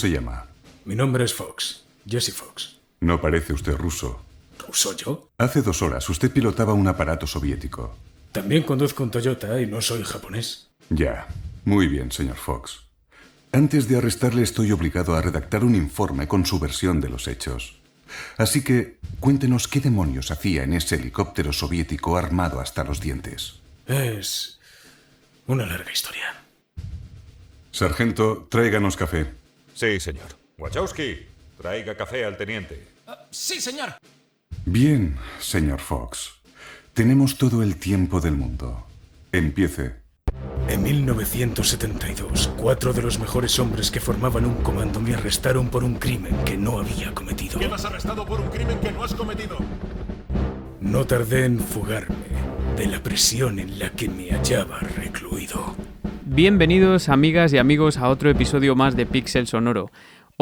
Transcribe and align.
¿Cómo 0.00 0.08
se 0.08 0.18
llama? 0.18 0.46
Mi 0.86 0.94
nombre 0.94 1.24
es 1.26 1.34
Fox, 1.34 1.84
Jesse 2.06 2.32
Fox. 2.32 2.78
No 3.00 3.20
parece 3.20 3.52
usted 3.52 3.76
ruso. 3.76 4.24
¿Ruso 4.66 4.96
yo? 4.96 5.28
Hace 5.36 5.60
dos 5.60 5.82
horas 5.82 6.08
usted 6.08 6.32
pilotaba 6.32 6.72
un 6.72 6.88
aparato 6.88 7.26
soviético. 7.26 7.94
También 8.32 8.62
conduzco 8.62 9.02
un 9.02 9.10
Toyota 9.10 9.60
y 9.60 9.66
no 9.66 9.82
soy 9.82 10.02
japonés. 10.02 10.70
Ya. 10.88 11.26
Muy 11.66 11.86
bien, 11.86 12.10
señor 12.10 12.36
Fox. 12.36 12.80
Antes 13.52 13.88
de 13.88 13.98
arrestarle 13.98 14.42
estoy 14.42 14.72
obligado 14.72 15.14
a 15.14 15.20
redactar 15.20 15.64
un 15.64 15.74
informe 15.74 16.26
con 16.26 16.46
su 16.46 16.58
versión 16.58 17.02
de 17.02 17.10
los 17.10 17.28
hechos. 17.28 17.78
Así 18.38 18.64
que 18.64 19.00
cuéntenos 19.18 19.68
qué 19.68 19.80
demonios 19.80 20.30
hacía 20.30 20.62
en 20.62 20.72
ese 20.72 20.94
helicóptero 20.94 21.52
soviético 21.52 22.16
armado 22.16 22.58
hasta 22.60 22.84
los 22.84 23.02
dientes. 23.02 23.60
Es 23.86 24.58
una 25.46 25.66
larga 25.66 25.92
historia. 25.92 26.42
Sargento, 27.70 28.48
tráiganos 28.50 28.96
café. 28.96 29.39
Sí, 29.80 29.98
señor. 29.98 30.26
Wachowski, 30.58 31.26
traiga 31.56 31.96
café 31.96 32.26
al 32.26 32.36
teniente. 32.36 32.86
Sí, 33.30 33.62
señor. 33.62 33.94
Bien, 34.66 35.16
señor 35.40 35.80
Fox. 35.80 36.32
Tenemos 36.92 37.38
todo 37.38 37.62
el 37.62 37.76
tiempo 37.76 38.20
del 38.20 38.36
mundo. 38.36 38.84
Empiece. 39.32 39.94
En 40.68 40.82
1972, 40.82 42.50
cuatro 42.58 42.92
de 42.92 43.00
los 43.00 43.18
mejores 43.18 43.58
hombres 43.58 43.90
que 43.90 44.00
formaban 44.00 44.44
un 44.44 44.56
comando 44.56 45.00
me 45.00 45.14
arrestaron 45.14 45.70
por 45.70 45.82
un 45.82 45.94
crimen 45.94 46.36
que 46.44 46.58
no 46.58 46.78
había 46.78 47.14
cometido. 47.14 47.58
Quedas 47.58 47.86
arrestado 47.86 48.26
por 48.26 48.38
un 48.38 48.50
crimen 48.50 48.78
que 48.80 48.92
no 48.92 49.02
has 49.02 49.14
cometido. 49.14 49.56
No 50.82 51.06
tardé 51.06 51.46
en 51.46 51.58
fugarme 51.58 52.49
de 52.80 52.86
la 52.86 53.02
prisión 53.02 53.58
en 53.58 53.78
la 53.78 53.90
que 53.90 54.08
me 54.08 54.30
hallaba 54.30 54.78
recluido. 54.78 55.76
Bienvenidos 56.24 57.10
amigas 57.10 57.52
y 57.52 57.58
amigos 57.58 57.98
a 57.98 58.08
otro 58.08 58.30
episodio 58.30 58.74
más 58.74 58.96
de 58.96 59.04
Pixel 59.04 59.46
Sonoro. 59.46 59.90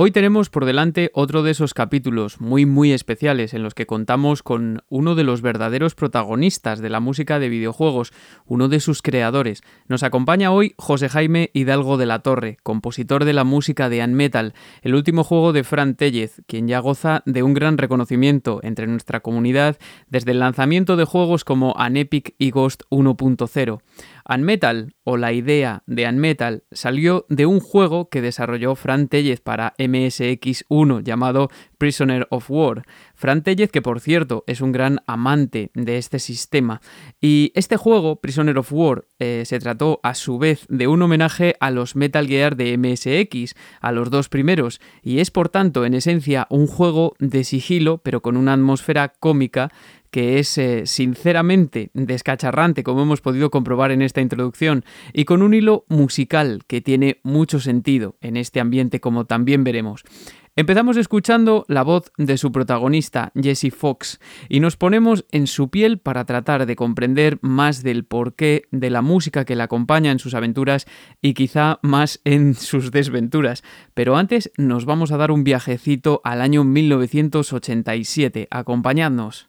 Hoy 0.00 0.12
tenemos 0.12 0.48
por 0.48 0.64
delante 0.64 1.10
otro 1.12 1.42
de 1.42 1.50
esos 1.50 1.74
capítulos 1.74 2.40
muy 2.40 2.66
muy 2.66 2.92
especiales 2.92 3.52
en 3.52 3.64
los 3.64 3.74
que 3.74 3.86
contamos 3.86 4.44
con 4.44 4.84
uno 4.88 5.16
de 5.16 5.24
los 5.24 5.42
verdaderos 5.42 5.96
protagonistas 5.96 6.78
de 6.78 6.88
la 6.88 7.00
música 7.00 7.40
de 7.40 7.48
videojuegos, 7.48 8.12
uno 8.46 8.68
de 8.68 8.78
sus 8.78 9.02
creadores. 9.02 9.64
Nos 9.88 10.04
acompaña 10.04 10.52
hoy 10.52 10.72
José 10.78 11.08
Jaime 11.08 11.50
Hidalgo 11.52 11.96
de 11.96 12.06
la 12.06 12.20
Torre, 12.20 12.58
compositor 12.62 13.24
de 13.24 13.32
la 13.32 13.42
música 13.42 13.88
de 13.88 14.04
Unmetal, 14.04 14.54
el 14.82 14.94
último 14.94 15.24
juego 15.24 15.52
de 15.52 15.64
Fran 15.64 15.96
Tellez, 15.96 16.42
quien 16.46 16.68
ya 16.68 16.78
goza 16.78 17.24
de 17.26 17.42
un 17.42 17.52
gran 17.52 17.76
reconocimiento 17.76 18.60
entre 18.62 18.86
nuestra 18.86 19.18
comunidad 19.18 19.78
desde 20.06 20.30
el 20.30 20.38
lanzamiento 20.38 20.96
de 20.96 21.06
juegos 21.06 21.42
como 21.42 21.74
Anepic 21.76 22.36
y 22.38 22.52
Ghost 22.52 22.84
1.0. 22.90 23.80
Unmetal, 24.28 24.94
o 25.04 25.16
la 25.16 25.32
idea 25.32 25.82
de 25.86 26.06
Unmetal, 26.06 26.64
salió 26.70 27.24
de 27.28 27.46
un 27.46 27.60
juego 27.60 28.10
que 28.10 28.20
desarrolló 28.20 28.74
Fran 28.74 29.08
Tellez 29.08 29.40
para 29.40 29.74
MSX1 29.78 31.02
llamado 31.02 31.48
Prisoner 31.78 32.26
of 32.30 32.50
War. 32.50 32.82
Fran 33.14 33.42
Tellez, 33.42 33.70
que 33.70 33.80
por 33.80 34.00
cierto 34.00 34.44
es 34.46 34.60
un 34.60 34.72
gran 34.72 34.98
amante 35.06 35.70
de 35.74 35.96
este 35.96 36.18
sistema. 36.18 36.80
Y 37.20 37.52
este 37.54 37.76
juego, 37.76 38.20
Prisoner 38.20 38.58
of 38.58 38.72
War, 38.72 39.06
eh, 39.18 39.44
se 39.46 39.58
trató 39.60 40.00
a 40.02 40.14
su 40.14 40.38
vez 40.38 40.66
de 40.68 40.88
un 40.88 41.00
homenaje 41.00 41.56
a 41.60 41.70
los 41.70 41.96
Metal 41.96 42.26
Gear 42.26 42.56
de 42.56 42.76
MSX, 42.76 43.54
a 43.80 43.92
los 43.92 44.10
dos 44.10 44.28
primeros, 44.28 44.80
y 45.02 45.20
es 45.20 45.30
por 45.30 45.48
tanto 45.48 45.86
en 45.86 45.94
esencia 45.94 46.46
un 46.50 46.66
juego 46.66 47.14
de 47.18 47.44
sigilo, 47.44 47.98
pero 47.98 48.20
con 48.20 48.36
una 48.36 48.52
atmósfera 48.52 49.08
cómica 49.08 49.70
que 50.10 50.38
es 50.38 50.56
eh, 50.58 50.86
sinceramente 50.86 51.90
descacharrante, 51.94 52.82
como 52.82 53.02
hemos 53.02 53.20
podido 53.20 53.50
comprobar 53.50 53.90
en 53.90 54.02
esta 54.02 54.20
introducción, 54.20 54.84
y 55.12 55.24
con 55.24 55.42
un 55.42 55.54
hilo 55.54 55.84
musical 55.88 56.62
que 56.66 56.80
tiene 56.80 57.20
mucho 57.22 57.60
sentido 57.60 58.16
en 58.20 58.36
este 58.36 58.60
ambiente, 58.60 59.00
como 59.00 59.24
también 59.24 59.64
veremos. 59.64 60.04
Empezamos 60.58 60.96
escuchando 60.96 61.64
la 61.68 61.84
voz 61.84 62.10
de 62.16 62.36
su 62.36 62.50
protagonista, 62.50 63.30
Jesse 63.40 63.72
Fox, 63.72 64.18
y 64.48 64.58
nos 64.58 64.76
ponemos 64.76 65.24
en 65.30 65.46
su 65.46 65.70
piel 65.70 66.00
para 66.00 66.24
tratar 66.24 66.66
de 66.66 66.74
comprender 66.74 67.38
más 67.42 67.84
del 67.84 68.04
porqué 68.04 68.64
de 68.72 68.90
la 68.90 69.00
música 69.00 69.44
que 69.44 69.54
le 69.54 69.62
acompaña 69.62 70.10
en 70.10 70.18
sus 70.18 70.34
aventuras 70.34 70.86
y 71.22 71.34
quizá 71.34 71.78
más 71.82 72.20
en 72.24 72.56
sus 72.56 72.90
desventuras. 72.90 73.62
Pero 73.94 74.16
antes 74.16 74.50
nos 74.56 74.84
vamos 74.84 75.12
a 75.12 75.16
dar 75.16 75.30
un 75.30 75.44
viajecito 75.44 76.20
al 76.24 76.40
año 76.40 76.64
1987. 76.64 78.48
Acompañadnos. 78.50 79.48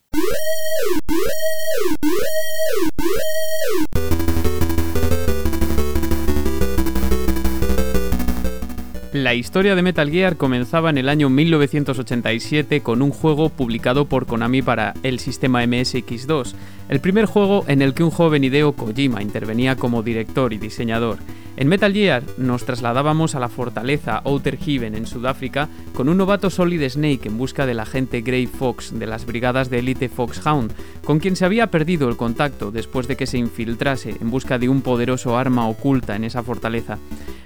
La 9.23 9.33
historia 9.33 9.75
de 9.75 9.81
Metal 9.81 10.09
Gear 10.09 10.37
comenzaba 10.37 10.89
en 10.89 10.97
el 10.97 11.09
año 11.09 11.29
1987 11.29 12.79
con 12.79 13.01
un 13.01 13.11
juego 13.11 13.49
publicado 13.49 14.05
por 14.05 14.25
Konami 14.25 14.61
para 14.61 14.93
el 15.03 15.19
sistema 15.19 15.61
MSX2, 15.61 16.53
el 16.87 17.01
primer 17.01 17.25
juego 17.25 17.65
en 17.67 17.81
el 17.81 17.93
que 17.93 18.05
un 18.05 18.11
joven 18.11 18.45
Hideo 18.45 18.71
Kojima 18.71 19.21
intervenía 19.21 19.75
como 19.75 20.03
director 20.03 20.53
y 20.53 20.57
diseñador. 20.57 21.17
En 21.57 21.67
Metal 21.67 21.91
Gear 21.91 22.23
nos 22.37 22.63
trasladábamos 22.63 23.35
a 23.35 23.41
la 23.41 23.49
fortaleza 23.49 24.21
Outer 24.23 24.57
Heaven 24.57 24.95
en 24.95 25.05
Sudáfrica 25.05 25.67
con 25.93 26.07
un 26.07 26.15
novato 26.15 26.49
Solid 26.49 26.87
Snake 26.87 27.27
en 27.27 27.37
busca 27.37 27.65
del 27.65 27.81
agente 27.81 28.21
Grey 28.21 28.47
Fox 28.47 28.97
de 28.97 29.05
las 29.05 29.25
brigadas 29.25 29.69
de 29.69 29.79
élite 29.79 30.07
Foxhound, 30.07 30.71
con 31.03 31.19
quien 31.19 31.35
se 31.35 31.43
había 31.43 31.67
perdido 31.67 32.07
el 32.07 32.15
contacto 32.15 32.71
después 32.71 33.09
de 33.09 33.17
que 33.17 33.27
se 33.27 33.37
infiltrase 33.37 34.15
en 34.21 34.31
busca 34.31 34.57
de 34.57 34.69
un 34.69 34.81
poderoso 34.81 35.37
arma 35.37 35.67
oculta 35.67 36.15
en 36.15 36.23
esa 36.23 36.43
fortaleza. 36.43 36.97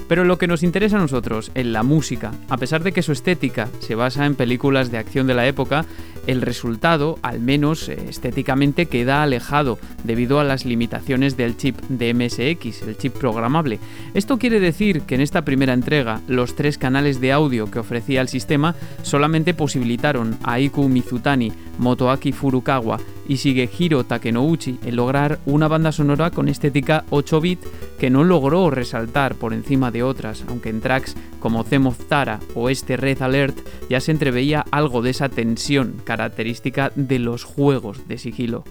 Pero 0.08 0.26
lo 0.26 0.38
que 0.38 0.48
nos 0.48 0.64
interesa 0.64 0.98
a 0.98 1.02
nosotros, 1.02 1.52
en 1.64 1.74
la 1.74 1.82
música, 1.84 2.32
a 2.50 2.58
pesar 2.58 2.84
de 2.84 2.92
que 2.92 3.02
su 3.02 3.12
estética 3.12 3.70
se 3.80 3.96
basa 3.96 4.26
en 4.26 4.36
películas 4.36 4.92
de 4.92 4.98
acción 4.98 5.28
de 5.28 5.34
la 5.34 5.48
época, 5.48 5.86
el 6.28 6.42
resultado, 6.42 7.18
al 7.22 7.40
menos 7.40 7.90
eh, 7.90 7.98
estéticamente, 8.08 8.86
queda 8.86 9.24
alejado 9.24 9.80
debido 10.04 10.40
a 10.40 10.44
las 10.44 10.66
limitaciones 10.66 11.36
del 11.36 11.58
chip 11.58 11.80
de 11.90 12.14
MSX, 12.14 12.84
el 12.84 12.98
chip 12.98 13.14
programable. 13.18 13.80
Esto 14.14 14.38
quiere 14.38 14.60
decir 14.60 15.02
que 15.02 15.16
en 15.16 15.22
esta 15.22 15.44
primera 15.44 15.74
entrega 15.74 16.22
los 16.28 16.56
tres 16.56 16.78
canales 16.78 17.20
de 17.20 17.32
audio 17.32 17.72
que 17.72 17.80
ofrecía 17.80 18.22
el 18.22 18.30
sistema 18.30 18.76
solamente 19.02 19.54
posibilitaron 19.54 20.38
a 20.44 20.60
Iku 20.60 20.88
Mizutani, 20.88 21.52
Motoaki 21.78 22.32
Furukawa 22.32 23.00
y 23.28 23.36
Shigehiro 23.36 24.04
Takenouchi 24.04 24.80
en 24.84 24.96
lograr 24.96 25.40
una 25.46 25.68
banda 25.68 25.92
sonora 25.92 26.32
con 26.32 26.48
estética 26.48 27.06
8-bit 27.10 27.60
que 28.00 28.10
no 28.10 28.24
logró 28.24 28.70
resaltar 28.70 29.36
por 29.36 29.54
encima 29.54 29.92
de 29.92 30.04
otras, 30.04 30.44
aunque 30.48 30.70
en 30.70 30.82
tracks 30.82 31.16
como 31.40 31.64
Tara 32.08 32.40
o 32.56 32.70
este 32.70 32.98
Red 32.98 33.22
Alert 33.22 33.58
ya 33.90 34.00
se 34.00 34.12
entreveía 34.12 34.66
algo 34.72 35.02
de 35.02 35.12
esa 35.12 35.30
tensión 35.30 35.96
característica 36.04 36.92
de 36.96 37.20
los 37.20 37.44
juegos 37.44 38.08
de 38.08 38.18
sigilo. 38.18 38.64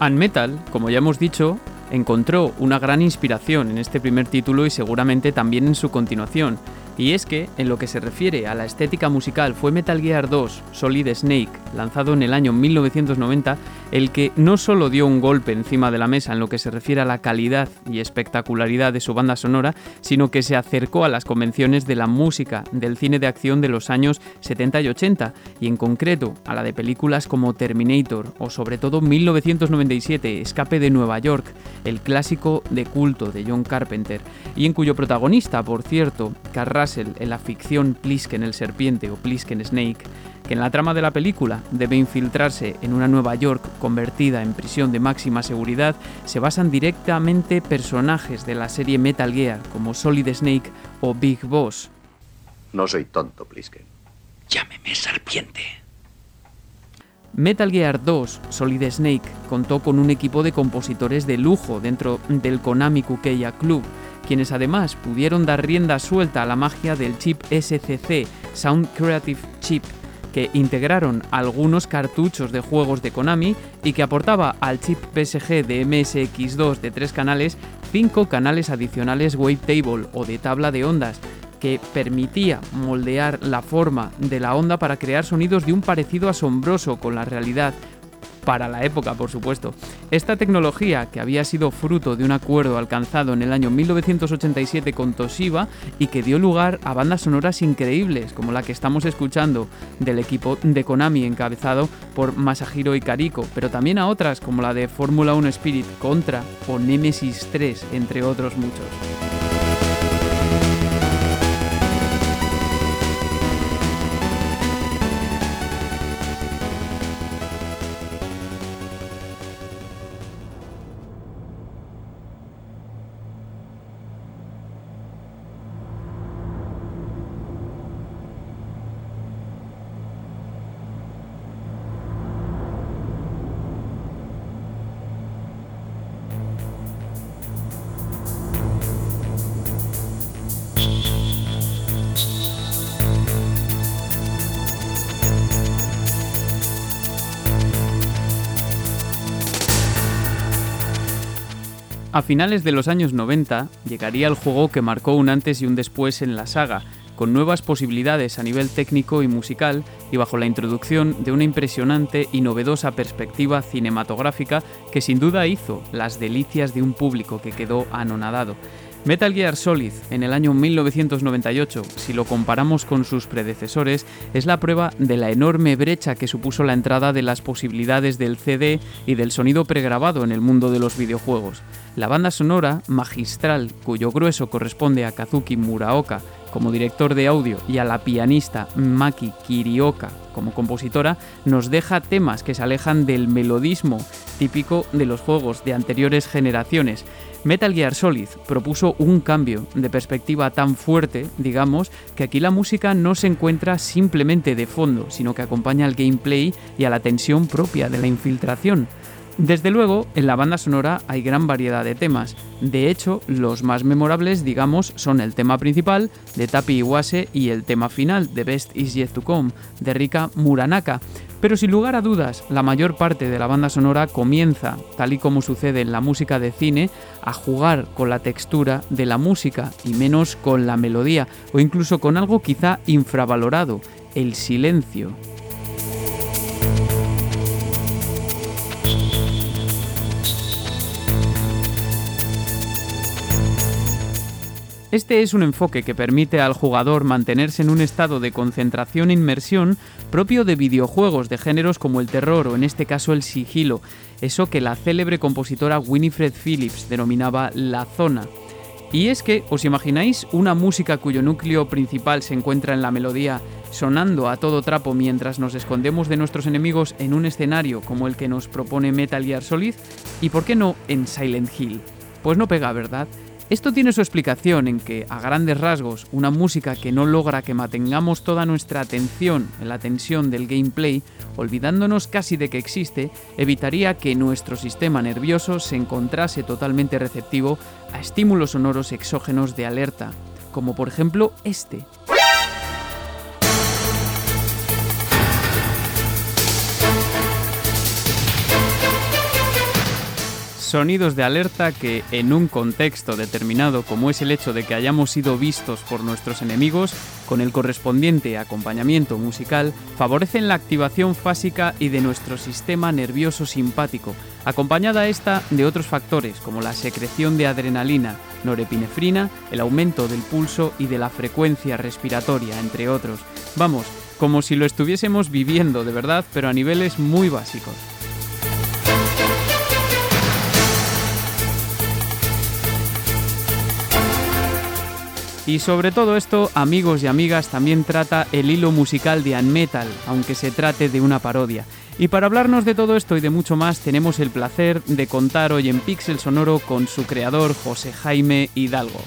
Unmetal, 0.00 0.58
como 0.72 0.88
ya 0.88 0.98
hemos 0.98 1.18
dicho, 1.18 1.58
encontró 1.90 2.52
una 2.58 2.78
gran 2.78 3.02
inspiración 3.02 3.70
en 3.70 3.78
este 3.78 4.00
primer 4.00 4.26
título 4.26 4.64
y 4.64 4.70
seguramente 4.70 5.32
también 5.32 5.66
en 5.66 5.74
su 5.74 5.90
continuación, 5.90 6.58
y 6.96 7.12
es 7.12 7.26
que, 7.26 7.48
en 7.58 7.68
lo 7.68 7.78
que 7.78 7.86
se 7.86 8.00
refiere 8.00 8.46
a 8.46 8.54
la 8.54 8.64
estética 8.64 9.08
musical, 9.08 9.54
fue 9.54 9.72
Metal 9.72 10.00
Gear 10.00 10.28
2 10.28 10.62
Solid 10.72 11.14
Snake, 11.14 11.50
lanzado 11.74 12.12
en 12.12 12.22
el 12.22 12.34
año 12.34 12.52
1990, 12.52 13.56
el 13.92 14.10
que 14.10 14.32
no 14.36 14.56
solo 14.56 14.90
dio 14.90 15.06
un 15.06 15.20
golpe 15.20 15.52
encima 15.52 15.90
de 15.90 15.98
la 15.98 16.08
mesa 16.08 16.32
en 16.32 16.40
lo 16.40 16.48
que 16.48 16.58
se 16.58 16.70
refiere 16.70 17.00
a 17.00 17.04
la 17.04 17.18
calidad 17.18 17.68
y 17.90 18.00
espectacularidad 18.00 18.92
de 18.92 19.00
su 19.00 19.14
banda 19.14 19.36
sonora, 19.36 19.74
sino 20.00 20.30
que 20.30 20.42
se 20.42 20.56
acercó 20.56 21.04
a 21.04 21.08
las 21.08 21.24
convenciones 21.24 21.86
de 21.86 21.96
la 21.96 22.06
música 22.06 22.64
del 22.72 22.96
cine 22.96 23.18
de 23.18 23.26
acción 23.26 23.60
de 23.60 23.68
los 23.68 23.90
años 23.90 24.20
70 24.40 24.80
y 24.80 24.88
80, 24.88 25.34
y 25.60 25.66
en 25.66 25.76
concreto 25.76 26.34
a 26.46 26.54
la 26.54 26.62
de 26.62 26.72
películas 26.72 27.26
como 27.26 27.54
Terminator 27.54 28.26
o 28.38 28.50
sobre 28.50 28.78
todo 28.78 29.00
1997 29.00 30.40
Escape 30.40 30.78
de 30.78 30.90
Nueva 30.90 31.18
York, 31.18 31.44
el 31.84 32.00
clásico 32.00 32.62
de 32.70 32.84
culto 32.84 33.32
de 33.32 33.44
John 33.46 33.64
Carpenter, 33.64 34.20
y 34.56 34.66
en 34.66 34.72
cuyo 34.72 34.94
protagonista, 34.94 35.62
por 35.62 35.82
cierto, 35.82 36.32
Carras 36.52 36.98
en 36.98 37.30
la 37.30 37.38
ficción 37.38 37.96
Plisken 38.00 38.42
el 38.42 38.54
serpiente 38.54 39.10
o 39.10 39.16
Plisken 39.16 39.64
Snake, 39.64 40.04
que 40.50 40.54
en 40.54 40.60
la 40.60 40.70
trama 40.72 40.94
de 40.94 41.00
la 41.00 41.12
película 41.12 41.62
debe 41.70 41.94
infiltrarse 41.94 42.74
en 42.82 42.92
una 42.92 43.06
Nueva 43.06 43.36
York 43.36 43.62
convertida 43.78 44.42
en 44.42 44.52
prisión 44.52 44.90
de 44.90 44.98
máxima 44.98 45.44
seguridad, 45.44 45.94
se 46.24 46.40
basan 46.40 46.72
directamente 46.72 47.62
personajes 47.62 48.44
de 48.46 48.56
la 48.56 48.68
serie 48.68 48.98
Metal 48.98 49.32
Gear 49.32 49.60
como 49.72 49.94
Solid 49.94 50.26
Snake 50.34 50.72
o 51.02 51.14
Big 51.14 51.44
Boss. 51.44 51.88
No 52.72 52.88
soy 52.88 53.04
tonto, 53.04 53.44
Plisken. 53.44 53.84
Llámeme 54.48 54.92
serpiente. 54.92 55.60
Metal 57.32 57.70
Gear 57.70 58.02
2 58.02 58.40
Solid 58.48 58.90
Snake 58.90 59.30
contó 59.48 59.78
con 59.78 60.00
un 60.00 60.10
equipo 60.10 60.42
de 60.42 60.50
compositores 60.50 61.28
de 61.28 61.38
lujo 61.38 61.78
dentro 61.78 62.18
del 62.28 62.58
Konami 62.58 63.04
Kukeya 63.04 63.52
Club, 63.52 63.84
quienes 64.26 64.50
además 64.50 64.96
pudieron 64.96 65.46
dar 65.46 65.64
rienda 65.64 66.00
suelta 66.00 66.42
a 66.42 66.46
la 66.46 66.56
magia 66.56 66.96
del 66.96 67.18
chip 67.18 67.40
SCC, 67.52 68.26
Sound 68.52 68.88
Creative 68.96 69.38
Chip, 69.60 69.84
que 70.32 70.50
integraron 70.54 71.22
algunos 71.30 71.86
cartuchos 71.86 72.52
de 72.52 72.60
juegos 72.60 73.02
de 73.02 73.10
Konami 73.10 73.56
y 73.82 73.92
que 73.92 74.02
aportaba 74.02 74.56
al 74.60 74.80
chip 74.80 74.98
PSG 75.14 75.66
de 75.66 75.86
MSX2 75.86 76.80
de 76.80 76.90
tres 76.90 77.12
canales 77.12 77.58
cinco 77.90 78.28
canales 78.28 78.70
adicionales 78.70 79.34
wavetable 79.34 80.06
o 80.12 80.24
de 80.24 80.38
tabla 80.38 80.70
de 80.70 80.84
ondas 80.84 81.20
que 81.60 81.80
permitía 81.92 82.60
moldear 82.72 83.38
la 83.42 83.62
forma 83.62 84.12
de 84.18 84.40
la 84.40 84.54
onda 84.54 84.78
para 84.78 84.96
crear 84.96 85.24
sonidos 85.24 85.66
de 85.66 85.72
un 85.72 85.82
parecido 85.82 86.28
asombroso 86.28 86.96
con 86.96 87.14
la 87.14 87.24
realidad, 87.24 87.74
para 88.44 88.68
la 88.68 88.84
época, 88.84 89.14
por 89.14 89.30
supuesto. 89.30 89.74
Esta 90.10 90.36
tecnología, 90.36 91.06
que 91.06 91.20
había 91.20 91.44
sido 91.44 91.70
fruto 91.70 92.16
de 92.16 92.24
un 92.24 92.32
acuerdo 92.32 92.78
alcanzado 92.78 93.32
en 93.32 93.42
el 93.42 93.52
año 93.52 93.70
1987 93.70 94.92
con 94.92 95.12
Toshiba 95.12 95.68
y 95.98 96.08
que 96.08 96.22
dio 96.22 96.38
lugar 96.38 96.80
a 96.84 96.94
bandas 96.94 97.22
sonoras 97.22 97.62
increíbles, 97.62 98.32
como 98.32 98.52
la 98.52 98.62
que 98.62 98.72
estamos 98.72 99.04
escuchando 99.04 99.68
del 99.98 100.18
equipo 100.18 100.58
de 100.62 100.84
Konami 100.84 101.24
encabezado 101.24 101.88
por 102.14 102.36
Masahiro 102.36 102.94
Ikariko, 102.94 103.46
pero 103.54 103.70
también 103.70 103.98
a 103.98 104.08
otras 104.08 104.40
como 104.40 104.62
la 104.62 104.74
de 104.74 104.88
Fórmula 104.88 105.34
1 105.34 105.48
Spirit 105.48 105.86
Contra 105.98 106.42
o 106.68 106.78
Nemesis 106.78 107.48
3, 107.52 107.86
entre 107.92 108.22
otros 108.22 108.56
muchos. 108.56 109.59
A 152.20 152.22
finales 152.22 152.64
de 152.64 152.72
los 152.72 152.86
años 152.86 153.14
90 153.14 153.70
llegaría 153.88 154.28
el 154.28 154.34
juego 154.34 154.70
que 154.70 154.82
marcó 154.82 155.14
un 155.14 155.30
antes 155.30 155.62
y 155.62 155.66
un 155.66 155.74
después 155.74 156.20
en 156.20 156.36
la 156.36 156.46
saga, 156.46 156.82
con 157.16 157.32
nuevas 157.32 157.62
posibilidades 157.62 158.38
a 158.38 158.42
nivel 158.42 158.68
técnico 158.68 159.22
y 159.22 159.26
musical 159.26 159.84
y 160.12 160.18
bajo 160.18 160.36
la 160.36 160.44
introducción 160.44 161.24
de 161.24 161.32
una 161.32 161.44
impresionante 161.44 162.28
y 162.30 162.42
novedosa 162.42 162.90
perspectiva 162.90 163.62
cinematográfica 163.62 164.62
que 164.92 165.00
sin 165.00 165.18
duda 165.18 165.46
hizo 165.46 165.82
las 165.92 166.20
delicias 166.20 166.74
de 166.74 166.82
un 166.82 166.92
público 166.92 167.40
que 167.40 167.52
quedó 167.52 167.86
anonadado. 167.90 168.54
Metal 169.06 169.32
Gear 169.32 169.56
Solid 169.56 169.92
en 170.10 170.22
el 170.22 170.34
año 170.34 170.52
1998, 170.52 171.82
si 171.96 172.12
lo 172.12 172.26
comparamos 172.26 172.84
con 172.84 173.06
sus 173.06 173.26
predecesores, 173.26 174.04
es 174.34 174.44
la 174.44 174.60
prueba 174.60 174.92
de 174.98 175.16
la 175.16 175.30
enorme 175.30 175.74
brecha 175.74 176.16
que 176.16 176.28
supuso 176.28 176.64
la 176.64 176.74
entrada 176.74 177.14
de 177.14 177.22
las 177.22 177.40
posibilidades 177.40 178.18
del 178.18 178.36
CD 178.36 178.78
y 179.06 179.14
del 179.14 179.32
sonido 179.32 179.64
pregrabado 179.64 180.22
en 180.22 180.32
el 180.32 180.42
mundo 180.42 180.70
de 180.70 180.80
los 180.80 180.98
videojuegos. 180.98 181.62
La 181.96 182.06
banda 182.06 182.30
sonora, 182.30 182.82
magistral, 182.86 183.72
cuyo 183.84 184.12
grueso 184.12 184.48
corresponde 184.48 185.04
a 185.04 185.12
Kazuki 185.12 185.56
Muraoka 185.56 186.20
como 186.52 186.70
director 186.70 187.14
de 187.14 187.26
audio 187.26 187.58
y 187.68 187.78
a 187.78 187.84
la 187.84 188.04
pianista 188.04 188.68
Maki 188.76 189.32
Kirioka 189.46 190.10
como 190.32 190.52
compositora, 190.52 191.18
nos 191.44 191.70
deja 191.70 192.00
temas 192.00 192.44
que 192.44 192.54
se 192.54 192.62
alejan 192.62 193.06
del 193.06 193.26
melodismo 193.26 193.98
típico 194.38 194.86
de 194.92 195.04
los 195.04 195.20
juegos 195.20 195.64
de 195.64 195.74
anteriores 195.74 196.28
generaciones. 196.28 197.04
Metal 197.42 197.74
Gear 197.74 197.94
Solid 197.94 198.28
propuso 198.46 198.94
un 198.98 199.20
cambio 199.20 199.66
de 199.74 199.90
perspectiva 199.90 200.50
tan 200.50 200.76
fuerte, 200.76 201.26
digamos, 201.38 201.90
que 202.14 202.24
aquí 202.24 202.38
la 202.38 202.50
música 202.50 202.94
no 202.94 203.16
se 203.16 203.26
encuentra 203.26 203.78
simplemente 203.78 204.54
de 204.54 204.66
fondo, 204.66 205.06
sino 205.10 205.34
que 205.34 205.42
acompaña 205.42 205.86
al 205.86 205.94
gameplay 205.94 206.54
y 206.78 206.84
a 206.84 206.90
la 206.90 207.00
tensión 207.00 207.48
propia 207.48 207.88
de 207.88 207.98
la 207.98 208.06
infiltración. 208.06 208.86
Desde 209.38 209.70
luego, 209.70 210.06
en 210.14 210.26
la 210.26 210.36
banda 210.36 210.58
sonora 210.58 211.00
hay 211.08 211.22
gran 211.22 211.46
variedad 211.46 211.84
de 211.84 211.94
temas. 211.94 212.36
De 212.60 212.90
hecho, 212.90 213.22
los 213.26 213.62
más 213.62 213.84
memorables, 213.84 214.44
digamos, 214.44 214.92
son 214.96 215.20
el 215.20 215.34
tema 215.34 215.56
principal 215.56 216.10
de 216.36 216.46
Tapi 216.46 216.78
Iwase 216.78 217.28
y 217.32 217.48
el 217.48 217.64
tema 217.64 217.88
final 217.88 218.34
de 218.34 218.44
Best 218.44 218.76
Is 218.76 218.94
Yet 218.94 219.12
to 219.12 219.22
Come 219.22 219.52
de 219.80 219.94
Rika 219.94 220.30
Muranaka. 220.34 221.00
Pero 221.40 221.56
sin 221.56 221.70
lugar 221.70 221.96
a 221.96 222.02
dudas, 222.02 222.44
la 222.50 222.62
mayor 222.62 222.96
parte 222.96 223.30
de 223.30 223.38
la 223.38 223.46
banda 223.46 223.70
sonora 223.70 224.06
comienza, 224.08 224.76
tal 224.98 225.14
y 225.14 225.18
como 225.18 225.40
sucede 225.40 225.80
en 225.80 225.90
la 225.90 226.02
música 226.02 226.38
de 226.38 226.52
cine, 226.52 226.90
a 227.22 227.32
jugar 227.32 227.86
con 227.94 228.10
la 228.10 228.18
textura 228.18 228.82
de 228.90 229.06
la 229.06 229.16
música 229.16 229.70
y 229.84 229.94
menos 229.94 230.36
con 230.36 230.66
la 230.66 230.76
melodía, 230.76 231.28
o 231.54 231.60
incluso 231.60 231.98
con 231.98 232.18
algo 232.18 232.42
quizá 232.42 232.80
infravalorado, 232.86 233.80
el 234.14 234.34
silencio. 234.34 235.12
Este 244.92 245.22
es 245.22 245.34
un 245.34 245.44
enfoque 245.44 245.84
que 245.84 245.94
permite 245.94 246.40
al 246.40 246.52
jugador 246.52 247.04
mantenerse 247.04 247.62
en 247.62 247.70
un 247.70 247.80
estado 247.80 248.18
de 248.18 248.32
concentración 248.32 249.10
e 249.10 249.12
inmersión 249.12 249.76
propio 250.10 250.44
de 250.44 250.56
videojuegos 250.56 251.28
de 251.28 251.38
géneros 251.38 251.78
como 251.78 252.00
el 252.00 252.08
terror 252.08 252.48
o 252.48 252.56
en 252.56 252.64
este 252.64 252.86
caso 252.86 253.12
el 253.12 253.22
sigilo, 253.22 253.82
eso 254.20 254.46
que 254.46 254.60
la 254.60 254.74
célebre 254.74 255.20
compositora 255.20 255.78
Winifred 255.78 256.32
Phillips 256.32 256.88
denominaba 256.88 257.52
la 257.54 257.84
zona. 257.84 258.26
Y 258.90 259.06
es 259.06 259.22
que, 259.22 259.44
¿os 259.48 259.64
imagináis 259.64 260.26
una 260.32 260.56
música 260.56 260.96
cuyo 260.96 261.22
núcleo 261.22 261.68
principal 261.68 262.24
se 262.24 262.34
encuentra 262.34 262.74
en 262.74 262.82
la 262.82 262.90
melodía, 262.90 263.40
sonando 263.70 264.28
a 264.28 264.38
todo 264.38 264.62
trapo 264.62 264.92
mientras 264.94 265.38
nos 265.38 265.54
escondemos 265.54 266.08
de 266.08 266.16
nuestros 266.16 266.48
enemigos 266.48 266.96
en 266.98 267.14
un 267.14 267.26
escenario 267.26 267.80
como 267.82 268.08
el 268.08 268.16
que 268.16 268.26
nos 268.26 268.48
propone 268.48 268.90
Metal 268.90 269.24
Gear 269.24 269.44
Solid? 269.44 269.76
¿Y 270.20 270.30
por 270.30 270.44
qué 270.44 270.56
no 270.56 270.74
en 270.88 271.06
Silent 271.06 271.48
Hill? 271.56 271.80
Pues 272.24 272.36
no 272.36 272.48
pega, 272.48 272.72
¿verdad? 272.72 273.06
Esto 273.50 273.72
tiene 273.72 273.92
su 273.92 274.00
explicación 274.00 274.68
en 274.68 274.78
que, 274.78 275.06
a 275.08 275.20
grandes 275.20 275.58
rasgos, 275.58 276.06
una 276.12 276.30
música 276.30 276.76
que 276.76 276.92
no 276.92 277.04
logra 277.04 277.42
que 277.42 277.52
mantengamos 277.52 278.22
toda 278.22 278.46
nuestra 278.46 278.80
atención 278.80 279.48
en 279.60 279.68
la 279.68 279.80
tensión 279.80 280.30
del 280.30 280.46
gameplay, 280.46 281.02
olvidándonos 281.34 282.06
casi 282.06 282.36
de 282.36 282.48
que 282.48 282.58
existe, 282.58 283.10
evitaría 283.36 283.98
que 283.98 284.14
nuestro 284.14 284.54
sistema 284.54 285.02
nervioso 285.02 285.58
se 285.58 285.74
encontrase 285.74 286.44
totalmente 286.44 287.00
receptivo 287.00 287.58
a 287.92 287.98
estímulos 287.98 288.52
sonoros 288.52 288.92
exógenos 288.92 289.56
de 289.56 289.66
alerta, 289.66 290.12
como 290.52 290.76
por 290.76 290.86
ejemplo 290.86 291.32
este. 291.42 291.84
Sonidos 300.70 301.16
de 301.16 301.24
alerta 301.24 301.72
que, 301.72 302.04
en 302.12 302.32
un 302.32 302.46
contexto 302.46 303.16
determinado 303.16 303.82
como 303.82 304.08
es 304.08 304.22
el 304.22 304.30
hecho 304.30 304.52
de 304.52 304.62
que 304.62 304.74
hayamos 304.74 305.10
sido 305.10 305.36
vistos 305.36 305.80
por 305.80 306.04
nuestros 306.04 306.42
enemigos, 306.42 306.94
con 307.26 307.40
el 307.40 307.50
correspondiente 307.50 308.38
acompañamiento 308.38 309.18
musical, 309.18 309.72
favorecen 309.98 310.46
la 310.46 310.54
activación 310.54 311.16
fásica 311.16 311.74
y 311.80 311.88
de 311.88 312.00
nuestro 312.00 312.38
sistema 312.38 312.92
nervioso 312.92 313.46
simpático, 313.46 314.14
acompañada 314.44 315.08
esta 315.08 315.42
de 315.50 315.66
otros 315.66 315.86
factores 315.86 316.38
como 316.38 316.62
la 316.62 316.72
secreción 316.72 317.36
de 317.36 317.48
adrenalina, 317.48 318.14
norepinefrina, 318.44 319.28
el 319.50 319.60
aumento 319.60 320.06
del 320.06 320.20
pulso 320.20 320.72
y 320.78 320.86
de 320.86 320.98
la 320.98 321.10
frecuencia 321.10 321.78
respiratoria, 321.78 322.60
entre 322.60 322.88
otros. 322.88 323.18
Vamos, 323.56 323.86
como 324.18 324.40
si 324.40 324.54
lo 324.54 324.66
estuviésemos 324.66 325.30
viviendo 325.30 325.84
de 325.84 325.92
verdad, 325.92 326.24
pero 326.32 326.48
a 326.48 326.52
niveles 326.52 327.00
muy 327.00 327.28
básicos. 327.28 327.74
Y 335.50 335.58
sobre 335.58 335.90
todo 335.90 336.16
esto, 336.16 336.48
amigos 336.54 337.02
y 337.02 337.08
amigas, 337.08 337.48
también 337.48 337.82
trata 337.82 338.28
el 338.30 338.52
hilo 338.52 338.70
musical 338.70 339.24
de 339.24 339.34
Unmetal, 339.34 339.88
aunque 340.06 340.36
se 340.36 340.52
trate 340.52 340.88
de 340.88 341.00
una 341.00 341.18
parodia. 341.18 341.64
Y 341.98 342.06
para 342.06 342.26
hablarnos 342.26 342.64
de 342.64 342.76
todo 342.76 342.94
esto 342.94 343.16
y 343.16 343.20
de 343.20 343.30
mucho 343.30 343.56
más, 343.56 343.80
tenemos 343.80 344.20
el 344.20 344.30
placer 344.30 344.80
de 344.84 345.08
contar 345.08 345.52
hoy 345.52 345.68
en 345.68 345.80
Pixel 345.80 346.20
Sonoro 346.20 346.60
con 346.60 346.86
su 346.86 347.04
creador 347.04 347.52
José 347.52 347.92
Jaime 347.92 348.48
Hidalgo. 348.54 349.00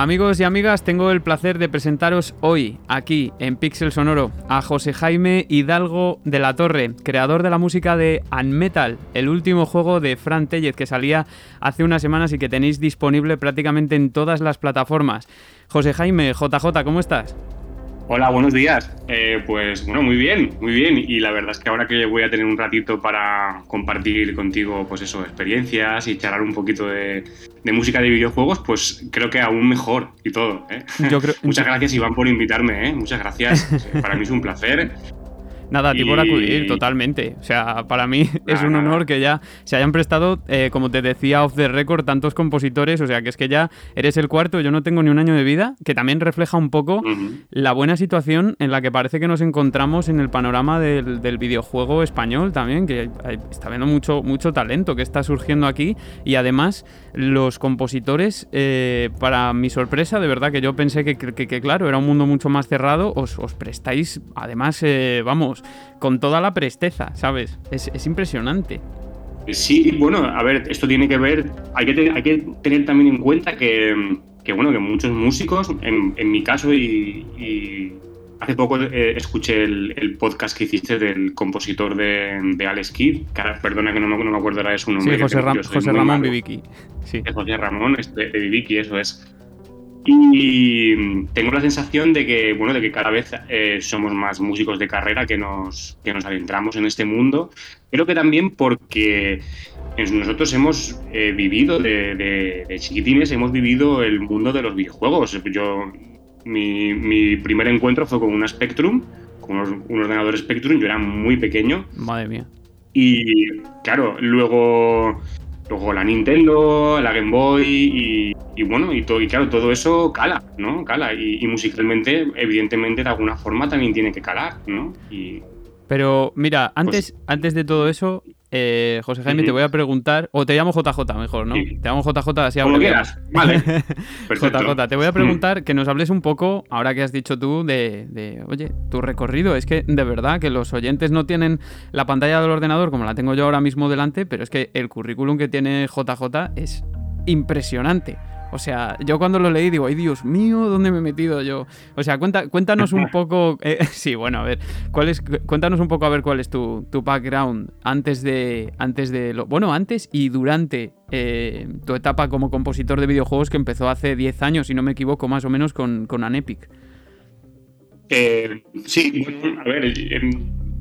Amigos 0.00 0.40
y 0.40 0.44
amigas, 0.44 0.82
tengo 0.82 1.10
el 1.10 1.20
placer 1.20 1.58
de 1.58 1.68
presentaros 1.68 2.34
hoy, 2.40 2.78
aquí 2.88 3.34
en 3.38 3.56
Pixel 3.56 3.92
Sonoro, 3.92 4.30
a 4.48 4.62
José 4.62 4.94
Jaime 4.94 5.44
Hidalgo 5.50 6.20
de 6.24 6.38
la 6.38 6.56
Torre, 6.56 6.94
creador 7.04 7.42
de 7.42 7.50
la 7.50 7.58
música 7.58 7.98
de 7.98 8.22
Unmetal, 8.32 8.96
el 9.12 9.28
último 9.28 9.66
juego 9.66 10.00
de 10.00 10.16
Fran 10.16 10.46
Tellez 10.46 10.74
que 10.74 10.86
salía 10.86 11.26
hace 11.60 11.84
unas 11.84 12.00
semanas 12.00 12.32
y 12.32 12.38
que 12.38 12.48
tenéis 12.48 12.80
disponible 12.80 13.36
prácticamente 13.36 13.94
en 13.94 14.10
todas 14.10 14.40
las 14.40 14.56
plataformas. 14.56 15.28
José 15.68 15.92
Jaime, 15.92 16.32
JJ, 16.32 16.82
¿cómo 16.82 16.98
estás? 17.00 17.36
Hola, 18.12 18.28
buenos 18.28 18.52
días. 18.52 18.90
Eh, 19.06 19.40
pues 19.46 19.86
bueno, 19.86 20.02
muy 20.02 20.16
bien, 20.16 20.56
muy 20.60 20.72
bien. 20.72 20.98
Y 20.98 21.20
la 21.20 21.30
verdad 21.30 21.52
es 21.52 21.60
que 21.60 21.68
ahora 21.70 21.86
que 21.86 22.06
voy 22.06 22.24
a 22.24 22.28
tener 22.28 22.44
un 22.44 22.58
ratito 22.58 23.00
para 23.00 23.62
compartir 23.68 24.34
contigo, 24.34 24.84
pues 24.88 25.02
eso, 25.02 25.22
experiencias 25.22 26.08
y 26.08 26.18
charlar 26.18 26.42
un 26.42 26.52
poquito 26.52 26.88
de, 26.88 27.22
música 27.72 28.00
de 28.00 28.10
videojuegos, 28.10 28.58
pues 28.66 29.06
creo 29.12 29.30
que 29.30 29.40
aún 29.40 29.68
mejor 29.68 30.08
y 30.24 30.32
todo. 30.32 30.66
¿eh? 30.70 30.84
Muchas 31.42 31.64
gracias, 31.64 31.94
Iván, 31.94 32.16
por 32.16 32.26
invitarme. 32.26 32.88
¿eh? 32.88 32.92
Muchas 32.92 33.20
gracias. 33.20 33.72
para 34.02 34.16
mí 34.16 34.24
es 34.24 34.30
un 34.30 34.40
placer. 34.40 34.90
Nada, 35.70 35.90
a 35.90 35.92
ti 35.92 36.04
por 36.04 36.18
acudir, 36.18 36.66
totalmente. 36.66 37.36
O 37.40 37.42
sea, 37.42 37.84
para 37.86 38.06
mí 38.06 38.28
es 38.46 38.62
un 38.62 38.74
honor 38.74 39.06
que 39.06 39.20
ya 39.20 39.40
se 39.64 39.76
hayan 39.76 39.92
prestado, 39.92 40.40
eh, 40.48 40.70
como 40.72 40.90
te 40.90 41.02
decía 41.02 41.44
off 41.44 41.54
the 41.54 41.68
record, 41.68 42.04
tantos 42.04 42.34
compositores. 42.34 43.00
O 43.00 43.06
sea, 43.06 43.22
que 43.22 43.28
es 43.28 43.36
que 43.36 43.48
ya 43.48 43.70
eres 43.94 44.16
el 44.16 44.28
cuarto, 44.28 44.60
yo 44.60 44.70
no 44.70 44.82
tengo 44.82 45.02
ni 45.02 45.10
un 45.10 45.18
año 45.18 45.34
de 45.34 45.44
vida, 45.44 45.76
que 45.84 45.94
también 45.94 46.20
refleja 46.20 46.56
un 46.56 46.70
poco 46.70 47.02
la 47.50 47.72
buena 47.72 47.96
situación 47.96 48.56
en 48.58 48.70
la 48.70 48.80
que 48.80 48.90
parece 48.90 49.20
que 49.20 49.28
nos 49.28 49.40
encontramos 49.40 50.08
en 50.08 50.20
el 50.20 50.30
panorama 50.30 50.80
del, 50.80 51.38
videojuego 51.40 52.02
español 52.02 52.52
también, 52.52 52.86
que 52.86 53.08
está 53.50 53.68
viendo 53.68 53.86
mucho, 53.86 54.22
mucho 54.22 54.52
talento 54.52 54.96
que 54.96 55.02
está 55.02 55.22
surgiendo 55.22 55.66
aquí. 55.66 55.96
Y 56.24 56.34
además, 56.34 56.84
los 57.14 57.58
compositores, 57.58 58.48
eh, 58.52 59.10
para 59.18 59.52
mi 59.52 59.70
sorpresa, 59.70 60.20
de 60.20 60.26
verdad 60.26 60.52
que 60.52 60.60
yo 60.60 60.74
pensé 60.74 61.04
que, 61.04 61.60
claro, 61.60 61.88
era 61.88 61.98
un 61.98 62.06
mundo 62.06 62.26
mucho 62.26 62.48
más 62.48 62.68
cerrado, 62.68 63.12
os, 63.14 63.38
prestáis, 63.54 64.20
además, 64.34 64.82
eh, 64.82 65.22
vamos, 65.24 65.59
con 65.98 66.20
toda 66.20 66.40
la 66.40 66.54
presteza, 66.54 67.14
¿sabes? 67.14 67.58
Es, 67.70 68.06
impresionante. 68.06 68.80
Sí, 69.48 69.96
bueno, 69.98 70.24
a 70.24 70.42
ver, 70.42 70.64
esto 70.68 70.86
tiene 70.86 71.08
que 71.08 71.18
ver, 71.18 71.50
hay 71.74 71.86
que, 71.86 72.10
hay 72.10 72.22
que 72.22 72.46
tener 72.62 72.84
también 72.84 73.14
en 73.14 73.18
cuenta 73.20 73.56
que, 73.56 73.94
bueno, 74.54 74.70
que 74.72 74.78
muchos 74.78 75.10
músicos, 75.10 75.70
en, 75.82 76.30
mi 76.30 76.42
caso 76.42 76.72
y, 76.72 77.94
hace 78.40 78.54
poco 78.54 78.80
eh, 78.80 79.14
escuché 79.16 79.64
el, 79.64 80.16
podcast 80.18 80.56
que 80.56 80.64
hiciste 80.64 80.98
del 80.98 81.34
compositor 81.34 81.94
de, 81.96 82.40
de 82.56 82.66
Alex 82.66 82.92
Kidd, 82.92 83.22
perdona 83.62 83.92
que 83.92 84.00
no, 84.00 84.08
me 84.08 84.36
acuerdo 84.36 84.60
ahora 84.60 84.72
de 84.72 84.78
su 84.78 84.92
nombre. 84.92 85.16
Sí, 85.16 85.22
José, 85.22 85.92
Ramón 85.92 86.22
Viviki. 86.22 86.62
Sí. 87.04 87.22
José 87.32 87.56
Ramón 87.56 87.96
de, 88.14 88.30
de 88.30 88.38
Viviki, 88.38 88.78
eso 88.78 88.98
es. 88.98 89.26
Y 90.04 91.26
tengo 91.34 91.52
la 91.52 91.60
sensación 91.60 92.12
de 92.12 92.26
que, 92.26 92.54
bueno, 92.54 92.72
de 92.72 92.80
que 92.80 92.90
cada 92.90 93.10
vez 93.10 93.32
eh, 93.48 93.78
somos 93.80 94.12
más 94.14 94.40
músicos 94.40 94.78
de 94.78 94.88
carrera 94.88 95.26
que 95.26 95.36
nos, 95.36 95.98
que 96.02 96.14
nos 96.14 96.24
adentramos 96.24 96.76
en 96.76 96.86
este 96.86 97.04
mundo. 97.04 97.50
Creo 97.90 98.06
que 98.06 98.14
también 98.14 98.50
porque 98.50 99.42
nosotros 100.10 100.52
hemos 100.54 100.98
eh, 101.12 101.32
vivido 101.32 101.78
de, 101.78 102.64
chiquitines, 102.78 103.30
hemos 103.32 103.52
vivido 103.52 104.02
el 104.02 104.20
mundo 104.20 104.52
de 104.52 104.62
los 104.62 104.74
videojuegos. 104.74 105.38
Yo, 105.52 105.92
mi, 106.44 106.94
mi 106.94 107.36
primer 107.36 107.68
encuentro 107.68 108.06
fue 108.06 108.18
con 108.20 108.32
una 108.32 108.48
Spectrum, 108.48 109.02
con 109.40 109.84
un 109.88 110.00
ordenador 110.00 110.36
Spectrum, 110.38 110.80
yo 110.80 110.86
era 110.86 110.98
muy 110.98 111.36
pequeño. 111.36 111.84
Madre 111.96 112.28
mía. 112.28 112.46
Y 112.92 113.60
claro, 113.84 114.16
luego 114.20 115.20
luego 115.70 115.92
la 115.92 116.02
Nintendo, 116.02 117.00
la 117.00 117.12
Game 117.12 117.30
Boy 117.30 118.34
y, 118.56 118.62
bueno, 118.64 118.92
y, 118.92 119.02
todo, 119.02 119.20
y 119.20 119.28
claro, 119.28 119.48
todo 119.48 119.70
eso 119.70 120.12
cala, 120.12 120.42
¿no? 120.58 120.84
Cala. 120.84 121.14
Y, 121.14 121.46
musicalmente, 121.46 122.26
evidentemente, 122.34 123.04
de 123.04 123.08
alguna 123.08 123.36
forma 123.36 123.68
también 123.68 123.92
tiene 123.92 124.12
que 124.12 124.20
calar, 124.20 124.58
¿no? 124.66 124.92
Y, 125.10 125.42
Pero 125.86 126.32
mira, 126.34 126.72
antes, 126.74 127.12
pues 127.12 127.24
antes 127.28 127.54
de 127.54 127.64
todo 127.64 127.88
eso, 127.88 128.24
eh, 128.52 129.00
José 129.04 129.22
Jaime, 129.22 129.44
te 129.44 129.52
voy 129.52 129.62
a 129.62 129.68
preguntar, 129.68 130.28
o 130.32 130.44
te 130.44 130.54
llamo 130.54 130.72
JJ 130.72 131.14
mejor, 131.16 131.46
¿no? 131.46 131.54
Te 131.54 131.88
llamo 131.88 132.02
JJ 132.02 132.38
así 132.40 132.60
Como 132.60 132.78
quieras, 132.78 133.18
vale. 133.32 133.58
JJ, 134.28 134.88
te 134.88 134.96
voy 134.96 135.06
a 135.06 135.12
preguntar 135.12 135.62
que 135.62 135.74
nos 135.74 135.86
hables 135.86 136.10
un 136.10 136.20
poco, 136.20 136.64
ahora 136.68 136.94
que 136.94 137.02
has 137.02 137.12
dicho 137.12 137.38
tú, 137.38 137.64
de, 137.64 138.42
oye, 138.48 138.72
tu 138.90 139.00
recorrido. 139.00 139.54
Es 139.54 139.66
que 139.66 139.84
de 139.86 140.04
verdad 140.04 140.40
que 140.40 140.50
los 140.50 140.72
oyentes 140.72 141.10
no 141.10 141.26
tienen 141.26 141.60
la 141.92 142.06
pantalla 142.06 142.40
del 142.40 142.50
ordenador 142.50 142.90
como 142.90 143.04
la 143.04 143.14
tengo 143.14 143.34
yo 143.34 143.44
ahora 143.44 143.60
mismo 143.60 143.88
delante, 143.88 144.26
pero 144.26 144.42
es 144.42 144.50
que 144.50 144.70
el 144.74 144.88
currículum 144.88 145.38
que 145.38 145.48
tiene 145.48 145.86
JJ 145.86 146.52
es 146.56 146.84
impresionante. 147.26 148.18
O 148.52 148.58
sea, 148.58 148.96
yo 149.04 149.18
cuando 149.18 149.38
lo 149.38 149.50
leí 149.50 149.70
digo, 149.70 149.86
ay 149.86 149.94
Dios 149.94 150.24
mío, 150.24 150.68
¿dónde 150.68 150.90
me 150.90 150.98
he 150.98 151.02
metido 151.02 151.42
yo? 151.42 151.66
O 151.96 152.02
sea, 152.02 152.18
cuenta, 152.18 152.48
cuéntanos 152.48 152.92
un 152.92 153.08
poco, 153.12 153.58
eh, 153.62 153.78
sí, 153.90 154.14
bueno, 154.14 154.40
a 154.40 154.44
ver, 154.44 154.58
¿cuál 154.90 155.08
es, 155.08 155.22
cuéntanos 155.46 155.80
un 155.80 155.88
poco 155.88 156.06
a 156.06 156.08
ver 156.08 156.22
cuál 156.22 156.40
es 156.40 156.48
tu, 156.48 156.86
tu 156.90 157.02
background 157.02 157.70
antes 157.82 158.22
de, 158.22 158.72
antes 158.78 159.10
de 159.10 159.34
lo, 159.34 159.46
bueno, 159.46 159.72
antes 159.72 160.08
y 160.12 160.28
durante 160.28 160.92
eh, 161.10 161.68
tu 161.84 161.94
etapa 161.94 162.28
como 162.28 162.50
compositor 162.50 163.00
de 163.00 163.06
videojuegos 163.06 163.50
que 163.50 163.56
empezó 163.56 163.88
hace 163.88 164.16
10 164.16 164.42
años, 164.42 164.66
si 164.66 164.74
no 164.74 164.82
me 164.82 164.92
equivoco, 164.92 165.28
más 165.28 165.44
o 165.44 165.50
menos 165.50 165.72
con, 165.72 166.06
con 166.06 166.24
Anepic. 166.24 166.68
Eh, 168.08 168.64
sí, 168.86 169.24
bueno, 169.24 169.60
a 169.60 169.64
ver, 169.64 169.92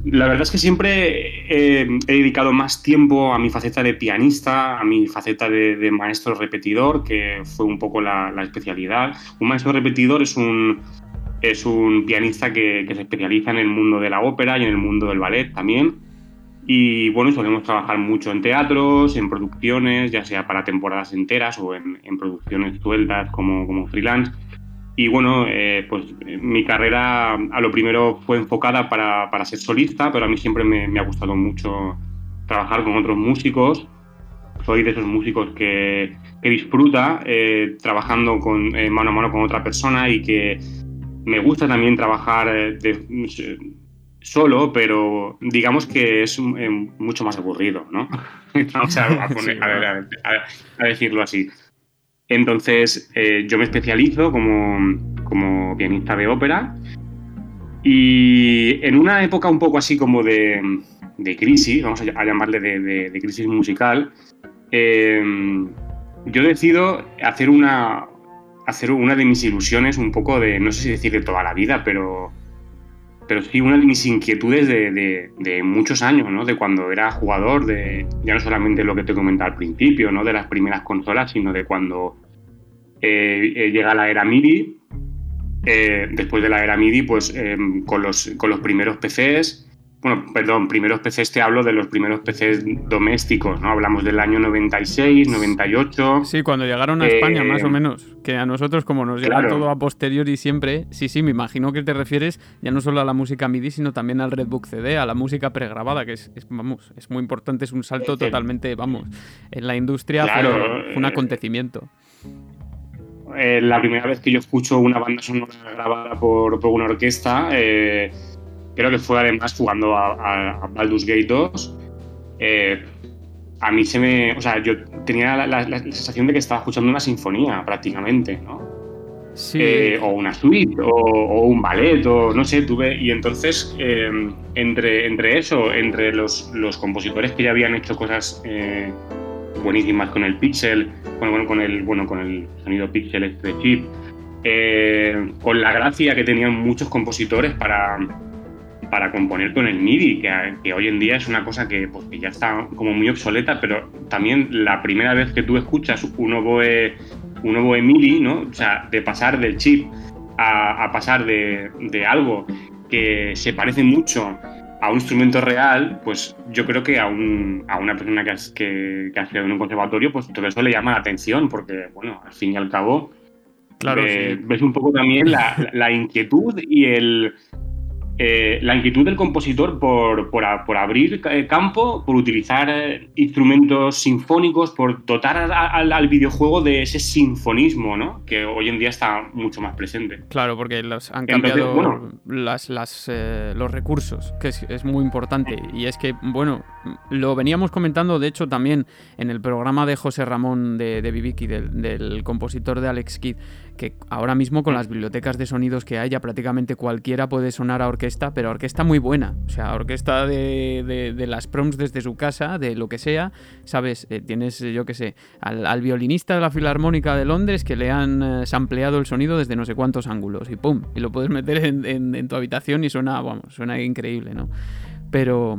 la 0.06 0.28
verdad 0.28 0.44
es 0.44 0.52
que 0.52 0.58
siempre 0.58 1.46
he 1.50 1.86
dedicado 2.06 2.54
más 2.54 2.82
tiempo 2.82 3.34
a 3.34 3.40
mi 3.40 3.50
faceta 3.50 3.84
de 3.84 3.94
pianista, 3.94 4.80
a 4.80 4.84
mi 4.84 5.08
faceta 5.08 5.50
de, 5.50 5.92
maestro 5.92 6.36
repetidor, 6.36 7.04
que 7.04 7.42
fue 7.44 7.66
un 7.66 7.78
poco 7.78 8.00
la, 8.00 8.34
especialidad. 8.42 9.16
Un 9.40 9.50
maestro 9.50 9.74
repetidor 9.74 10.22
es 10.22 10.38
un, 10.38 10.80
es 11.42 11.66
un 11.66 12.06
pianista 12.06 12.54
que, 12.54 12.86
se 12.88 13.02
especializa 13.02 13.52
en 13.52 13.58
el 13.58 13.68
mundo 13.68 14.00
de 14.00 14.10
la 14.10 14.22
ópera 14.22 14.58
y 14.58 14.64
en 14.64 14.70
el 14.70 14.78
mundo 14.78 15.08
del 15.08 15.20
ballet 15.20 15.54
también. 15.54 15.96
Y 16.66 17.10
bueno, 17.10 17.32
solemos 17.34 17.64
trabajar 17.64 17.98
mucho 17.98 18.32
en 18.32 18.42
teatros, 18.42 19.18
en 19.18 19.30
producciones, 19.30 20.12
ya 20.12 20.24
sea 20.24 20.48
para 20.48 20.64
temporadas 20.64 21.14
enteras 21.14 21.58
o 21.60 21.76
en, 21.76 22.00
producciones 22.18 22.80
sueltas 22.82 23.32
como, 23.32 23.68
como 23.68 23.88
freelance. 23.88 24.32
Y 25.00 25.08
bueno, 25.08 25.46
eh, 25.48 25.86
pues 25.88 26.04
mi 26.42 26.66
carrera 26.66 27.36
a 27.36 27.62
lo 27.62 27.72
primero 27.72 28.20
fue 28.26 28.36
enfocada 28.36 28.90
para, 28.90 29.32
para 29.32 29.46
ser 29.46 29.58
solista, 29.58 30.12
pero 30.12 30.26
a 30.26 30.28
mí 30.28 30.36
siempre 30.36 30.66
me, 30.66 30.90
me, 30.90 31.00
ha 31.00 31.04
gustado 31.04 31.38
mucho 31.38 31.98
trabajar 32.48 32.84
con 32.84 32.98
otros 32.98 33.16
músicos. 33.16 33.88
Soy 34.66 34.84
de 34.84 34.90
esos 34.90 35.06
músicos 35.06 35.52
que, 35.56 36.18
que 36.44 36.50
disfruta 36.50 37.22
eh, 37.26 37.78
trabajando 37.82 38.40
con, 38.40 38.76
eh, 38.76 38.90
mano 38.90 39.12
a 39.12 39.14
mano 39.14 39.32
con 39.32 39.44
otra 39.44 39.64
persona 39.64 40.10
y 40.10 40.22
que 40.22 40.60
me 41.24 41.40
gusta 41.40 41.66
también 41.66 41.96
trabajar 41.96 42.54
solo, 44.20 44.74
pero 44.74 45.38
digamos 45.40 45.86
que 45.86 46.24
es 46.24 46.38
mucho 46.40 47.24
más 47.24 47.38
aburrido, 47.38 47.88
¿no? 47.90 48.10
Vamos 48.74 48.98
a, 48.98 49.06
a, 49.06 49.30
a 50.78 50.84
decirlo 50.86 51.22
así. 51.22 51.48
Entonces, 52.30 53.10
eh, 53.16 53.46
yo 53.48 53.58
me 53.58 53.64
especializo 53.64 54.32
como, 54.32 55.76
pianista 55.78 56.16
de 56.16 56.28
ópera. 56.28 56.76
Y 57.84 58.80
en 58.86 58.98
una 58.98 59.24
época 59.24 59.50
un 59.50 59.60
poco 59.60 59.78
así 59.78 59.98
como 59.98 60.22
de, 60.22 60.62
crisis, 61.38 61.84
vamos 61.84 62.02
a 62.02 62.26
llamarle 62.26 62.60
de, 62.60 63.20
crisis 63.20 63.48
musical, 63.48 64.12
eh, 64.72 65.22
yo 66.26 66.44
decido 66.44 67.06
hacer 67.24 67.50
una, 67.50 68.06
hacer 68.68 68.92
una 68.92 69.16
de 69.16 69.26
mis 69.26 69.44
ilusiones 69.44 69.98
un 69.98 70.12
poco 70.12 70.40
de, 70.40 70.60
no 70.60 70.72
sé 70.72 70.84
si 70.84 70.90
decir 70.90 71.12
de 71.12 71.22
toda 71.22 71.42
la 71.44 71.54
vida, 71.54 71.84
pero, 71.84 72.32
pero 73.30 73.44
sí 73.44 73.62
una 73.62 73.78
de 73.78 73.86
mis 73.86 74.08
inquietudes 74.08 74.68
de, 74.68 75.62
muchos 75.64 76.02
años, 76.02 76.32
¿no? 76.32 76.46
De 76.46 76.56
cuando 76.56 76.92
era 76.92 77.12
jugador, 77.12 77.68
de 77.68 78.08
ya 78.24 78.34
no 78.34 78.40
solamente 78.40 78.84
lo 78.84 78.96
que 78.96 79.04
te 79.04 79.14
comentaba 79.14 79.52
al 79.52 79.56
principio, 79.56 80.12
¿no? 80.12 80.24
De 80.24 80.34
las 80.34 80.48
primeras 80.48 80.82
consolas, 80.82 81.32
sino 81.32 81.54
de 81.54 81.64
cuando 81.64 82.18
eh, 83.04 83.54
eh, 83.56 83.70
llega 83.70 83.94
la 83.94 84.10
era 84.10 84.26
MIDI. 84.26 84.80
Eh, 85.64 86.08
después 86.12 86.42
de 86.42 86.50
la 86.50 86.64
era 86.64 86.76
MIDI, 86.76 87.04
pues 87.04 87.32
em, 87.36 87.86
con, 87.86 88.02
los, 88.02 88.34
con 88.36 88.50
los 88.50 88.62
primeros 88.62 88.98
PCs, 88.98 89.69
bueno, 90.02 90.26
perdón, 90.34 90.70
primeros 90.70 91.02
PCs 91.02 91.34
te 91.34 91.42
hablo 91.42 91.62
de 91.62 91.74
los 91.74 91.88
primeros 91.88 92.22
PCs 92.22 92.64
domésticos, 92.88 93.60
¿no? 93.60 93.70
Hablamos 93.72 94.06
del 94.06 94.20
año 94.20 94.40
96, 94.40 95.28
98. 95.28 96.22
Sí, 96.24 96.42
cuando 96.42 96.66
llegaron 96.66 97.02
a 97.02 97.08
España, 97.08 97.44
más 97.44 97.64
o 97.64 97.68
eh, 97.68 97.70
menos. 97.70 98.08
Que 98.24 98.38
a 98.38 98.46
nosotros, 98.46 98.86
como 98.86 99.06
nos 99.06 99.22
llega 99.22 99.46
todo 99.50 99.70
a 99.70 99.78
posteriori 99.78 100.38
siempre, 100.38 100.86
sí, 100.92 101.10
sí, 101.10 101.22
me 101.22 101.32
imagino 101.32 101.74
que 101.74 101.84
te 101.84 101.94
refieres 101.94 102.40
ya 102.62 102.72
no 102.72 102.80
solo 102.80 103.02
a 103.02 103.06
la 103.06 103.12
música 103.12 103.50
MIDI, 103.50 103.72
sino 103.72 103.92
también 103.92 104.22
al 104.22 104.32
Redbook 104.32 104.68
CD, 104.68 104.98
a 104.98 105.06
la 105.06 105.16
música 105.16 105.52
pregrabada, 105.52 106.06
que 106.06 106.14
es, 106.14 106.32
vamos, 106.50 106.94
es 106.96 107.10
muy 107.10 107.20
importante, 107.20 107.66
es 107.66 107.74
un 107.74 107.84
salto 107.84 108.16
totalmente, 108.16 108.76
vamos, 108.76 109.04
en 109.52 109.68
la 109.68 109.76
industria 109.76 110.28
fue, 110.28 110.96
un 110.96 111.04
eh, 111.04 111.08
acontecimicdo. 111.08 111.90
Eh, 113.36 113.60
la 113.62 113.80
primera 113.80 114.08
vez 114.08 114.22
que 114.22 114.32
yo 114.32 114.40
escucho 114.40 114.80
una 114.80 114.98
banda 114.98 115.22
sonora 115.22 115.54
grabada 115.74 116.16
por, 116.16 116.60
por 116.60 116.72
una 116.72 116.86
orquesta, 116.86 117.50
eh, 117.52 118.12
creo 118.80 118.92
que 118.92 118.98
fue 118.98 119.20
además 119.20 119.54
jugando 119.54 119.94
a, 119.94 120.70
Baldur's 120.74 121.06
Gate 121.06 121.26
2. 121.26 121.78
Eh, 122.40 122.82
a 123.60 123.72
mí 123.72 123.84
se 123.84 124.00
me. 124.00 124.32
O 124.38 124.42
sea, 124.42 124.64
yo 124.64 124.86
tenía 125.06 125.46
la, 125.46 125.66
sensación 125.80 126.28
de 126.28 126.34
que 126.34 126.40
estaba 126.40 126.60
escuchando 126.60 126.90
una 126.90 127.02
sinfonía 127.02 127.62
prácticamente, 127.66 128.38
¿no? 128.38 128.62
Sí. 129.34 129.60
Eh, 129.62 130.00
o 130.02 130.12
una 130.12 130.34
suite, 130.34 130.82
o, 130.82 131.42
un 131.42 131.62
ballet, 131.62 132.06
o 132.06 132.34
no 132.34 132.46
sé, 132.46 132.62
tuve. 132.62 132.96
Y 132.96 133.12
entonces, 133.12 133.76
eh, 133.80 134.10
entre, 134.56 135.08
entre 135.08 135.38
eso, 135.38 135.74
entre 135.74 136.14
los, 136.14 136.50
los, 136.54 136.78
compositores 136.78 137.34
que 137.34 137.44
ya 137.44 137.52
habían 137.52 137.76
hecho 137.76 137.98
cosas 137.98 138.42
buenísimas 139.62 140.10
con 140.12 140.24
el 140.24 140.38
pixel, 140.38 140.90
bueno, 141.20 141.46
con 141.46 141.60
el, 141.60 141.84
bueno, 141.84 142.06
con 142.06 142.20
el 142.20 142.48
sonido 142.64 142.90
pixel 142.90 143.24
este 143.26 143.54
chip, 143.62 143.84
con 145.42 145.60
la 145.60 145.74
gracia 145.74 146.16
que 146.16 146.24
tenían 146.24 146.54
muchos 146.54 146.88
compositores 146.88 147.52
para 147.56 148.00
para 148.90 149.12
componer 149.12 149.54
con 149.54 149.68
el 149.68 149.80
MIDI, 149.80 150.22
que, 150.22 150.74
hoy 150.74 150.88
en 150.88 151.00
día 151.00 151.18
es 151.18 151.28
una 151.28 151.44
cosa 151.44 151.68
que, 151.68 151.88
pues, 151.88 152.06
ya 152.12 152.30
está 152.30 152.68
como 152.76 152.94
muy 152.94 153.10
obsoleta, 153.10 153.60
pero 153.60 153.90
también 154.10 154.48
la 154.52 154.82
primera 154.82 155.14
vez 155.14 155.32
que 155.32 155.44
tú 155.44 155.58
escuchas 155.58 156.04
un 156.18 156.34
oboe, 156.34 156.96
un 157.44 157.58
oboe 157.58 157.82
MIDI, 157.82 158.20
¿no? 158.20 158.42
O 158.50 158.54
sea, 158.54 158.88
de 158.92 159.02
pasar 159.02 159.40
del 159.40 159.58
chip 159.58 159.88
a, 160.38 160.90
pasar 160.92 161.26
de, 161.26 162.06
algo 162.08 162.48
que 162.90 163.34
se 163.36 163.54
parece 163.54 163.84
mucho 163.84 164.38
a 164.82 164.90
un 164.90 164.96
instrumento 164.96 165.42
real, 165.42 166.00
pues 166.04 166.36
yo 166.52 166.66
creo 166.66 166.82
que 166.82 166.98
a, 167.00 167.06
un, 167.06 167.66
a 167.68 167.78
una 167.78 167.96
persona 167.96 168.24
que, 168.24 168.32
has, 168.32 168.50
que, 168.52 169.12
ha 169.16 169.22
estudiado 169.22 169.46
en 169.46 169.52
un 169.52 169.60
conservatorio, 169.60 170.12
pues 170.12 170.32
todo 170.32 170.48
eso 170.48 170.62
le 170.62 170.72
llama 170.72 170.92
la 170.92 171.00
atención, 171.00 171.50
porque, 171.50 171.90
bueno, 171.94 172.22
al 172.26 172.32
fin 172.32 172.54
y 172.54 172.56
al 172.56 172.70
cabo, 172.70 173.12
claro, 173.78 174.04
ves 174.04 174.62
un 174.62 174.72
poco 174.72 174.92
también 174.94 175.30
la 175.30 175.92
inquietud 175.92 176.58
y 176.62 176.86
el, 176.86 177.34
eh, 178.22 178.60
la 178.62 178.76
inquietud 178.76 179.06
del 179.06 179.16
compositor 179.16 179.80
por, 179.80 180.30
por, 180.30 180.44
abrir 180.76 181.22
eh, 181.24 181.48
campo, 181.48 182.04
por 182.06 182.18
utilizar 182.18 182.70
eh, 182.70 183.10
instrumentos 183.16 183.96
sinfónicos, 184.02 184.72
por 184.72 185.06
dotar 185.06 185.38
al, 185.38 186.08
videojuego 186.10 186.60
de 186.62 186.82
ese 186.82 187.00
sinfonismo, 187.00 187.96
¿no? 187.96 188.26
Que 188.26 188.44
hoy 188.44 188.68
en 188.68 188.78
día 188.78 188.90
está 188.90 189.30
mucho 189.34 189.62
más 189.62 189.74
presente. 189.76 190.26
Claro, 190.28 190.58
porque 190.58 190.84
los, 190.84 191.12
han 191.12 191.28
cambiado 191.28 192.12
las, 192.26 192.70
los 192.70 193.72
recursos, 193.72 194.34
que 194.42 194.50
es, 194.50 194.84
muy 194.84 195.02
importante. 195.02 195.56
Y 195.74 195.86
es 195.86 195.98
que, 195.98 196.14
bueno, 196.22 196.66
lo 197.10 197.36
veníamos 197.36 197.72
comentando, 197.72 198.20
de 198.20 198.28
hecho, 198.28 198.48
también 198.48 198.86
en 199.18 199.30
el 199.30 199.42
programa 199.42 199.86
de 199.86 199.96
José 199.96 200.26
Ramón 200.26 200.78
de, 200.78 201.02
de 201.02 201.12
Viviki, 201.12 201.48
del, 201.48 202.24
compositor 202.24 202.82
de 202.82 202.88
Alex 202.88 203.20
Kidd 203.20 203.38
que 203.80 203.96
ahora 204.10 204.36
mismo 204.36 204.62
con 204.62 204.74
las 204.74 204.90
bibliotecas 204.90 205.38
de 205.38 205.46
sonidos 205.46 205.86
que 205.86 205.98
hay 205.98 206.10
ya 206.10 206.20
prácticamente 206.20 206.76
cualquiera 206.76 207.30
puede 207.30 207.54
sonar 207.54 207.82
a 207.82 207.88
orquesta, 207.88 208.34
pero 208.34 208.50
orquesta 208.50 208.84
muy 208.84 209.00
buena, 209.00 209.36
o 209.48 209.50
sea, 209.50 209.74
orquesta 209.74 210.28
de, 210.28 211.14
las 211.28 211.48
proms 211.48 211.78
desde 211.78 212.02
su 212.02 212.18
casa, 212.18 212.60
de 212.60 212.76
lo 212.76 212.90
que 212.90 212.98
sea, 212.98 213.32
¿sabes? 213.64 214.06
Eh, 214.10 214.20
tienes, 214.20 214.60
yo 214.60 214.86
qué 214.86 214.94
sé, 214.94 215.16
al, 215.40 215.82
violinista 215.82 216.36
de 216.36 216.42
la 216.42 216.52
Filarmónica 216.52 217.16
de 217.16 217.24
Londres 217.24 217.64
que 217.64 217.78
le 217.78 217.90
han 217.90 218.22
eh, 218.22 218.46
sampleado 218.46 218.98
el 219.00 219.06
sonido 219.06 219.38
desde 219.38 219.56
no 219.56 219.64
sé 219.64 219.76
cuántos 219.76 220.08
ángulos 220.08 220.50
y 220.50 220.58
¡pum! 220.58 220.82
Y 220.94 221.00
lo 221.00 221.10
puedes 221.10 221.30
meter 221.30 221.64
en, 221.66 221.86
en 222.16 222.28
tu 222.28 222.36
habitación 222.36 222.84
y 222.84 222.90
suena, 222.90 223.22
vamos, 223.22 223.54
suena 223.54 223.82
increíble, 223.82 224.34
¿no? 224.34 224.50
Pero... 225.10 225.58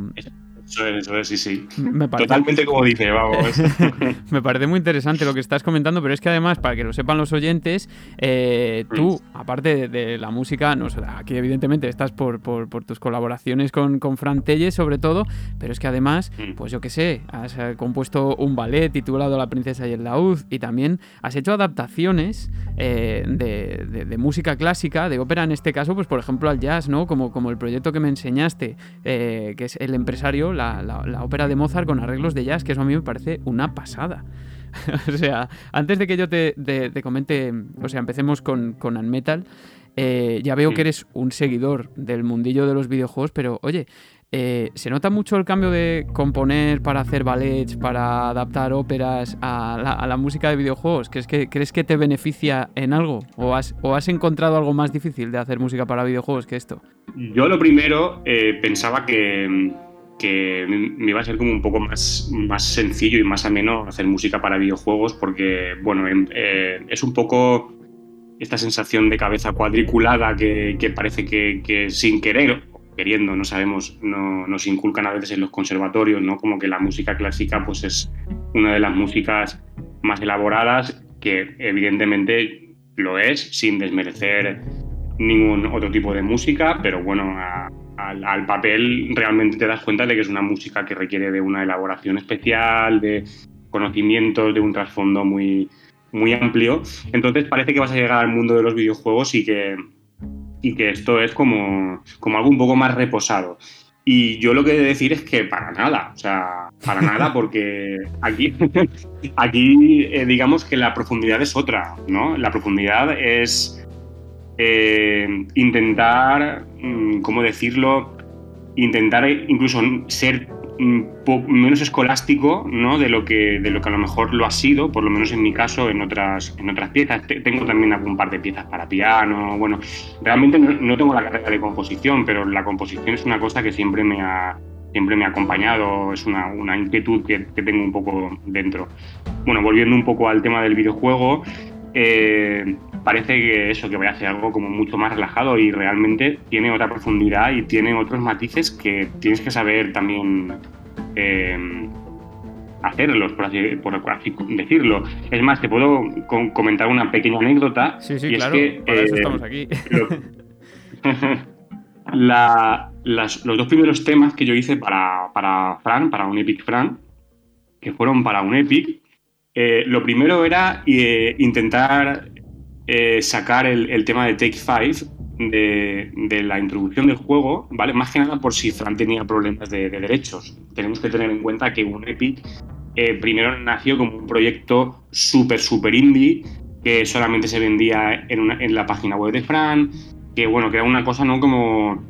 Eso 0.71 0.87
es, 0.87 0.99
eso 0.99 1.19
es, 1.19 1.27
sí, 1.27 1.37
sí. 1.37 1.69
Totalmente 2.17 2.65
como 2.65 2.85
dice, 2.85 3.11
vamos. 3.11 3.61
me 4.31 4.41
parece 4.41 4.69
muy 4.69 4.79
interesante 4.79 5.25
lo 5.25 5.35
que 5.35 5.41
estás 5.41 5.65
comentando, 5.65 6.01
pero 6.01 6.15
es 6.15 6.21
que 6.21 6.29
además, 6.29 6.59
para 6.59 6.77
que 6.77 6.85
lo 6.85 6.93
sepan 6.93 7.19
los 7.19 7.33
oyentes, 7.33 7.89
eh, 8.19 8.85
tú, 8.95 9.21
aparte 9.35 9.89
de, 9.89 10.17
la 10.17 10.31
música, 10.31 10.77
no, 10.77 10.87
aquí 11.17 11.35
evidentemente 11.37 11.89
estás 11.89 12.13
por, 12.13 12.41
tus 12.87 13.01
colaboraciones 13.01 13.73
con, 13.73 13.99
con 13.99 14.17
Fran 14.17 14.43
Telle, 14.43 14.71
sobre 14.71 14.99
todo, 14.99 15.25
pero 15.59 15.73
es 15.73 15.81
que 15.81 15.89
además, 15.89 16.31
pues 16.57 16.71
yo 16.71 16.81
qué 16.81 16.89
sé, 16.89 17.23
has 17.33 17.59
eh, 17.59 17.75
compuesto 17.77 18.37
un 18.37 18.55
ballet 18.55 18.93
titulado 18.93 19.37
La 19.37 19.49
princesa 19.49 19.89
y 19.89 19.93
el 19.93 20.05
laúd 20.05 20.39
y 20.51 20.61
también 20.61 21.01
has 21.21 21.35
hecho 21.35 21.53
adaptaciones 21.53 22.49
eh, 22.77 23.25
de, 23.27 24.17
música 24.19 24.55
clásica, 24.55 25.09
de 25.09 25.19
ópera 25.19 25.43
en 25.43 25.51
este 25.51 25.73
caso, 25.73 25.97
pues 25.97 26.07
por 26.07 26.21
ejemplo 26.21 26.49
al 26.49 26.61
jazz, 26.61 26.89
¿no? 26.89 27.09
Como, 27.09 27.33
como 27.33 27.51
el 27.51 27.59
proyecto 27.59 27.91
que 27.91 27.99
me 27.99 28.09
enseñaste, 28.09 28.77
que 29.03 29.57
es 29.59 29.77
El 29.81 29.95
empresario, 29.95 30.53
la, 30.61 31.23
ópera 31.23 31.49
de 31.49 31.57
Mozart 31.57 31.87
con 31.87 32.01
arreglos 32.01 32.35
de 32.35 32.45
jazz, 32.45 32.65
que 32.65 32.73
eso 32.73 32.83
a 32.83 32.85
mí 32.85 32.95
me 32.95 33.03
parece 33.03 33.41
una 33.45 33.75
pasada. 33.75 34.25
o 35.09 35.17
sea, 35.17 35.49
antes 35.73 35.99
de 35.99 36.07
que 36.07 36.17
yo 36.17 36.29
te, 36.29 36.55
comente, 37.03 37.53
o 37.83 37.89
sea, 37.89 38.01
empecemos 38.01 38.43
con, 38.43 38.75
con 38.75 38.97
Unmetal, 38.97 39.45
eh, 39.97 40.41
ya 40.45 40.55
veo 40.55 40.73
que 40.73 40.83
eres 40.83 41.07
un 41.13 41.33
seguidor 41.33 41.91
del 41.97 42.23
mundillo 42.23 42.67
de 42.67 42.75
los 42.75 42.89
videojuegos, 42.89 43.33
pero 43.33 43.59
oye, 43.63 43.87
eh, 44.33 44.71
¿se 44.75 44.91
nota 44.91 45.11
mucho 45.11 45.37
el 45.37 45.45
cambio 45.45 45.71
de 45.71 46.07
componer 46.13 46.83
para 46.83 47.01
hacer 47.01 47.25
ballets, 47.25 47.77
para 47.77 48.31
adaptar 48.31 48.73
óperas 48.73 49.37
a 49.41 50.07
la, 50.07 50.17
música 50.17 50.51
de 50.51 50.57
videojuegos? 50.57 51.11
¿Crees 51.11 51.27
que, 51.27 51.49
¿Crees 51.49 51.73
que 51.73 51.83
te 51.83 51.97
beneficia 51.97 52.71
en 52.77 52.93
algo? 52.93 53.21
¿O 53.37 53.57
has, 53.57 53.75
¿O 53.83 53.97
has 53.97 54.07
encontrado 54.09 54.57
algo 54.57 54.73
más 54.73 54.93
difícil 54.93 55.33
de 55.33 55.39
hacer 55.39 55.59
música 55.59 55.85
para 55.85 56.05
videojuegos 56.05 56.47
que 56.47 56.55
esto? 56.55 56.81
Yo 57.17 57.49
lo 57.49 57.59
primero 57.59 58.23
eh, 58.25 58.59
pensaba 58.63 59.05
que 59.05 59.73
que 60.21 60.67
me 60.69 61.11
iba 61.11 61.21
a 61.21 61.25
ser 61.25 61.39
como 61.39 61.51
un 61.51 61.63
poco 61.63 61.81
más, 61.81 62.31
más 62.31 62.63
sencillo 62.63 63.19
y 63.19 63.25
más 63.25 63.47
ameno 63.47 63.87
hacer 63.89 64.07
música 64.07 64.43
para 64.43 64.59
videojuegos 64.59 65.15
porque, 65.15 65.75
bueno, 65.83 66.07
eh, 66.31 66.85
es 66.89 67.03
un 67.03 67.15
poco 67.15 67.73
esta 68.39 68.59
sensación 68.59 69.09
de 69.09 69.17
cabeza 69.17 69.53
cuadriculada 69.53 70.37
que, 70.37 70.93
parece 70.95 71.25
que, 71.25 71.87
sin 71.89 72.21
querer 72.21 72.65
queriendo, 72.99 73.35
no 73.35 73.45
sabemos, 73.45 73.99
no, 74.03 74.47
nos 74.47 74.67
inculcan 74.67 75.07
a 75.07 75.13
veces 75.15 75.31
en 75.31 75.41
los 75.41 75.49
conservatorios, 75.49 76.21
¿no? 76.21 76.37
Como 76.37 76.59
que 76.59 76.69
la 76.69 76.79
música 76.79 77.17
clásica 77.17 77.65
pues 77.65 77.83
es 77.83 78.13
una 78.53 78.75
de 78.75 78.81
las 78.81 78.95
músicas 78.95 79.63
más 80.03 80.21
elaboradas 80.21 81.03
que 81.19 81.57
evidentemente 81.59 82.75
lo 82.97 83.19
es, 83.19 83.59
sin 83.59 83.79
desmerecer 83.79 84.61
ningún 85.19 85.65
otro 85.67 85.91
tipo 85.91 86.13
de 86.13 86.21
música, 86.21 86.79
pero 86.83 87.03
bueno, 87.03 87.23
a, 87.39 87.71
al, 88.09 88.47
papel 88.47 89.13
realmente 89.15 89.57
te 89.57 89.67
das 89.67 89.83
cuenta 89.83 90.07
de 90.07 90.15
que 90.15 90.21
es 90.21 90.29
una 90.29 90.43
música 90.43 90.85
que 90.85 90.95
requiere 90.95 91.31
de 91.31 91.41
una 91.41 91.63
elaboración 91.63 92.19
especial, 92.19 93.01
de 93.01 93.25
conocimientos, 93.71 94.55
de 94.55 94.61
un 94.61 94.73
trasfondo 94.73 95.25
muy, 95.25 95.69
muy 96.13 96.33
amplio. 96.33 96.83
Entonces 97.13 97.45
parece 97.45 97.73
que 97.73 97.81
vas 97.81 97.93
a 97.93 97.97
llegar 97.97 98.13
al 98.13 98.29
mundo 98.29 98.55
de 98.55 98.63
los 98.63 98.75
videojuegos 98.75 99.35
y 99.35 99.45
que, 99.45 99.77
y 100.63 100.75
que 100.75 100.91
esto 100.91 101.21
es 101.21 101.33
como, 101.33 102.03
como 102.19 102.39
algo 102.39 102.51
un 102.51 102.59
poco 102.59 102.77
más 102.77 102.95
reposado. 102.95 103.59
Y 104.05 104.39
yo 104.39 104.55
lo 104.55 104.65
que 104.65 104.73
he 104.73 104.79
de 104.79 104.85
decir 104.85 105.13
es 105.13 105.23
que 105.23 105.45
para 105.45 105.73
nada, 105.73 106.13
o 106.15 106.19
sea, 106.19 106.71
para 106.85 107.01
nada, 107.01 107.33
porque 107.35 107.99
aquí, 108.23 108.55
aquí 109.37 110.07
eh, 110.11 110.25
digamos 110.27 110.65
que 110.65 110.77
la 110.77 110.95
profundidad 110.95 111.41
es 111.43 111.55
otra, 111.55 111.95
¿no? 112.09 112.37
La 112.37 112.51
profundidad 112.51 113.13
es 113.19 113.87
eh, 114.59 115.47
intentar, 115.55 116.65
¿cómo 117.23 117.43
decirlo? 117.43 118.17
Intentar 118.77 119.29
incluso 119.29 119.81
ser 120.09 120.49
mm, 120.79 121.03
menos 121.49 121.81
escolástico 121.81 122.67
¿no? 122.71 122.99
de, 122.99 123.09
lo 123.09 123.25
que, 123.25 123.61
de 123.61 123.71
lo 123.71 123.81
que 123.81 123.89
a 123.89 123.93
lo 123.93 123.99
mejor 123.99 124.33
lo 124.33 124.47
ha 124.47 124.51
sido, 124.51 124.91
por 124.91 125.05
lo 125.05 125.11
menos 125.11 125.33
en 125.33 125.43
mi 125.43 125.53
caso, 125.53 125.91
en 125.91 126.01
otras, 126.03 126.57
en 126.59 126.71
otras 126.71 126.91
piezas. 126.91 127.23
Tengo 127.27 127.65
también 127.65 127.93
algún 127.93 128.17
par 128.17 128.31
de 128.31 128.41
piezas 128.41 128.65
para 128.67 128.89
piano. 128.89 129.59
Bueno, 129.59 129.81
realmente 130.23 130.59
no, 130.59 130.97
tengo 130.97 131.15
la 131.15 131.25
carrera 131.25 131.51
de 131.51 131.61
composición, 131.61 132.25
pero 132.25 132.45
la 132.45 132.65
composición 132.65 133.09
es 133.09 133.25
una 133.25 133.39
cosa 133.39 133.63
que 133.63 133.73
siempre 133.73 134.05
me 134.05 134.21
ha, 134.21 134.59
siempre 134.93 135.17
me 135.17 135.25
ha 135.25 135.29
acompañado, 135.29 136.13
es 136.13 136.27
una, 136.27 136.47
una 136.47 136.77
inquietud 136.77 137.25
que, 137.25 137.47
que, 137.55 137.63
tengo 137.63 137.83
un 137.83 137.93
poco 137.93 138.39
dentro. 138.47 138.89
Bueno, 139.45 139.63
volviendo 139.63 139.95
un 139.95 140.05
poco 140.05 140.29
al 140.29 140.43
tema 140.43 140.63
del 140.63 140.75
videojuego, 140.75 141.43
eh, 141.95 142.77
parece 143.05 143.35
que 143.35 143.71
eso, 143.71 143.89
que 143.89 143.97
vaya 143.97 144.11
a 144.11 144.15
ser 144.17 144.29
algo 144.29 144.53
como 144.53 144.69
mucho 144.69 144.97
más 144.97 145.13
relajado 145.13 145.59
y 145.59 145.71
realmente 145.71 146.39
tiene 146.49 146.71
otra 146.71 146.89
profundidad 146.89 147.53
y 147.53 147.63
tiene 147.63 147.95
otros 147.95 148.21
matices 148.21 148.71
que 148.71 149.09
tienes 149.21 149.41
que 149.41 149.51
saber 149.51 149.93
también 149.93 150.53
eh, 151.17 151.89
hacerlos, 152.83 153.33
por 153.33 153.47
así, 153.47 153.77
por 153.83 153.95
así, 154.11 154.35
decirlo. 154.49 155.05
Es 155.31 155.43
más, 155.43 155.61
te 155.61 155.69
puedo 155.69 156.03
comentar 156.53 156.89
una 156.89 157.11
pequeña 157.11 157.39
anécdota. 157.39 158.01
Sí, 158.01 158.19
sí, 158.19 158.29
y 158.29 158.35
claro, 158.37 158.55
es 158.55 158.83
que, 158.83 159.03
eso 159.03 159.15
eh, 159.15 159.19
estamos 159.19 159.43
aquí. 159.43 159.69
los 163.05 163.57
dos 163.57 163.67
primeros 163.69 164.05
temas 164.05 164.35
que 164.35 164.45
yo 164.45 164.55
hice 164.55 164.77
para, 164.77 165.29
para 165.33 165.79
Fran, 165.83 166.11
para 166.11 166.27
un 166.27 166.39
Epic 166.39 166.65
Fran, 166.65 166.99
que 167.81 167.93
fueron 167.93 168.23
para 168.23 168.43
un 168.43 168.55
Epic, 168.55 169.01
eh, 169.55 169.85
lo 169.87 170.03
primero 170.03 170.45
era 170.45 170.83
eh, 170.87 171.35
intentar 171.39 172.31
sacar 173.21 173.67
el, 173.67 174.05
tema 174.05 174.27
de 174.27 174.35
Take 174.35 174.53
Five 174.53 175.09
de, 175.39 176.11
de, 176.29 176.43
la 176.43 176.59
introducción 176.59 177.07
del 177.07 177.17
juego, 177.17 177.69
¿vale? 177.71 177.93
Más 177.93 178.11
que 178.11 178.19
nada 178.19 178.41
por 178.41 178.53
si 178.53 178.73
Fran 178.73 178.97
tenía 178.97 179.25
problemas 179.25 179.71
de, 179.71 179.89
de 179.89 180.01
derechos. 180.01 180.59
Tenemos 180.75 180.99
que 181.01 181.09
tener 181.09 181.31
en 181.31 181.43
cuenta 181.43 181.73
que 181.73 181.85
un 181.85 182.07
Epic 182.09 182.43
eh, 182.97 183.15
primero 183.15 183.57
nació 183.59 183.97
como 183.97 184.19
un 184.19 184.27
proyecto 184.27 185.05
súper, 185.11 185.61
súper 185.61 185.95
indie, 185.95 186.43
que 186.83 187.07
solamente 187.07 187.47
se 187.47 187.61
vendía 187.61 188.27
en, 188.29 188.75
la 188.75 188.87
página 188.87 189.17
web 189.17 189.33
de 189.33 189.43
Fran, 189.43 189.91
que 190.35 190.47
bueno, 190.47 190.71
que 190.71 190.79
era 190.79 190.85
una 190.85 191.05
cosa 191.05 191.25
no 191.25 191.39
como, 191.39 192.03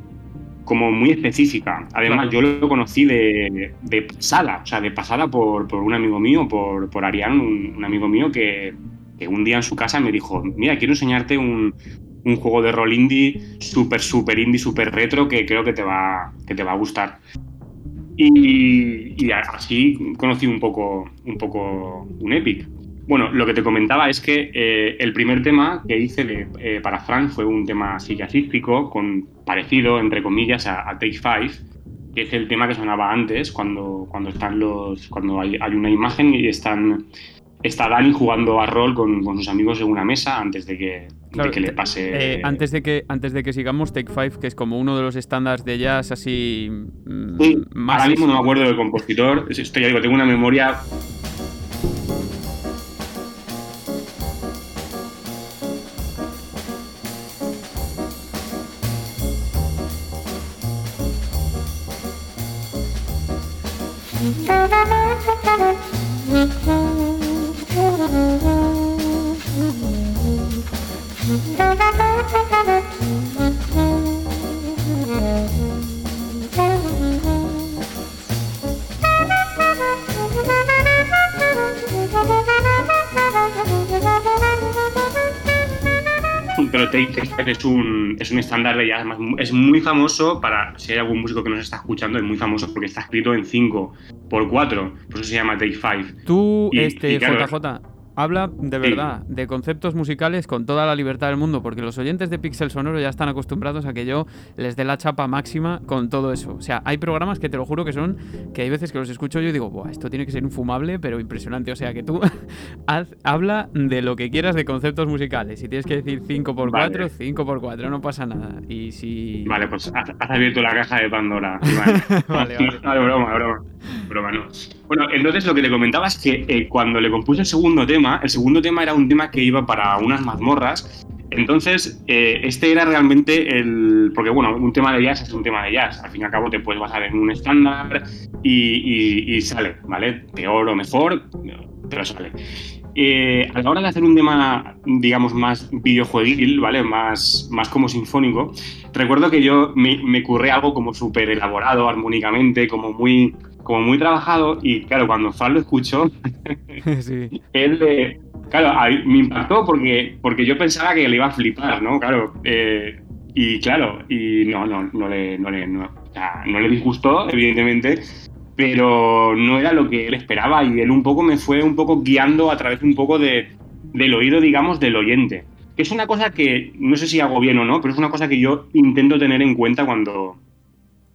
como 0.65 0.91
muy 0.91 1.11
específica. 1.11 1.87
Además, 1.93 2.29
yo 2.31 2.41
lo 2.41 2.67
conocí 2.67 3.05
de, 3.05 3.73
pasada, 4.07 4.61
o 4.63 4.65
sea, 4.65 4.81
de 4.81 4.91
pasada 4.91 5.27
por, 5.27 5.73
un 5.73 5.93
amigo 5.93 6.19
mío, 6.19 6.47
por, 6.47 6.89
por 6.89 7.05
Arián, 7.05 7.39
un, 7.39 7.83
amigo 7.85 8.07
mío 8.07 8.31
que, 8.31 8.73
un 9.27 9.43
día 9.43 9.57
en 9.57 9.63
su 9.63 9.75
casa 9.75 9.99
me 9.99 10.11
dijo, 10.11 10.43
mira, 10.43 10.77
quiero 10.77 10.93
enseñarte 10.93 11.37
un, 11.37 11.73
juego 12.23 12.61
de 12.61 12.71
rol 12.71 12.93
indie 12.93 13.41
súper, 13.59 13.99
súper 13.99 14.37
indie, 14.37 14.59
súper 14.59 14.91
retro 14.91 15.27
que 15.27 15.45
creo 15.45 15.63
que 15.63 15.73
te 15.73 15.81
va, 15.81 16.33
que 16.45 16.53
te 16.53 16.63
va 16.63 16.73
a 16.73 16.75
gustar. 16.75 17.19
Y, 18.17 19.31
así 19.31 19.97
conocí 20.17 20.45
un 20.45 20.59
poco, 20.59 21.09
un 21.25 21.37
poco 21.37 22.07
un 22.19 22.33
Epic. 22.33 22.67
Bueno, 23.07 23.31
lo 23.31 23.45
que 23.45 23.53
te 23.53 23.63
comentaba 23.63 24.09
es 24.09 24.21
que 24.21 24.51
eh, 24.53 24.95
el 24.99 25.11
primer 25.13 25.41
tema 25.41 25.83
que 25.87 25.97
hice 25.97 26.47
eh, 26.59 26.79
para 26.81 26.99
Frank 26.99 27.29
fue 27.29 27.45
un 27.45 27.65
tema 27.65 27.95
así 27.95 28.17
con 28.61 29.27
parecido, 29.45 29.99
entre 29.99 30.21
comillas, 30.21 30.67
a, 30.67 30.85
Take 30.99 31.13
Five, 31.13 31.51
que 32.13 32.21
es 32.21 32.33
el 32.33 32.47
tema 32.47 32.67
que 32.67 32.75
sonaba 32.75 33.11
antes, 33.11 33.51
cuando, 33.51 34.07
cuando 34.09 34.29
están 34.29 34.59
los. 34.59 35.07
cuando 35.07 35.41
hay, 35.41 35.57
hay 35.59 35.73
una 35.73 35.89
imagen 35.89 36.33
y 36.33 36.47
están. 36.47 37.07
Está 37.63 37.87
Dani 37.89 38.11
jugando 38.11 38.59
a 38.59 38.65
rol 38.65 38.93
con, 38.93 39.23
con 39.23 39.37
sus 39.37 39.47
amigos 39.47 39.79
en 39.81 39.87
una 39.87 40.03
mesa 40.03 40.39
antes 40.39 40.65
de 40.65 40.77
que, 40.77 41.07
que 41.51 41.59
le 41.59 41.73
pase. 41.73 42.35
Eh, 42.35 42.41
antes, 42.43 42.71
de 42.71 42.81
que, 42.81 43.05
antes 43.07 43.33
de 43.33 43.43
que 43.43 43.53
sigamos, 43.53 43.93
Take 43.93 44.11
Five, 44.11 44.39
que 44.39 44.47
es 44.47 44.55
como 44.55 44.79
uno 44.79 44.97
de 44.97 45.03
los 45.03 45.15
estándares 45.15 45.63
de 45.63 45.77
jazz 45.77 46.11
así. 46.11 46.69
Mm, 47.05 47.89
ahora 47.89 48.07
mismo 48.07 48.27
no 48.27 48.33
me 48.33 48.39
acuerdo 48.39 48.63
del 48.63 48.75
compositor. 48.75 49.47
Estoy, 49.49 49.83
ya 49.83 49.87
digo, 49.89 50.01
tengo 50.01 50.15
una 50.15 50.25
memoria 50.25 50.79
pero 86.71 86.89
Take 86.89 87.21
es 87.45 87.65
un, 87.65 88.15
es 88.19 88.31
un 88.31 88.39
estándar 88.39 88.77
de 88.77 88.87
jazz, 88.87 89.05
es 89.37 89.51
muy 89.51 89.81
famoso 89.81 90.39
para, 90.39 90.77
si 90.77 90.93
hay 90.93 90.99
algún 90.99 91.21
músico 91.21 91.43
que 91.43 91.49
nos 91.49 91.59
está 91.59 91.77
escuchando, 91.77 92.17
es 92.17 92.23
muy 92.23 92.37
famoso 92.37 92.71
porque 92.73 92.87
está 92.87 93.01
escrito 93.01 93.33
en 93.33 93.45
5 93.45 93.93
por 94.29 94.49
4 94.49 94.93
por 95.09 95.19
eso 95.19 95.29
se 95.29 95.35
llama 95.35 95.57
Take 95.57 95.75
5. 95.75 96.23
Tú, 96.25 96.69
este, 96.73 97.19
JJ, 97.19 97.90
Habla 98.21 98.51
de 98.55 98.77
verdad 98.77 99.23
de 99.27 99.47
conceptos 99.47 99.95
musicales 99.95 100.45
con 100.45 100.67
toda 100.67 100.85
la 100.85 100.93
libertad 100.93 101.29
del 101.29 101.37
mundo, 101.37 101.63
porque 101.63 101.81
los 101.81 101.97
oyentes 101.97 102.29
de 102.29 102.37
Pixel 102.37 102.69
Sonoro 102.69 102.99
ya 102.99 103.09
están 103.09 103.29
acostumbrados 103.29 103.87
a 103.87 103.93
que 103.93 104.05
yo 104.05 104.27
les 104.57 104.75
dé 104.75 104.83
la 104.83 104.97
chapa 104.97 105.25
máxima 105.25 105.81
con 105.87 106.07
todo 106.09 106.31
eso. 106.31 106.53
O 106.53 106.61
sea, 106.61 106.83
hay 106.85 106.99
programas 106.99 107.39
que 107.39 107.49
te 107.49 107.57
lo 107.57 107.65
juro 107.65 107.83
que 107.83 107.93
son, 107.93 108.17
que 108.53 108.61
hay 108.61 108.69
veces 108.69 108.91
que 108.91 108.99
los 108.99 109.09
escucho 109.09 109.39
yo 109.39 109.49
y 109.49 109.51
digo, 109.51 109.71
Buah, 109.71 109.89
esto 109.89 110.07
tiene 110.11 110.27
que 110.27 110.31
ser 110.31 110.43
infumable, 110.43 110.99
pero 110.99 111.19
impresionante. 111.19 111.71
O 111.71 111.75
sea, 111.75 111.95
que 111.95 112.03
tú 112.03 112.21
habla 113.23 113.69
de 113.73 114.03
lo 114.03 114.15
que 114.15 114.29
quieras 114.29 114.53
de 114.53 114.65
conceptos 114.65 115.07
musicales. 115.07 115.59
Si 115.59 115.67
tienes 115.67 115.87
que 115.87 115.95
decir 116.03 116.21
5x4, 116.21 117.09
5x4, 117.09 117.89
no 117.89 118.01
pasa 118.01 118.27
nada. 118.27 118.61
Y 118.69 118.91
si. 118.91 119.45
Vale, 119.47 119.67
pues 119.67 119.91
has, 119.95 120.29
abierto 120.29 120.61
la 120.61 120.75
caja 120.75 121.01
de 121.01 121.09
Pandora. 121.09 121.59
Vale, 121.81 122.03
vale, 122.27 122.79
vale. 122.83 122.99
broma. 122.99 123.33
Broma, 123.33 123.63
no. 124.31 124.47
Bueno, 124.87 125.07
entonces 125.11 125.45
lo 125.45 125.53
que 125.53 125.61
te 125.61 125.69
comentaba 125.69 126.07
es 126.07 126.17
que 126.17 126.45
eh, 126.47 126.67
cuando 126.67 126.99
le 126.99 127.09
compuse 127.09 127.41
el 127.41 127.47
segundo 127.47 127.85
tema, 127.85 128.19
el 128.23 128.29
segundo 128.29 128.61
tema 128.61 128.83
era 128.83 128.93
un 128.93 129.07
tema 129.07 129.31
que 129.31 129.43
iba 129.43 129.65
para 129.65 129.97
unas 129.97 130.21
mazmorras. 130.21 131.07
Entonces, 131.31 132.03
eh, 132.07 132.41
este 132.43 132.71
era 132.71 132.83
realmente 132.83 133.57
el. 133.57 134.11
Porque, 134.13 134.29
bueno, 134.29 134.55
un 134.55 134.73
tema 134.73 134.93
de 134.93 135.03
jazz 135.03 135.21
es 135.21 135.33
un 135.33 135.43
tema 135.43 135.63
de 135.63 135.73
jazz. 135.73 136.03
Al 136.03 136.11
fin 136.11 136.21
y 136.21 136.23
al 136.25 136.31
cabo, 136.31 136.49
te 136.49 136.59
puedes 136.59 136.79
basar 136.79 137.03
en 137.03 137.17
un 137.17 137.31
estándar 137.31 138.03
y, 138.43 139.39
sale, 139.41 139.77
¿vale? 139.87 140.25
Peor 140.35 140.67
o 140.67 140.75
mejor, 140.75 141.23
pero 141.89 142.03
sale. 142.03 142.31
Eh, 142.93 143.49
a 143.53 143.61
la 143.61 143.69
hora 143.69 143.79
de 143.79 143.87
hacer 143.87 144.03
un 144.03 144.13
tema, 144.13 144.75
digamos, 144.85 145.33
más 145.33 145.69
videojueguil, 145.71 146.59
¿vale? 146.59 146.83
Más, 146.83 147.47
más 147.49 147.69
como 147.69 147.87
sinfónico, 147.87 148.51
recuerdo 148.93 149.31
que 149.31 149.41
yo 149.41 149.71
me 149.75 150.21
curré 150.23 150.51
algo 150.51 150.73
como 150.73 150.93
súper 150.93 151.29
elaborado 151.29 151.87
armónicamente, 151.87 152.67
como 152.67 152.91
muy 152.91 153.33
como 153.63 153.81
muy 153.81 153.97
trabajado 153.97 154.59
y 154.61 154.83
claro, 154.83 155.07
cuando 155.07 155.31
Fran 155.31 155.53
lo 155.53 155.59
escuchó, 155.59 156.09
él, 157.53 158.19
claro, 158.49 158.73
me 159.05 159.19
impactó 159.19 159.65
porque, 159.65 160.17
porque 160.21 160.45
yo 160.45 160.57
pensaba 160.57 160.93
que 160.93 161.07
le 161.07 161.15
iba 161.15 161.27
a 161.27 161.31
flipar, 161.31 161.81
¿no? 161.81 161.99
Claro, 161.99 162.33
eh, 162.43 162.99
y 163.33 163.59
claro, 163.59 163.99
y 164.09 164.45
no, 164.45 164.65
no, 164.65 164.89
no 164.93 165.07
le, 165.07 165.37
no 165.37 165.49
le, 165.49 165.67
no, 165.67 165.89
no 166.45 166.59
le 166.59 166.69
disgustó, 166.69 167.29
evidentemente, 167.29 168.01
pero 168.55 169.35
no 169.35 169.59
era 169.59 169.73
lo 169.73 169.89
que 169.89 170.07
él 170.07 170.13
esperaba 170.13 170.63
y 170.63 170.79
él 170.79 170.91
un 170.91 171.03
poco 171.03 171.23
me 171.23 171.37
fue 171.37 171.63
un 171.63 171.75
poco 171.75 172.01
guiando 172.01 172.51
a 172.51 172.57
través 172.57 172.81
un 172.81 172.95
poco 172.95 173.17
de, 173.17 173.49
del 173.93 174.13
oído, 174.13 174.41
digamos, 174.41 174.79
del 174.79 174.95
oyente. 174.95 175.45
Que 175.75 175.83
es 175.83 175.91
una 175.91 176.05
cosa 176.05 176.31
que 176.31 176.73
no 176.77 176.95
sé 176.97 177.07
si 177.07 177.19
hago 177.19 177.39
bien 177.39 177.57
o 177.57 177.65
no, 177.65 177.81
pero 177.81 177.93
es 177.93 177.97
una 177.97 178.09
cosa 178.09 178.27
que 178.27 178.39
yo 178.39 178.67
intento 178.73 179.17
tener 179.17 179.41
en 179.41 179.55
cuenta 179.55 179.85
cuando, 179.85 180.37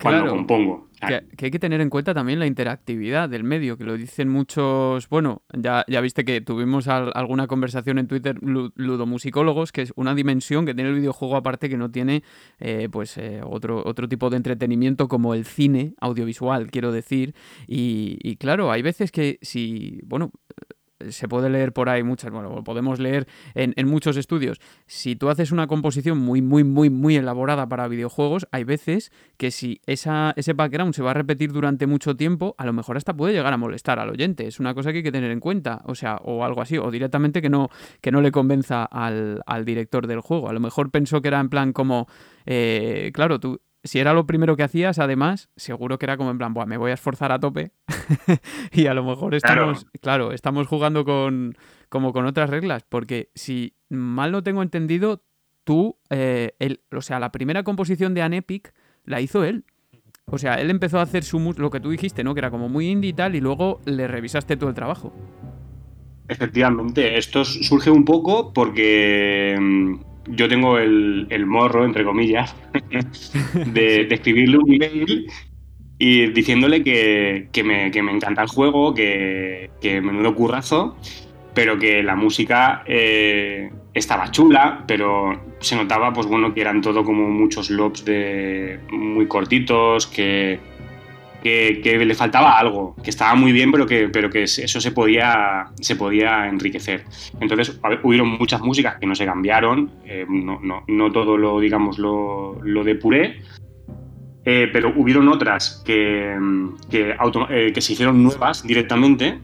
cuando 0.01 0.29
compongo. 0.29 0.86
Que, 1.01 1.45
hay 1.45 1.51
que 1.51 1.59
tener 1.59 1.81
en 1.81 1.91
cuenta 1.91 2.15
también 2.15 2.39
la 2.39 2.47
interactividad 2.47 3.29
del 3.29 3.45
medio, 3.45 3.77
que 3.77 3.85
lo 3.85 3.97
dicen 3.97 4.29
muchos. 4.29 5.09
Bueno, 5.09 5.43
ya, 5.53 5.85
ya 5.89 6.01
viste 6.01 6.25
que 6.25 6.41
tuvimos 6.41 6.89
alguna 6.89 7.47
conversación 7.47 7.99
en 7.99 8.07
Twitter, 8.07 8.39
ludomusicólogos, 8.41 9.73
que 9.73 9.83
es 9.83 9.93
una 9.97 10.15
dimensión 10.15 10.65
que 10.65 10.75
tiene 10.75 10.91
el 10.91 10.97
videojuego 10.97 11.37
aparte 11.37 11.69
que 11.69 11.77
no 11.77 11.91
tiene 11.91 12.23
eh, 12.59 12.89
pues 12.91 13.19
eh, 13.19 13.41
otro, 13.45 13.83
otro 13.85 14.09
tipo 14.09 14.31
de 14.31 14.39
entretenimiento 14.39 15.09
como 15.09 15.35
el 15.35 15.45
cine 15.45 15.95
audiovisual, 16.01 16.71
quiero 16.71 16.93
decir. 16.93 17.35
Y 17.67 18.37
claro, 18.37 18.71
hay 18.71 18.83
veces 18.83 19.13
que 19.13 19.39
si. 19.43 20.01
Bueno, 20.05 20.33
se 21.11 21.29
puede 21.29 21.51
leer 21.51 21.73
por 21.73 21.89
ahí 21.89 22.03
muchas, 22.03 22.31
bueno, 22.31 22.55
lo 22.55 22.65
podemos 22.65 22.99
leer 22.99 23.27
en, 23.55 23.87
muchos 23.87 24.17
estudios. 24.17 24.61
Si 24.87 25.17
tú 25.17 25.29
haces 25.29 25.53
una 25.53 25.67
composición 25.67 26.19
muy, 26.19 26.43
muy, 26.43 26.65
muy, 26.65 26.91
muy 26.91 27.17
elaborada 27.17 27.69
para 27.69 27.89
videojuegos, 27.89 28.49
hay 28.51 28.65
veces 28.65 29.13
que 29.37 29.51
si 29.51 29.81
esa, 29.87 30.33
ese 30.37 30.55
background 30.55 30.95
se 30.95 31.03
va 31.03 31.11
a 31.11 31.15
repetir 31.15 31.53
durante 31.53 31.87
mucho 31.87 32.17
tiempo, 32.17 32.55
a 32.59 32.67
lo 32.67 32.73
mejor 32.73 32.97
hasta 32.97 33.15
puede 33.15 33.35
llegar 33.35 33.53
a 33.53 33.57
molestar 33.57 33.99
al 33.99 34.11
oyente. 34.11 34.47
Es 34.47 34.59
una 34.59 34.75
cosa 34.75 34.91
que 34.91 34.99
hay 34.99 35.05
que 35.05 35.13
tener 35.13 35.31
en 35.31 35.41
cuenta, 35.41 35.83
o 35.85 35.95
sea, 35.95 36.17
o 36.17 36.45
algo 36.45 36.63
así, 36.63 36.79
o 36.79 36.91
directamente 36.91 37.43
que 37.43 37.51
no, 37.51 37.69
que 38.01 38.11
no 38.11 38.21
le 38.21 38.33
convenza 38.33 38.85
al, 38.85 39.43
al 39.47 39.65
director 39.65 40.07
del 40.07 40.21
juego. 40.21 40.49
A 40.49 40.53
lo 40.53 40.61
mejor 40.61 40.91
pensó 40.91 41.21
que 41.21 41.29
era 41.29 41.41
en 41.41 41.49
plan 41.49 41.73
como, 41.73 42.07
eh, 42.47 43.11
claro, 43.13 43.39
tú 43.39 43.61
si 43.87 43.99
era 43.99 44.13
lo 44.13 44.27
primero 44.27 44.57
que 44.57 44.63
hacías, 44.63 44.99
además, 44.99 45.49
seguro 45.57 45.99
que 45.99 46.07
era 46.07 46.17
como 46.17 46.31
en 46.31 46.39
plan, 46.39 46.55
me 46.67 46.77
voy 46.77 46.91
a 46.91 46.95
esforzar 46.95 47.33
a 47.33 47.39
tope 47.39 47.73
y 48.73 48.87
a 48.87 48.95
lo 48.95 49.05
mejor 49.05 49.35
estamos, 49.35 49.87
claro. 50.01 50.33
estamos 50.33 50.67
jugando 50.67 51.05
con, 51.05 51.57
como 51.89 52.13
con 52.13 52.27
otras 52.27 52.51
reglas, 52.51 52.85
porque 52.89 53.31
si 53.35 53.75
mal 53.89 54.33
no 54.33 54.43
tengo 54.43 54.63
entendido, 54.63 55.23
tú, 55.65 55.99
eh, 56.11 56.55
o 56.93 57.03
sea, 57.03 57.21
la 57.21 57.33
primera 57.33 57.63
composición 57.63 58.15
de 58.15 58.23
Anepic 58.23 58.73
la 59.05 59.21
hizo 59.21 59.45
él. 59.45 59.65
O 60.29 60.39
sea, 60.39 60.55
él 60.55 60.71
empezó 60.71 60.99
a 60.99 61.03
hacer 61.03 61.23
su 61.23 61.55
lo 61.57 61.71
que 61.71 61.79
tú 61.79 61.91
dijiste, 61.91 62.25
¿no? 62.25 62.35
Que 62.35 62.41
era 62.41 62.51
como 62.51 62.69
muy 62.69 62.89
indie 62.89 63.11
y 63.11 63.13
tal, 63.13 63.37
y 63.37 63.41
luego 63.41 63.81
le 63.85 64.09
revisaste 64.09 64.57
todo 64.57 64.69
el 64.69 64.75
trabajo. 64.75 65.13
efectivamente. 66.29 67.17
Esto 67.17 67.45
surge 67.45 67.91
un 67.91 68.05
poco 68.05 68.53
porque 68.53 69.57
mm, 69.61 70.16
yo 70.29 70.49
tengo 70.49 70.79
el, 70.79 71.27
el 71.31 71.47
morro, 71.47 71.85
entre 71.85 72.05
comillas, 72.05 72.55
de, 73.55 74.05
de 74.05 74.15
escribirle 74.15 74.59
un 74.59 74.73
email 74.73 75.27
y 75.99 76.27
diciéndole 76.29 76.83
que, 76.83 77.49
que, 77.53 77.65
me, 77.65 77.91
que 77.91 78.03
me 78.03 78.13
encanta 78.13 78.43
el 78.43 78.49
juego, 78.49 78.95
que, 78.95 79.71
que 79.81 80.01
menudo 80.01 80.35
currazo, 80.35 80.97
pero 81.55 81.79
que 81.79 82.03
la 82.03 82.17
música 82.17 82.83
eh, 82.87 83.71
estaba 83.95 84.31
chula, 84.31 84.85
pero 84.87 85.55
se 85.61 85.75
notaba, 85.75 86.13
pues 86.13 86.27
bueno, 86.27 86.53
que 86.53 86.61
eran 86.61 86.83
todo 86.83 87.03
como 87.03 87.31
muchos 87.31 87.71
loops 87.71 88.05
de 88.05 88.79
muy 88.91 89.27
cortitos, 89.27 90.07
que, 90.07 90.61
que, 91.83 91.99
le 92.05 92.15
faltaba 92.15 92.59
algo, 92.59 92.97
que 93.03 93.11
estaba 93.11 93.35
muy 93.35 93.53
bien, 93.53 93.71
pero 93.71 93.87
que, 93.87 94.09
pero 94.09 94.31
que 94.31 94.43
eso 94.43 94.81
se 94.81 94.91
podía, 94.91 95.67
se 95.81 95.97
podía 95.97 96.49
enriquecer. 96.49 97.05
Entonces, 97.41 97.81
ver, 97.83 98.01
hubieron 98.03 98.29
muchas 98.29 98.61
músicas 98.61 98.97
que 98.97 99.07
no 99.07 99.15
se 99.15 99.25
cambiaron, 99.25 99.91
eh, 100.05 100.27
no, 100.29 100.59
no, 100.61 100.85
no, 100.87 101.13
todo 101.13 101.37
lo, 101.37 101.61
digamos, 101.61 101.99
lo, 101.99 102.61
lo 102.63 102.85
depuré, 102.85 103.43
eh, 104.45 104.69
pero 104.73 104.93
hubieron 104.97 105.29
otras 105.29 105.83
que, 105.85 106.37
que, 106.91 107.17
eh, 107.51 107.73
que, 107.73 107.81
se 107.81 107.93
hicieron 107.93 108.23
nuevas 108.23 108.67
directamente, 108.67 109.39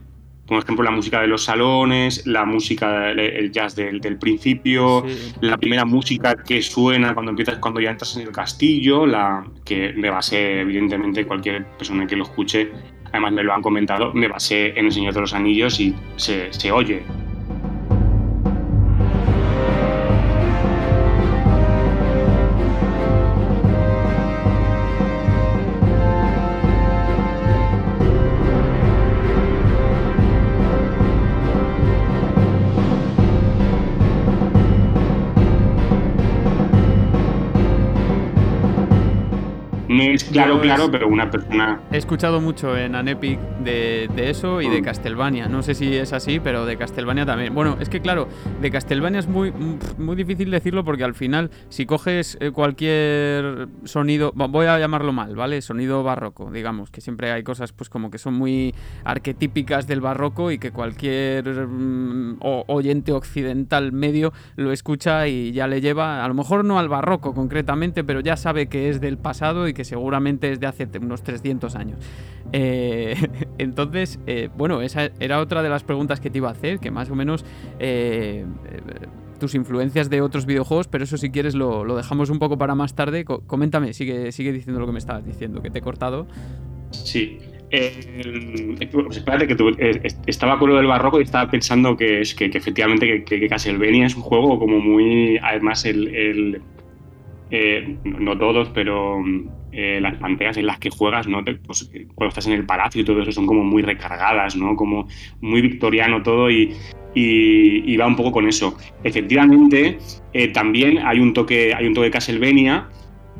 como 0.53 0.61
ejemplo 0.61 0.83
la 0.83 0.91
música 0.91 1.19
de 1.19 1.27
los 1.27 1.45
salones, 1.45 2.27
la 2.27 2.45
música, 2.45 3.09
el 3.09 3.51
jazz 3.51 3.75
del, 3.75 3.99
del 3.99 4.17
principio, 4.17 5.03
sí. 5.07 5.33
la 5.41 5.57
primera 5.57 5.83
música 5.83 6.35
que 6.35 6.61
suena 6.61 7.15
cuando 7.15 7.31
empiezas, 7.31 7.57
cuando 7.57 7.79
ya 7.79 7.89
entras 7.89 8.15
en 8.17 8.23
el 8.23 8.31
castillo, 8.31 9.07
la 9.07 9.43
que 9.65 9.93
me 9.93 10.11
basé, 10.11 10.59
evidentemente, 10.61 11.25
cualquier 11.25 11.65
persona 11.65 12.05
que 12.05 12.15
lo 12.15 12.23
escuche, 12.23 12.71
además 13.05 13.31
me 13.31 13.43
lo 13.43 13.53
han 13.53 13.63
comentado, 13.63 14.13
me 14.13 14.27
basé 14.27 14.77
en 14.77 14.85
El 14.85 14.91
Señor 14.91 15.15
de 15.15 15.21
los 15.21 15.33
Anillos 15.33 15.79
y 15.79 15.95
se, 16.17 16.53
se 16.53 16.71
oye. 16.71 17.01
Es 40.01 40.23
claro, 40.25 40.59
claro, 40.61 40.89
pero 40.91 41.07
una 41.07 41.29
persona. 41.29 41.79
He 41.91 41.97
escuchado 41.97 42.41
mucho 42.41 42.77
en 42.77 42.95
Anepic 42.95 43.39
de, 43.63 44.09
de 44.15 44.29
eso 44.29 44.61
y 44.61 44.69
de 44.69 44.81
Castlevania. 44.81 45.47
No 45.47 45.63
sé 45.63 45.75
si 45.75 45.95
es 45.95 46.13
así, 46.13 46.39
pero 46.39 46.65
de 46.65 46.77
Castlevania 46.77 47.25
también. 47.25 47.53
Bueno, 47.53 47.77
es 47.79 47.89
que 47.89 48.01
claro, 48.01 48.27
de 48.61 48.71
Castlevania 48.71 49.19
es 49.19 49.27
muy, 49.27 49.51
muy 49.97 50.15
difícil 50.15 50.51
decirlo 50.51 50.83
porque 50.83 51.03
al 51.03 51.13
final, 51.13 51.51
si 51.69 51.85
coges 51.85 52.37
eh, 52.39 52.51
cualquier 52.51 53.67
sonido, 53.85 54.33
voy 54.35 54.65
a 54.65 54.79
llamarlo 54.79 55.13
mal, 55.13 55.35
¿vale? 55.35 55.61
Sonido 55.61 56.03
barroco, 56.03 56.51
digamos, 56.51 56.89
que 56.91 57.01
siempre 57.01 57.31
hay 57.31 57.43
cosas 57.43 57.71
pues 57.73 57.89
como 57.89 58.11
que 58.11 58.17
son 58.17 58.33
muy 58.33 58.73
arquetípicas 59.03 59.87
del 59.87 60.01
barroco 60.01 60.51
y 60.51 60.57
que 60.57 60.71
cualquier 60.71 61.67
mm, 61.67 62.37
oyente 62.41 63.11
occidental 63.11 63.91
medio 63.91 64.33
lo 64.55 64.71
escucha 64.71 65.27
y 65.27 65.51
ya 65.51 65.67
le 65.67 65.81
lleva, 65.81 66.23
a 66.23 66.27
lo 66.27 66.33
mejor 66.33 66.65
no 66.65 66.79
al 66.79 66.89
barroco 66.89 67.33
concretamente, 67.33 68.03
pero 68.03 68.19
ya 68.19 68.37
sabe 68.37 68.67
que 68.67 68.89
es 68.89 69.01
del 69.01 69.17
pasado 69.17 69.67
y 69.67 69.73
que 69.73 69.83
seguramente 69.83 70.51
es 70.51 70.59
de 70.59 70.67
hace 70.67 70.87
unos 71.01 71.23
300 71.23 71.75
años. 71.75 71.99
Eh, 72.51 73.15
entonces, 73.57 74.19
eh, 74.27 74.49
bueno, 74.57 74.81
esa 74.81 75.11
era 75.19 75.39
otra 75.39 75.63
de 75.63 75.69
las 75.69 75.83
preguntas 75.83 76.19
que 76.19 76.29
te 76.29 76.37
iba 76.39 76.49
a 76.49 76.51
hacer, 76.51 76.79
que 76.79 76.91
más 76.91 77.09
o 77.09 77.15
menos 77.15 77.45
eh, 77.79 78.45
tus 79.39 79.55
influencias 79.55 80.09
de 80.09 80.21
otros 80.21 80.45
videojuegos, 80.45 80.87
pero 80.87 81.03
eso 81.03 81.17
si 81.17 81.29
quieres 81.29 81.55
lo, 81.55 81.83
lo 81.83 81.95
dejamos 81.95 82.29
un 82.29 82.39
poco 82.39 82.57
para 82.57 82.75
más 82.75 82.95
tarde. 82.95 83.25
Co 83.25 83.41
coméntame, 83.45 83.93
sigue, 83.93 84.31
sigue 84.31 84.51
diciendo 84.51 84.79
lo 84.79 84.85
que 84.85 84.93
me 84.93 84.99
estabas 84.99 85.25
diciendo, 85.25 85.61
que 85.61 85.69
te 85.69 85.79
he 85.79 85.81
cortado. 85.81 86.27
Sí. 86.91 87.39
Eh, 87.75 88.87
pues 88.91 89.17
espérate 89.17 89.47
que 89.47 89.55
tú, 89.55 89.69
eh, 89.79 89.99
estaba 90.27 90.59
con 90.59 90.69
lo 90.69 90.75
del 90.75 90.85
barroco 90.85 91.19
y 91.19 91.23
estaba 91.23 91.49
pensando 91.49 91.97
que, 91.97 92.21
es, 92.21 92.35
que, 92.35 92.45
efectivamente 92.45 93.25
que, 93.25 93.39
que, 93.39 93.49
Castlevania 93.49 94.05
es 94.05 94.15
un 94.15 94.21
juego 94.21 94.59
como 94.59 94.79
muy 94.79 95.39
además 95.41 95.83
el, 95.85 96.07
el 96.15 96.61
eh, 97.49 97.97
no 98.03 98.37
todos 98.37 98.69
pero 98.75 99.23
eh, 99.73 99.99
las 99.99 100.17
pantallas 100.17 100.57
en 100.57 100.67
las 100.67 100.79
que 100.79 100.89
juegas, 100.89 101.27
¿no? 101.27 101.43
Pues, 101.43 101.91
cuando 102.15 102.29
estás 102.29 102.47
en 102.47 102.53
el 102.53 102.65
palacio 102.65 103.01
y 103.01 103.05
todo 103.05 103.21
eso 103.21 103.31
son 103.31 103.47
como 103.47 103.63
muy 103.63 103.81
recargadas, 103.81 104.55
¿no? 104.55 104.75
Como 104.75 105.07
muy 105.41 105.61
victoriano 105.61 106.21
todo 106.21 106.49
y 106.49 107.97
va 107.97 108.07
un 108.07 108.15
poco 108.15 108.31
con 108.31 108.47
eso. 108.47 108.77
Efectivamente, 109.03 109.97
eh, 110.33 110.47
también 110.49 110.99
hay 110.99 111.19
un 111.19 111.33
toque, 111.33 111.73
hay 111.73 111.85
un 111.87 111.93
toque 111.93 112.05
de 112.05 112.11
Castlevania, 112.11 112.87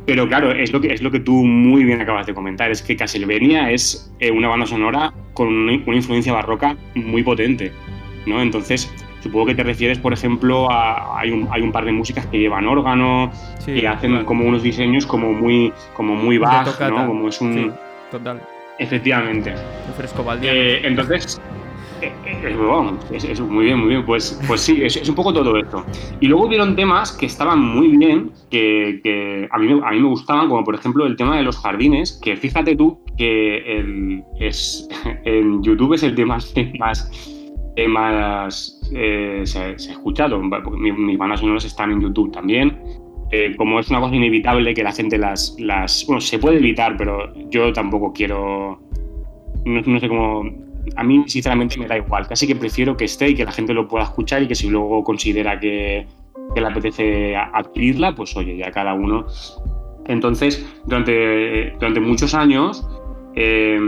pero 0.05 0.27
claro, 0.27 0.51
es 0.51 0.71
lo, 0.71 0.81
que, 0.81 0.93
es 0.93 1.01
lo 1.01 1.11
que 1.11 1.19
tú 1.19 1.43
muy 1.43 1.83
bien 1.83 2.01
acabas 2.01 2.25
de 2.25 2.33
comentar, 2.33 2.69
es 2.71 2.81
que 2.81 2.95
Castlevania 2.95 3.71
es 3.71 4.13
eh, 4.19 4.31
una 4.31 4.47
banda 4.47 4.65
sonora 4.65 5.13
con 5.33 5.47
una, 5.47 5.81
una 5.85 5.95
influencia 5.95 6.33
barroca 6.33 6.75
muy 6.95 7.23
potente, 7.23 7.71
¿no? 8.25 8.41
Entonces, 8.41 8.93
Supongo 9.23 9.45
que 9.45 9.55
te 9.55 9.63
refieres, 9.63 9.99
por 9.99 10.11
ejemplo, 10.11 10.69
a 10.69 11.17
hay 11.17 11.31
un, 11.31 11.47
hay 11.49 11.61
un 11.61 11.71
par 11.71 11.85
de 11.85 11.93
músicas 11.93 12.25
que 12.25 12.39
llevan 12.39 12.67
órgano, 12.67 13.31
sí, 13.59 13.73
que 13.73 13.87
hacen 13.87 14.11
claro. 14.11 14.25
como 14.25 14.43
unos 14.43 14.61
diseños 14.61 15.05
como 15.05 15.31
muy, 15.31 15.71
como 15.95 16.13
muy 16.13 16.37
bajos, 16.37 16.77
¿no? 16.89 17.07
Como 17.07 17.29
es 17.29 17.39
un. 17.39 17.53
Sí, 17.53 17.71
total. 18.11 18.41
Efectivamente. 18.79 19.53
Un 19.87 19.93
fresco 19.93 20.25
eh, 20.41 20.81
entonces. 20.83 21.39
Es, 22.01 22.57
bueno, 22.57 22.99
es, 23.13 23.23
es, 23.23 23.39
muy 23.39 23.63
bien, 23.63 23.79
muy 23.79 23.89
bien. 23.89 24.05
Pues, 24.05 24.37
pues 24.45 24.59
sí, 24.59 24.83
es, 24.83 24.97
es, 24.97 25.07
un 25.07 25.15
poco 25.15 25.33
todo 25.33 25.55
esto. 25.55 25.85
Y 26.19 26.27
luego 26.27 26.47
hubieron 26.47 26.75
temas 26.75 27.13
que 27.13 27.25
estaban 27.27 27.59
muy 27.59 27.95
bien, 27.95 28.29
que, 28.51 28.99
que 29.01 29.47
a, 29.49 29.57
mí, 29.57 29.71
a 29.71 29.91
mí 29.91 29.99
me 30.01 30.07
gustaban, 30.09 30.49
como 30.49 30.65
por 30.65 30.75
ejemplo 30.75 31.05
el 31.05 31.15
tema 31.15 31.37
de 31.37 31.43
los 31.43 31.57
jardines, 31.59 32.19
que 32.21 32.35
fíjate 32.35 32.75
tú 32.75 32.99
que 33.17 33.79
el, 33.79 34.21
es, 34.37 34.89
en 35.23 35.63
YouTube 35.63 35.93
es 35.93 36.03
el 36.03 36.13
tema 36.13 36.35
más, 36.35 36.53
más 36.77 37.32
eh, 37.75 39.41
se, 39.45 39.79
se, 39.79 39.89
ha 39.89 39.93
escuchado, 39.93 40.39
mis, 40.39 40.97
mis 40.97 41.17
bandas 41.17 41.39
sonoras 41.39 41.65
están 41.65 41.91
en 41.91 42.01
YouTube 42.01 42.31
también. 42.31 42.79
Eh, 43.31 43.55
como 43.57 43.79
es 43.79 43.89
una 43.89 43.99
cosa 43.99 44.15
inevitable 44.15 44.75
que 44.75 44.83
la 44.83 44.91
gente 44.91 45.17
las, 45.17 45.55
las. 45.57 46.05
Bueno, 46.05 46.21
se 46.21 46.37
puede 46.37 46.57
evitar, 46.57 46.95
pero 46.97 47.33
yo 47.49 47.73
tampoco 47.73 48.13
quiero. 48.13 48.79
No, 49.65 49.81
no, 49.81 49.99
sé 49.99 50.07
cómo. 50.07 50.43
A 50.95 51.03
mí, 51.03 51.23
sinceramente, 51.25 51.79
me 51.79 51.87
da 51.87 51.97
igual. 51.97 52.27
Casi 52.27 52.45
que 52.45 52.55
prefiero 52.55 52.95
que 52.95 53.05
esté 53.05 53.29
y 53.29 53.35
que 53.35 53.43
la 53.43 53.51
gente 53.51 53.73
lo 53.73 53.87
pueda 53.87 54.03
escuchar 54.03 54.43
y 54.43 54.47
que 54.47 54.53
si 54.53 54.69
luego 54.69 55.03
considera 55.03 55.59
que, 55.59 56.05
que 56.53 56.61
le 56.61 56.67
apetece 56.67 57.35
adquirirla, 57.35 58.13
pues 58.13 58.37
oye, 58.37 58.55
ya 58.55 58.69
cada 58.69 58.93
uno. 58.93 59.25
Entonces, 60.05 60.63
durante, 60.85 61.71
durante 61.79 61.99
muchos 62.01 62.35
años. 62.35 62.87
Eh, 63.35 63.79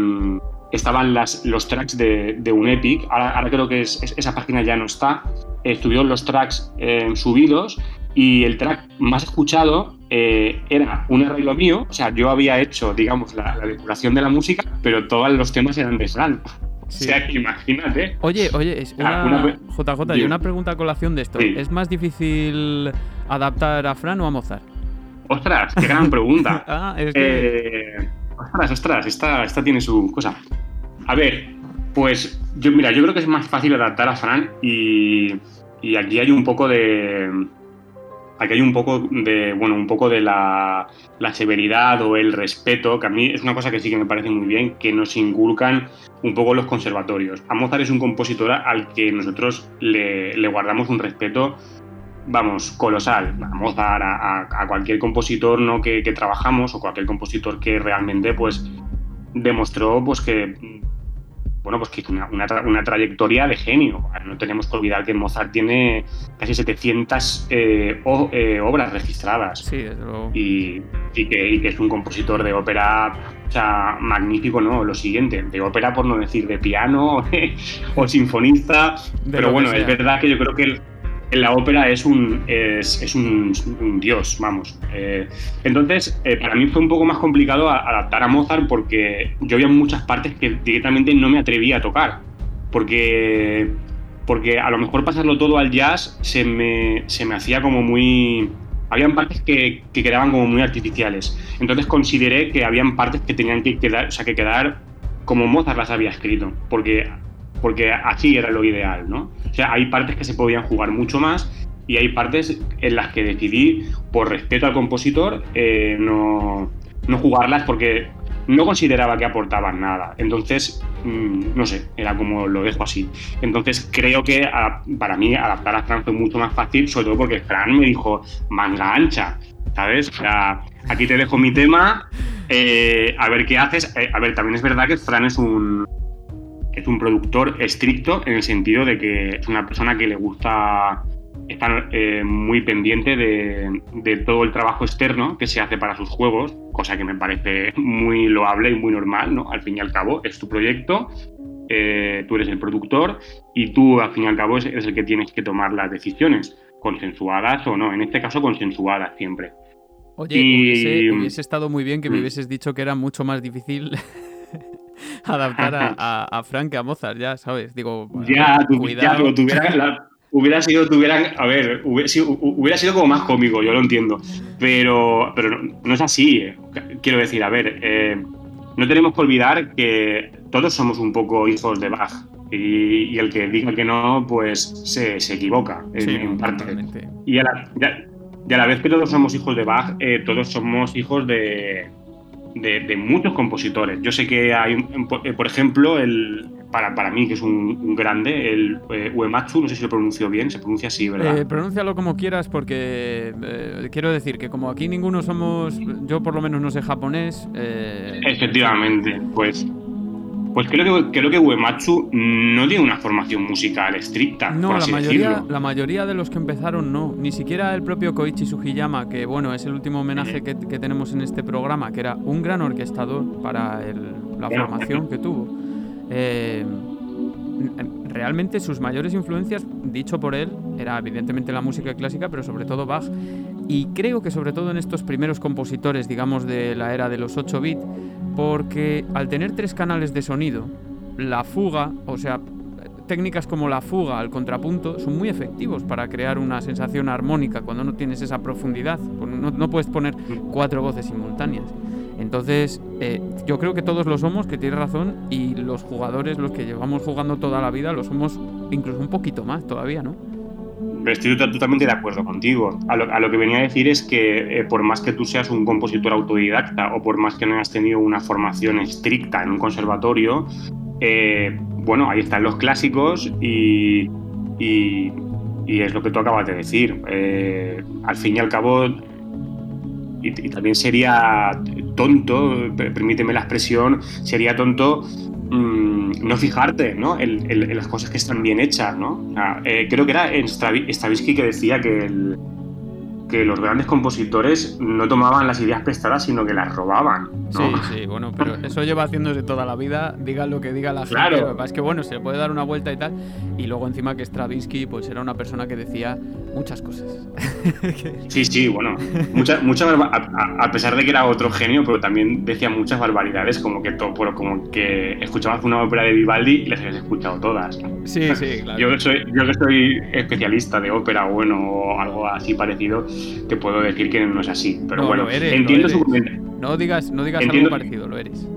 estaban 0.76 1.14
las, 1.14 1.46
los 1.46 1.68
tracks 1.68 1.98
de, 1.98 2.36
de 2.40 2.52
un 2.52 2.68
Epic, 2.68 3.04
ahora, 3.10 3.30
ahora 3.32 3.50
creo 3.50 3.68
que 3.68 3.82
es, 3.82 4.02
es, 4.04 4.14
esa 4.18 4.36
página 4.36 4.62
ya 4.62 4.76
no 4.76 4.86
está, 4.86 5.24
estuvieron 5.64 6.08
los 6.10 6.26
tracks 6.26 6.72
eh, 6.78 7.10
subidos 7.16 7.78
y 8.14 8.44
el 8.44 8.58
track 8.58 8.88
más 9.00 9.24
escuchado 9.24 9.96
eh, 10.10 10.62
era 10.70 11.06
un 11.10 11.24
arreglo 11.26 11.54
mío, 11.56 11.86
o 11.90 11.94
sea, 11.94 12.10
yo 12.12 12.30
había 12.30 12.60
hecho, 12.62 12.94
digamos, 12.94 13.34
la, 13.34 13.56
la 13.56 13.66
depuración 13.66 14.14
de 14.16 14.22
la 14.22 14.30
música, 14.30 14.64
pero 14.82 15.08
todos 15.08 15.32
los 15.32 15.52
temas 15.52 15.78
eran 15.78 15.98
de 15.98 16.08
Slan. 16.08 16.42
Sí. 16.88 17.06
O 17.06 17.08
sea, 17.08 17.32
imagínate. 17.32 18.16
Oye, 18.22 18.50
oye, 18.54 18.80
es 18.82 18.94
una, 18.98 19.26
una, 19.26 19.58
JJ, 19.76 20.18
y 20.18 20.22
una 20.22 20.38
pregunta 20.38 20.72
a 20.72 20.76
colación 20.76 21.16
de 21.16 21.24
esto. 21.24 21.40
Sí. 21.40 21.56
¿Es 21.58 21.72
más 21.72 21.90
difícil 21.90 22.92
adaptar 23.28 23.88
a 23.88 23.96
Fran 23.96 24.22
o 24.22 24.28
a 24.28 24.32
Mozart? 24.32 24.62
Ostras, 25.28 25.74
qué 25.74 25.88
gran 25.88 26.12
pregunta. 26.12 26.64
ah, 26.68 26.96
es 26.98 27.12
que... 27.14 27.98
eh, 28.00 28.10
ostras, 28.38 28.72
ostras, 28.72 29.06
esta, 29.06 29.44
esta 29.44 29.64
tiene 29.64 29.82
su 29.82 30.12
cosa. 30.12 30.36
A 31.08 31.16
ver, 31.16 31.56
pues 31.94 32.40
yo, 32.58 32.72
mira, 32.72 32.92
yo 32.92 33.02
creo 33.04 33.14
que 33.14 33.22
es 33.22 33.28
más 33.28 33.48
fácil 33.48 33.74
adaptar 33.74 34.10
a 34.10 34.16
Fran 34.16 34.50
y, 34.62 35.34
y 35.82 35.96
aquí 35.96 36.20
hay 36.20 36.32
un 36.32 36.44
poco 36.44 36.68
de. 36.68 37.48
Aquí 38.38 38.54
hay 38.54 38.62
un 38.62 38.74
poco 38.74 39.00
de, 39.00 39.54
bueno, 39.54 39.76
un 39.76 39.88
poco 39.88 40.10
de 40.10 40.20
la, 40.20 40.88
la, 41.20 41.34
severidad 41.34 42.02
o 42.02 42.18
el 42.18 42.34
respeto, 42.34 43.00
que 43.00 43.08
a 43.08 43.10
mí 43.10 43.28
es 43.28 43.44
una 43.44 43.56
cosa 43.56 43.72
que 43.72 43.80
sí 43.80 43.90
que 43.90 43.96
me 43.96 44.06
parece 44.06 44.30
muy 44.30 44.46
bien, 44.46 44.76
que 44.78 44.92
nos 44.92 45.16
inculcan 45.16 45.88
un 46.22 46.34
poco 46.34 46.54
los 46.54 46.66
conservatorios. 46.66 47.42
A 47.48 47.54
Mozart 47.54 47.84
es 47.84 47.90
un 47.90 48.00
compositor 48.00 48.52
al 48.52 48.90
que 48.90 49.10
nosotros 49.14 49.70
le, 49.80 50.36
le 50.36 50.48
guardamos 50.50 50.90
un 50.90 51.00
respeto, 51.00 51.56
vamos, 52.28 52.72
colosal. 52.72 53.36
A 53.42 53.56
Mozart, 53.56 54.04
a, 54.04 54.42
a, 54.42 54.62
a 54.62 54.68
cualquier 54.68 55.00
compositor 55.00 55.60
¿no? 55.60 55.82
que, 55.82 56.04
que, 56.04 56.14
trabajamos 56.14 56.76
o 56.76 56.80
cualquier 56.80 57.06
compositor 57.06 57.60
que 57.60 57.80
realmente, 57.80 58.34
pues, 58.34 58.70
demostró, 59.34 60.04
pues, 60.04 60.22
que 60.22 60.56
bueno, 61.66 61.80
pues 61.80 61.90
que 61.90 62.04
una, 62.12 62.30
una, 62.32 62.46
una, 62.64 62.84
trayectoria 62.84 63.48
de 63.48 63.56
genio. 63.56 64.08
No 64.24 64.38
tenemos 64.38 64.68
que 64.68 64.78
olvidar 64.78 65.04
que 65.04 65.16
Mozart 65.16 65.52
tiene 65.52 66.06
casi 66.38 66.54
700 66.54 67.48
eh, 67.50 68.04
eh, 68.32 68.60
obras 68.62 68.94
registradas. 68.94 69.66
Sí, 69.66 69.78
desde 69.78 70.06
luego. 70.06 70.30
Y, 70.36 70.84
y, 71.16 71.26
que, 71.28 71.50
y, 71.50 71.60
que, 71.60 71.70
es 71.70 71.80
un 71.80 71.90
compositor 71.90 72.44
de 72.44 72.54
ópera 72.54 73.12
o 73.48 73.52
sea, 73.52 73.98
magnífico, 74.00 74.62
¿no? 74.62 74.84
Lo 74.84 74.94
siguiente, 74.94 75.42
de 75.42 75.60
ópera 75.60 75.92
por 75.92 76.06
no 76.06 76.18
decir 76.18 76.46
de 76.48 76.60
piano 76.60 77.26
o 77.96 78.08
sinfonista. 78.08 78.96
De 79.24 79.32
pero 79.32 79.52
bueno, 79.52 79.72
es 79.74 79.88
verdad 79.88 80.22
que 80.22 80.30
yo 80.30 80.38
creo 80.38 80.54
que... 80.54 80.64
El, 80.64 80.82
en 81.32 81.42
la 81.42 81.54
ópera 81.54 81.90
es 81.90 82.06
un, 82.06 82.44
es, 82.48 83.02
es 83.02 83.16
un, 83.16 83.52
un, 83.80 84.00
dios, 84.00 84.38
vamos. 84.40 84.78
Eh, 84.94 85.28
entonces, 85.64 86.20
eh, 86.24 86.38
para 86.38 86.56
mí 86.56 86.68
fue 86.68 86.82
un 86.82 86.88
poco 86.88 87.06
más 87.06 87.18
complicado 87.18 87.70
adaptar 87.70 88.24
a 88.24 88.28
Mozart 88.28 88.68
porque 88.68 89.36
yo 89.42 89.58
había 89.58 89.68
muchas 89.68 90.04
partes 90.04 90.34
que 90.36 90.58
directamente 90.64 91.14
no 91.14 91.30
me 91.30 91.40
atrevía 91.40 91.78
a 91.78 91.82
tocar. 91.82 92.20
Porque, 92.72 93.70
porque 94.26 94.60
a 94.60 94.70
lo 94.70 94.78
mejor 94.78 95.04
pasarlo 95.04 95.38
todo 95.38 95.58
al 95.58 95.72
jazz 95.72 96.20
se 96.22 96.44
me, 96.44 97.04
se 97.08 97.26
me 97.26 97.36
hacía 97.36 97.62
como 97.62 97.82
muy... 97.82 98.50
Habían 98.90 99.16
partes 99.16 99.42
que, 99.42 99.84
que, 99.94 100.04
quedaban 100.04 100.32
como 100.32 100.46
muy 100.46 100.62
artificiales. 100.62 101.38
Entonces 101.60 101.88
consideré 101.88 102.52
que 102.52 102.64
habían 102.64 102.96
partes 102.96 103.22
que 103.22 103.34
tenían 103.34 103.64
que 103.64 103.80
quedar, 103.80 104.08
o 104.08 104.12
sea, 104.12 104.26
que 104.26 104.36
quedar 104.36 104.78
como 105.26 105.48
Mozart 105.48 105.78
las 105.78 105.90
había 105.90 106.12
escrito. 106.12 106.52
Porque 106.70 107.10
porque 107.62 107.92
así 107.92 108.38
era 108.38 108.52
lo 108.52 108.64
ideal, 108.64 109.10
¿no? 109.10 109.32
O 109.50 109.54
sea, 109.54 109.74
hay 109.74 109.88
partes 109.88 110.16
que 110.16 110.24
se 110.24 110.34
podían 110.34 110.64
jugar 110.64 110.92
mucho 110.92 111.20
más 111.20 111.52
y 111.88 111.98
hay 111.98 112.10
partes 112.10 112.62
en 112.82 112.96
las 112.96 113.10
que 113.14 113.24
decidí, 113.24 113.86
por 114.12 114.30
respeto 114.30 114.66
al 114.66 114.74
compositor, 114.74 115.44
eh, 115.54 115.98
no, 116.00 116.72
no, 117.08 117.18
jugarlas 117.18 117.64
porque 117.64 118.08
no 118.48 118.66
consideraba 118.66 119.18
que 119.18 119.26
aportaban 119.26 119.80
nada. 119.80 120.16
Entonces, 120.18 120.82
mmm, 121.04 121.56
no 121.56 121.66
sé, 121.66 121.88
era 121.98 122.16
como 122.16 122.48
lo 122.48 122.64
dejo 122.64 122.84
así. 122.84 123.10
Entonces, 123.42 123.88
creo 123.92 124.24
que 124.24 124.50
para 124.98 125.16
mí 125.16 125.36
adaptar 125.36 125.76
a 125.76 125.84
Fran 125.84 126.04
fue 126.04 126.14
mucho 126.14 126.40
más 126.40 126.54
fácil, 126.54 126.88
sobre 126.88 127.06
todo 127.06 127.18
porque 127.18 127.40
Fran 127.42 127.78
me 127.78 127.86
dijo 127.86 128.22
manga 128.50 128.96
ancha, 128.96 129.38
¿sabes? 129.76 130.10
O 130.10 130.14
sea, 130.14 130.62
aquí 130.90 131.06
te 131.06 131.18
dejo 131.18 131.38
mi 131.38 131.54
tema, 131.54 132.10
eh, 132.50 133.16
a 133.20 133.30
ver 133.30 133.46
qué 133.46 133.58
haces. 133.58 133.96
Eh, 133.96 134.10
a 134.12 134.20
ver, 134.20 134.34
también 134.34 134.56
es 134.56 134.62
verdad 134.62 134.88
que 134.88 134.98
Fran 134.98 135.26
es 135.26 135.38
un 135.38 135.86
es 136.76 136.88
un 136.88 137.00
productor 137.00 137.56
estricto 137.60 138.22
en 138.26 138.34
el 138.34 138.44
sentido 138.44 138.86
de 138.86 138.98
que 138.98 139.30
es 139.30 139.48
una 139.48 139.66
persona 139.66 139.98
que 139.98 140.08
le 140.08 140.16
gusta 140.16 141.04
estar 141.48 141.90
eh, 141.92 142.24
muy 142.24 142.62
pendiente 142.62 143.16
de, 143.16 143.82
de, 143.94 144.18
todo 144.18 144.44
el 144.44 144.52
trabajo 144.52 144.84
externo 144.84 145.38
que 145.38 145.48
se 145.48 145.62
hace 145.62 145.78
para 145.78 145.96
sus 145.96 146.10
juegos, 146.10 146.58
cosa 146.72 146.98
que 146.98 147.04
me 147.04 147.16
parece 147.16 147.74
muy 147.76 148.28
loable 148.28 148.72
y 148.72 148.76
muy 148.76 148.92
normal, 148.92 149.36
¿no? 149.36 149.52
Al 149.52 149.62
fin 149.62 149.78
y 149.78 149.80
al 149.80 149.92
cabo, 149.92 150.22
es 150.24 150.40
tu 150.40 150.50
proyecto, 150.50 151.08
eh, 151.70 152.26
tú 152.28 152.36
eres 152.36 152.48
el 152.48 152.60
productor 152.60 153.20
y 153.54 153.74
tú, 153.74 154.00
al 154.00 154.12
fin 154.12 154.24
y 154.24 154.28
al 154.28 154.38
cabo, 154.38 154.58
eres 154.58 154.86
el 154.86 154.96
que 154.96 155.04
tienes 155.04 155.32
que 155.32 155.44
tomar 155.44 155.74
las 155.74 155.92
decisiones, 155.92 156.58
consensuadas 156.82 157.66
o 157.68 157.78
no, 157.78 157.94
en 157.94 158.02
este 158.02 158.22
caso 158.22 158.42
consensuadas 158.42 159.16
siempre. 159.18 159.52
Oye, 160.18 160.40
y... 160.40 160.62
hubiese, 160.62 161.12
hubiese 161.12 161.42
estado 161.42 161.70
muy 161.70 161.84
bien 161.84 162.02
que 162.02 162.10
me 162.10 162.18
mm. 162.18 162.20
hubieses 162.22 162.48
dicho 162.48 162.74
que 162.74 162.82
era 162.82 162.96
mucho 162.96 163.24
más 163.24 163.42
difícil 163.42 163.92
adaptar 165.26 165.76
a, 165.76 165.96
a, 165.98 166.40
a, 166.40 166.44
Frank 166.44 166.74
a 166.76 166.84
Mozart, 166.84 167.18
ya 167.18 167.38
sabes. 167.38 167.74
Digo, 167.74 168.10
ya, 168.28 168.66
tu, 168.68 168.78
cuidado. 168.78 169.26
Ya, 169.30 169.36
tuvieran 169.36 169.78
la, 169.78 170.10
hubiera 170.32 170.62
sido, 170.62 170.88
tuvieran, 170.88 171.28
a 171.38 171.46
ver, 171.46 171.82
hubiera 171.86 172.08
sido, 172.10 172.30
hubiera 172.30 172.78
sido, 172.78 172.94
como 172.94 173.08
más 173.08 173.22
cómico, 173.22 173.64
yo 173.64 173.72
lo 173.72 173.80
entiendo. 173.80 174.20
Pero, 174.60 175.32
pero 175.36 175.50
no, 175.50 175.80
no 175.84 175.94
es 175.94 176.02
así. 176.02 176.40
Eh. 176.40 176.58
Quiero 177.02 177.20
decir, 177.20 177.44
a 177.44 177.50
ver, 177.50 177.80
eh, 177.82 178.22
no 178.78 178.88
tenemos 178.88 179.14
que 179.14 179.22
olvidar 179.22 179.74
que 179.76 180.32
todos 180.52 180.74
somos 180.74 181.00
un 181.00 181.14
poco 181.14 181.48
hijos 181.48 181.80
de 181.80 181.90
Bach. 181.90 182.12
Y, 182.52 183.06
y 183.06 183.18
el 183.18 183.32
que 183.32 183.48
diga 183.48 183.74
que 183.74 183.84
no, 183.84 184.26
pues 184.28 184.84
se, 184.86 185.20
se 185.20 185.34
equivoca 185.34 185.84
en, 185.94 186.02
sí, 186.02 186.16
en 186.16 186.38
parte. 186.38 186.66
Y 187.26 187.40
a, 187.40 187.44
la, 187.44 187.72
ya, 187.76 188.06
y 188.48 188.54
a 188.54 188.58
la 188.58 188.68
vez 188.68 188.82
que 188.82 188.90
todos 188.90 189.10
somos 189.10 189.34
hijos 189.34 189.56
de 189.56 189.64
Bach, 189.64 189.96
eh, 190.00 190.22
todos 190.26 190.50
somos 190.50 190.96
hijos 190.96 191.26
de, 191.26 191.90
de, 192.56 192.80
de, 192.80 192.96
muchos 192.98 193.34
compositores. 193.34 194.00
Yo 194.02 194.12
sé 194.12 194.26
que 194.26 194.54
hay, 194.54 194.76
por 195.38 195.46
ejemplo, 195.46 196.00
el, 196.00 196.50
para, 196.72 196.96
para 196.96 197.12
mí, 197.12 197.28
que 197.28 197.36
es 197.36 197.42
un, 197.42 197.78
un 197.82 197.96
grande, 197.96 198.52
el 198.52 198.80
eh, 198.90 199.12
Uematsu, 199.14 199.62
no 199.62 199.70
sé 199.70 199.76
si 199.76 199.84
lo 199.84 199.90
pronuncio 199.90 200.30
bien, 200.30 200.50
se 200.50 200.60
pronuncia 200.60 200.88
así, 200.88 201.10
¿verdad? 201.10 201.38
Eh, 201.38 201.46
pronúncialo 201.46 201.96
como 201.96 202.16
quieras 202.16 202.50
porque 202.50 203.34
eh, 203.44 203.90
quiero 203.92 204.12
decir 204.12 204.38
que 204.38 204.50
como 204.50 204.70
aquí 204.70 204.88
ninguno 204.88 205.22
somos, 205.22 205.80
yo 206.06 206.24
por 206.24 206.34
lo 206.34 206.42
menos 206.42 206.62
no 206.62 206.72
sé 206.72 206.82
japonés. 206.82 207.48
Eh, 207.54 208.22
Efectivamente, 208.26 209.22
pues 209.34 209.66
pues 210.56 210.68
creo 210.70 211.12
que, 211.12 211.20
creo 211.20 211.30
que 211.30 211.38
Uematsu 211.38 212.10
no 212.12 212.68
tiene 212.68 212.84
una 212.84 212.98
formación 212.98 213.44
musical 213.44 213.94
estricta. 213.96 214.50
No, 214.50 214.70
por 214.70 214.80
la 214.80 214.88
mayoría, 214.88 215.30
decirlo. 215.30 215.52
la 215.52 215.60
mayoría 215.60 216.06
de 216.08 216.14
los 216.16 216.30
que 216.32 216.38
empezaron 216.38 216.92
no. 216.92 217.14
Ni 217.16 217.32
siquiera 217.32 217.76
el 217.76 217.84
propio 217.84 218.16
Koichi 218.16 218.48
Sugiyama, 218.48 219.08
que 219.08 219.28
bueno, 219.28 219.54
es 219.54 219.64
el 219.66 219.74
último 219.74 220.00
homenaje 220.02 220.42
que, 220.42 220.56
que 220.58 220.80
tenemos 220.80 221.14
en 221.14 221.22
este 221.22 221.44
programa, 221.44 221.92
que 221.92 222.00
era 222.00 222.16
un 222.16 222.42
gran 222.42 222.62
orquestador 222.64 223.42
para 223.44 223.88
el, 223.88 224.02
la 224.40 224.48
Bueno. 224.48 224.68
formación 224.68 225.08
que 225.10 225.18
tuvo. 225.20 225.48
Eh, 226.10 226.66
realmente 228.08 228.60
sus 228.60 228.80
mayores 228.80 229.14
influencias, 229.14 229.66
dicho 229.84 230.20
por 230.20 230.36
él, 230.36 230.50
era 230.80 230.98
evidentemente 231.00 231.52
la 231.52 231.62
música 231.62 231.94
clásica, 231.94 232.30
pero 232.30 232.44
sobre 232.44 232.66
todo 232.66 232.86
Bach. 232.86 233.04
Y 233.68 233.88
creo 233.88 234.22
que 234.22 234.32
sobre 234.32 234.54
todo 234.54 234.72
en 234.72 234.78
estos 234.78 235.04
primeros 235.04 235.40
compositores, 235.40 236.08
digamos, 236.08 236.46
de 236.46 236.76
la 236.76 236.94
era 236.94 237.10
de 237.10 237.18
los 237.18 237.38
8 237.38 237.62
bits, 237.62 237.82
porque 238.36 239.06
al 239.14 239.28
tener 239.28 239.54
tres 239.54 239.74
canales 239.74 240.14
de 240.14 240.22
sonido, 240.22 240.66
la 241.18 241.44
fuga, 241.44 241.92
o 242.06 242.18
sea, 242.18 242.40
técnicas 243.08 243.48
como 243.48 243.70
la 243.70 243.82
fuga 243.82 244.20
al 244.20 244.30
contrapunto 244.30 245.00
son 245.00 245.18
muy 245.18 245.30
efectivos 245.30 245.84
para 245.84 246.08
crear 246.08 246.38
una 246.38 246.62
sensación 246.62 247.08
armónica 247.08 247.62
cuando 247.62 247.84
no 247.84 247.94
tienes 247.94 248.22
esa 248.22 248.40
profundidad. 248.40 249.00
No, 249.00 249.52
no 249.52 249.70
puedes 249.70 249.88
poner 249.88 250.16
cuatro 250.52 250.82
voces 250.82 251.06
simultáneas. 251.06 251.66
Entonces, 252.18 252.82
eh, 253.02 253.22
yo 253.46 253.60
creo 253.60 253.74
que 253.74 253.82
todos 253.82 254.06
lo 254.06 254.18
somos, 254.18 254.48
que 254.48 254.58
tienes 254.58 254.80
razón, 254.80 255.28
y 255.30 255.54
los 255.56 255.84
jugadores, 255.84 256.38
los 256.38 256.52
que 256.52 256.66
llevamos 256.66 257.02
jugando 257.02 257.38
toda 257.38 257.62
la 257.62 257.72
vida, 257.72 257.92
lo 257.92 258.04
somos 258.04 258.40
incluso 258.72 259.00
un 259.00 259.10
poquito 259.10 259.44
más 259.44 259.68
todavía, 259.68 260.02
¿no? 260.02 260.16
Estoy 261.06 261.38
totalmente 261.38 261.86
de 261.86 261.92
acuerdo 261.92 262.24
contigo. 262.24 262.80
A 262.88 262.96
lo, 262.96 263.32
que 263.32 263.38
venía 263.38 263.58
a 263.58 263.62
decir 263.62 263.88
es 263.88 264.02
que 264.02 264.60
eh, 264.60 264.64
por 264.64 264.82
más 264.84 265.02
que 265.02 265.14
tú 265.14 265.26
seas 265.26 265.50
un 265.50 265.66
compositor 265.66 266.14
autodidacta 266.14 266.94
o 266.96 267.02
por 267.02 267.18
más 267.18 267.36
que 267.36 267.46
no 267.46 267.56
hayas 267.56 267.72
tenido 267.72 268.00
una 268.00 268.20
formación 268.20 268.80
estricta 268.80 269.44
en 269.44 269.52
un 269.52 269.58
conservatorio, 269.58 270.48
eh, 271.02 271.58
bueno, 271.60 272.10
ahí 272.10 272.22
están 272.22 272.44
los 272.44 272.56
clásicos 272.56 273.32
y, 273.40 274.10
es 275.68 275.94
lo 275.94 276.02
que 276.02 276.10
tú 276.12 276.20
acabas 276.20 276.48
de 276.48 276.56
decir. 276.56 277.02
Eh, 277.08 277.84
al 278.04 278.16
fin 278.16 278.38
y 278.38 278.40
al 278.40 278.50
cabo, 278.50 278.86
y, 280.22 280.50
también 280.50 280.76
sería 280.76 281.52
tonto, 281.96 282.74
permíteme 282.76 283.34
la 283.34 283.42
expresión, 283.42 284.02
sería 284.02 284.56
tonto 284.56 285.04
mmm, 285.52 285.85
no 286.22 286.38
fijarte 286.38 286.96
¿no? 286.96 287.20
En, 287.20 287.76
las 287.76 287.88
cosas 287.88 288.10
que 288.10 288.18
están 288.18 288.42
bien 288.44 288.60
hechas. 288.60 288.98
¿no? 288.98 289.34
Eh, 289.64 289.88
creo 289.90 290.06
que 290.06 290.12
era 290.12 290.34
en 290.34 290.48
Stravinsky 290.48 291.36
que 291.36 291.44
decía 291.44 291.80
que, 291.80 292.06
el, 292.06 292.38
que 293.30 293.44
los 293.44 293.60
grandes 293.60 293.88
compositores 293.88 294.78
no 294.80 295.08
tomaban 295.08 295.48
las 295.48 295.60
ideas 295.60 295.82
prestadas, 295.82 296.26
sino 296.26 296.46
que 296.46 296.54
las 296.54 296.76
robaban. 296.76 297.30
¿no? 297.54 297.60
Sí, 297.60 297.74
sí, 297.94 298.06
bueno, 298.06 298.32
pero 298.36 298.56
eso 298.64 298.84
lleva 298.84 299.04
haciéndose 299.04 299.44
toda 299.44 299.66
la 299.66 299.76
vida, 299.76 300.16
diga 300.18 300.46
lo 300.46 300.62
que 300.62 300.74
diga 300.74 300.94
la 300.94 301.02
gente. 301.02 301.16
Claro. 301.16 301.64
Es 301.64 301.74
que 301.74 301.82
bueno, 301.82 302.04
se 302.04 302.16
le 302.16 302.20
puede 302.20 302.38
dar 302.38 302.52
una 302.52 302.64
vuelta 302.64 302.92
y 302.92 302.98
tal. 302.98 303.14
Y 303.58 303.68
luego 303.68 303.88
encima 303.88 304.16
que 304.16 304.26
Stravinsky 304.26 304.86
pues 304.86 305.10
era 305.10 305.22
una 305.22 305.34
persona 305.34 305.68
que 305.68 305.76
decía 305.76 306.18
muchas 306.54 306.82
cosas. 306.82 307.28
sí, 308.28 308.46
sí, 308.46 308.68
bueno, 308.68 308.96
muchas, 309.34 309.62
muchas 309.64 309.90
a, 309.90 310.64
a, 310.64 310.72
pesar 310.72 310.96
de 310.96 311.04
que 311.04 311.10
era 311.10 311.26
otro 311.26 311.50
genio, 311.52 311.84
pero 311.86 312.00
también 312.00 312.46
decía 312.46 312.70
muchas 312.70 313.00
barbaridades, 313.00 313.60
como 313.60 313.82
que 313.82 313.92
todo, 313.92 314.14
como 314.14 314.70
que 314.72 315.14
escuchabas 315.22 315.64
una 315.64 315.82
ópera 315.82 316.04
de 316.04 316.14
Vivaldi 316.14 316.52
y 316.52 316.66
las 316.68 316.80
habías 316.80 316.96
escuchado 316.96 317.40
todas. 317.40 317.78
Sí, 318.06 318.36
sí, 318.36 318.60
claro. 318.64 318.80
Yo 318.80 318.90
que 318.90 319.00
soy, 319.00 319.26
yo 319.34 319.46
que 319.46 319.54
soy 319.54 320.02
especialista 320.14 320.80
de 320.80 320.92
ópera, 320.92 321.26
bueno, 321.26 321.60
o 321.60 322.00
algo 322.00 322.28
así 322.28 322.54
parecido, 322.54 323.06
te 323.48 323.56
puedo 323.58 323.82
decir 323.82 324.10
que 324.10 324.26
no 324.26 324.42
es 324.42 324.50
así. 324.50 324.80
Pero 324.88 325.02
no, 325.04 325.08
bueno, 325.08 325.30
eres, 325.30 325.54
entiendo 325.54 325.90
su 325.90 326.00
comentario. 326.02 326.42
No 326.60 326.78
digas, 326.78 327.12
no 327.12 327.24
digas 327.24 327.44
Entiendo- 327.44 327.68
algo 327.74 327.78
parecido, 327.78 328.08
lo 328.08 328.18
eres. 328.18 328.48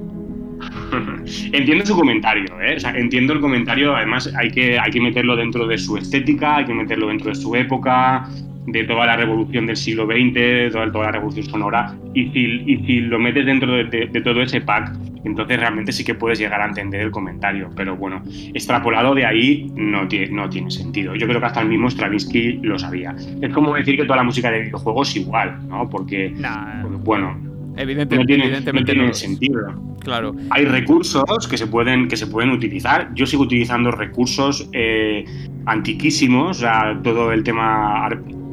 entiendo 1.52 1.86
su 1.86 1.94
comentario, 1.94 2.46
¿eh? 2.60 2.76
O 2.76 2.80
sea, 2.80 2.96
entiendo 2.96 3.32
el 3.32 3.40
comentario, 3.40 3.94
además 3.94 4.32
hay 4.36 4.50
que, 4.50 4.78
hay 4.78 4.90
que 4.90 5.00
meterlo 5.00 5.36
dentro 5.36 5.66
de 5.66 5.78
su 5.78 5.96
estética, 5.96 6.56
hay 6.56 6.64
que 6.64 6.74
meterlo 6.74 7.08
dentro 7.08 7.28
de 7.30 7.34
su 7.36 7.54
época, 7.54 8.28
de 8.72 8.84
toda 8.84 9.06
la 9.06 9.16
revolución 9.16 9.66
del 9.66 9.76
siglo 9.76 10.06
XX, 10.06 10.34
de 10.34 10.70
toda, 10.70 10.92
toda 10.92 11.06
la 11.06 11.12
revolución 11.12 11.46
sonora, 11.46 11.94
y 12.14 12.28
si, 12.30 12.62
y 12.66 12.76
si 12.86 13.00
lo 13.00 13.18
metes 13.18 13.46
dentro 13.46 13.72
de, 13.72 13.84
de, 13.84 14.06
de, 14.06 14.20
todo 14.20 14.42
ese 14.42 14.60
pack, 14.60 14.92
entonces 15.24 15.58
realmente 15.58 15.92
sí 15.92 16.04
que 16.04 16.14
puedes 16.14 16.38
llegar 16.38 16.60
a 16.60 16.66
entender 16.66 17.00
el 17.00 17.10
comentario, 17.10 17.70
pero 17.74 17.96
bueno, 17.96 18.22
extrapolado 18.54 19.14
de 19.14 19.26
ahí 19.26 19.70
no 19.74 20.06
tiene, 20.08 20.28
no 20.28 20.48
tiene 20.48 20.70
sentido. 20.70 21.14
Yo 21.14 21.26
creo 21.26 21.40
que 21.40 21.46
hasta 21.46 21.60
el 21.60 21.68
mismo 21.68 21.88
Stravinsky 21.90 22.60
lo 22.62 22.78
sabía. 22.78 23.14
Es 23.40 23.52
como 23.52 23.74
decir 23.74 23.96
que 23.96 24.04
toda 24.04 24.16
la 24.16 24.24
música 24.24 24.50
de 24.50 24.62
videojuegos 24.62 25.10
es 25.10 25.16
igual, 25.16 25.68
¿no? 25.68 25.88
Porque, 25.88 26.30
Nah, 26.30 26.82
porque 26.82 26.96
bueno, 26.98 27.36
evidente, 27.76 28.16
no 28.16 28.24
tiene, 28.24 28.44
evidentemente 28.44 28.94
no 28.94 29.00
tiene 29.00 29.14
sentido. 29.14 29.88
Claro. 30.00 30.34
Hay 30.50 30.64
recursos 30.64 31.48
que 31.48 31.58
se 31.58 31.66
pueden, 31.66 32.08
que 32.08 32.16
se 32.16 32.26
pueden 32.26 32.50
utilizar. 32.50 33.10
Yo 33.14 33.26
sigo 33.26 33.42
utilizando 33.42 33.90
recursos 33.90 34.68
eh, 34.72 35.24
antiquísimos, 35.66 36.58
o 36.58 36.60
sea, 36.60 36.98
todo 37.02 37.32
el 37.32 37.42
tema 37.42 38.08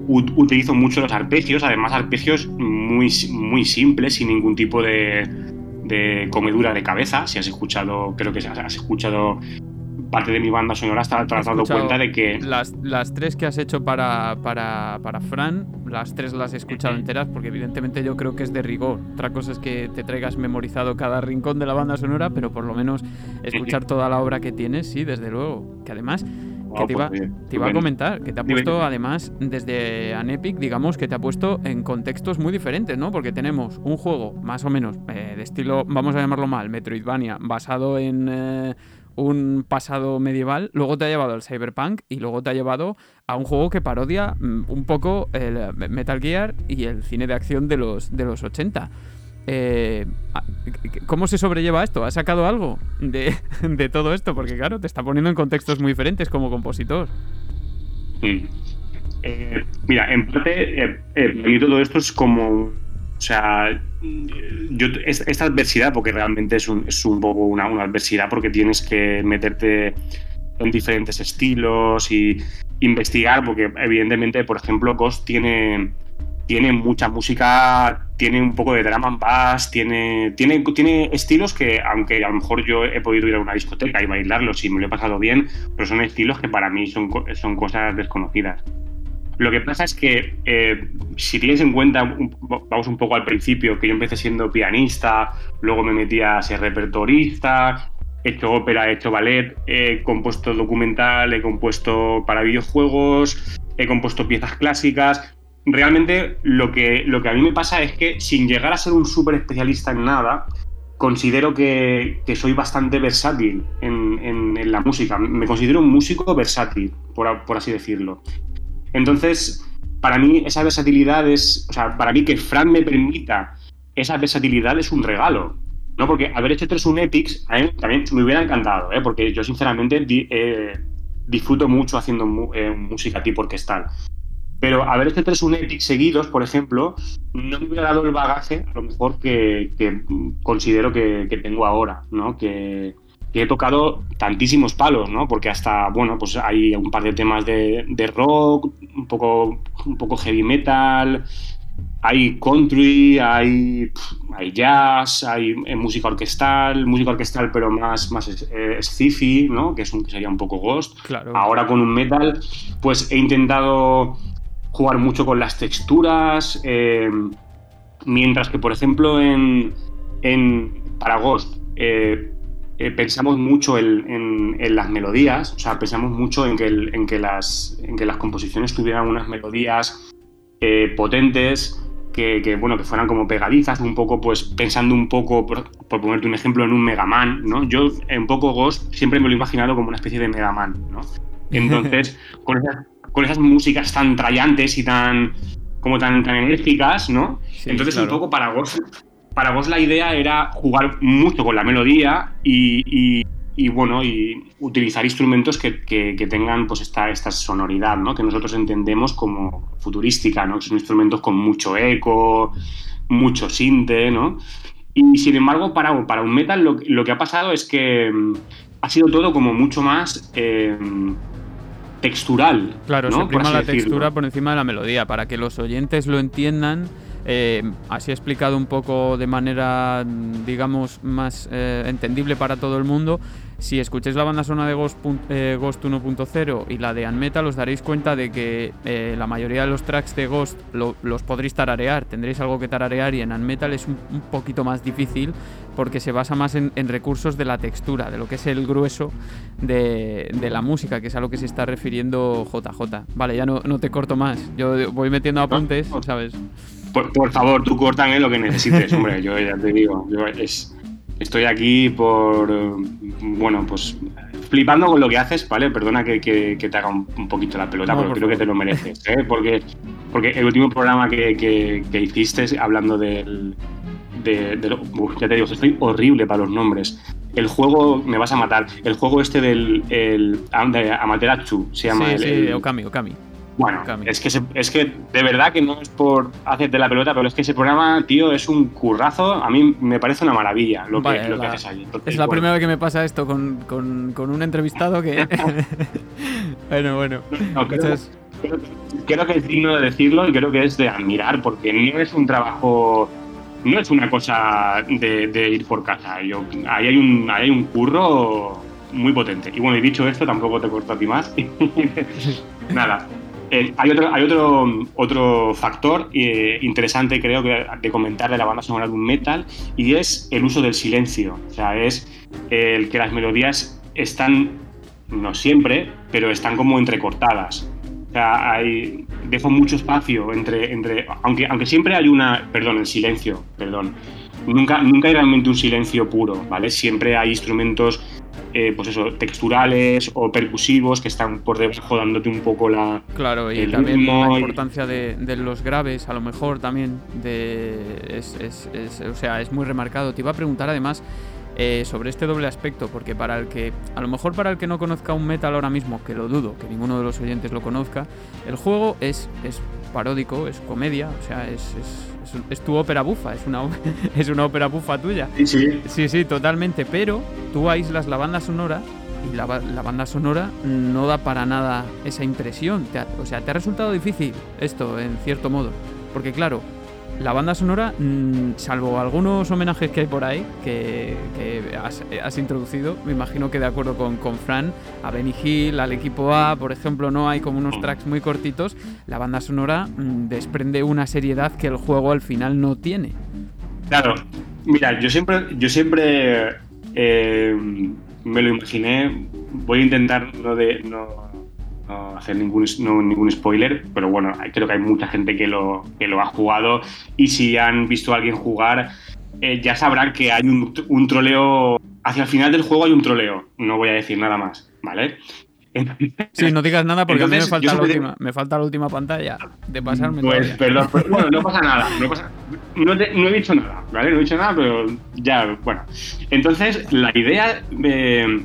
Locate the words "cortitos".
388.22-388.76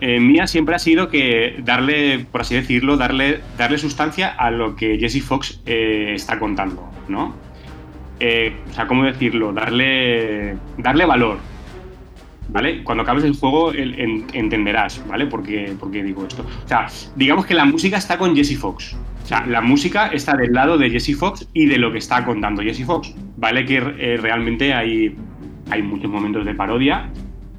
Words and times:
eh, 0.00 0.20
mía 0.20 0.46
siempre 0.46 0.74
ha 0.74 0.78
sido 0.78 1.08
que 1.08 1.56
darle, 1.62 2.26
por 2.30 2.40
así 2.40 2.54
decirlo, 2.54 2.96
darle, 2.96 3.40
darle 3.56 3.78
sustancia 3.78 4.28
a 4.28 4.50
lo 4.50 4.76
que 4.76 4.98
Jesse 4.98 5.22
Fox 5.22 5.60
eh, 5.66 6.12
está 6.14 6.38
contando, 6.38 6.88
¿no? 7.08 7.34
Eh, 8.20 8.54
o 8.70 8.72
sea, 8.72 8.86
¿cómo 8.86 9.04
decirlo? 9.04 9.52
Darle, 9.52 10.56
darle 10.78 11.06
valor, 11.06 11.38
¿vale? 12.48 12.82
Cuando 12.82 13.02
acabes 13.02 13.24
el 13.24 13.36
juego 13.36 13.72
entenderás, 13.72 15.02
¿vale? 15.08 15.26
¿Por 15.26 15.42
qué, 15.42 15.74
digo 15.90 16.26
esto? 16.26 16.44
O 16.64 16.68
sea, 16.68 16.86
digamos 17.16 17.46
que 17.46 17.54
la 17.54 17.64
música 17.64 17.96
está 17.96 18.18
con 18.18 18.34
Jesse 18.34 18.58
Fox. 18.58 18.96
O 19.22 19.26
sea, 19.26 19.46
la 19.46 19.62
música 19.62 20.08
está 20.08 20.36
del 20.36 20.52
lado 20.52 20.76
de 20.76 20.90
Jesse 20.90 21.16
Fox 21.16 21.48
y 21.54 21.66
de 21.66 21.78
lo 21.78 21.92
que 21.92 21.98
está 21.98 22.24
contando 22.24 22.62
Jesse 22.62 22.84
Fox. 22.84 23.14
Vale 23.36 23.64
que 23.64 23.80
realmente 23.80 24.74
hay, 24.74 25.16
hay 25.70 25.82
muchos 25.82 26.10
momentos 26.10 26.44
de 26.44 26.54
parodia, 26.54 27.08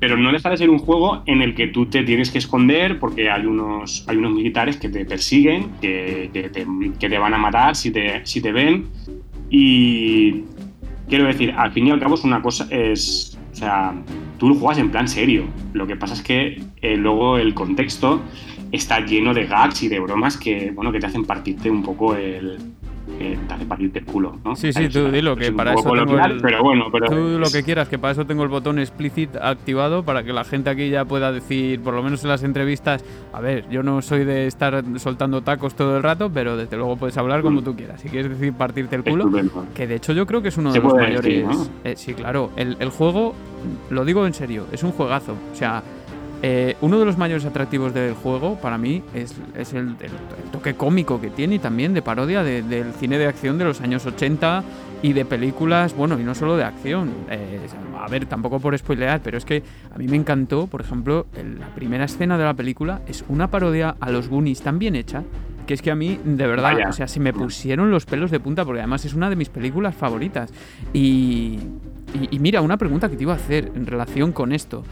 pero 0.05 0.17
no 0.17 0.31
deja 0.31 0.51
de 0.51 0.57
ser 0.57 0.69
un 0.69 0.77
juego 0.77 1.23
en 1.25 1.41
el 1.41 1.55
que 1.55 1.65
tú 1.65 1.87
te 1.87 2.03
tienes 2.03 2.29
que 2.29 2.37
esconder 2.37 2.99
porque 2.99 3.31
hay 3.31 3.47
unos, 3.47 4.05
hay 4.07 4.17
unos 4.17 4.33
militares 4.33 4.77
que 4.77 4.87
te 4.87 5.03
persiguen, 5.03 5.71
que, 5.81 6.29
te, 6.99 7.17
van 7.17 7.33
a 7.33 7.39
matar 7.39 7.75
si 7.75 7.89
te, 7.89 8.23
si 8.23 8.39
te 8.39 8.51
ven. 8.51 8.85
Y 9.49 10.43
quiero 11.09 11.25
decir, 11.25 11.55
al 11.57 11.71
fin 11.71 11.87
y 11.87 11.89
al 11.89 11.99
cabo 11.99 12.13
es 12.13 12.23
una 12.23 12.39
cosa, 12.39 12.67
es, 12.69 13.35
o 13.51 13.55
sea, 13.55 13.95
tú 14.37 14.49
lo 14.49 14.53
juegas 14.53 14.77
en 14.77 14.91
plan 14.91 15.07
serio. 15.07 15.45
Lo 15.73 15.87
que 15.87 15.95
pasa 15.95 16.13
es 16.13 16.21
que 16.21 16.61
eh, 16.83 16.97
luego 16.97 17.39
el 17.39 17.55
contexto 17.55 18.21
está 18.71 18.99
lleno 18.99 19.33
de 19.33 19.47
gags 19.47 19.81
y 19.81 19.87
de 19.87 19.99
bromas 19.99 20.37
que, 20.37 20.69
bueno, 20.69 20.91
que 20.91 20.99
te 20.99 21.07
hacen 21.07 21.25
partirte 21.25 21.71
un 21.71 21.81
poco 21.81 22.15
el, 22.15 22.59
que 23.17 23.37
te 23.47 23.53
hace 23.53 23.65
partirte 23.65 23.99
el 23.99 24.05
culo, 24.05 24.37
¿no? 24.43 24.55
Sí, 24.55 24.73
sí, 24.73 24.89
tú 24.89 25.09
dilo, 25.09 25.35
que 25.35 25.51
para 25.51 25.73
eso 25.73 25.91
tengo 25.91 26.19
el, 26.19 26.41
pero 26.41 26.63
bueno, 26.63 26.85
pero 26.91 27.07
Tú 27.07 27.39
lo 27.39 27.49
que 27.49 27.63
quieras, 27.63 27.87
que 27.87 27.97
para 27.99 28.13
eso 28.13 28.25
tengo 28.25 28.43
el 28.43 28.49
botón 28.49 28.79
explicit 28.79 29.35
activado 29.35 30.03
para 30.03 30.23
que 30.23 30.33
la 30.33 30.43
gente 30.43 30.69
aquí 30.69 30.89
ya 30.89 31.05
pueda 31.05 31.31
decir, 31.31 31.81
por 31.81 31.93
lo 31.93 32.03
menos 32.03 32.23
en 32.23 32.29
las 32.29 32.43
entrevistas, 32.43 33.03
a 33.33 33.39
ver, 33.39 33.69
yo 33.69 33.83
no 33.83 34.01
soy 34.01 34.25
de 34.25 34.47
estar 34.47 34.83
soltando 34.97 35.41
tacos 35.41 35.75
todo 35.75 35.97
el 35.97 36.03
rato, 36.03 36.29
pero 36.33 36.57
desde 36.57 36.77
luego 36.77 36.97
puedes 36.97 37.17
hablar 37.17 37.41
como 37.41 37.61
tú 37.61 37.75
quieras. 37.75 38.01
Si 38.01 38.09
quieres 38.09 38.29
decir 38.29 38.53
partirte 38.53 38.95
el 38.95 39.03
culo, 39.03 39.31
que 39.73 39.87
de 39.87 39.95
hecho 39.95 40.13
yo 40.13 40.25
creo 40.25 40.41
que 40.41 40.49
es 40.49 40.57
uno 40.57 40.71
de 40.71 40.79
los 40.79 40.93
mayores... 40.93 41.45
Eh, 41.83 41.93
sí, 41.95 42.13
claro, 42.13 42.51
el, 42.55 42.77
el 42.79 42.89
juego, 42.89 43.33
lo 43.89 44.05
digo 44.05 44.25
en 44.25 44.33
serio, 44.33 44.65
es 44.71 44.83
un 44.83 44.91
juegazo. 44.91 45.33
O 45.51 45.55
sea, 45.55 45.83
eh, 46.47 46.77
uno 46.81 46.99
de 46.99 47.05
los 47.05 47.17
mayores 47.17 47.43
atractivos 47.43 47.91
del 47.91 48.13
juego 48.13 48.59
para 48.61 48.77
mí 48.77 49.01
es, 49.15 49.33
el, 49.73 49.95
toque 50.51 50.75
cómico 50.75 51.19
que 51.19 51.31
tiene 51.31 51.55
y 51.55 51.59
también 51.59 51.95
de 51.95 52.03
parodia 52.03 52.43
del 52.43 52.93
cine 52.99 53.17
de 53.17 53.25
acción 53.25 53.57
de 53.57 53.65
los 53.65 53.81
años 53.81 54.05
80 54.05 54.63
y 55.01 55.13
de 55.13 55.25
películas, 55.25 55.95
bueno, 55.95 56.19
y 56.19 56.23
no 56.23 56.35
solo 56.35 56.55
de 56.55 56.63
acción. 56.63 57.09
Eh, 57.31 57.61
a 57.99 58.07
ver, 58.09 58.27
tampoco 58.27 58.59
por 58.59 58.77
spoilear, 58.77 59.21
pero 59.23 59.39
es 59.39 59.43
que 59.43 59.63
a 59.91 59.97
mí 59.97 60.07
me 60.07 60.17
encantó, 60.17 60.67
por 60.67 60.81
ejemplo, 60.81 61.25
la 61.33 61.73
primera 61.73 62.05
escena 62.05 62.37
de 62.37 62.43
la 62.43 62.53
película 62.53 63.01
es 63.07 63.25
una 63.27 63.49
parodia 63.49 63.95
a 63.99 64.11
los 64.11 64.29
Goonies 64.29 64.61
tan 64.61 64.77
bien 64.77 64.95
hecha 64.95 65.23
que 65.65 65.73
es 65.73 65.81
que 65.81 65.89
a 65.89 65.95
mí, 65.95 66.19
de 66.23 66.45
verdad, 66.45 66.75
o 66.87 66.93
sea, 66.93 67.07
si 67.07 67.19
me 67.19 67.33
pusieron 67.33 67.89
los 67.89 68.05
pelos 68.05 68.29
de 68.29 68.39
punta, 68.39 68.63
porque 68.63 68.81
además 68.81 69.03
es 69.03 69.15
una 69.15 69.31
de 69.31 69.35
mis 69.35 69.49
películas 69.49 69.95
favoritas. 69.95 70.53
y, 70.93 71.57
y 72.29 72.37
mira, 72.37 72.61
una 72.61 72.77
pregunta 72.77 73.09
que 73.09 73.17
te 73.17 73.23
iba 73.23 73.33
a 73.33 73.37
hacer 73.37 73.71
en 73.75 73.87
relación 73.87 74.31
con 74.31 74.51
esto. 74.51 74.83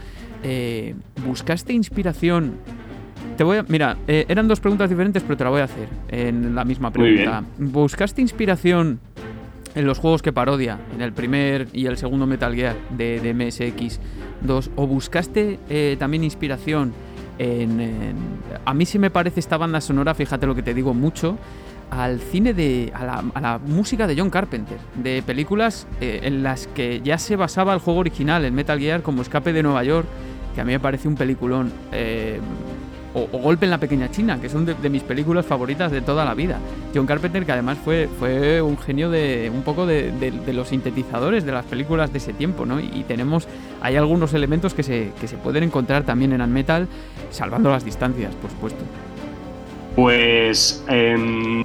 Eh, 0.44 0.94
¿buscaste 1.26 1.72
inspiración? 1.72 2.58
Te 3.38 3.42
voy 3.42 3.56
a, 3.56 3.62
mira, 3.64 3.96
eh, 4.06 4.26
eran 4.28 4.46
dos 4.46 4.60
preguntas 4.60 4.90
diferentes, 4.90 5.22
pero 5.22 5.36
te 5.38 5.44
la 5.44 5.50
voy 5.50 5.62
a 5.62 5.64
hacer 5.64 5.88
en 6.08 6.54
la 6.54 6.64
misma 6.64 6.92
pregunta. 6.92 7.42
¿Buscaste 7.58 8.20
inspiración 8.20 9.00
en 9.74 9.86
los 9.86 9.98
juegos 9.98 10.22
que 10.22 10.32
parodia, 10.32 10.78
en 10.94 11.00
el 11.00 11.12
primer 11.12 11.68
y 11.72 11.86
el 11.86 11.96
segundo 11.96 12.26
Metal 12.26 12.54
Gear 12.54 12.76
de, 12.90 13.34
MSX 13.34 13.98
2? 14.42 14.70
¿O 14.76 14.86
buscaste 14.86 15.58
eh, 15.70 15.96
también 15.98 16.22
inspiración 16.22 16.92
en, 17.38 18.14
A 18.64 18.74
mí 18.74 18.84
sí 18.86 18.98
me 18.98 19.10
parece 19.10 19.40
esta 19.40 19.56
banda 19.56 19.80
sonora, 19.80 20.14
fíjate 20.14 20.46
lo 20.46 20.54
que 20.54 20.62
te 20.62 20.74
digo 20.74 20.92
mucho, 20.92 21.38
al 21.90 22.20
cine 22.20 22.52
de. 22.52 22.92
a 22.94 23.40
la, 23.40 23.58
música 23.58 24.06
de 24.06 24.14
John 24.16 24.30
Carpenter, 24.30 24.78
de 25.02 25.22
películas 25.22 25.86
en 26.00 26.42
las 26.42 26.66
que 26.68 27.00
ya 27.02 27.18
se 27.18 27.34
basaba 27.34 27.72
el 27.72 27.80
juego 27.80 28.00
original, 28.00 28.44
en 28.44 28.54
Metal 28.54 28.78
Gear, 28.78 29.02
como 29.02 29.22
Escape 29.22 29.52
de 29.52 29.62
Nueva 29.62 29.82
York 29.84 30.06
que 30.54 30.60
a 30.60 30.64
mí 30.64 30.72
me 30.72 30.80
parece 30.80 31.08
un 31.08 31.16
peliculón. 31.16 31.72
Eh, 31.92 32.40
o, 33.14 33.26
Golpe 33.38 33.64
en 33.64 33.70
la 33.70 33.78
Pequeña 33.78 34.10
China, 34.10 34.40
que 34.40 34.48
son 34.48 34.66
de, 34.66 34.90
mis 34.90 35.02
películas 35.02 35.46
favoritas 35.46 35.92
de 35.92 36.00
toda 36.00 36.24
la 36.24 36.34
vida. 36.34 36.58
John 36.94 37.06
Carpenter, 37.06 37.46
que 37.46 37.52
además 37.52 37.78
fue, 37.84 38.08
fue 38.18 38.60
un 38.60 38.76
genio 38.76 39.08
de 39.08 39.50
un 39.54 39.62
poco 39.62 39.86
de, 39.86 40.12
los 40.52 40.68
sintetizadores 40.68 41.44
de 41.44 41.52
las 41.52 41.64
películas 41.64 42.12
de 42.12 42.18
ese 42.18 42.32
tiempo, 42.32 42.66
¿no? 42.66 42.80
Y, 42.80 43.04
tenemos, 43.06 43.46
hay 43.80 43.96
algunos 43.96 44.34
elementos 44.34 44.74
que 44.74 44.82
se, 44.82 45.12
que 45.20 45.28
se 45.28 45.36
pueden 45.36 45.62
encontrar 45.62 46.02
también 46.02 46.32
en 46.32 46.52
Metal, 46.52 46.88
salvando 47.30 47.70
las 47.70 47.84
distancias, 47.84 48.34
por 48.34 48.50
supuesto. 48.50 48.84
Pues 49.96 50.84
em, 50.88 51.62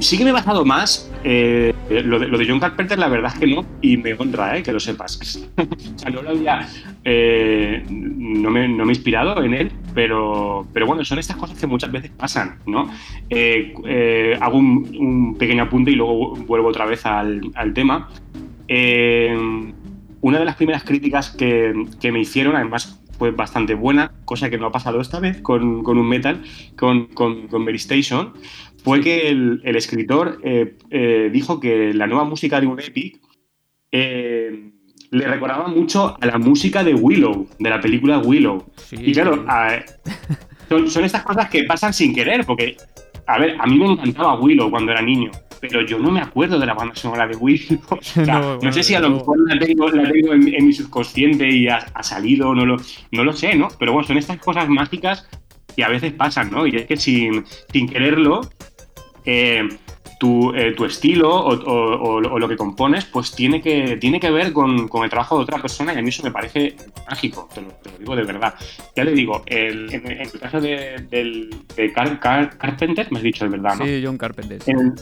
sí 0.00 0.18
que 0.18 0.24
me 0.24 0.30
he 0.30 0.32
basado 0.32 0.64
más. 0.64 1.10
eh, 1.24 1.72
lo, 1.88 2.18
de, 2.18 2.28
lo 2.28 2.38
John 2.46 2.60
Carpenter, 2.60 2.98
la 2.98 3.08
verdad 3.08 3.32
es 3.34 3.40
que 3.40 3.46
no, 3.46 3.64
y 3.80 3.96
me 3.96 4.14
honra 4.14 4.58
eh, 4.58 4.62
que 4.62 4.72
lo 4.72 4.80
sepas. 4.80 5.48
o 5.56 6.82
eh, 7.04 7.84
no, 7.88 8.50
me, 8.50 8.68
no 8.68 8.84
me 8.84 8.92
he 8.92 8.96
inspirado 8.96 9.42
en 9.42 9.54
él, 9.54 9.72
pero, 9.94 10.66
pero 10.72 10.86
bueno, 10.86 11.04
son 11.04 11.18
estas 11.18 11.36
cosas 11.36 11.58
que 11.58 11.66
muchas 11.66 11.92
veces 11.92 12.10
pasan, 12.10 12.58
¿no? 12.66 12.90
Hago 14.40 14.58
un, 14.58 15.36
pequeño 15.38 15.64
apunte 15.64 15.90
y 15.90 15.94
luego 15.94 16.34
vuelvo 16.34 16.68
otra 16.68 16.86
vez 16.86 17.04
al, 17.06 17.52
tema. 17.74 18.08
Una 20.20 20.38
de 20.38 20.44
las 20.44 20.56
primeras 20.56 20.84
críticas 20.84 21.30
que, 21.30 21.74
que 22.00 22.12
me 22.12 22.20
hicieron, 22.20 22.54
además 22.56 23.02
fue 23.22 23.30
bastante 23.30 23.74
buena, 23.74 24.10
cosa 24.24 24.50
que 24.50 24.58
no 24.58 24.66
ha 24.66 24.72
pasado 24.72 25.00
esta 25.00 25.20
vez 25.20 25.40
con, 25.42 25.84
con 25.84 25.96
un 25.96 26.08
metal, 26.08 26.42
con, 26.76 27.06
con, 27.06 27.46
con 27.46 27.64
Mary 27.64 27.76
Station, 27.76 28.32
fue 28.84 29.00
que 29.00 29.28
el, 29.28 29.60
el 29.64 29.76
escritor 29.76 30.40
eh, 30.44 30.76
eh, 30.90 31.30
dijo 31.32 31.60
que 31.60 31.92
la 31.94 32.06
nueva 32.06 32.24
música 32.24 32.60
de 32.60 32.66
un 32.66 32.80
Epic 32.80 33.20
eh, 33.90 34.70
le 35.10 35.26
recordaba 35.26 35.68
mucho 35.68 36.16
a 36.20 36.26
la 36.26 36.38
música 36.38 36.82
de 36.82 36.94
Willow, 36.94 37.48
de 37.58 37.70
la 37.70 37.80
película 37.80 38.18
Willow. 38.18 38.64
Sí. 38.76 38.96
Y 38.98 39.12
claro, 39.12 39.44
a- 39.46 39.82
son, 40.68 40.88
son 40.88 41.04
estas 41.04 41.22
cosas 41.22 41.50
que 41.50 41.64
pasan 41.64 41.92
sin 41.92 42.14
querer, 42.14 42.46
porque, 42.46 42.76
a 43.26 43.38
ver, 43.38 43.56
a 43.60 43.66
mí 43.66 43.78
me 43.78 43.86
encantaba 43.92 44.40
Willow 44.40 44.70
cuando 44.70 44.90
era 44.92 45.02
niño, 45.02 45.30
pero 45.60 45.82
yo 45.82 45.98
no 45.98 46.10
me 46.10 46.20
acuerdo 46.20 46.58
de 46.58 46.64
la 46.64 46.72
banda 46.74 46.94
sonora 46.96 47.26
de 47.26 47.36
Willow. 47.36 47.78
O 47.90 47.98
sea, 48.00 48.56
No, 48.62 48.72
sé 48.72 48.82
si 48.82 48.94
a 48.94 49.00
lo 49.00 49.10
no. 49.10 49.16
mejor 49.16 49.38
la 49.48 49.58
tengo, 49.58 49.88
la 49.90 50.10
tengo 50.10 50.32
en, 50.32 50.54
en 50.54 50.66
mi 50.66 50.72
subconsciente 50.72 51.46
y 51.48 51.68
ha, 51.68 51.76
ha 51.76 52.02
salido, 52.02 52.54
no 52.54 52.64
lo, 52.64 52.76
no 53.10 53.22
lo 53.24 53.32
sé, 53.34 53.54
¿no? 53.54 53.68
Pero 53.78 53.92
bueno, 53.92 54.08
son 54.08 54.16
estas 54.16 54.38
cosas 54.38 54.66
mágicas 54.68 55.28
que 55.76 55.84
a 55.84 55.88
veces 55.88 56.12
pasan, 56.14 56.50
¿no? 56.50 56.66
Y 56.66 56.76
es 56.76 56.86
que 56.86 56.96
sin, 56.96 57.44
sin 57.70 57.86
quererlo, 57.88 58.40
eh, 59.24 59.68
tu, 60.18 60.54
eh, 60.54 60.72
tu 60.76 60.84
estilo 60.84 61.28
o, 61.34 61.52
o- 61.54 61.96
o- 61.96 62.32
o 62.34 62.38
lo 62.38 62.48
que 62.48 62.56
compones, 62.56 63.04
pues 63.06 63.32
tiene 63.32 63.60
que, 63.60 63.96
tiene 63.96 64.20
que 64.20 64.30
ver 64.30 64.52
con, 64.52 64.86
con 64.86 65.02
el 65.02 65.10
trabajo 65.10 65.36
de 65.36 65.42
otra 65.42 65.58
persona 65.60 65.92
y 65.94 65.98
a 65.98 66.02
mí 66.02 66.10
eso 66.10 66.22
me 66.22 66.30
parece 66.30 66.76
mágico, 67.08 67.48
te 67.52 67.60
lo, 67.60 67.68
te 67.68 67.90
lo 67.90 67.98
digo 67.98 68.14
de 68.16 68.22
verdad. 68.24 68.54
Ya 68.94 69.02
le 69.04 69.12
digo, 69.12 69.42
el- 69.46 69.92
en, 69.92 70.06
en 70.10 70.20
el 70.20 70.30
caso 70.38 70.60
de, 70.60 71.04
del, 71.10 71.50
de 71.76 71.92
Car- 71.92 72.20
Car- 72.20 72.56
Carpenter, 72.56 73.08
me 73.10 73.18
has 73.18 73.24
dicho 73.24 73.44
de 73.44 73.50
verdad, 73.50 73.76
¿no? 73.76 73.84
Sí, 73.84 74.00
John 74.04 74.16
Carpenter. 74.16 74.60
En, 74.66 74.94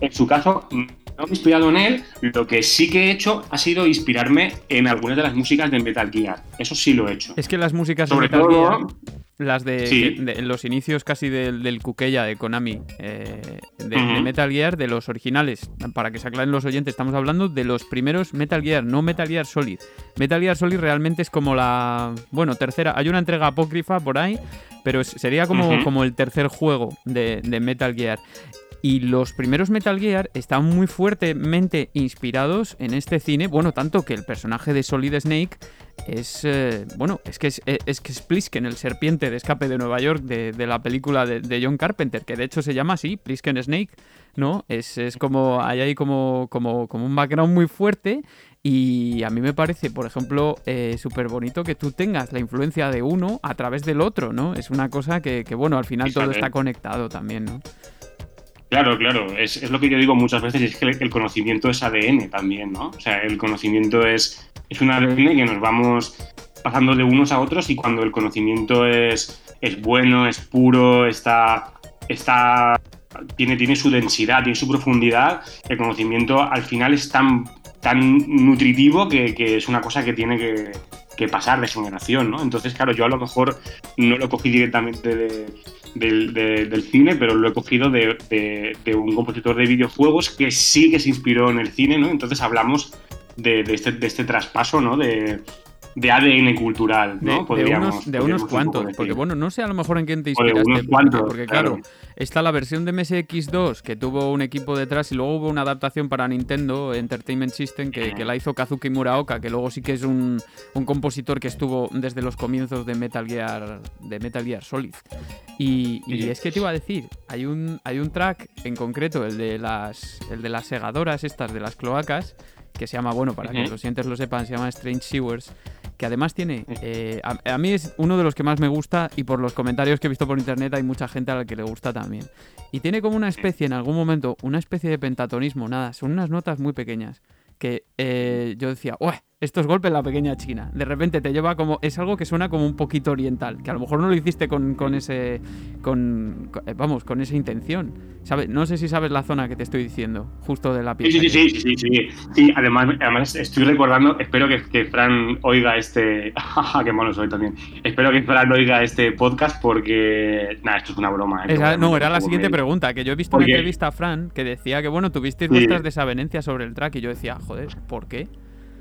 en 0.00 0.12
su 0.12 0.26
caso, 0.26 0.66
no 0.72 0.78
me 1.26 1.26
he 1.26 1.28
inspirado 1.30 1.68
en 1.70 1.76
él, 1.76 2.04
lo 2.22 2.46
que 2.46 2.62
sí 2.64 2.90
que 2.90 3.04
he 3.04 3.10
hecho 3.12 3.44
ha 3.50 3.58
sido 3.58 3.86
inspirarme 3.86 4.54
en 4.68 4.88
algunas 4.88 5.16
de 5.16 5.22
las 5.22 5.34
músicas 5.34 5.70
de 5.70 5.78
Metal 5.78 6.10
Gear. 6.10 6.42
Eso 6.58 6.74
sí 6.74 6.94
lo 6.94 7.08
he 7.08 7.12
hecho. 7.12 7.34
Es 7.36 7.46
que 7.46 7.56
las 7.58 7.72
músicas 7.72 8.08
Sobre 8.08 8.26
de 8.28 8.36
Metal 8.36 8.50
todo- 8.50 8.68
Gear, 8.78 9.19
las 9.40 9.64
de, 9.64 9.86
Sí. 9.86 10.14
de- 10.18 10.34
de 10.34 10.42
los 10.42 10.64
inicios 10.64 11.02
casi 11.04 11.28
del, 11.28 11.62
del 11.62 11.82
Kukeya 11.82 12.24
de 12.24 12.36
Konami, 12.36 12.80
eh, 12.98 13.40
de. 13.78 13.96
Metal 14.20 14.50
Gear, 14.50 14.76
de 14.76 14.86
los 14.86 15.08
originales, 15.08 15.70
para 15.94 16.10
que 16.10 16.18
se 16.18 16.28
aclaren 16.28 16.50
los 16.52 16.64
oyentes, 16.64 16.92
estamos 16.92 17.14
hablando 17.14 17.48
de 17.48 17.64
los 17.64 17.84
primeros 17.84 18.34
Metal 18.34 18.62
Gear, 18.62 18.84
no 18.84 19.02
Metal 19.02 19.26
Gear 19.26 19.46
Solid. 19.46 19.78
Metal 20.18 20.40
Gear 20.40 20.56
Solid 20.56 20.78
realmente 20.78 21.22
es 21.22 21.30
como 21.30 21.54
la, 21.54 22.14
bueno, 22.30 22.54
tercera, 22.54 22.92
hay 22.96 23.08
una 23.08 23.18
entrega 23.18 23.46
apócrifa 23.48 23.98
por 24.00 24.18
ahí, 24.18 24.38
pero 24.84 25.02
sería 25.04 25.46
como, 25.46 25.82
como 25.84 26.04
el 26.04 26.14
tercer 26.14 26.46
juego 26.48 26.90
de, 27.04 27.40
de 27.42 27.60
Metal 27.60 27.94
Gear. 27.94 28.18
Y 28.82 29.00
los 29.00 29.32
primeros 29.32 29.70
Metal 29.70 29.98
Gear 29.98 30.30
están 30.34 30.64
muy 30.64 30.86
fuertemente 30.86 31.90
inspirados 31.92 32.76
en 32.78 32.94
este 32.94 33.20
cine, 33.20 33.46
bueno, 33.46 33.72
tanto 33.72 34.02
que 34.02 34.14
el 34.14 34.24
personaje 34.24 34.72
de 34.72 34.82
Solid 34.82 35.14
Snake 35.20 35.58
es, 36.06 36.44
eh, 36.44 36.86
bueno, 36.96 37.20
es 37.24 37.38
que 37.38 37.48
es, 37.48 37.60
es, 37.66 37.78
es 37.84 38.00
que 38.00 38.12
es 38.12 38.22
Plisken, 38.22 38.64
el 38.64 38.76
serpiente 38.76 39.30
de 39.30 39.36
escape 39.36 39.68
de 39.68 39.76
Nueva 39.76 40.00
York 40.00 40.22
de, 40.22 40.52
de 40.52 40.66
la 40.66 40.80
película 40.82 41.26
de, 41.26 41.40
de 41.40 41.62
John 41.62 41.76
Carpenter, 41.76 42.24
que 42.24 42.36
de 42.36 42.44
hecho 42.44 42.62
se 42.62 42.72
llama 42.72 42.94
así, 42.94 43.16
Plisken 43.16 43.62
Snake, 43.62 43.90
¿no? 44.36 44.64
Es, 44.68 44.96
es 44.98 45.16
como, 45.16 45.62
hay 45.62 45.80
ahí 45.80 45.94
como, 45.94 46.48
como, 46.50 46.88
como 46.88 47.04
un 47.04 47.14
background 47.14 47.52
muy 47.52 47.68
fuerte 47.68 48.22
y 48.62 49.22
a 49.22 49.30
mí 49.30 49.40
me 49.40 49.54
parece, 49.54 49.90
por 49.90 50.06
ejemplo, 50.06 50.56
eh, 50.66 50.96
súper 50.98 51.28
bonito 51.28 51.64
que 51.64 51.74
tú 51.74 51.92
tengas 51.92 52.32
la 52.32 52.38
influencia 52.38 52.90
de 52.90 53.02
uno 53.02 53.40
a 53.42 53.54
través 53.54 53.82
del 53.82 54.00
otro, 54.00 54.32
¿no? 54.32 54.54
Es 54.54 54.70
una 54.70 54.88
cosa 54.90 55.20
que, 55.20 55.44
que, 55.44 55.54
bueno, 55.54 55.78
al 55.78 55.84
final 55.84 56.12
todo 56.12 56.30
está 56.30 56.50
conectado 56.50 57.08
también, 57.08 57.44
¿no? 57.44 57.60
Claro, 58.70 58.96
claro, 58.96 59.36
es, 59.36 59.56
es 59.56 59.68
lo 59.68 59.80
que 59.80 59.90
yo 59.90 59.98
digo 59.98 60.14
muchas 60.14 60.42
veces, 60.42 60.62
es 60.62 60.76
que 60.76 60.86
el, 60.86 61.10
conocimiento 61.10 61.68
es 61.68 61.82
ADN 61.82 62.30
también, 62.30 62.72
¿no? 62.72 62.90
O 62.90 63.00
sea, 63.00 63.18
el 63.18 63.36
conocimiento 63.36 64.06
es, 64.06 64.48
es 64.68 64.80
un 64.80 64.92
ADN 64.92 65.34
que 65.34 65.44
nos 65.44 65.58
vamos 65.60 66.16
pasando 66.62 66.94
de 66.94 67.02
unos 67.02 67.32
a 67.32 67.40
otros 67.40 67.68
y 67.68 67.74
cuando 67.74 68.04
el 68.04 68.12
conocimiento 68.12 68.86
es, 68.86 69.42
es 69.60 69.80
bueno, 69.82 70.28
es 70.28 70.38
puro, 70.38 71.08
está, 71.08 71.72
está 72.08 72.80
tiene, 73.36 73.56
tiene 73.56 73.74
su 73.74 73.90
densidad, 73.90 74.44
tiene 74.44 74.54
su 74.54 74.68
profundidad, 74.68 75.42
el 75.68 75.76
conocimiento 75.76 76.40
al 76.40 76.62
final 76.62 76.94
es 76.94 77.08
tan, 77.10 77.46
tan 77.80 78.18
nutritivo 78.28 79.08
que, 79.08 79.34
que 79.34 79.56
es 79.56 79.66
una 79.66 79.80
cosa 79.80 80.04
que 80.04 80.12
tiene 80.12 80.38
que, 80.38 80.70
que 81.16 81.26
pasar 81.26 81.60
de 81.60 81.66
generación, 81.66 82.30
¿no? 82.30 82.40
Entonces, 82.40 82.72
claro, 82.72 82.92
yo 82.92 83.04
a 83.04 83.08
lo 83.08 83.18
mejor 83.18 83.60
no 83.96 84.16
lo 84.16 84.28
cogí 84.28 84.48
directamente 84.48 85.16
de, 85.16 85.46
del, 85.94 86.32
de- 86.32 86.66
del 86.66 86.82
cine, 86.82 87.16
pero 87.16 87.34
lo 87.34 87.48
he 87.48 87.52
cogido 87.52 87.90
de, 87.90 88.76
un 88.94 89.14
compositor 89.14 89.56
de 89.56 89.66
videojuegos 89.66 90.30
que 90.30 90.50
sí 90.50 90.90
que 90.90 90.98
se 91.00 91.08
inspiró 91.08 91.50
en 91.50 91.58
el 91.58 91.68
cine, 91.68 91.98
¿no? 91.98 92.08
Entonces 92.10 92.40
hablamos 92.40 92.92
de, 93.36 93.60
este, 93.60 93.94
este 94.06 94.24
traspaso, 94.24 94.80
¿no? 94.80 94.96
De, 94.96 95.40
de 96.00 96.10
ADN 96.10 96.54
cultural, 96.54 97.18
¿no? 97.20 97.40
de 97.40 97.44
Podríamos- 97.44 97.94
unos, 97.94 98.10
de 98.10 98.18
podríamos 98.18 98.42
unos 98.42 98.50
cuantos, 98.52 98.86
porque 98.96 99.12
bueno, 99.12 99.34
no 99.34 99.50
sé 99.50 99.62
a 99.62 99.66
lo 99.66 99.74
mejor 99.74 99.98
en 99.98 100.06
quién 100.06 100.22
te 100.22 100.30
inspiraste. 100.30 100.62
unos 100.66 100.78
porque- 100.78 100.88
cuantos, 100.88 101.20
porque 101.22 101.46
claro, 101.46 101.76
claro. 101.76 101.88
está 102.16 102.42
la 102.42 102.50
versión 102.50 102.84
de 102.84 102.92
MSX2 102.92 103.82
que 103.82 103.96
tuvo 103.96 104.32
un 104.32 104.40
equipo 104.40 104.76
detrás 104.78 105.12
y 105.12 105.14
luego 105.14 105.36
hubo 105.36 105.48
una 105.48 105.62
adaptación 105.62 106.08
para 106.08 106.26
Nintendo 106.28 106.94
Entertainment 106.94 107.52
System 107.52 107.90
que, 107.90 108.14
que 108.14 108.24
la 108.24 108.34
hizo 108.34 108.54
Kazuki 108.54 108.88
Muraoka, 108.88 109.40
que 109.40 109.50
luego 109.50 109.70
sí 109.70 109.82
que 109.82 109.92
es 109.92 110.02
un, 110.02 110.40
un 110.74 110.84
compositor 110.84 111.38
que 111.38 111.48
estuvo 111.48 111.88
desde 111.92 112.22
los 112.22 112.36
comienzos 112.36 112.86
de 112.86 112.94
Metal 112.94 113.26
Gear, 113.26 113.80
de 114.00 114.18
Metal 114.20 114.44
Gear 114.44 114.64
Solid. 114.64 114.94
Y, 115.58 116.02
es 116.30 116.40
que 116.40 116.50
te 116.50 116.58
iba 116.60 116.70
a 116.70 116.72
decir, 116.72 117.08
hay 117.28 117.44
un, 117.44 117.80
hay 117.84 117.98
un 117.98 118.10
track 118.10 118.48
en 118.64 118.74
concreto, 118.76 119.26
el 119.26 119.36
de 119.36 119.58
las, 119.58 120.18
el 120.30 120.40
de 120.40 120.48
las 120.48 120.66
segadoras 120.66 121.24
estas, 121.24 121.52
de 121.52 121.60
las 121.60 121.76
cloacas, 121.76 122.34
que 122.72 122.86
se 122.86 122.96
llama, 122.96 123.12
bueno, 123.12 123.34
para 123.34 123.50
que 123.50 123.60
Ujú. 123.62 123.72
los 123.72 123.80
siguientes 123.82 124.06
lo 124.06 124.16
sepan, 124.16 124.46
se 124.46 124.54
llama 124.54 124.68
Strange 124.70 125.02
Sewers, 125.02 125.52
que 126.00 126.06
además 126.06 126.32
tiene, 126.32 126.64
eh, 126.80 127.20
a, 127.22 127.38
a 127.44 127.58
mí 127.58 127.74
es 127.74 127.92
uno 127.98 128.16
de 128.16 128.24
los 128.24 128.34
que 128.34 128.42
más 128.42 128.58
me 128.58 128.68
gusta 128.68 129.10
y 129.16 129.24
por 129.24 129.38
los 129.38 129.52
comentarios 129.52 130.00
que 130.00 130.06
he 130.06 130.08
visto 130.08 130.26
por 130.26 130.38
internet 130.38 130.72
hay 130.72 130.82
mucha 130.82 131.06
gente 131.08 131.30
a 131.30 131.34
la 131.34 131.44
que 131.44 131.54
le 131.56 131.62
gusta 131.62 131.92
también. 131.92 132.24
Y 132.72 132.80
tiene 132.80 133.02
como 133.02 133.16
una 133.16 133.28
especie, 133.28 133.66
en 133.66 133.74
algún 133.74 133.96
momento, 133.96 134.38
una 134.42 134.58
especie 134.58 134.88
de 134.88 134.98
pentatonismo, 134.98 135.68
nada, 135.68 135.92
son 135.92 136.12
unas 136.12 136.30
notas 136.30 136.58
muy 136.58 136.72
pequeñas 136.72 137.20
que 137.58 137.84
eh, 137.98 138.54
yo 138.56 138.70
decía. 138.70 138.96
Esto 139.42 139.60
es 139.62 139.66
golpe 139.66 139.88
en 139.88 139.94
la 139.94 140.02
pequeña 140.02 140.36
China. 140.36 140.70
De 140.74 140.84
repente 140.84 141.22
te 141.22 141.32
lleva 141.32 141.56
como. 141.56 141.78
Es 141.80 141.98
algo 141.98 142.18
que 142.18 142.26
suena 142.26 142.50
como 142.50 142.66
un 142.66 142.76
poquito 142.76 143.10
oriental. 143.12 143.62
Que 143.62 143.70
a 143.70 143.72
lo 143.72 143.80
mejor 143.80 143.98
no 143.98 144.08
lo 144.08 144.14
hiciste 144.14 144.48
con, 144.48 144.74
con 144.74 144.94
ese. 144.94 145.40
Con, 145.80 146.50
con- 146.52 146.62
eh, 146.68 146.74
vamos, 146.76 147.04
con 147.04 147.22
esa 147.22 147.34
intención. 147.36 147.94
¿Sabes? 148.22 148.50
No 148.50 148.66
sé 148.66 148.76
si 148.76 148.86
sabes 148.86 149.10
la 149.10 149.22
zona 149.22 149.48
que 149.48 149.56
te 149.56 149.62
estoy 149.62 149.82
diciendo. 149.84 150.30
Justo 150.40 150.74
de 150.74 150.82
la 150.82 150.94
pieza. 150.94 151.18
sí, 151.18 151.30
sí, 151.30 151.48
sí, 151.48 151.58
sí, 151.58 151.74
sí, 151.78 152.08
sí. 152.34 152.52
Además, 152.54 152.88
además 153.00 153.34
estoy 153.34 153.64
recordando, 153.64 154.18
espero 154.18 154.46
que, 154.46 154.62
que 154.64 154.84
Fran 154.84 155.38
oiga 155.40 155.78
este. 155.78 156.34
qué 156.84 156.92
mono 156.92 157.14
soy 157.14 157.30
también! 157.30 157.54
Espero 157.82 158.10
que 158.12 158.22
Fran 158.24 158.52
oiga 158.52 158.82
este 158.82 159.12
podcast 159.12 159.62
porque. 159.62 160.58
Nada, 160.62 160.76
esto 160.76 160.92
es 160.92 160.98
una 160.98 161.08
broma. 161.08 161.46
¿eh? 161.46 161.54
Esa- 161.54 161.78
no, 161.78 161.96
era 161.96 162.10
la 162.10 162.20
siguiente 162.20 162.48
me- 162.50 162.52
pregunta. 162.52 162.92
Que 162.92 163.04
yo 163.04 163.12
he 163.14 163.16
visto 163.16 163.38
una 163.38 163.46
entrevista 163.46 163.86
a 163.86 163.92
Fran 163.92 164.30
que 164.34 164.44
decía 164.44 164.82
que, 164.82 164.88
bueno, 164.88 165.10
tuvisteis 165.10 165.48
Sí. 165.48 165.54
vuestras 165.56 165.82
desavenencias 165.82 166.44
sobre 166.44 166.64
el 166.66 166.74
track. 166.74 166.96
Y 166.96 167.00
yo 167.00 167.08
decía, 167.08 167.36
joder, 167.36 167.68
¿por 167.88 168.06
qué? 168.06 168.28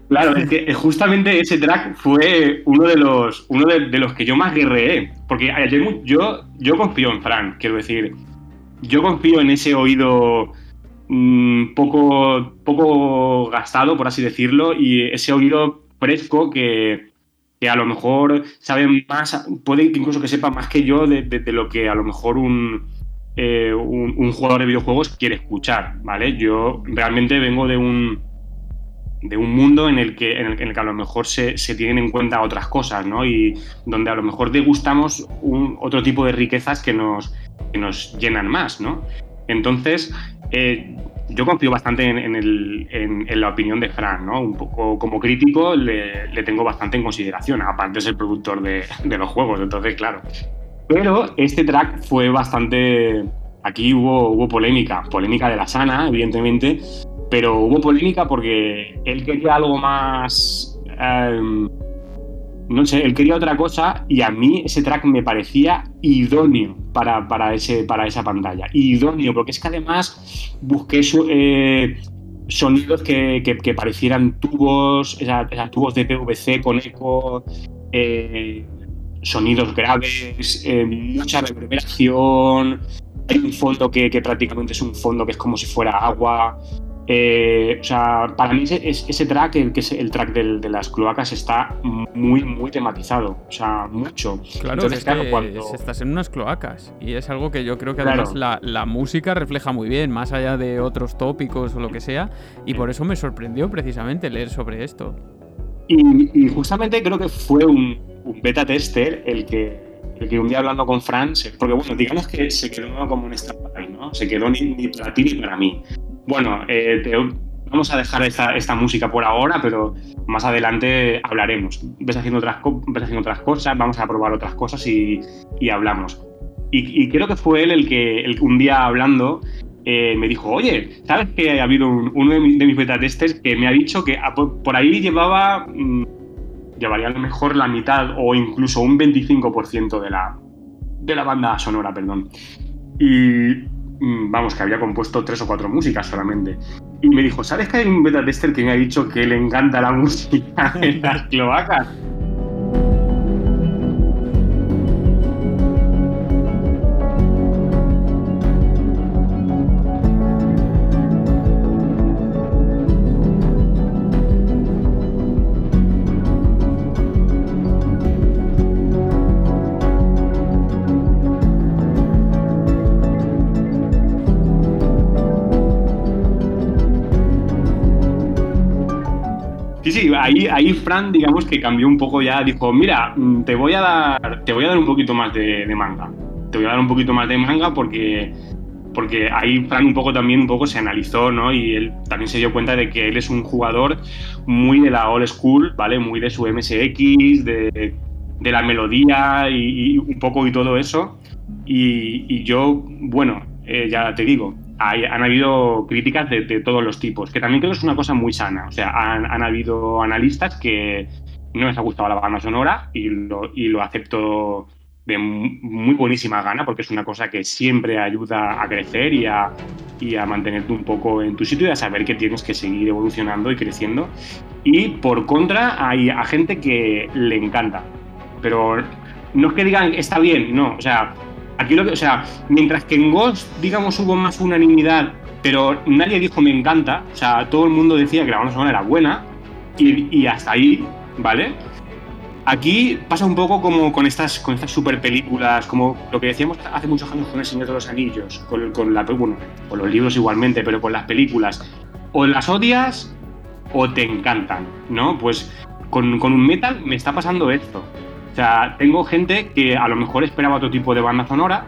Claro, 0.09 0.35
es 0.35 0.49
que 0.49 0.73
justamente 0.73 1.39
ese 1.39 1.59
track 1.59 1.95
fue 1.95 2.63
uno 2.65 2.87
de 2.87 2.97
los, 2.97 3.45
uno 3.47 3.67
de, 3.67 3.99
los 3.99 4.13
que 4.13 4.25
yo 4.25 4.35
más 4.35 4.55
guerreé. 4.55 5.13
Porque 5.27 5.53
yo, 6.03 6.45
yo, 6.57 6.77
confío 6.77 7.11
en 7.11 7.21
Fran, 7.21 7.57
quiero 7.59 7.75
decir. 7.75 8.15
Yo 8.81 9.03
confío 9.03 9.39
en 9.39 9.51
ese 9.51 9.75
oído 9.75 10.51
mm, 11.09 11.75
poco, 11.75 12.53
poco 12.65 13.51
gastado, 13.51 13.95
por 13.97 14.07
así 14.07 14.23
decirlo, 14.23 14.73
y 14.73 15.03
ese 15.11 15.31
oído 15.31 15.83
fresco 15.99 16.49
que, 16.49 17.09
que 17.59 17.69
a 17.69 17.75
lo 17.75 17.85
mejor 17.85 18.45
sabe 18.59 19.05
más, 19.07 19.47
puede 19.63 19.83
incluso 19.83 20.19
que 20.19 20.27
sepa 20.27 20.49
más 20.49 20.69
que 20.69 20.83
yo 20.83 21.05
de 21.05 21.51
lo 21.51 21.69
que 21.69 21.87
a 21.87 21.93
lo 21.93 22.03
mejor 22.03 22.37
un, 22.37 22.87
eh, 23.35 23.73
un, 23.73 24.15
un 24.17 24.31
jugador 24.31 24.61
de 24.61 24.65
videojuegos 24.65 25.15
quiere 25.17 25.35
escuchar, 25.35 25.95
¿vale? 26.03 26.35
Yo 26.37 26.83
realmente 26.85 27.39
vengo 27.39 27.67
de 27.67 27.77
un, 27.77 28.19
de 29.21 29.35
un 29.37 29.51
mundo 29.53 29.89
en 29.89 29.99
el 29.99 30.15
que, 30.15 30.39
en 30.39 30.45
el, 30.47 30.55
que 30.73 30.79
a 30.79 30.83
lo 30.83 30.93
mejor 30.93 31.27
se, 31.27 31.57
se 31.57 31.75
tienen 31.75 31.97
en 31.97 32.09
cuenta 32.11 32.41
otras 32.41 32.67
cosas, 32.67 33.05
¿no? 33.05 33.25
Y 33.25 33.53
donde 33.85 34.09
a 34.11 34.15
lo 34.15 34.23
mejor 34.23 34.51
degustamos 34.51 35.27
un, 35.41 35.77
otro 35.81 36.01
tipo 36.01 36.25
de 36.25 36.31
riquezas 36.31 36.81
que 36.81 36.93
nos, 36.93 37.33
que 37.73 37.79
nos 37.79 38.17
llenan 38.17 38.47
más, 38.47 38.79
¿no? 38.79 39.01
Entonces, 39.47 40.13
eh, 40.51 40.95
yo 41.29 41.45
confío 41.45 41.69
bastante 41.69 42.05
en, 42.05 42.17
en 42.17 42.35
el- 42.35 42.87
en 42.91 43.41
la 43.41 43.49
opinión 43.49 43.79
de 43.79 43.89
Fran, 43.89 44.25
¿no? 44.25 44.41
Un 44.41 44.55
poco 44.55 44.97
como 44.97 45.19
crítico 45.19 45.75
le, 45.75 46.27
le 46.31 46.43
tengo 46.43 46.63
bastante 46.63 46.97
en 46.97 47.03
consideración, 47.03 47.61
aparte 47.61 47.99
es 47.99 48.05
el 48.07 48.15
productor 48.15 48.61
de, 48.61 48.83
de 49.03 49.17
los 49.17 49.29
juegos, 49.29 49.59
entonces, 49.59 49.95
claro. 49.95 50.21
Pero 50.87 51.25
este 51.37 51.63
track 51.63 52.03
fue 52.03 52.29
bastante. 52.29 53.23
Aquí 53.63 53.93
hubo, 53.93 54.29
hubo 54.29 54.47
polémica, 54.47 55.03
polémica 55.03 55.49
de 55.49 55.55
la 55.57 55.67
sana, 55.67 56.07
evidentemente, 56.07 56.79
pero 57.29 57.59
hubo 57.59 57.79
polémica 57.81 58.27
porque 58.27 58.99
él 59.05 59.25
quería 59.25 59.55
algo 59.55 59.77
más. 59.77 60.79
em, 60.99 61.69
no 62.69 62.85
sé, 62.85 63.01
él 63.03 63.15
quería 63.15 63.35
otra 63.35 63.57
cosa 63.57 64.05
y 64.07 64.21
a 64.21 64.29
mí 64.29 64.61
ese 64.63 64.83
track 64.83 65.03
me 65.03 65.23
parecía 65.23 65.85
idóneo 66.03 66.75
para, 66.93 67.27
para, 67.27 67.53
ese, 67.55 67.83
para 67.83 68.05
esa 68.05 68.23
pantalla. 68.23 68.67
Idóneo, 68.73 69.33
porque 69.33 69.51
es 69.51 69.59
que 69.59 69.67
además 69.69 70.55
busqué 70.61 71.01
eh, 71.29 71.97
sonidos 72.47 73.01
que, 73.01 73.41
que- 73.43 73.73
parecieran 73.73 74.39
tubos, 74.39 75.17
tubos 75.71 75.95
de 75.95 76.05
PVC 76.05 76.61
con 76.61 76.77
eco, 76.77 77.43
eh, 77.91 78.63
sonidos 79.23 79.73
graves, 79.73 80.63
eh, 80.63 80.85
mucha 80.85 81.41
reverberación. 81.41 82.81
Hay 83.29 83.37
un 83.39 83.51
fondo 83.53 83.89
que 83.89 84.21
prácticamente 84.21 84.73
es 84.73 84.81
un 84.83 84.93
fondo 84.93 85.25
que 85.25 85.31
es 85.31 85.37
como 85.37 85.57
si 85.57 85.65
fuera 85.65 85.91
agua. 85.97 86.59
Eh, 87.11 87.79
o 87.81 87.83
sea, 87.83 88.27
para 88.37 88.53
mí 88.53 88.63
ese, 88.63 88.87
es- 88.87 89.03
ese 89.09 89.25
track, 89.25 89.55
el, 89.55 89.73
que 89.73 89.79
es 89.79 89.91
el 89.91 90.11
track 90.11 90.31
del- 90.31 90.61
de 90.61 90.69
las 90.69 90.89
cloacas, 90.89 91.31
está 91.31 91.75
muy, 92.13 92.43
muy 92.43 92.69
tematizado. 92.69 93.31
O 93.47 93.51
sea, 93.51 93.87
mucho. 93.91 94.39
Claro, 94.61 94.73
Entonces, 94.75 94.99
es 94.99 95.05
claro, 95.05 95.23
que 95.23 95.31
cuando- 95.31 95.73
estás 95.73 96.01
en 96.01 96.11
unas 96.11 96.29
cloacas 96.29 96.93
y 97.01 97.13
es 97.13 97.27
algo 97.31 97.49
que 97.49 97.63
yo 97.63 97.79
creo 97.79 97.95
que 97.95 98.03
Claro. 98.03 98.21
además 98.21 98.35
la, 98.35 98.59
la 98.61 98.85
música 98.85 99.33
refleja 99.33 99.71
muy 99.71 99.89
bien, 99.89 100.11
más 100.11 100.33
allá 100.33 100.55
de 100.55 100.79
otros 100.79 101.17
tópicos 101.17 101.73
o 101.75 101.79
lo 101.79 101.89
que 101.89 101.99
sea, 101.99 102.29
y 102.67 102.75
por 102.75 102.91
eso 102.91 103.03
me 103.05 103.15
sorprendió 103.15 103.71
precisamente 103.71 104.29
leer 104.29 104.49
sobre 104.49 104.83
esto. 104.83 105.15
Y, 105.87 106.45
y 106.45 106.47
justamente 106.49 107.01
creo 107.01 107.17
que 107.17 107.27
fue 107.27 107.65
un, 107.65 107.97
un 108.23 108.39
beta 108.43 108.63
tester 108.67 109.23
el 109.25 109.45
que, 109.47 109.81
el 110.19 110.29
que 110.29 110.39
un 110.39 110.47
día 110.47 110.59
hablando 110.59 110.85
con 110.85 111.01
Fran, 111.01 111.33
porque 111.57 111.73
bueno, 111.73 111.95
digamos 111.95 112.27
que 112.27 112.51
se 112.51 112.69
quedó 112.69 113.07
como 113.07 113.25
un 113.25 113.33
stand-by, 113.33 113.89
¿no? 113.89 114.13
Se 114.13 114.27
quedó 114.27 114.47
ni, 114.51 114.61
ni 114.61 114.87
para 114.89 115.11
ti 115.11 115.23
ni 115.23 115.33
para 115.41 115.57
mí. 115.57 115.81
Bueno, 116.29 116.59
eh, 116.67 117.01
vamos 117.71 117.91
a 117.91 117.97
dejar 117.97 118.21
esta, 118.21 118.75
música 118.75 119.11
por 119.11 119.23
ahora, 119.23 119.59
pero 119.63 119.95
más 120.27 120.45
adelante 120.45 121.19
hablaremos. 121.23 121.83
Ves 121.99 122.17
haciendo 122.17 122.37
otras, 122.37 122.57
cosas, 123.41 123.75
vamos 123.75 123.97
a 123.99 124.05
probar 124.05 124.33
otras 124.33 124.53
cosas 124.53 124.85
y, 124.85 125.19
hablamos. 125.71 126.23
Y, 126.71 127.09
creo 127.09 127.27
que 127.27 127.35
fue 127.35 127.63
él 127.63 127.71
el 127.71 127.89
que 127.89 128.23
un 128.41 128.59
día 128.59 128.85
hablando 128.85 129.41
eh, 129.85 130.15
me 130.19 130.27
dijo, 130.27 130.51
oye, 130.51 131.01
¿sabes 131.03 131.29
que 131.29 131.59
ha 131.59 131.63
habido 131.63 131.87
un- 131.89 132.11
uno 132.13 132.31
de, 132.31 132.39
mis- 132.39 132.59
de 132.59 132.65
mis 132.67 132.75
beta 132.75 132.99
testers 132.99 133.41
que 133.41 133.55
me 133.55 133.67
ha 133.67 133.71
dicho 133.71 134.03
que 134.03 134.19
por, 134.63 134.75
ahí 134.75 135.01
llevaba, 135.01 135.65
mm, 135.67 136.05
llevaría 136.77 137.07
a 137.07 137.09
lo 137.09 137.19
mejor 137.19 137.55
la 137.55 137.67
mitad 137.67 138.11
o 138.19 138.35
incluso 138.35 138.81
un 138.81 138.99
25% 138.99 139.99
de 139.99 140.09
la, 140.11 140.37
de 141.01 141.15
la 141.15 141.23
banda 141.23 141.57
sonora, 141.57 141.91
perdón. 141.91 142.29
Y 142.99 143.78
vamos, 143.99 144.55
que 144.55 144.63
había 144.63 144.79
compuesto 144.79 145.23
tres 145.23 145.41
o 145.41 145.47
cuatro 145.47 145.69
músicas 145.69 146.07
solamente. 146.07 146.57
Y 147.01 147.09
me 147.09 147.23
dijo, 147.23 147.43
¿sabes 147.43 147.67
que 147.69 147.77
hay 147.77 147.87
un 147.87 148.03
beta 148.03 148.23
tester 148.23 148.53
que 148.53 148.63
me 148.63 148.71
ha 148.71 148.75
dicho 148.75 149.07
que 149.07 149.25
le 149.25 149.37
encanta 149.37 149.81
la 149.81 149.91
música 149.93 150.73
en 150.81 151.01
las 151.01 151.23
cloacas? 151.23 151.87
Sí, 179.89 180.01
sí, 180.01 180.11
ahí, 180.15 180.47
ahí 180.47 180.73
Fran, 180.73 181.11
digamos 181.11 181.45
que 181.45 181.59
cambió 181.59 181.87
un 181.87 181.97
poco 181.97 182.21
ya, 182.21 182.43
dijo, 182.43 182.71
mira, 182.71 183.13
mm, 183.15 183.43
te 183.43 183.55
voy 183.55 183.73
a 183.73 183.81
dar, 183.81 184.43
te 184.45 184.53
voy 184.53 184.65
a 184.65 184.67
dar 184.67 184.77
un 184.77 184.85
poquito 184.85 185.15
más 185.15 185.33
de, 185.33 185.65
manga. 185.75 186.11
Te 186.51 186.59
voy 186.59 186.67
a 186.67 186.69
dar 186.71 186.79
un 186.79 186.87
poquito 186.87 187.11
más 187.11 187.27
de 187.27 187.37
manga 187.39 187.73
porque, 187.73 188.31
porque 188.93 189.29
ahí 189.31 189.65
Fran 189.65 189.85
un 189.87 189.95
poco 189.95 190.13
también 190.13 190.41
un 190.41 190.47
poco 190.47 190.67
se 190.67 190.77
analizó, 190.77 191.31
¿no? 191.31 191.51
Y 191.51 191.75
él 191.75 191.91
también 192.07 192.29
se 192.29 192.37
dio 192.37 192.53
cuenta 192.53 192.75
de 192.75 192.89
que 192.89 193.07
él 193.07 193.17
es 193.17 193.31
un 193.31 193.43
jugador 193.43 193.97
muy 194.45 194.79
de 194.79 194.91
la 194.91 195.09
old 195.09 195.27
school, 195.27 195.73
¿vale? 195.75 195.97
Muy 195.97 196.19
de 196.19 196.29
su 196.29 196.45
MSX, 196.45 197.45
de, 197.45 197.95
de 198.39 198.51
la 198.51 198.61
melodía 198.61 199.49
y, 199.49 199.97
un 199.97 200.19
poco 200.19 200.45
y 200.45 200.51
todo 200.51 200.77
eso. 200.77 201.17
Y, 201.65 202.25
y 202.27 202.43
yo, 202.43 202.83
bueno, 203.01 203.41
eh, 203.65 203.87
ya 203.89 204.13
te 204.13 204.23
digo, 204.23 204.53
hay- 204.79 205.05
han 205.05 205.23
habido 205.23 205.85
críticas 205.87 206.29
de, 206.29 206.41
de 206.45 206.61
todos 206.61 206.83
los 206.83 206.99
tipos, 206.99 207.31
que 207.31 207.39
también 207.39 207.59
creo 207.61 207.71
que 207.71 207.77
es 207.77 207.83
una 207.83 207.95
cosa 207.95 208.13
muy 208.13 208.33
sana. 208.33 208.65
O 208.67 208.71
sea, 208.71 208.89
han, 208.89 209.25
han 209.29 209.43
habido 209.43 210.01
analistas 210.01 210.57
que 210.59 211.07
no 211.53 211.67
les 211.67 211.77
ha 211.77 211.81
gustado 211.81 212.09
la 212.09 212.15
banda 212.15 212.39
sonora 212.39 212.89
y 212.93 213.09
lo, 213.09 213.51
y 213.55 213.67
lo 213.67 213.81
acepto 213.81 214.67
de 215.05 215.17
mu- 215.17 215.49
muy 215.63 215.95
buenísima 215.95 216.41
gana, 216.43 216.65
porque 216.65 216.83
es 216.83 216.91
una 216.91 217.03
cosa 217.03 217.29
que 217.29 217.43
siempre 217.43 217.97
ayuda 217.99 218.61
a 218.61 218.67
crecer 218.67 219.13
y 219.13 219.25
a, 219.25 219.49
y 219.99 220.15
a 220.15 220.25
mantenerte 220.25 220.71
un 220.71 220.83
poco 220.83 221.21
en 221.23 221.35
tu 221.35 221.43
sitio 221.45 221.67
y 221.67 221.71
a 221.71 221.75
saber 221.75 222.05
que 222.05 222.13
tienes 222.15 222.43
que 222.43 222.53
seguir 222.53 222.87
evolucionando 222.89 223.51
y 223.51 223.55
creciendo. 223.55 224.07
Y 224.63 224.89
por 224.89 225.25
contra, 225.25 225.87
hay 225.89 226.09
a 226.09 226.23
gente 226.25 226.59
que 226.59 227.09
le 227.15 227.37
encanta. 227.37 227.81
Pero 228.41 228.83
no 229.33 229.47
es 229.47 229.53
que 229.53 229.63
digan 229.65 229.93
está 229.95 230.19
bien, 230.19 230.55
no. 230.55 230.75
O 230.75 230.81
sea, 230.81 231.13
aquí 231.59 231.75
lo 231.75 231.85
que. 231.85 231.91
O 231.91 231.95
sea, 231.95 232.23
mientras 232.47 232.85
que 232.85 232.95
en 232.95 233.11
Ghost, 233.11 233.47
digamos, 233.61 233.99
hubo 233.99 234.15
más 234.15 234.39
unanimidad, 234.39 235.13
pero 235.43 235.81
nadie 235.85 236.19
dijo 236.19 236.41
me 236.41 236.49
encanta. 236.49 237.03
O 237.13 237.15
sea, 237.15 237.47
todo 237.49 237.65
el 237.65 237.71
mundo 237.71 237.95
decía 237.95 238.25
que 238.25 238.31
la 238.31 238.37
banda 238.37 238.53
sonora 238.53 238.71
era 238.71 238.81
buena. 238.81 239.25
Y, 239.77 240.25
hasta 240.25 240.51
ahí, 240.51 240.85
¿vale? 241.19 241.53
Aquí 242.43 242.99
pasa 243.07 243.25
un 243.25 243.35
poco 243.35 243.61
como 243.61 243.93
con 243.93 244.05
estas, 244.05 244.39
con 244.39 244.55
estas 244.55 244.71
super 244.71 244.99
películas, 244.99 245.65
como 245.67 245.95
lo 246.11 246.19
que 246.19 246.27
decíamos 246.27 246.57
hace 246.73 246.85
muchos 246.87 247.09
años 247.13 247.27
con 247.27 247.39
El 247.39 247.45
Señor 247.45 247.67
de 247.67 247.73
los 247.73 247.87
Anillos, 247.87 248.39
con, 248.49 248.73
con 248.73 248.93
la, 248.93 249.03
bueno, 249.03 249.37
con 249.69 249.79
los 249.79 249.89
libros 249.89 250.17
igualmente, 250.17 250.63
pero 250.63 250.81
con 250.81 250.91
las 250.91 251.03
películas. 251.03 251.71
O 252.11 252.25
las 252.25 252.49
odias 252.49 253.15
o 253.71 253.89
te 253.89 254.03
encantan, 254.03 254.67
¿no? 254.89 255.17
Pues 255.17 255.49
con, 255.89 256.19
con 256.19 256.33
un 256.33 256.45
metal 256.45 256.81
me 256.83 256.97
está 256.97 257.13
pasando 257.13 257.49
esto. 257.51 257.81
O 258.31 258.35
sea, 258.35 258.75
tengo 258.77 259.03
gente 259.03 259.49
que 259.53 259.75
a 259.75 259.87
lo 259.87 259.95
mejor 259.95 260.23
esperaba 260.23 260.55
otro 260.55 260.69
tipo 260.69 260.93
de 260.95 261.01
banda 261.01 261.27
sonora 261.27 261.65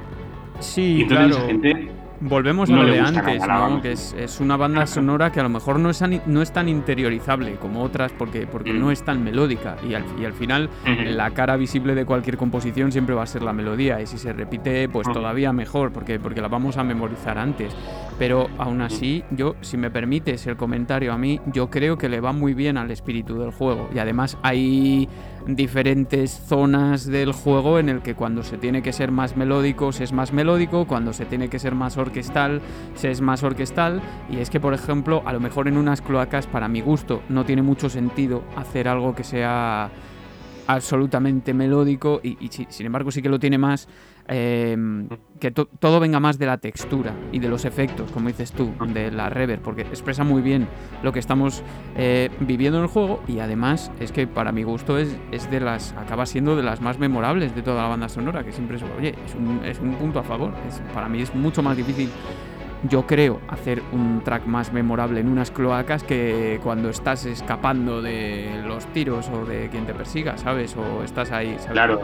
y 0.60 0.64
Sí, 0.64 1.02
entonces 1.02 1.28
claro. 1.36 1.48
gente 1.48 1.92
Volvemos 2.24 2.70
a 2.70 2.74
no 2.74 2.84
lo 2.84 2.90
le 2.90 2.94
de 2.94 3.00
antes, 3.00 3.40
nada 3.48 3.68
¿no? 3.68 3.82
Que 3.82 3.94
es, 3.94 4.14
es 4.16 4.40
una 4.40 4.56
banda 4.56 4.86
sonora 4.86 5.32
que 5.32 5.40
a 5.40 5.44
lo 5.44 5.50
mejor 5.50 5.80
no 5.80 5.90
es, 5.90 6.04
ani- 6.04 6.22
no 6.28 6.44
es 6.44 6.54
tan 6.54 6.70
interiorizable 6.70 7.56
como 7.56 7.82
otras 7.82 8.12
porque, 8.12 8.46
porque 8.46 8.74
Mm. 8.74 8.80
no 8.80 8.92
es 8.92 9.02
tan 9.04 9.24
melódica. 9.24 9.76
Y 9.90 9.96
al, 9.96 10.04
y 10.22 10.26
al 10.26 10.34
final, 10.34 10.70
la 10.86 11.32
cara 11.32 11.58
visible 11.58 11.96
de 11.96 12.06
cualquier 12.06 12.38
composición 12.38 12.92
siempre 12.92 13.16
va 13.16 13.24
a 13.24 13.26
ser 13.26 13.42
la 13.42 13.54
melodía. 13.54 14.00
Y 14.02 14.06
si 14.06 14.20
se 14.20 14.34
repite, 14.34 14.88
pues 14.88 15.08
Ujú. 15.08 15.16
todavía 15.16 15.52
mejor, 15.52 15.92
porque, 15.92 16.20
porque 16.20 16.42
la 16.42 16.48
vamos 16.48 16.78
a 16.78 16.84
memorizar 16.84 17.40
antes. 17.40 17.76
Pero 18.20 18.50
aún 18.60 18.82
así, 18.82 19.24
yo, 19.32 19.56
si 19.62 19.78
me 19.78 19.90
permites 19.90 20.46
el 20.46 20.58
comentario 20.58 21.14
a 21.14 21.18
mí, 21.18 21.40
yo 21.48 21.72
creo 21.72 21.98
que 21.98 22.08
le 22.08 22.20
va 22.22 22.34
muy 22.34 22.54
bien 22.54 22.78
al 22.78 22.92
espíritu 22.92 23.40
del 23.40 23.50
juego. 23.50 23.90
Y 23.96 23.98
además 23.98 24.38
hay 24.44 25.10
diferentes 25.48 26.32
zonas 26.32 27.06
del 27.06 27.32
juego 27.34 27.80
en 27.80 27.90
el 27.90 28.02
que 28.02 28.16
cuando 28.16 28.44
se 28.44 28.58
tiene 28.58 28.82
que 28.84 28.94
ser 28.94 29.12
más 29.12 29.36
melódico 29.36 29.92
se 29.92 30.04
es 30.04 30.14
más 30.14 30.34
melódico, 30.34 30.86
cuando 30.86 31.14
se 31.14 31.26
tiene 31.26 31.50
que 31.50 31.60
ser 31.60 31.76
más 31.76 31.98
orquestal 31.98 32.62
se 32.96 33.12
es 33.12 33.22
más 33.22 33.44
orquestal. 33.44 34.02
Y 34.30 34.38
es 34.38 34.50
que 34.50 34.60
por 34.60 34.74
ejemplo 34.74 35.24
a 35.26 35.34
lo 35.34 35.40
mejor 35.40 35.68
en 35.68 35.78
unas 35.78 36.02
cloacas 36.02 36.48
para 36.48 36.68
mi 36.68 36.82
gusto 36.82 37.22
no 37.30 37.46
tiene 37.46 37.62
mucho 37.62 37.90
sentido 37.90 38.44
hacer 38.56 38.88
algo 38.88 39.16
que 39.16 39.24
sea 39.24 39.90
absolutamente 40.68 41.54
melódico 41.54 42.22
y, 42.24 42.38
y 42.44 42.50
si- 42.50 42.68
sin 42.70 42.86
embargo 42.86 43.12
sí 43.12 43.22
que 43.22 43.30
lo 43.30 43.40
tiene 43.40 43.58
más 43.58 43.88
eh, 44.28 44.78
que 45.40 45.52
to- 45.52 45.68
todo 45.80 46.00
venga 46.00 46.20
más 46.20 46.38
de 46.38 46.46
la 46.46 46.58
textura 46.58 47.14
y 47.32 47.40
de 47.40 47.50
los 47.50 47.66
efectos, 47.66 48.12
como 48.12 48.28
dices 48.28 48.52
tú, 48.52 48.72
de 48.94 49.12
la 49.12 49.30
reverb, 49.30 49.62
porque 49.62 49.82
expresa 49.82 50.24
muy 50.24 50.42
bien 50.42 50.68
lo 51.04 51.12
que 51.12 51.20
estamos 51.20 51.64
eh, 51.96 52.30
viviendo 52.40 52.78
en 52.78 52.84
el 52.84 52.90
juego 52.90 53.22
y 53.28 53.40
además 53.40 53.92
es 54.00 54.12
que 54.12 54.28
para 54.28 54.52
mi 54.52 54.64
gusto 54.64 54.98
es, 54.98 55.16
es 55.32 55.50
de 55.50 55.60
las 55.60 55.94
acaba 55.94 56.26
siendo 56.26 56.56
de 56.56 56.64
las 56.64 56.82
más 56.82 57.00
memorables 57.00 57.56
de 57.56 57.62
toda 57.64 57.82
la 57.84 57.90
banda 57.90 58.10
sonora, 58.10 58.44
que 58.44 58.52
siempre 58.52 58.78
es, 58.78 58.84
oye, 58.98 59.16
es 59.26 59.36
un, 59.36 59.62
es 59.66 59.80
un 59.80 59.94
punto 59.96 60.20
a 60.20 60.24
favor. 60.24 60.54
Es- 60.68 60.82
para 60.94 61.10
mí 61.10 61.22
es 61.22 61.34
mucho 61.36 61.62
más 61.64 61.76
difícil 61.78 62.10
yo 62.90 63.06
creo 63.06 63.40
hacer 63.48 63.84
un 63.92 64.22
track 64.24 64.48
más 64.48 64.74
memorable 64.74 65.20
en 65.20 65.28
unas 65.28 65.52
cloacas 65.52 66.04
que 66.04 66.60
cuando 66.64 66.90
estás 66.90 67.26
escapando 67.26 68.02
de 68.02 68.50
los 68.66 68.88
tiros 68.88 69.30
o 69.30 69.46
de 69.46 69.70
quien 69.70 69.86
te 69.86 69.94
persiga, 69.94 70.36
¿sabes? 70.40 70.76
O 70.76 71.04
estás 71.04 71.32
ahí, 71.32 71.50
¿sabes? 71.60 71.74
Claro. 71.74 72.00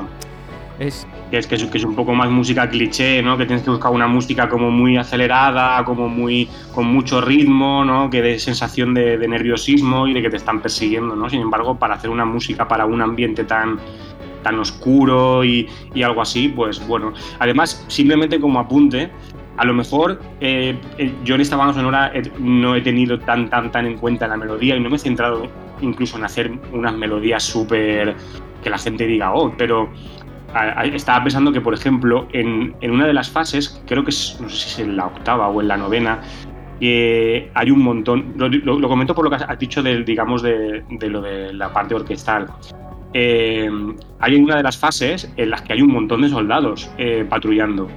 Es, 0.80 1.07
que 1.32 1.38
es, 1.38 1.47
que 1.47 1.55
es, 1.55 1.63
que 1.65 1.78
es 1.80 1.84
un 1.84 1.95
poco 1.95 2.13
más 2.13 2.30
música 2.30 2.69
cliché, 2.69 3.23
¿no? 3.23 3.38
Que 3.38 3.45
tienes 3.45 3.63
que 3.63 3.71
buscar 3.71 3.91
una 3.91 4.07
música 4.07 4.47
como 4.47 4.69
muy 4.69 4.97
acelerada, 4.97 5.84
como 5.84 6.07
muy 6.07 6.47
con 6.73 6.86
mucho 6.86 7.19
ritmo, 7.19 7.84
¿no? 7.84 8.09
Que 8.09 8.21
dé 8.21 8.38
sensación 8.38 8.93
de, 8.93 9.17
de 9.17 9.28
nerviosismo 9.28 10.07
y 10.07 10.13
de 10.13 10.21
que 10.21 10.30
te 10.30 10.38
están 10.38 10.61
persiguiendo, 10.61 11.15
¿no? 11.15 11.30
Sin 11.30 11.41
embargo, 11.41 11.75
para 11.80 11.95
hacer 11.95 12.09
una 12.09 12.25
música 12.25 12.67
para 12.67 12.86
un 12.86 13.01
ambiente 13.01 13.43
tan 13.43 13.80
tan 14.43 14.59
oscuro 14.59 15.43
y, 15.43 15.67
y 15.93 16.03
algo 16.03 16.21
así, 16.21 16.47
pues 16.47 16.86
bueno. 16.88 17.13
Además, 17.39 17.84
simplemente 17.88 18.39
como 18.39 18.59
apunte, 18.59 19.09
a 19.57 19.65
lo 19.65 19.73
mejor 19.73 20.21
eh, 20.39 20.78
eh, 20.97 21.13
yo 21.23 21.36
en 21.36 21.41
esta 21.41 21.55
banda 21.55 21.73
sonora 21.73 22.13
no 22.39 22.75
he 22.75 22.82
tenido 22.82 23.19
tan, 23.19 23.49
tan, 23.49 23.71
tan 23.71 23.86
en 23.88 23.97
cuenta 23.97 24.28
la 24.28 24.38
melodía 24.38 24.75
y 24.75 24.80
no 24.80 24.89
me 24.89 24.97
he 24.97 24.99
centrado 24.99 25.47
incluso 25.82 26.17
en 26.17 26.23
hacer 26.23 26.51
unas 26.71 26.93
melodías 26.95 27.43
súper 27.43 28.15
que 28.63 28.69
la 28.69 28.78
gente 28.78 29.05
diga, 29.05 29.34
oh, 29.34 29.53
pero 29.57 29.89
estaba 30.93 31.23
pensando 31.23 31.51
que, 31.51 31.61
por 31.61 31.73
ejemplo, 31.73 32.27
en, 32.33 32.75
una 32.81 33.05
de 33.05 33.13
las 33.13 33.29
fases, 33.29 33.81
creo 33.85 34.03
que 34.03 34.11
es, 34.11 34.37
no 34.41 34.49
sé 34.49 34.57
si 34.57 34.69
es 34.69 34.79
en 34.87 34.97
la 34.97 35.07
octava 35.07 35.47
o 35.47 35.61
en 35.61 35.67
la 35.67 35.77
novena, 35.77 36.21
eh, 36.79 37.49
hay 37.53 37.71
un 37.71 37.79
montón, 37.79 38.33
lo, 38.37 38.87
comento 38.87 39.15
por 39.15 39.25
lo 39.25 39.29
que 39.29 39.43
has 39.43 39.59
dicho 39.59 39.81
del, 39.81 40.05
digamos, 40.05 40.41
de, 40.41 40.83
lo 41.01 41.21
de 41.21 41.53
la 41.53 41.73
parte 41.73 41.95
orquestal. 41.95 42.47
hay 43.13 44.35
una 44.35 44.55
de 44.55 44.63
las 44.63 44.77
fases 44.77 45.31
en 45.37 45.49
las 45.49 45.61
que 45.61 45.73
hay 45.73 45.81
un 45.81 45.91
montón 45.91 46.21
de 46.21 46.29
soldados 46.29 46.89
patrullando. 47.29 47.87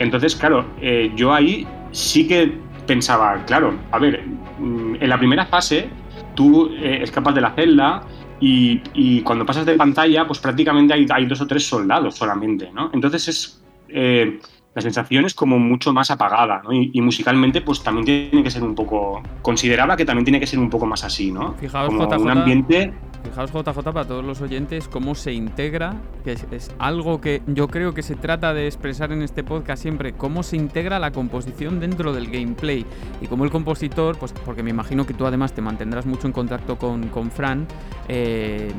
Entonces, 0.00 0.34
claro, 0.34 0.64
eh, 0.80 1.12
yo 1.14 1.32
ahí 1.32 1.66
sí 1.92 2.26
que 2.26 2.52
pensaba, 2.86 3.44
claro, 3.44 3.74
a 3.92 3.98
ver, 3.98 4.24
mm, 4.58 4.96
en 4.98 5.08
la 5.08 5.18
primera 5.18 5.46
fase 5.46 5.88
tú 6.34 6.70
eh, 6.72 7.00
escapas 7.02 7.34
de 7.34 7.40
la 7.42 7.52
celda 7.52 8.02
y, 8.40 9.20
cuando 9.22 9.44
pasas 9.44 9.66
de 9.66 9.74
pantalla, 9.74 10.26
pues 10.26 10.38
prácticamente 10.38 10.94
hay, 10.94 11.06
hay, 11.10 11.26
dos 11.26 11.40
o 11.40 11.46
tres 11.46 11.66
soldados 11.66 12.14
solamente, 12.14 12.70
¿no? 12.72 12.90
Entonces 12.92 13.28
es... 13.28 13.62
Eh, 13.88 14.38
la 14.72 14.82
sensación 14.82 15.24
es 15.24 15.34
como 15.34 15.58
mucho 15.58 15.92
más 15.92 16.12
apagada, 16.12 16.62
¿no? 16.62 16.72
Y, 16.72 17.00
musicalmente, 17.00 17.60
pues 17.60 17.82
también 17.82 18.04
tiene 18.30 18.44
que 18.44 18.52
ser 18.52 18.62
un 18.62 18.76
poco. 18.76 19.20
Consideraba 19.42 19.96
que 19.96 20.04
también 20.04 20.24
tiene 20.24 20.38
que 20.38 20.46
ser 20.46 20.60
un 20.60 20.70
poco 20.70 20.86
más 20.86 21.02
así, 21.02 21.32
¿no? 21.32 21.54
Fijaos, 21.54 21.88
como 21.88 22.06
un 22.06 22.30
ambiente 22.30 22.94
Fijaos 23.22 23.52
JJ 23.52 23.82
para 23.92 24.04
todos 24.06 24.24
los 24.24 24.40
oyentes 24.40 24.88
cómo 24.88 25.14
se 25.14 25.32
integra, 25.32 25.94
que 26.24 26.32
es, 26.32 26.74
algo 26.78 27.20
que 27.20 27.42
yo 27.46 27.68
creo 27.68 27.92
que 27.92 28.02
se 28.02 28.14
trata 28.14 28.54
de 28.54 28.66
expresar 28.66 29.12
en 29.12 29.22
este 29.22 29.44
podcast 29.44 29.82
siempre, 29.82 30.14
cómo 30.14 30.42
se 30.42 30.56
integra 30.56 30.98
la 30.98 31.10
composición 31.10 31.80
dentro 31.80 32.12
del 32.12 32.30
gameplay 32.30 32.86
y 33.20 33.26
cómo 33.26 33.44
el 33.44 33.50
compositor, 33.50 34.16
pues 34.16 34.32
porque 34.32 34.62
me 34.62 34.70
imagino 34.70 35.06
que 35.06 35.14
tú 35.14 35.26
además 35.26 35.52
te 35.52 35.60
mantendrás 35.60 36.06
mucho 36.06 36.26
en 36.26 36.32
contacto 36.32 36.78
con, 36.78 37.08
con 37.08 37.30
Fran, 37.30 37.66
eh, 38.12 38.72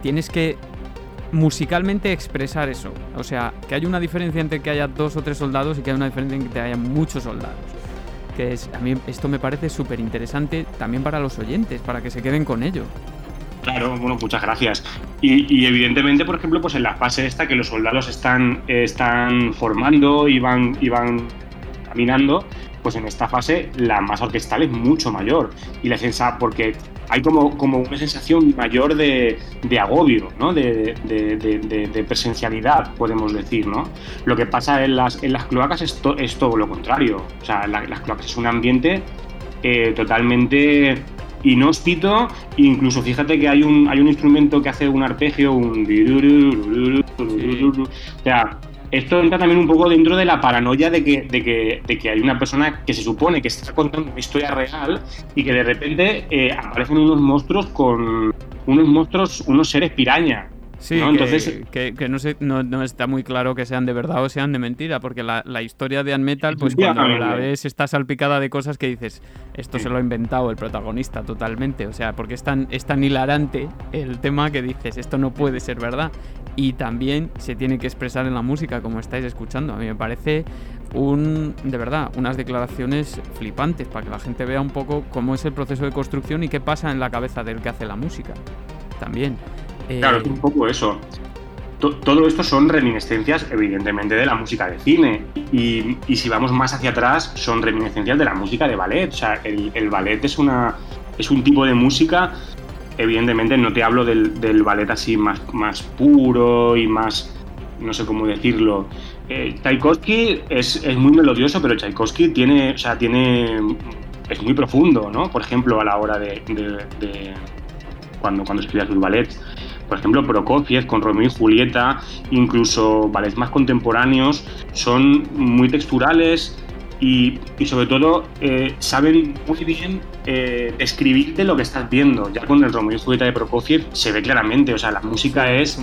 tienes 0.00 0.30
que 0.30 0.56
musicalmente 1.32 2.12
expresar 2.12 2.68
eso. 2.68 2.92
O 3.16 3.24
sea, 3.24 3.52
que 3.68 3.74
hay 3.74 3.84
una 3.84 3.98
diferencia 3.98 4.40
entre 4.40 4.60
que 4.60 4.70
haya 4.70 4.86
dos 4.86 5.16
o 5.16 5.22
tres 5.22 5.38
soldados 5.38 5.78
y 5.78 5.82
que 5.82 5.90
hay 5.90 5.96
una 5.96 6.06
diferencia 6.06 6.36
entre 6.36 6.52
que 6.52 6.60
haya 6.60 6.76
muchos 6.76 7.24
soldados. 7.24 7.56
Que 8.36 8.52
es, 8.52 8.70
a 8.72 8.78
mí 8.78 8.94
esto 9.08 9.28
me 9.28 9.40
parece 9.40 9.68
súper 9.68 9.98
interesante 9.98 10.66
también 10.78 11.02
para 11.02 11.18
los 11.18 11.36
oyentes, 11.38 11.80
para 11.80 12.00
que 12.00 12.10
se 12.10 12.22
queden 12.22 12.44
con 12.44 12.62
ello. 12.62 12.84
Claro, 13.62 13.98
bueno, 13.98 14.16
muchas 14.20 14.40
gracias. 14.40 14.84
Y, 15.20 15.66
evidentemente, 15.66 16.24
por 16.24 16.36
ejemplo, 16.36 16.60
pues 16.60 16.76
en 16.76 16.84
la 16.84 16.94
fase 16.94 17.26
esta 17.26 17.46
que 17.46 17.56
los 17.56 17.66
soldados 17.66 18.08
están, 18.08 18.62
están 18.68 19.52
formando 19.52 20.28
y 20.28 20.38
van, 20.38 20.78
y 20.80 20.88
van 20.88 21.26
caminando, 21.86 22.46
pues 22.82 22.96
en 22.96 23.06
esta 23.06 23.28
fase 23.28 23.70
la 23.76 24.00
masa 24.00 24.24
orquestal 24.24 24.62
es 24.62 24.70
mucho 24.70 25.10
mayor. 25.10 25.50
Y 25.82 25.88
la 25.88 25.98
sensación, 25.98 26.38
porque 26.38 26.72
hay 27.08 27.22
como, 27.22 27.56
como 27.56 27.78
una 27.78 27.96
sensación 27.96 28.54
mayor 28.56 28.94
de, 28.94 29.38
agobio, 29.80 30.28
¿no? 30.38 30.52
De, 30.52 30.94
presencialidad, 32.06 32.94
podemos 32.94 33.32
decir, 33.32 33.66
¿no? 33.66 33.88
Lo 34.24 34.36
que 34.36 34.46
pasa 34.46 34.84
en 34.84 34.96
las, 34.96 35.22
en 35.22 35.32
las 35.32 35.46
cloacas 35.46 35.82
es, 35.82 36.00
es 36.18 36.36
todo 36.36 36.56
lo 36.56 36.68
contrario. 36.68 37.22
O 37.42 37.44
sea, 37.44 37.66
las 37.66 38.00
cloacas 38.00 38.26
es 38.26 38.36
un 38.36 38.46
ambiente 38.46 39.02
eh, 39.62 39.92
totalmente 39.94 41.02
inhóspito, 41.42 42.28
incluso 42.56 43.02
fíjate 43.02 43.38
que 43.38 43.48
hay 43.48 43.62
un, 43.62 43.88
hay 43.88 44.00
un 44.00 44.08
instrumento 44.08 44.62
que 44.62 44.68
hace 44.68 44.88
un 44.88 45.02
arpegio, 45.02 45.52
un... 45.52 45.84
O 47.80 48.22
sea, 48.22 48.58
esto 48.90 49.20
entra 49.20 49.38
también 49.38 49.60
un 49.60 49.66
poco 49.66 49.88
dentro 49.88 50.16
de 50.16 50.24
la 50.24 50.40
paranoia 50.40 50.90
de 50.90 51.04
que, 51.04 51.22
de 51.22 51.42
que, 51.42 51.82
de 51.86 51.98
que 51.98 52.10
hay 52.10 52.20
una 52.20 52.38
persona 52.38 52.82
que 52.84 52.92
se 52.92 53.02
supone 53.02 53.40
que 53.40 53.48
está 53.48 53.72
contando 53.72 54.10
una 54.10 54.18
historia 54.18 54.50
real 54.50 55.00
y 55.34 55.44
que 55.44 55.52
de 55.52 55.62
repente 55.62 56.26
eh, 56.30 56.52
aparecen 56.52 56.98
unos 56.98 57.20
monstruos 57.20 57.66
con 57.66 58.34
unos 58.66 58.88
monstruos, 58.88 59.42
unos 59.46 59.70
seres 59.70 59.92
piraña. 59.92 60.48
Sí, 60.80 60.98
¿no? 60.98 61.10
Entonces, 61.10 61.60
que, 61.70 61.92
no, 62.08 62.18
sé, 62.18 62.36
no, 62.40 62.82
está 62.82 63.06
muy 63.06 63.22
claro 63.22 63.54
que 63.54 63.66
sean 63.66 63.84
de 63.84 63.92
verdad 63.92 64.24
o 64.24 64.28
sean 64.30 64.50
de 64.52 64.58
mentira, 64.58 64.98
porque 64.98 65.22
la, 65.22 65.62
historia 65.62 66.02
de 66.02 66.14
Unmetal, 66.14 66.56
pues 66.56 66.74
cuando 66.74 67.06
la 67.06 67.34
ves 67.34 67.66
está 67.66 67.86
salpicada 67.86 68.40
de 68.40 68.48
cosas 68.48 68.78
que 68.78 68.88
dices, 68.88 69.22
esto 69.54 69.78
se 69.78 69.90
lo 69.90 69.98
ha 69.98 70.00
inventado 70.00 70.50
el 70.50 70.56
protagonista 70.56 71.22
totalmente, 71.22 71.86
o 71.86 71.92
sea, 71.92 72.14
porque 72.14 72.32
es 72.32 72.42
tan, 72.42 72.66
es 72.70 72.86
tan 72.86 73.04
hilarante 73.04 73.68
el 73.92 74.18
tema 74.20 74.50
que 74.50 74.62
dices, 74.62 74.96
esto 74.96 75.18
no 75.18 75.32
puede 75.32 75.60
ser 75.60 75.78
verdad. 75.78 76.10
Y 76.56 76.72
también 76.72 77.30
se 77.38 77.54
tiene 77.54 77.78
que 77.78 77.86
expresar 77.86 78.26
en 78.26 78.34
la 78.34 78.42
música, 78.42 78.80
como 78.80 78.98
estáis 78.98 79.24
escuchando. 79.24 79.72
A 79.72 79.76
mí 79.76 79.86
me 79.86 79.94
parece 79.94 80.44
un, 80.94 81.54
de 81.62 81.78
verdad, 81.78 82.10
unas 82.16 82.36
declaraciones 82.36 83.20
flipantes 83.34 83.86
para 83.86 84.04
que 84.04 84.10
la 84.10 84.18
gente 84.18 84.44
vea 84.44 84.60
un 84.60 84.70
poco 84.70 85.04
cómo 85.10 85.34
es 85.34 85.44
el 85.44 85.52
proceso 85.52 85.84
de 85.84 85.92
construcción 85.92 86.42
y 86.42 86.48
qué 86.48 86.60
pasa 86.60 86.90
en 86.90 86.98
la 86.98 87.10
cabeza 87.10 87.44
del 87.44 87.60
que 87.60 87.68
hace 87.68 87.86
la 87.86 87.96
música. 87.96 88.34
También. 88.98 89.36
Claro, 89.98 90.18
es 90.18 90.26
un 90.26 90.38
poco 90.38 90.68
eso. 90.68 90.98
todo 91.78 92.26
esto 92.26 92.44
son 92.44 92.68
reminiscencias, 92.68 93.46
evidentemente, 93.50 94.14
de 94.14 94.26
la 94.26 94.34
música 94.34 94.68
de 94.68 94.78
cine. 94.78 95.22
Y, 95.52 95.96
si 96.14 96.28
vamos 96.28 96.52
más 96.52 96.74
hacia 96.74 96.90
atrás, 96.90 97.32
son 97.34 97.62
reminiscencias 97.62 98.18
de 98.18 98.24
la 98.24 98.34
música 98.34 98.68
de 98.68 98.76
ballet. 98.76 99.08
O 99.08 99.16
sea, 99.16 99.40
el, 99.44 99.90
ballet 99.90 100.24
es, 100.24 100.38
una, 100.38 100.76
es 101.18 101.30
un 101.30 101.42
tipo 101.42 101.64
de 101.64 101.74
música, 101.74 102.32
evidentemente, 102.98 103.56
no 103.56 103.72
te 103.72 103.82
hablo 103.82 104.04
del, 104.04 104.62
ballet 104.62 104.90
así 104.90 105.16
más, 105.16 105.40
más 105.52 105.82
puro 105.82 106.76
y 106.76 106.86
más, 106.86 107.34
no 107.80 107.92
sé 107.92 108.04
cómo 108.04 108.26
decirlo. 108.26 108.86
Eh, 109.28 109.56
Tchaikovsky 109.62 110.42
es, 110.48 110.86
muy 110.96 111.12
melodioso, 111.12 111.60
pero 111.60 111.76
Tchaikovsky 111.76 112.28
tiene, 112.28 112.74
o 112.74 112.78
sea, 112.78 112.96
tiene, 112.96 113.58
es 114.28 114.42
muy 114.42 114.54
profundo, 114.54 115.10
¿no? 115.12 115.30
Por 115.30 115.42
ejemplo, 115.42 115.80
a 115.80 115.84
la 115.84 115.96
hora 115.96 116.18
de, 116.18 116.42
cuando, 118.20 118.44
cuando 118.44 118.62
escribía 118.62 118.86
sus 118.86 119.00
ballets 119.00 119.40
por 119.90 119.98
ejemplo, 119.98 120.26
Prokofiev 120.26 120.86
con 120.86 121.02
Romeo 121.02 121.26
y 121.26 121.30
Julieta, 121.30 122.00
incluso 122.30 123.08
ballets 123.08 123.36
más 123.36 123.50
contemporáneos, 123.50 124.46
son 124.72 125.28
muy 125.34 125.68
texturales 125.68 126.56
y, 127.00 127.38
sobre 127.64 127.86
todo 127.86 128.24
eh, 128.40 128.74
saben 128.78 129.34
muy 129.46 129.64
bien 129.64 130.00
eh, 130.26 130.72
describirte 130.78 131.44
lo 131.44 131.56
que 131.56 131.62
estás 131.62 131.90
viendo. 131.90 132.32
Ya 132.32 132.46
con 132.46 132.62
el 132.62 132.72
Romeo 132.72 132.96
y 132.96 133.00
Julieta 133.00 133.24
de 133.24 133.32
Prokofiev 133.32 133.84
se 133.92 134.12
ve 134.12 134.22
claramente, 134.22 134.72
o 134.72 134.78
sea, 134.78 134.92
la 134.92 135.00
música 135.00 135.52
es 135.52 135.78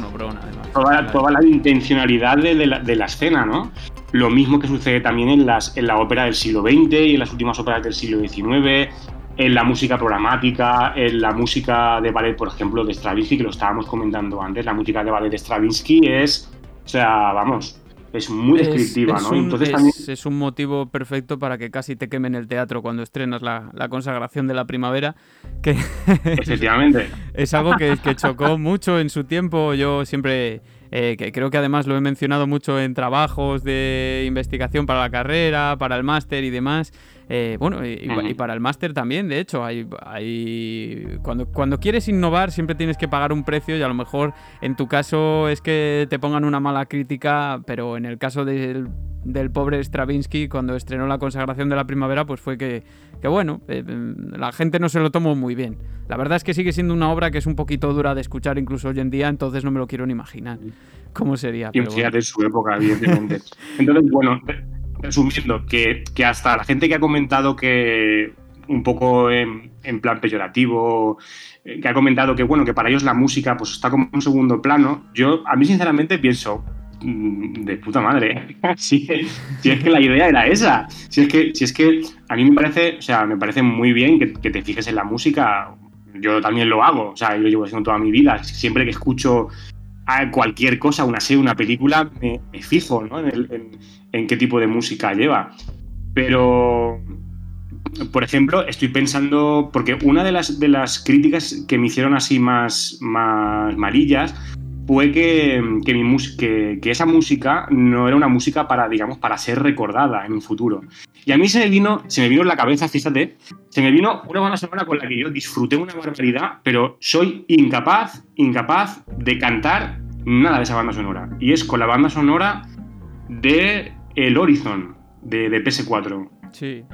toda, 0.74 1.32
la 1.32 1.46
intencionalidad 1.46 2.38
de, 2.38 2.66
la, 2.66 2.80
de, 2.80 2.96
la, 2.96 3.06
escena, 3.06 3.46
¿no? 3.46 3.72
Lo 4.14 4.30
mismo 4.30 4.58
que 4.58 4.68
sucede 4.68 5.02
también 5.02 5.30
en, 5.30 5.46
las, 5.46 5.76
en 5.76 5.88
la 5.88 6.00
ópera 6.00 6.24
del 6.24 6.36
siglo 6.36 6.62
XX 6.62 6.94
y 6.94 7.14
en 7.16 7.20
las 7.20 7.32
últimas 7.32 7.60
óperas 7.60 7.84
del 7.84 7.94
siglo 7.94 8.20
XIX, 8.20 8.90
en 9.38 9.54
la 9.54 9.64
música 9.64 9.98
programática, 9.98 10.94
en 10.96 11.22
la 11.22 11.32
música 11.32 12.02
de 12.02 12.12
ballet, 12.12 12.36
por 12.36 12.48
ejemplo, 12.48 12.84
de 12.84 12.94
Stravinsky, 12.94 13.38
que 13.38 13.44
lo 13.44 13.52
estábamos 13.52 13.86
comentando 13.86 14.42
antes, 14.42 14.66
la 14.66 14.74
música 14.74 15.04
de 15.04 15.12
ballet 15.12 15.30
de 15.30 15.38
Stravinsky 15.38 16.02
es, 16.04 16.52
o 16.84 16.88
sea, 16.88 17.34
vamos, 17.34 17.80
es 18.14 18.30
muy 18.30 18.58
descriptiva, 18.58 19.20
¿no? 19.22 19.30
Un, 19.30 19.38
Entonces 19.38 19.72
también... 19.72 19.94
es, 20.08 20.26
un 20.26 20.38
motivo 20.38 20.88
perfecto 20.88 21.38
para 21.38 21.58
que 21.58 21.70
casi 21.70 21.96
te 21.96 22.10
quemen 22.10 22.36
el 22.36 22.48
teatro 22.48 22.82
cuando 22.82 23.04
estrenas 23.04 23.42
la, 23.42 23.88
consagración 23.90 24.48
de 24.48 24.54
la 24.54 24.66
primavera. 24.66 25.16
Que 25.62 25.72
Efectivamente. 26.26 27.10
es 27.34 27.54
algo 27.54 27.76
que, 27.78 27.98
que, 28.04 28.16
chocó 28.16 28.58
mucho 28.58 29.00
en 29.00 29.10
su 29.10 29.26
tiempo. 29.26 29.74
Yo 29.74 30.06
siempre, 30.06 30.62
eh, 30.92 31.16
que 31.18 31.32
creo 31.32 31.50
que 31.50 31.58
además 31.58 31.86
lo 31.86 31.96
he 31.96 32.02
mencionado 32.02 32.48
mucho 32.48 32.80
en 32.80 32.94
trabajos 32.94 33.64
de 33.64 34.24
investigación 34.26 34.86
para 34.86 35.02
la 35.02 35.10
carrera, 35.10 35.76
para 35.78 35.96
el 35.96 36.04
máster 36.04 36.44
y 36.44 36.50
demás. 36.50 36.94
Eh, 37.30 37.58
bueno, 37.60 37.86
y, 37.86 38.34
para 38.36 38.54
el 38.54 38.60
máster 38.62 38.94
también, 38.94 39.28
de 39.28 39.40
hecho, 39.40 39.64
hay, 39.64 39.86
hay 40.06 41.20
cuando, 41.24 41.46
cuando 41.48 41.78
quieres 41.78 42.08
innovar 42.08 42.52
siempre 42.52 42.76
tienes 42.76 42.98
que 42.98 43.08
pagar 43.08 43.34
un 43.34 43.44
precio 43.44 43.78
y 43.78 43.82
a 43.82 43.88
lo 43.88 43.94
mejor 43.94 44.34
en 44.62 44.76
tu 44.76 44.88
caso 44.88 45.50
es 45.50 45.62
que 45.62 46.08
te 46.10 46.20
pongan 46.20 46.46
una 46.46 46.60
mala 46.60 46.86
crítica, 46.86 47.62
pero 47.66 47.98
en 47.98 48.06
el 48.06 48.18
caso 48.18 48.46
del, 48.46 48.88
del 49.26 49.52
pobre 49.52 49.84
Stravinsky, 49.84 50.48
cuando 50.48 50.76
estrenó 50.76 51.06
la 51.06 51.18
consagración 51.18 51.68
de 51.68 51.76
la 51.76 51.86
primavera, 51.86 52.26
pues 52.26 52.40
fue 52.40 52.58
que, 52.58 52.84
que 53.22 53.28
bueno, 53.28 53.60
eh, 53.68 53.84
la 53.86 54.54
gente 54.54 54.80
no 54.80 54.88
se 54.88 55.02
lo 55.02 55.12
tomó 55.12 55.36
muy 55.36 55.54
bien. 55.54 55.78
La 56.08 56.16
verdad 56.16 56.38
es 56.38 56.46
que 56.46 56.54
sigue 56.54 56.72
siendo 56.72 56.94
una 56.94 57.12
obra 57.12 57.30
que 57.30 57.40
es 57.40 57.46
un 57.46 57.56
poquito 57.56 57.92
dura 57.94 58.16
de 58.16 58.22
escuchar 58.22 58.58
incluso 58.58 58.88
hoy 58.88 59.02
en 59.02 59.10
día, 59.10 59.28
entonces 59.28 59.66
no 59.66 59.72
me 59.72 59.80
lo 59.80 59.88
quiero 59.88 60.06
ni 60.06 60.14
imaginar 60.14 60.60
cómo 61.12 61.36
sería. 61.36 61.72
Y 61.74 61.82
de 61.82 62.22
su 62.22 62.42
época, 62.42 62.78
evidentemente. 62.78 63.42
entonces, 63.80 64.10
bueno 64.12 64.42
resumiendo, 65.02 65.66
que, 65.66 66.04
que, 66.16 66.26
hasta 66.26 66.58
la 66.58 66.64
gente 66.64 66.88
que 66.88 66.96
ha 66.96 67.00
comentado 67.00 67.56
que 67.56 68.34
un 68.68 68.84
poco 68.84 69.32
en, 69.32 69.72
plan 70.02 70.20
peyorativo, 70.20 71.18
eh, 71.64 71.80
que 71.80 71.88
ha 71.88 71.94
comentado 71.94 72.36
que 72.36 72.44
bueno, 72.44 72.66
que 72.66 72.74
para 72.74 72.90
ellos 72.90 73.04
la 73.04 73.14
música 73.14 73.56
pues 73.56 73.72
está 73.72 73.90
como 73.90 74.10
en 74.12 74.22
segundo 74.22 74.62
plano, 74.62 75.06
yo 75.14 75.44
a 75.48 75.56
mí 75.56 75.66
sinceramente 75.66 76.20
pienso, 76.20 76.64
mm, 77.02 77.64
de 77.64 77.78
puta 77.78 78.02
madre. 78.02 78.58
si, 78.76 79.08
si, 79.62 79.70
es 79.70 79.84
que 79.84 79.90
la 79.90 80.02
idea 80.02 80.28
era 80.28 80.48
esa. 80.48 80.88
Si 80.90 81.22
es 81.22 81.28
que, 81.28 81.56
si 81.56 81.64
es 81.64 81.74
que 81.74 82.02
a 82.28 82.36
mí 82.36 82.44
me 82.44 82.56
parece, 82.56 82.98
o 82.98 83.02
sea, 83.02 83.26
me 83.26 83.38
parece 83.38 83.62
muy 83.62 83.94
bien 83.94 84.20
que, 84.20 84.34
que, 84.34 84.52
te 84.52 84.62
fijes 84.62 84.88
en 84.88 84.96
la 84.96 85.04
música. 85.04 85.74
Yo 86.20 86.42
también 86.42 86.68
lo 86.68 86.84
hago, 86.84 87.12
o 87.12 87.16
sea, 87.16 87.36
yo 87.36 87.44
lo 87.44 87.50
llevo 87.50 87.66
haciendo 87.66 87.84
toda 87.84 88.00
mi 88.00 88.12
vida. 88.12 88.44
Siempre 88.44 88.84
que 88.86 88.90
escucho 88.90 89.50
a 90.08 90.32
cualquier 90.32 90.80
cosa, 90.80 91.04
una 91.06 91.20
serie, 91.20 91.42
una 91.42 91.56
película, 91.56 92.10
me, 92.22 92.40
me 92.52 92.62
fijo 92.62 93.04
¿no? 93.04 93.20
en, 93.20 93.28
el- 93.28 93.48
en- 93.52 93.72
en 94.14 94.28
qué 94.28 94.38
tipo 94.38 94.60
de 94.60 94.68
música 94.68 95.14
lleva. 95.14 95.52
Pero, 96.14 97.00
por 98.12 98.24
ejemplo, 98.24 98.66
estoy 98.68 98.88
pensando, 98.88 99.70
porque 99.72 99.98
una 100.04 100.24
de 100.24 100.32
las, 100.32 100.60
de 100.60 100.68
las 100.70 100.98
críticas 101.04 101.66
que 101.68 101.78
me 101.78 101.88
hicieron 101.88 102.16
así 102.16 102.40
más, 102.40 102.98
más 103.02 103.76
malillas 103.78 104.34
fue 104.88 105.12
que, 105.12 105.62
que, 106.82 106.90
esa 106.90 107.06
música 107.06 107.68
no 107.70 108.08
era 108.08 108.16
una 108.16 108.30
música 108.30 108.68
para, 108.68 108.88
digamos, 108.88 109.18
para 109.18 109.38
ser 109.38 109.62
recordada 109.62 110.26
en 110.26 110.32
un 110.32 110.42
futuro. 110.42 110.82
Y 111.26 111.34
a 111.34 111.38
mí 111.38 111.50
se 111.50 111.60
me 111.60 111.70
vino, 111.70 112.04
se 112.08 112.22
me 112.22 112.30
vino 112.30 112.42
en 112.42 112.48
la 112.48 112.56
cabeza, 112.56 112.88
fíjate, 112.88 113.36
se 113.70 113.82
me 113.82 113.92
vino 113.92 114.22
una 114.28 114.40
banda 114.40 114.56
sonora 114.56 114.86
con 114.86 114.98
la 114.98 115.08
que 115.08 115.20
yo 115.20 115.30
disfruté 115.30 115.76
una 115.76 115.94
barbaridad, 115.94 116.60
pero 116.64 116.98
soy 117.02 117.44
incapaz, 117.50 118.24
incapaz 118.36 119.04
de 119.18 119.38
cantar 119.38 120.00
nada 120.24 120.58
de 120.58 120.64
esa 120.64 120.76
banda 120.76 120.94
sonora. 120.94 121.30
Y 121.40 121.52
es 121.52 121.66
con 121.66 121.82
la 121.82 121.86
banda 121.86 122.10
sonora 122.10 122.62
de 123.28 123.92
El 124.16 124.38
Horizon, 124.38 124.96
de, 125.22 125.50
de 125.50 125.64
PS4. 125.64 126.30
Sí. 126.54 126.86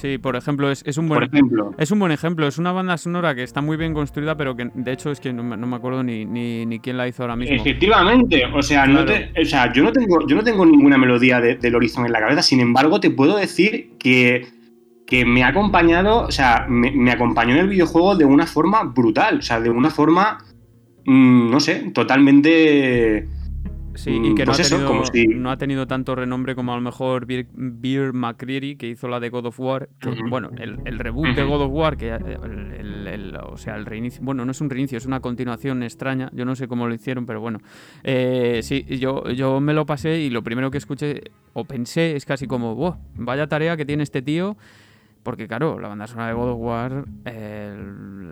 Sí, 0.00 0.16
por 0.16 0.36
ejemplo, 0.36 0.70
es, 0.70 0.84
es 0.86 0.96
un 0.96 1.08
Por 1.08 1.18
buen. 1.18 1.28
ejemplo. 1.34 1.74
Es 1.76 1.90
un 1.90 1.98
buen 1.98 2.12
ejemplo, 2.12 2.46
es 2.46 2.56
una 2.56 2.70
banda 2.70 2.96
sonora 2.96 3.34
que 3.34 3.42
está 3.42 3.60
muy 3.60 3.76
bien 3.76 3.92
construida, 3.94 4.36
pero 4.36 4.54
que 4.54 4.70
de 4.72 4.92
hecho 4.92 5.10
es 5.10 5.18
que 5.18 5.32
no, 5.32 5.42
me- 5.42 5.56
no 5.56 5.66
me 5.66 5.74
acuerdo 5.74 6.04
ni, 6.04 6.24
ni, 6.24 6.64
ni 6.66 6.78
quién 6.78 6.96
la 6.96 7.08
hizo 7.08 7.24
ahora 7.24 7.34
mismo. 7.34 7.56
Efectivamente, 7.56 8.44
o 8.54 8.62
sea, 8.62 8.86
no 8.86 9.04
te- 9.04 9.32
o 9.42 9.44
sea, 9.44 9.72
yo 9.72 9.82
no 9.82 9.92
tengo, 9.92 10.24
yo 10.28 10.36
no 10.36 10.44
tengo 10.44 10.64
ninguna 10.64 10.96
melodía 10.98 11.40
de- 11.40 11.56
del 11.56 11.74
Horizon 11.74 12.06
en 12.06 12.12
la 12.12 12.20
cabeza, 12.20 12.42
sin 12.42 12.60
embargo, 12.60 13.00
te 13.00 13.10
puedo 13.10 13.36
decir 13.36 13.94
que, 13.98 14.46
que 15.04 15.24
me 15.24 15.42
ha 15.42 15.48
acompañado, 15.48 16.20
o 16.26 16.30
sea, 16.30 16.66
me, 16.68 16.92
me 16.92 17.10
acompañó 17.10 17.54
en 17.54 17.60
el 17.62 17.68
videojuego 17.68 18.14
de 18.14 18.24
una 18.24 18.46
forma 18.46 18.84
brutal, 18.84 19.38
o 19.38 19.42
sea, 19.42 19.58
de 19.60 19.70
una 19.70 19.90
forma, 19.90 20.38
mm, 21.06 21.50
no 21.50 21.58
sé, 21.58 21.90
totalmente... 21.92 23.26
Sí, 23.98 24.12
y 24.12 24.34
que 24.36 24.44
no, 24.46 24.52
Pues 24.52 24.60
ha 24.60 24.62
eso, 24.62 24.76
tenido, 24.76 24.88
como 24.92 25.04
si- 25.06 25.26
no 25.26 25.50
ha 25.50 25.56
tenido 25.56 25.88
tanto 25.88 26.14
renombre 26.14 26.54
como 26.54 26.72
a 26.72 26.76
lo 26.76 26.80
mejor 26.82 27.26
Beer, 27.26 27.48
Beer 27.52 28.12
McCreary, 28.12 28.76
que 28.76 28.86
hizo 28.88 29.08
la 29.08 29.18
de 29.18 29.28
God 29.28 29.46
of 29.46 29.58
War. 29.58 29.88
que. 29.98 30.10
Bueno, 30.30 30.50
el, 30.56 30.78
el 30.84 30.98
reboot 31.00 31.34
de. 31.34 31.42
God 31.42 31.62
of 31.62 31.72
War, 31.72 31.96
que 31.96 32.10
eh, 32.10 32.16
el, 32.16 32.72
el- 32.74 33.06
el- 33.08 33.36
o 33.42 33.56
sea, 33.56 33.74
el 33.74 33.86
reinicio. 33.86 34.22
Bueno, 34.22 34.44
no 34.44 34.52
es 34.52 34.60
un 34.60 34.70
reinicio, 34.70 34.98
es 34.98 35.04
una 35.06 35.18
continuación 35.18 35.82
extraña. 35.82 36.30
Yo 36.32 36.44
no 36.44 36.54
sé 36.54 36.68
cómo 36.68 36.86
lo 36.86 36.94
hicieron, 36.94 37.26
pero 37.26 37.40
bueno. 37.40 37.58
Eh, 38.04 38.60
sí, 38.62 38.84
yo, 39.00 39.28
yo 39.30 39.58
me 39.60 39.74
lo 39.74 39.84
pasé 39.84 40.20
y 40.20 40.30
lo 40.30 40.44
primero 40.44 40.70
que 40.70 40.78
escuché 40.78 41.22
o 41.54 41.64
pensé 41.64 42.14
es 42.14 42.24
casi 42.24 42.46
como, 42.46 42.76
"Buah, 42.76 42.98
vaya 43.16 43.48
tarea 43.48 43.76
que 43.76 43.84
tiene 43.84 44.04
este 44.04 44.22
tío. 44.22 44.56
Porque, 45.24 45.48
claro, 45.48 45.80
la 45.80 45.88
banda 45.88 46.06
sonora 46.06 46.28
de 46.28 46.34
God 46.34 46.50
of 46.52 46.58
War, 46.60 47.04
eh, 47.24 47.76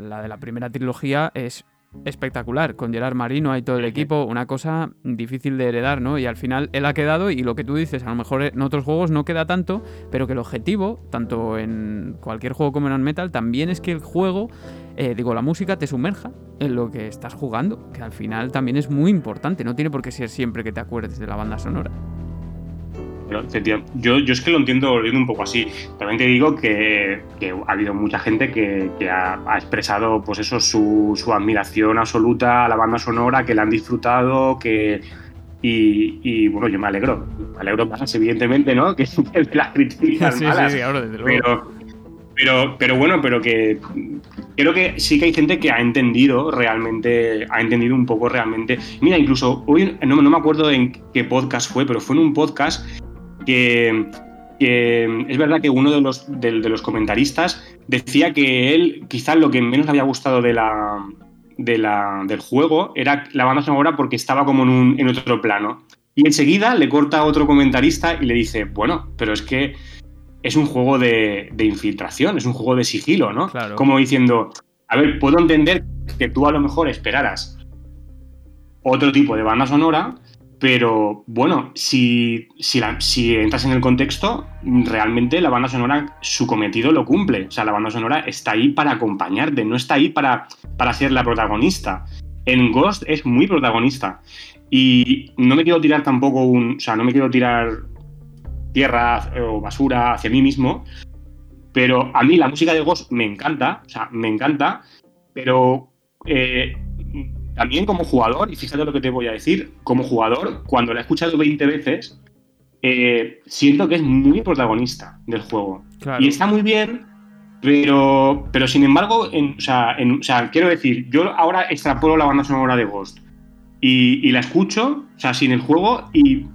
la 0.08 0.22
de 0.22 0.28
la 0.28 0.36
primera 0.38 0.70
trilogía, 0.70 1.32
es 1.34 1.64
espectacular. 2.04 2.76
Con 2.76 2.92
Gerard 2.92 3.14
Marino 3.14 3.52
hay 3.52 3.62
todo 3.62 3.78
el 3.78 3.84
equipo, 3.84 4.24
una 4.24 4.46
cosa 4.46 4.90
difícil 5.02 5.58
de 5.58 5.68
heredar, 5.68 6.00
¿no? 6.00 6.18
Y 6.18 6.26
al 6.26 6.36
final 6.36 6.70
él 6.72 6.84
ha 6.84 6.94
quedado, 6.94 7.30
y 7.30 7.42
lo 7.42 7.54
que 7.54 7.64
tú 7.64 7.74
dices, 7.74 8.02
a 8.04 8.10
lo 8.10 8.14
mejor 8.14 8.42
en 8.42 8.62
otros 8.62 8.84
juegos 8.84 9.10
no 9.10 9.24
queda 9.24 9.46
tanto, 9.46 9.82
pero 10.10 10.26
que 10.26 10.34
el 10.34 10.38
objetivo, 10.38 11.00
tanto 11.10 11.58
en 11.58 12.16
cualquier 12.20 12.52
juego 12.52 12.72
como 12.72 12.88
en 12.88 13.02
Metal, 13.02 13.30
también 13.30 13.68
es 13.68 13.80
que 13.80 13.92
el 13.92 14.00
juego, 14.00 14.48
eh, 14.96 15.14
digo, 15.14 15.34
la 15.34 15.42
música 15.42 15.78
te 15.78 15.86
sumerja 15.86 16.32
en 16.60 16.74
lo 16.74 16.90
que 16.90 17.08
estás 17.08 17.34
jugando, 17.34 17.90
que 17.92 18.02
al 18.02 18.12
final 18.12 18.52
también 18.52 18.76
es 18.76 18.90
muy 18.90 19.10
importante, 19.10 19.64
no 19.64 19.74
tiene 19.74 19.90
por 19.90 20.02
qué 20.02 20.10
ser 20.10 20.28
siempre 20.28 20.64
que 20.64 20.72
te 20.72 20.80
acuerdes 20.80 21.18
de 21.18 21.26
la 21.26 21.36
banda 21.36 21.58
sonora. 21.58 21.90
Yo, 23.28 24.18
yo 24.18 24.32
es 24.32 24.40
que 24.40 24.50
lo 24.50 24.58
entiendo, 24.58 24.90
lo 24.90 24.96
entiendo 24.98 25.20
un 25.20 25.26
poco 25.26 25.42
así. 25.42 25.66
También 25.98 26.18
te 26.18 26.26
digo 26.26 26.54
que, 26.54 27.22
que 27.40 27.50
ha 27.50 27.72
habido 27.72 27.92
mucha 27.92 28.18
gente 28.18 28.50
que, 28.50 28.90
que 28.98 29.10
ha, 29.10 29.40
ha 29.46 29.58
expresado 29.58 30.22
pues 30.22 30.38
eso, 30.38 30.60
su, 30.60 31.12
su 31.16 31.32
admiración 31.32 31.98
absoluta 31.98 32.64
a 32.64 32.68
la 32.68 32.76
banda 32.76 32.98
sonora, 32.98 33.44
que 33.44 33.54
la 33.54 33.62
han 33.62 33.70
disfrutado, 33.70 34.58
que. 34.58 35.00
Y, 35.62 36.20
y, 36.22 36.48
bueno, 36.48 36.68
yo 36.68 36.78
me 36.78 36.86
alegro. 36.86 37.26
Me 37.54 37.60
alegro 37.60 37.86
más, 37.86 38.14
evidentemente, 38.14 38.74
¿no? 38.74 38.94
Que, 38.96 39.04
de 39.04 39.54
las 39.54 39.72
críticas 39.72 40.40
malas. 40.40 40.74
ahora 40.80 41.00
desde 41.00 41.24
Pero, 41.24 41.72
pero, 42.36 42.76
pero 42.78 42.96
bueno, 42.96 43.20
pero 43.20 43.40
que 43.40 43.80
creo 44.56 44.72
que 44.74 45.00
sí 45.00 45.18
que 45.18 45.24
hay 45.24 45.34
gente 45.34 45.58
que 45.58 45.72
ha 45.72 45.80
entendido 45.80 46.50
realmente, 46.50 47.46
ha 47.50 47.60
entendido 47.60 47.94
un 47.94 48.06
poco 48.06 48.28
realmente. 48.28 48.78
Mira, 49.00 49.18
incluso 49.18 49.64
hoy 49.66 49.96
no, 50.02 50.16
no 50.22 50.30
me 50.30 50.36
acuerdo 50.36 50.70
en 50.70 50.92
qué 51.12 51.24
podcast 51.24 51.72
fue, 51.72 51.86
pero 51.86 52.00
fue 52.00 52.14
en 52.16 52.22
un 52.22 52.34
podcast 52.34 52.86
que, 53.46 54.06
que 54.58 55.24
es 55.28 55.38
verdad 55.38 55.60
que 55.60 55.70
uno 55.70 55.90
de 55.90 56.00
los, 56.00 56.26
de, 56.28 56.60
de 56.60 56.68
los 56.68 56.82
comentaristas 56.82 57.64
decía 57.86 58.32
que 58.32 58.74
él 58.74 59.06
quizás 59.08 59.36
lo 59.36 59.50
que 59.50 59.62
menos 59.62 59.86
le 59.86 59.90
había 59.90 60.02
gustado 60.02 60.42
de 60.42 60.52
la, 60.52 61.06
de 61.56 61.78
la, 61.78 62.24
del 62.26 62.40
juego 62.40 62.92
era 62.94 63.24
la 63.32 63.44
banda 63.44 63.62
sonora 63.62 63.96
porque 63.96 64.16
estaba 64.16 64.44
como 64.44 64.64
en, 64.64 64.68
un, 64.68 65.00
en 65.00 65.08
otro 65.08 65.40
plano. 65.40 65.84
Y 66.14 66.26
enseguida 66.26 66.74
le 66.74 66.88
corta 66.88 67.18
a 67.18 67.24
otro 67.24 67.46
comentarista 67.46 68.14
y 68.14 68.26
le 68.26 68.34
dice, 68.34 68.64
bueno, 68.64 69.08
pero 69.16 69.32
es 69.32 69.42
que 69.42 69.74
es 70.42 70.56
un 70.56 70.66
juego 70.66 70.98
de, 70.98 71.50
de 71.52 71.64
infiltración, 71.64 72.38
es 72.38 72.46
un 72.46 72.52
juego 72.52 72.76
de 72.76 72.84
sigilo, 72.84 73.32
¿no? 73.32 73.48
Claro. 73.50 73.76
Como 73.76 73.98
diciendo, 73.98 74.50
a 74.88 74.96
ver, 74.96 75.18
puedo 75.18 75.38
entender 75.38 75.84
que 76.18 76.28
tú 76.28 76.46
a 76.46 76.52
lo 76.52 76.60
mejor 76.60 76.88
esperaras 76.88 77.58
otro 78.82 79.10
tipo 79.12 79.36
de 79.36 79.42
banda 79.42 79.66
sonora, 79.66 80.14
pero 80.58 81.22
bueno, 81.26 81.70
si, 81.74 82.48
si, 82.58 83.34
entras 83.36 83.64
en 83.66 83.72
el 83.72 83.80
contexto, 83.80 84.46
realmente 84.62 85.40
la 85.42 85.50
banda 85.50 85.68
sonora, 85.68 86.16
su 86.22 86.46
cometido 86.46 86.92
lo 86.92 87.04
cumple. 87.04 87.46
O 87.46 87.50
sea, 87.50 87.64
la 87.64 87.72
banda 87.72 87.90
sonora 87.90 88.20
está 88.20 88.52
ahí 88.52 88.70
para 88.70 88.92
acompañarte, 88.92 89.64
no 89.64 89.76
está 89.76 89.94
ahí 89.94 90.08
para, 90.08 90.48
para 90.78 90.94
ser 90.94 91.12
la 91.12 91.24
protagonista. 91.24 92.06
En 92.46 92.72
Ghost 92.72 93.02
es 93.06 93.26
muy 93.26 93.46
protagonista. 93.46 94.22
Y 94.70 95.32
no 95.36 95.56
me 95.56 95.62
quiero 95.62 95.80
tirar 95.80 96.02
tampoco 96.02 96.44
un. 96.44 96.76
O 96.76 96.80
sea, 96.80 96.96
no 96.96 97.04
me 97.04 97.12
quiero 97.12 97.30
tirar 97.30 97.68
tierra 98.72 99.30
o 99.42 99.60
basura 99.60 100.14
hacia 100.14 100.30
mí 100.30 100.40
mismo. 100.40 100.84
Pero 101.72 102.10
a 102.14 102.22
mí 102.22 102.36
la 102.36 102.48
música 102.48 102.72
de 102.72 102.80
Ghost 102.80 103.12
me 103.12 103.24
encanta. 103.24 103.82
O 103.84 103.88
sea, 103.88 104.08
me 104.10 104.28
encanta. 104.28 104.80
Pero 105.34 105.90
eh, 106.24 106.74
también 107.56 107.86
como 107.86 108.04
jugador, 108.04 108.50
y 108.52 108.56
fíjate 108.56 108.84
lo 108.84 108.92
que 108.92 109.00
te 109.00 109.10
voy 109.10 109.26
a 109.28 109.32
decir, 109.32 109.72
como 109.82 110.04
jugador, 110.04 110.62
cuando 110.66 110.92
la 110.94 111.00
he 111.00 111.02
escuchado 111.02 111.36
20 111.36 111.66
veces, 111.66 112.20
eh, 112.82 113.40
siento 113.46 113.88
que 113.88 113.96
es 113.96 114.02
muy 114.02 114.42
protagonista 114.42 115.18
del 115.26 115.40
juego. 115.42 115.82
Claro. 116.00 116.22
Y 116.22 116.28
está 116.28 116.46
muy 116.46 116.62
bien, 116.62 117.06
pero, 117.62 118.48
pero 118.52 118.68
sin 118.68 118.84
embargo, 118.84 119.28
en- 119.32 119.54
o, 119.58 119.60
sea, 119.60 119.96
en- 119.98 120.20
o 120.20 120.22
sea, 120.22 120.50
quiero 120.50 120.68
decir, 120.68 121.08
yo 121.10 121.30
ahora 121.34 121.62
extrapolo 121.70 122.16
la 122.16 122.26
banda 122.26 122.44
sonora 122.44 122.76
de 122.76 122.84
Ghost 122.84 123.18
y, 123.80 124.20
y 124.26 124.30
la 124.32 124.40
escucho, 124.40 125.04
o 125.16 125.18
sea, 125.18 125.32
sin 125.34 125.52
el 125.52 125.60
juego, 125.60 126.08
y 126.12 126.46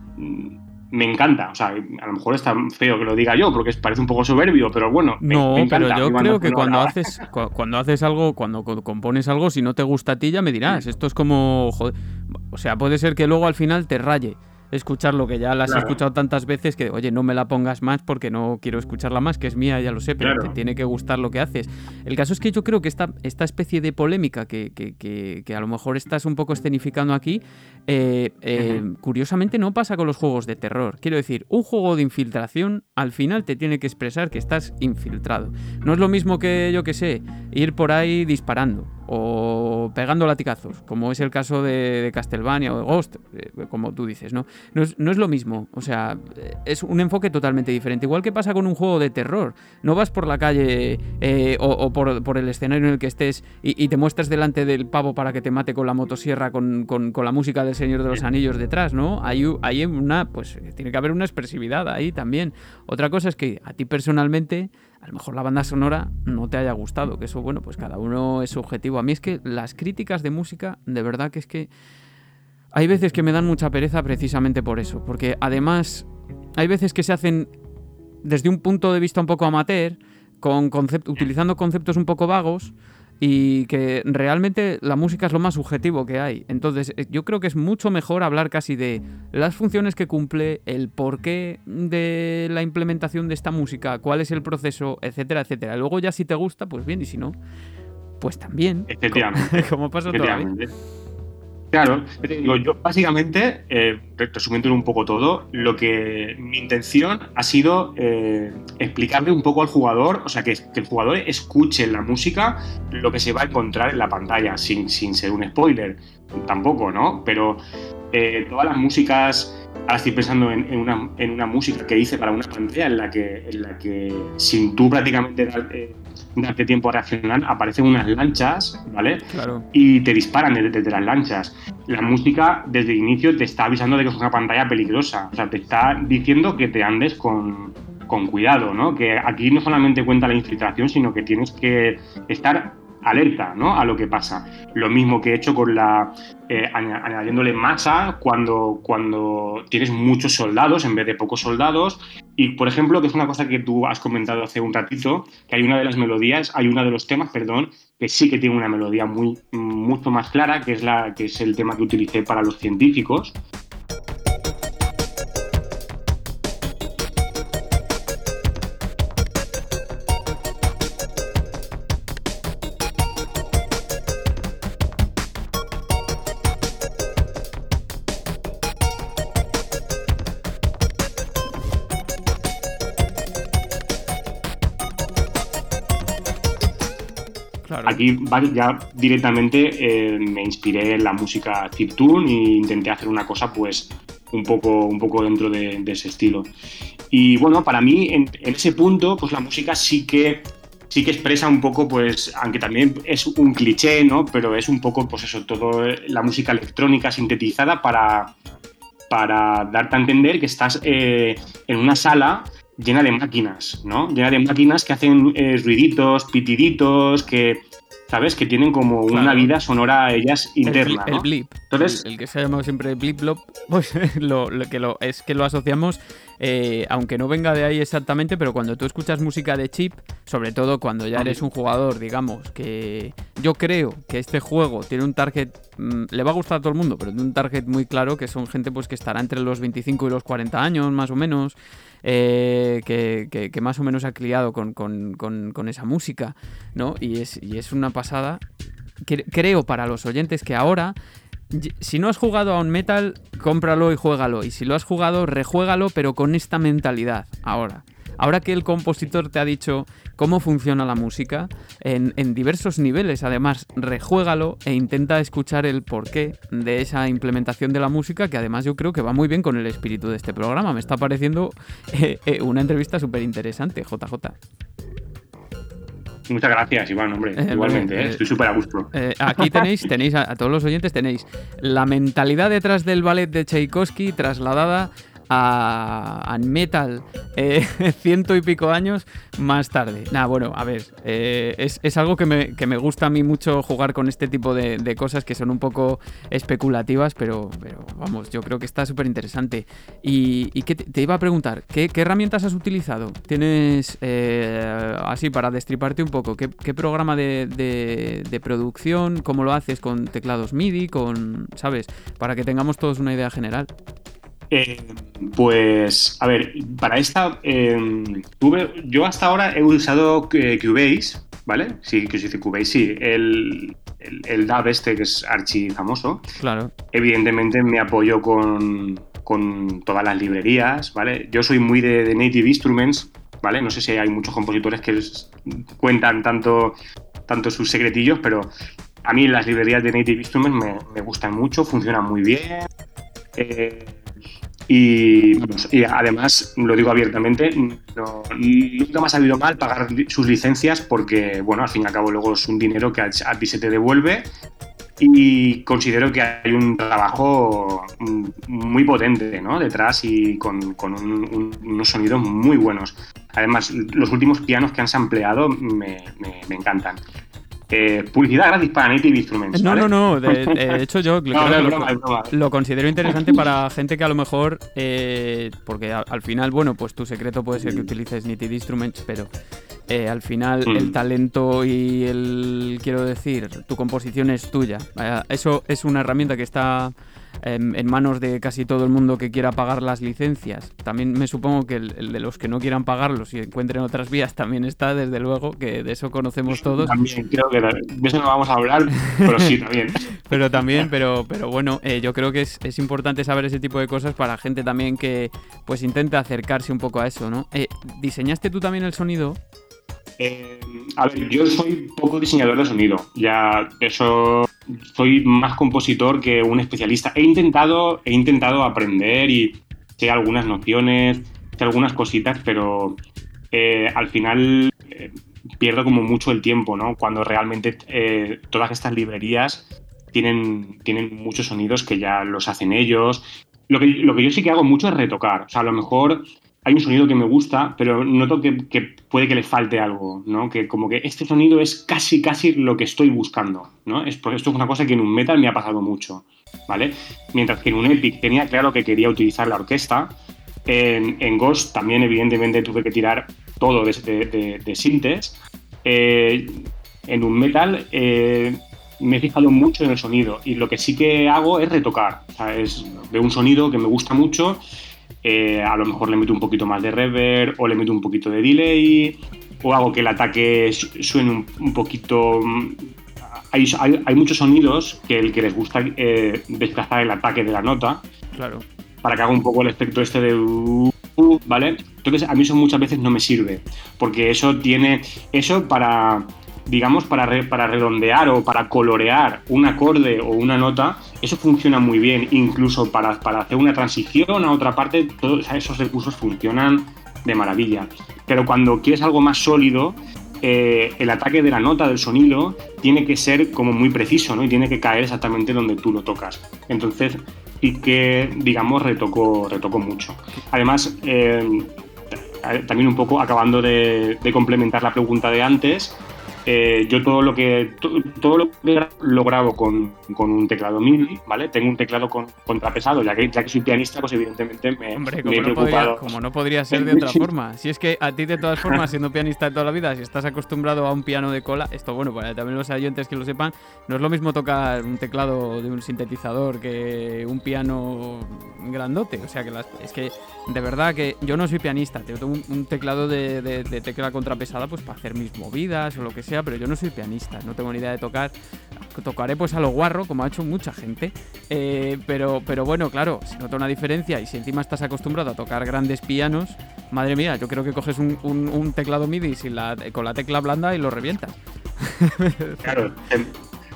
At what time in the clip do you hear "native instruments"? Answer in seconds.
332.13-333.09, 339.93-340.65, 368.93-369.63, 378.25-379.03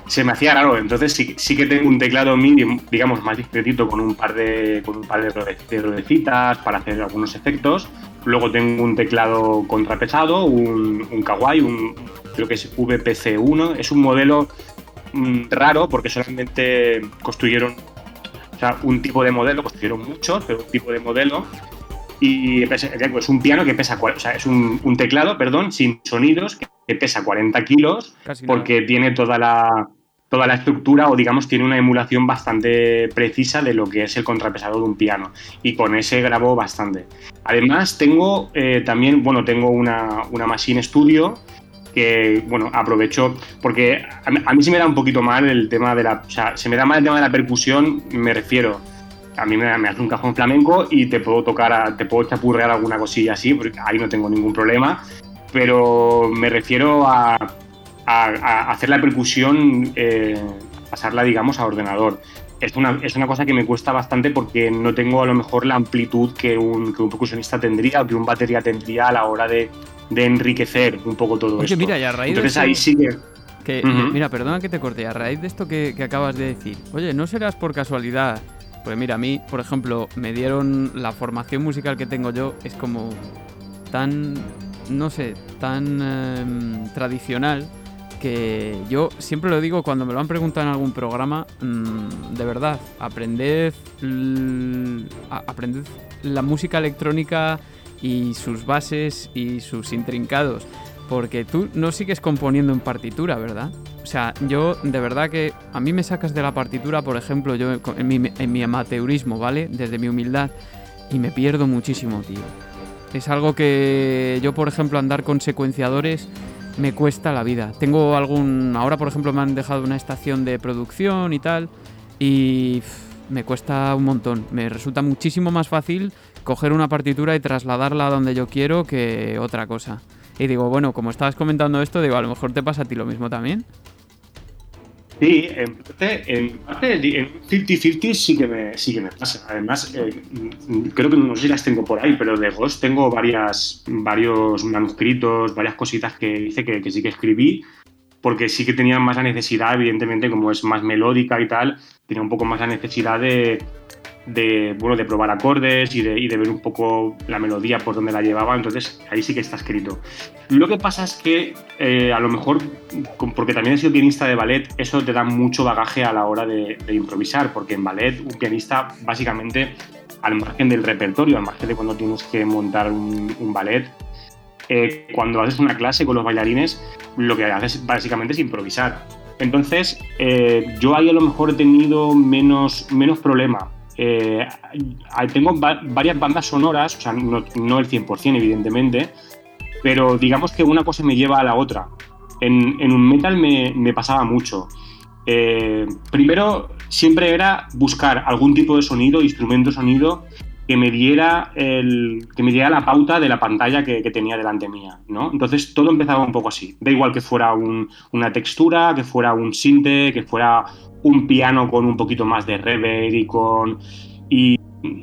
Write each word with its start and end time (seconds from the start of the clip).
se 0.06 0.24
me 0.24 0.32
hacía 0.32 0.54
raro. 0.54 0.78
Entonces 0.78 1.12
sí, 1.12 1.34
sí, 1.36 1.56
que 1.56 1.66
tengo 1.66 1.88
un 1.88 1.98
teclado 1.98 2.36
MIDI, 2.36 2.80
digamos, 2.90 3.22
más 3.22 3.36
discretito 3.36 3.88
con 3.88 4.00
un 4.00 4.14
par 4.14 4.34
de, 4.34 4.82
con 4.84 4.96
un 4.96 5.06
par 5.06 5.22
de 5.22 5.80
ruedecitas 5.80 6.58
para 6.58 6.78
hacer 6.78 7.00
algunos 7.02 7.34
efectos. 7.34 7.88
Luego 8.24 8.50
tengo 8.50 8.82
un 8.82 8.96
teclado 8.96 9.64
contrapesado, 9.68 10.44
un, 10.44 11.06
un 11.10 11.22
Kawaii, 11.22 11.60
un, 11.60 11.94
creo 12.36 12.46
que 12.46 12.54
es 12.54 12.76
VPC1. 12.76 13.76
Es 13.78 13.90
un 13.90 14.00
modelo 14.00 14.48
mmm, 15.12 15.44
raro 15.50 15.88
porque 15.88 16.08
solamente 16.08 17.00
construyeron 17.22 17.74
o 18.54 18.58
sea, 18.58 18.76
un 18.82 19.02
tipo 19.02 19.24
de 19.24 19.30
modelo, 19.32 19.62
construyeron 19.62 20.08
muchos, 20.08 20.44
pero 20.44 20.60
un 20.60 20.70
tipo 20.70 20.92
de 20.92 21.00
modelo. 21.00 21.46
Y 22.20 22.62
es 22.62 23.28
un 23.28 23.42
piano 23.42 23.64
que 23.64 23.74
pesa, 23.74 23.98
o 24.00 24.20
sea, 24.20 24.32
es 24.32 24.46
un, 24.46 24.80
un 24.82 24.96
teclado, 24.96 25.36
perdón, 25.36 25.72
sin 25.72 26.00
sonidos, 26.02 26.56
que, 26.56 26.94
pesa 26.94 27.24
40 27.24 27.64
kilos, 27.64 28.14
Casi 28.24 28.46
porque 28.46 28.76
nada. 28.76 28.86
tiene 28.86 29.10
toda 29.10 29.38
la, 29.38 29.88
toda 30.28 30.46
la 30.46 30.54
estructura 30.54 31.08
o 31.08 31.16
digamos 31.16 31.48
tiene 31.48 31.64
una 31.64 31.76
emulación 31.76 32.26
bastante 32.26 33.08
precisa 33.14 33.62
de 33.62 33.74
lo 33.74 33.86
que 33.86 34.04
es 34.04 34.16
el 34.16 34.24
contrapesado 34.24 34.78
de 34.78 34.84
un 34.84 34.96
piano 34.96 35.32
y 35.62 35.74
con 35.74 35.94
ese 35.94 36.20
grabo 36.20 36.54
bastante. 36.56 37.06
Además 37.44 37.98
tengo 37.98 38.50
eh, 38.54 38.82
también, 38.84 39.22
bueno, 39.22 39.44
tengo 39.44 39.70
una, 39.70 40.22
una 40.30 40.46
Machine 40.46 40.82
Studio 40.82 41.38
que, 41.96 42.44
bueno, 42.46 42.70
aprovecho 42.74 43.34
porque 43.62 44.04
a 44.22 44.30
mí, 44.30 44.38
a 44.44 44.62
se 44.62 44.70
me 44.70 44.76
da 44.76 44.86
un 44.86 44.94
poquito 44.94 45.22
mal 45.22 45.48
el 45.48 45.66
tema 45.66 45.94
de 45.94 46.02
la, 46.02 46.22
o 46.26 46.56
se 46.56 46.68
me 46.68 46.76
da 46.76 46.84
mal 46.84 46.98
el 46.98 47.04
tema 47.04 47.16
de 47.16 47.22
la 47.22 47.32
percusión, 47.32 48.02
me 48.12 48.34
refiero, 48.34 48.82
a 49.34 49.46
mí 49.46 49.56
me, 49.56 49.78
me 49.78 49.88
hace 49.88 50.02
un 50.02 50.08
cajón 50.08 50.34
flamenco 50.36 50.88
y 50.90 51.06
te 51.06 51.20
puedo 51.20 51.42
tocar, 51.42 51.96
te 51.96 52.04
puedo 52.04 52.28
chapurrear 52.28 52.70
alguna 52.70 52.98
cosilla 52.98 53.32
así, 53.32 53.54
porque 53.54 53.78
ahí 53.82 53.98
no 53.98 54.10
tengo 54.10 54.28
ningún 54.28 54.52
problema, 54.52 55.02
pero 55.54 56.30
me 56.30 56.50
refiero 56.50 57.06
a 57.08 57.38
hacer 58.04 58.90
la 58.90 59.00
percusión, 59.00 59.92
eh, 59.96 60.38
pasarla, 60.90 61.22
digamos, 61.22 61.58
a 61.58 61.64
ordenador. 61.64 62.20
Es 62.60 62.76
una, 62.76 63.00
es 63.02 63.16
una 63.16 63.26
cosa 63.26 63.46
que 63.46 63.54
me 63.54 63.64
cuesta 63.64 63.90
bastante 63.92 64.30
porque 64.30 64.70
no 64.70 64.94
tengo 64.94 65.22
a 65.22 65.26
lo 65.26 65.34
mejor 65.34 65.64
la 65.64 65.76
amplitud 65.76 66.34
que 66.34 66.58
un, 66.58 66.92
que 66.92 67.02
un 67.02 67.08
percusionista 67.08 67.58
tendría 67.58 68.02
o 68.02 68.06
que 68.06 68.14
un 68.14 68.26
batería 68.26 68.60
tendría 68.60 69.08
a 69.08 69.12
la 69.12 69.24
hora 69.24 69.48
de, 69.48 69.70
de 70.10 70.24
enriquecer 70.24 70.98
un 71.04 71.16
poco 71.16 71.38
todo 71.38 71.56
Oye, 71.58 71.64
esto. 71.64 71.76
mira, 71.76 71.98
y 71.98 72.04
a 72.04 72.12
raíz 72.12 72.30
Entonces 72.30 72.54
de 72.54 72.60
ahí 72.60 72.74
sí 72.74 72.96
que... 72.96 73.16
que 73.64 73.82
Ujú. 73.84 74.12
Mira, 74.12 74.28
perdona 74.28 74.60
que 74.60 74.68
te 74.68 74.78
corte, 74.78 75.06
a 75.06 75.12
raíz 75.12 75.40
de 75.40 75.46
esto 75.46 75.66
que, 75.66 75.94
que 75.96 76.02
acabas 76.04 76.36
de 76.36 76.54
decir, 76.54 76.76
oye, 76.92 77.12
¿no 77.12 77.26
serás 77.26 77.56
por 77.56 77.74
casualidad? 77.74 78.40
Pues 78.84 78.96
mira, 78.96 79.16
a 79.16 79.18
mí, 79.18 79.40
por 79.50 79.58
ejemplo, 79.58 80.08
me 80.14 80.32
dieron 80.32 80.92
la 80.94 81.10
formación 81.10 81.64
musical 81.64 81.96
que 81.96 82.06
tengo 82.06 82.30
yo, 82.30 82.54
es 82.62 82.74
como 82.74 83.10
tan, 83.90 84.34
no 84.90 85.10
sé, 85.10 85.34
tan 85.58 85.98
eh, 86.00 86.88
tradicional 86.94 87.66
que 88.20 88.76
yo 88.88 89.08
siempre 89.18 89.50
lo 89.50 89.60
digo 89.60 89.82
cuando 89.82 90.06
me 90.06 90.12
lo 90.12 90.20
han 90.20 90.28
preguntado 90.28 90.66
en 90.66 90.72
algún 90.72 90.92
programa, 90.92 91.46
mmm, 91.60 92.34
de 92.34 92.44
verdad, 92.44 92.80
aprended, 92.98 93.74
aprended 95.30 95.84
la 96.22 96.42
música 96.42 96.78
electrónica 96.78 97.58
y 98.06 98.34
sus 98.34 98.64
bases 98.64 99.30
y 99.34 99.58
sus 99.58 99.92
intrincados, 99.92 100.64
porque 101.08 101.44
tú 101.44 101.68
no 101.74 101.90
sigues 101.90 102.20
componiendo 102.20 102.72
en 102.72 102.78
partitura, 102.78 103.34
¿verdad? 103.34 103.72
O 104.04 104.06
sea, 104.06 104.32
yo 104.46 104.76
de 104.84 105.00
verdad 105.00 105.28
que 105.28 105.52
a 105.72 105.80
mí 105.80 105.92
me 105.92 106.04
sacas 106.04 106.32
de 106.32 106.40
la 106.40 106.54
partitura, 106.54 107.02
por 107.02 107.16
ejemplo, 107.16 107.56
yo 107.56 107.72
en 107.98 108.06
mi, 108.06 108.30
en 108.38 108.52
mi 108.52 108.62
amateurismo, 108.62 109.40
¿vale? 109.40 109.66
Desde 109.68 109.98
mi 109.98 110.06
humildad, 110.06 110.52
y 111.10 111.18
me 111.18 111.32
pierdo 111.32 111.66
muchísimo, 111.66 112.20
tío. 112.20 112.38
Es 113.12 113.26
algo 113.26 113.56
que 113.56 114.38
yo, 114.40 114.54
por 114.54 114.68
ejemplo, 114.68 115.00
andar 115.00 115.24
con 115.24 115.40
secuenciadores 115.40 116.28
me 116.78 116.92
cuesta 116.92 117.32
la 117.32 117.42
vida. 117.42 117.72
Tengo 117.80 118.16
algún... 118.16 118.74
Ahora, 118.76 118.96
por 118.96 119.08
ejemplo, 119.08 119.32
me 119.32 119.40
han 119.40 119.56
dejado 119.56 119.82
una 119.82 119.96
estación 119.96 120.44
de 120.44 120.60
producción 120.60 121.32
y 121.32 121.40
tal, 121.40 121.68
y 122.20 122.82
me 123.30 123.42
cuesta 123.42 123.92
un 123.96 124.04
montón. 124.04 124.46
Me 124.52 124.68
resulta 124.68 125.02
muchísimo 125.02 125.50
más 125.50 125.66
fácil 125.66 126.12
coger 126.46 126.72
una 126.72 126.88
partitura 126.88 127.34
y 127.34 127.40
trasladarla 127.40 128.06
a 128.06 128.10
donde 128.10 128.34
yo 128.34 128.46
quiero 128.46 128.84
que 128.84 129.38
otra 129.38 129.66
cosa. 129.66 130.00
Y 130.38 130.46
digo, 130.46 130.70
bueno, 130.70 130.92
como 130.92 131.10
estabas 131.10 131.34
comentando 131.34 131.82
esto, 131.82 132.00
digo, 132.00 132.16
a 132.16 132.22
lo 132.22 132.28
mejor 132.28 132.52
te 132.52 132.62
pasa 132.62 132.82
a 132.82 132.84
ti 132.84 132.94
lo 132.94 133.04
mismo 133.04 133.28
también. 133.28 133.64
Sí, 135.18 135.48
en 135.50 135.74
parte, 135.76 136.22
en 136.26 136.58
parte, 136.58 136.92
en 136.92 137.40
50-50 137.42 138.14
sí 138.14 138.36
que 138.36 138.46
me, 138.46 138.78
sí 138.78 138.94
que 138.94 139.00
me 139.00 139.08
pasa. 139.08 139.44
Además, 139.48 139.92
eh, 139.94 140.22
creo 140.94 141.10
que 141.10 141.16
no 141.16 141.34
sé 141.34 141.42
si 141.42 141.48
las 141.48 141.64
tengo 141.64 141.84
por 141.84 141.98
ahí, 141.98 142.14
pero 142.18 142.36
de 142.36 142.50
Ghost 142.50 142.80
tengo 142.80 143.10
varias, 143.10 143.82
varios 143.88 144.62
manuscritos, 144.64 145.54
varias 145.54 145.74
cositas 145.74 146.12
que 146.18 146.32
dice 146.38 146.64
que, 146.64 146.80
que 146.80 146.90
sí 146.90 147.02
que 147.02 147.08
escribí, 147.08 147.64
porque 148.20 148.48
sí 148.48 148.64
que 148.64 148.74
tenía 148.74 149.00
más 149.00 149.16
la 149.16 149.22
necesidad, 149.24 149.74
evidentemente, 149.74 150.30
como 150.30 150.50
es 150.52 150.62
más 150.62 150.82
melódica 150.82 151.40
y 151.40 151.48
tal, 151.48 151.78
tenía 152.06 152.22
un 152.22 152.28
poco 152.28 152.44
más 152.44 152.60
la 152.60 152.66
necesidad 152.66 153.18
de, 153.18 153.58
de, 154.26 154.74
bueno, 154.78 154.96
de 154.96 155.04
probar 155.04 155.30
acordes 155.30 155.94
y 155.94 156.02
de, 156.02 156.36
ver 156.36 156.48
un 156.48 156.60
poco 156.60 157.16
la 157.28 157.38
melodía 157.38 157.78
por 157.78 157.94
donde 157.94 158.12
la 158.12 158.22
llevaba, 158.22 158.54
entonces 158.54 159.00
ahí 159.10 159.22
sí 159.22 159.34
que 159.34 159.40
está 159.40 159.56
escrito. 159.56 160.00
Lo 160.48 160.68
que 160.68 160.76
pasa 160.76 161.04
es 161.04 161.14
que 161.14 161.54
eh, 161.78 162.12
a 162.12 162.20
lo 162.20 162.28
mejor, 162.28 162.58
porque 163.34 163.54
también 163.54 163.74
he 163.74 163.78
sido 163.78 163.92
pianista 163.92 164.26
de 164.26 164.34
ballet, 164.34 164.68
eso 164.78 165.02
te 165.02 165.12
da 165.12 165.24
mucho 165.24 165.64
bagaje 165.64 166.04
a 166.04 166.12
la 166.12 166.26
hora 166.26 166.46
de, 166.46 166.76
improvisar, 166.88 167.52
porque 167.52 167.74
en 167.74 167.84
ballet 167.84 168.20
un 168.20 168.38
pianista 168.38 168.88
básicamente, 169.02 169.74
al 170.22 170.34
margen 170.34 170.68
del 170.68 170.82
repertorio, 170.82 171.36
al 171.36 171.44
margen 171.44 171.68
de 171.68 171.74
cuando 171.74 171.94
tienes 171.94 172.22
que 172.24 172.44
montar 172.44 172.90
un, 172.90 173.34
un 173.38 173.52
ballet, 173.52 173.86
eh, 174.68 175.06
cuando 175.14 175.40
haces 175.40 175.60
una 175.60 175.76
clase 175.76 176.04
con 176.04 176.16
los 176.16 176.24
bailarines, 176.24 176.82
lo 177.16 177.36
que 177.36 177.44
haces 177.44 177.84
básicamente 177.86 178.32
es 178.32 178.38
improvisar. 178.40 179.06
Entonces, 179.38 179.98
eh, 180.18 180.76
yo 180.80 180.96
ahí 180.96 181.08
a 181.08 181.12
lo 181.12 181.20
mejor 181.20 181.50
he 181.50 181.54
tenido 181.54 182.14
menos, 182.14 182.90
menos 182.90 183.18
problema, 183.18 183.70
eh, 183.96 184.46
tengo 185.32 185.54
varias 185.54 186.18
bandas 186.18 186.46
sonoras, 186.46 186.96
o 186.96 187.00
sea, 187.00 187.12
no, 187.12 187.44
no, 187.54 187.78
el 187.78 187.88
100% 187.88 188.36
evidentemente, 188.36 189.10
pero 189.82 190.18
digamos 190.18 190.52
que 190.52 190.62
una 190.62 190.84
cosa 190.84 191.02
me 191.02 191.16
lleva 191.16 191.38
a 191.38 191.44
la 191.44 191.54
otra. 191.54 191.88
En, 192.40 192.92
un 192.92 193.08
metal 193.08 193.36
me, 193.36 193.72
me 193.74 193.94
pasaba 193.94 194.24
mucho. 194.24 194.68
Eh, 195.24 195.86
primero, 196.10 196.68
siempre 196.88 197.32
era 197.32 197.66
buscar 197.74 198.24
algún 198.26 198.54
tipo 198.54 198.76
de 198.76 198.82
sonido, 198.82 199.22
instrumento 199.22 199.72
sonido, 199.72 200.24
que 200.66 200.76
me 200.76 200.90
diera, 200.90 201.52
el, 201.54 202.26
que 202.34 202.42
me 202.42 202.50
diera 202.50 202.68
la 202.68 202.84
pauta 202.84 203.20
de 203.20 203.28
la 203.28 203.38
pantalla 203.38 203.84
que, 203.84 204.02
tenía 204.10 204.36
delante 204.36 204.68
mía, 204.68 204.98
¿no? 205.08 205.30
Entonces 205.32 205.74
todo 205.74 205.90
empezaba 205.90 206.24
un 206.24 206.32
poco 206.32 206.48
así. 206.48 206.76
Da 206.80 206.90
igual 206.90 207.12
que 207.12 207.20
fuera 207.20 207.54
un, 207.54 207.88
una 208.12 208.32
textura, 208.32 208.92
que 208.94 209.04
fuera 209.04 209.32
un 209.32 209.54
sinte, 209.54 210.12
que 210.12 210.22
fuera 210.22 210.64
un 211.02 211.26
piano 211.26 211.70
con 211.70 211.84
un 211.84 211.96
poquito 211.96 212.24
más 212.24 212.46
de 212.46 212.58
reverb 212.58 213.14
y 213.14 213.26
con 213.26 213.78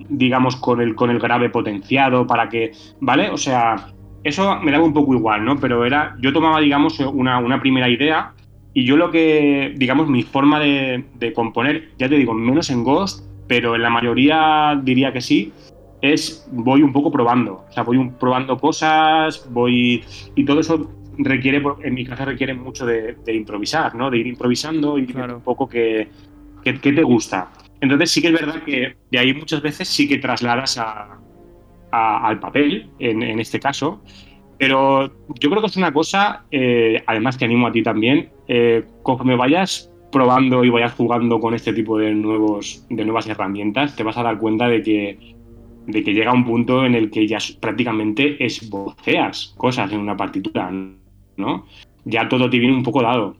digamos 0.10 0.56
con 0.58 0.82
el 0.82 0.96
con 0.96 1.10
el 1.10 1.20
grave 1.20 1.50
potenciado 1.50 2.28
para 2.28 2.50
que, 2.50 2.72
¿vale? 3.00 3.30
O 3.30 3.38
sea, 3.38 3.76
eso 4.24 4.60
me 4.62 4.72
daba 4.72 4.84
un 4.84 4.94
poco 4.94 5.14
igual, 5.14 5.46
¿no? 5.46 5.58
Pero 5.58 5.86
era 5.86 6.16
yo 6.20 6.34
tomaba 6.34 6.60
digamos 6.60 7.00
una, 7.00 7.40
una 7.40 7.60
primera 7.62 7.90
idea 7.90 8.34
y 8.74 8.86
yo 8.86 8.98
lo 8.98 9.12
que 9.12 9.74
digamos 9.78 10.08
mi 10.08 10.24
forma 10.24 10.60
de, 10.60 11.06
de 11.16 11.32
componer, 11.32 11.92
ya 11.98 12.10
te 12.10 12.16
digo, 12.16 12.34
menos 12.34 12.70
en 12.70 12.84
Ghost, 12.84 13.33
pero 13.48 13.76
en 13.76 13.82
la 13.82 13.90
mayoría 13.90 14.80
diría 14.84 15.12
que 15.14 15.22
sí, 15.22 15.54
es 16.02 16.48
voy 16.52 16.82
un 16.82 16.92
poco 16.92 17.12
probando, 17.12 17.66
o 17.70 17.72
sea, 17.72 17.84
voy 17.84 18.12
probando 18.20 18.58
cosas, 18.58 19.48
voy 19.52 20.04
y 20.36 20.44
todo 20.46 20.60
eso 20.60 20.92
requiere, 21.18 21.62
en 21.84 21.94
mi 21.94 22.06
caso 22.06 22.26
requiere 22.26 22.54
mucho 22.54 22.86
de, 22.86 23.16
de 23.24 23.34
improvisar, 23.34 23.96
¿no? 23.96 24.10
De 24.10 24.18
ir 24.18 24.28
improvisando 24.28 24.98
y 24.98 25.06
claro. 25.06 25.38
un 25.38 25.44
poco 25.44 25.68
que, 25.68 26.10
que, 26.64 26.80
que, 26.80 26.92
te 26.92 27.04
gusta. 27.04 27.52
Entonces 27.80 28.12
sí 28.12 28.22
que 28.22 28.28
es 28.28 28.34
verdad 28.34 28.64
que 28.64 28.98
de 29.12 29.20
ahí 29.20 29.34
muchas 29.34 29.62
veces 29.62 29.88
sí 29.88 30.08
que 30.08 30.18
trasladas 30.18 30.78
a, 30.78 31.20
a, 31.92 32.28
al 32.28 32.40
papel, 32.40 32.90
en, 33.00 33.24
en, 33.24 33.40
este 33.40 33.60
caso, 33.60 34.02
pero 34.58 35.12
yo 35.40 35.50
creo 35.50 35.62
que 35.62 35.68
es 35.68 35.78
una 35.78 35.94
cosa, 35.94 36.46
eh, 36.52 37.04
además 37.06 37.38
que 37.38 37.46
animo 37.46 37.68
a 37.68 37.72
ti 37.72 37.84
también, 37.84 38.30
eh, 38.48 38.84
conforme 39.04 39.36
vayas 39.36 39.93
probando 40.14 40.64
y 40.64 40.70
vayas 40.70 40.94
jugando 40.94 41.42
con 41.42 41.54
este 41.54 41.74
tipo 41.74 41.98
de, 41.98 42.14
nuevos, 42.14 42.86
de 42.90 43.04
nuevas 43.04 43.28
herramientas, 43.28 43.98
te 43.98 44.04
vas 44.04 44.18
a 44.18 44.24
dar 44.24 44.38
cuenta 44.38 44.70
de 44.70 44.82
que 44.82 45.34
de 45.88 46.02
que 46.02 46.14
llega 46.14 46.32
un 46.32 46.46
punto 46.46 46.86
en 46.86 46.96
el 46.96 47.12
que 47.12 47.28
ya 47.28 47.40
prácticamente 47.60 48.44
esboceas 48.44 49.54
cosas 49.58 49.92
en 49.92 50.00
una 50.00 50.16
partitura, 50.16 50.72
¿no? 51.38 51.66
Ya 52.06 52.30
todo 52.30 52.50
te 52.50 52.60
viene 52.60 52.76
un 52.76 52.84
poco 52.84 53.02
dado. 53.02 53.36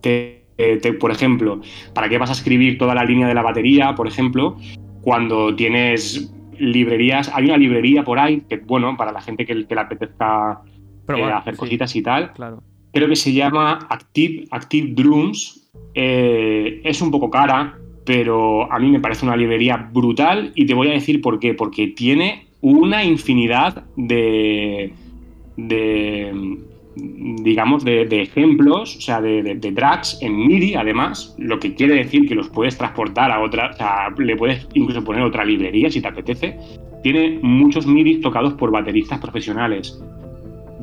Te, 0.00 0.44
te, 0.56 0.92
por 0.94 1.10
ejemplo, 1.10 1.60
¿para 1.94 2.08
qué 2.08 2.18
vas 2.18 2.30
a 2.30 2.34
escribir 2.34 2.78
toda 2.78 2.94
la 2.94 3.04
línea 3.04 3.26
de 3.26 3.34
la 3.34 3.42
batería, 3.42 3.94
por 3.94 4.08
ejemplo, 4.08 4.56
cuando 5.02 5.54
tienes 5.54 6.32
librerías? 6.58 7.30
Hay 7.34 7.44
una 7.44 7.56
librería 7.56 8.04
por 8.04 8.18
ahí 8.18 8.42
que, 8.48 8.56
bueno, 8.56 8.96
para 8.96 9.12
la 9.12 9.20
gente 9.20 9.44
que, 9.44 9.66
que 9.66 9.74
le 9.74 9.80
apetezca 9.80 10.62
eh, 11.08 11.22
hacer 11.24 11.54
sí. 11.54 11.60
cositas 11.60 11.96
y 11.96 12.02
tal. 12.02 12.32
Claro. 12.32 12.62
Creo 12.92 13.08
que 13.08 13.16
se 13.16 13.32
llama 13.32 13.86
Active, 13.88 14.46
Active 14.50 14.92
Drums. 14.94 15.61
Eh, 15.94 16.80
es 16.84 17.00
un 17.02 17.10
poco 17.10 17.30
cara, 17.30 17.78
pero 18.04 18.70
a 18.72 18.78
mí 18.78 18.90
me 18.90 19.00
parece 19.00 19.26
una 19.26 19.36
librería 19.36 19.76
brutal 19.92 20.52
y 20.54 20.66
te 20.66 20.74
voy 20.74 20.88
a 20.88 20.92
decir 20.92 21.20
por 21.20 21.38
qué. 21.38 21.54
Porque 21.54 21.88
tiene 21.88 22.46
una 22.60 23.04
infinidad 23.04 23.84
de, 23.96 24.92
digamos, 26.96 27.84
de, 27.84 28.22
ejemplos, 28.22 28.96
o 28.96 29.00
sea, 29.00 29.20
de, 29.20 29.42
de, 29.42 29.72
tracks 29.72 30.18
en 30.22 30.46
MIDI, 30.46 30.74
además, 30.74 31.34
lo 31.38 31.58
que 31.58 31.74
quiere 31.74 31.96
decir 31.96 32.28
que 32.28 32.34
los 32.34 32.48
puedes 32.48 32.78
transportar 32.78 33.30
a 33.30 33.40
otra, 33.40 33.70
o 33.70 33.76
sea, 33.76 34.10
le 34.16 34.36
puedes 34.36 34.66
incluso 34.74 35.02
poner 35.04 35.22
otra 35.22 35.44
librería 35.44 35.90
si 35.90 36.00
te 36.00 36.08
apetece. 36.08 36.56
Tiene 37.02 37.40
muchos 37.42 37.86
MIDI 37.86 38.20
tocados 38.20 38.54
por 38.54 38.70
bateristas 38.70 39.18
profesionales. 39.18 40.00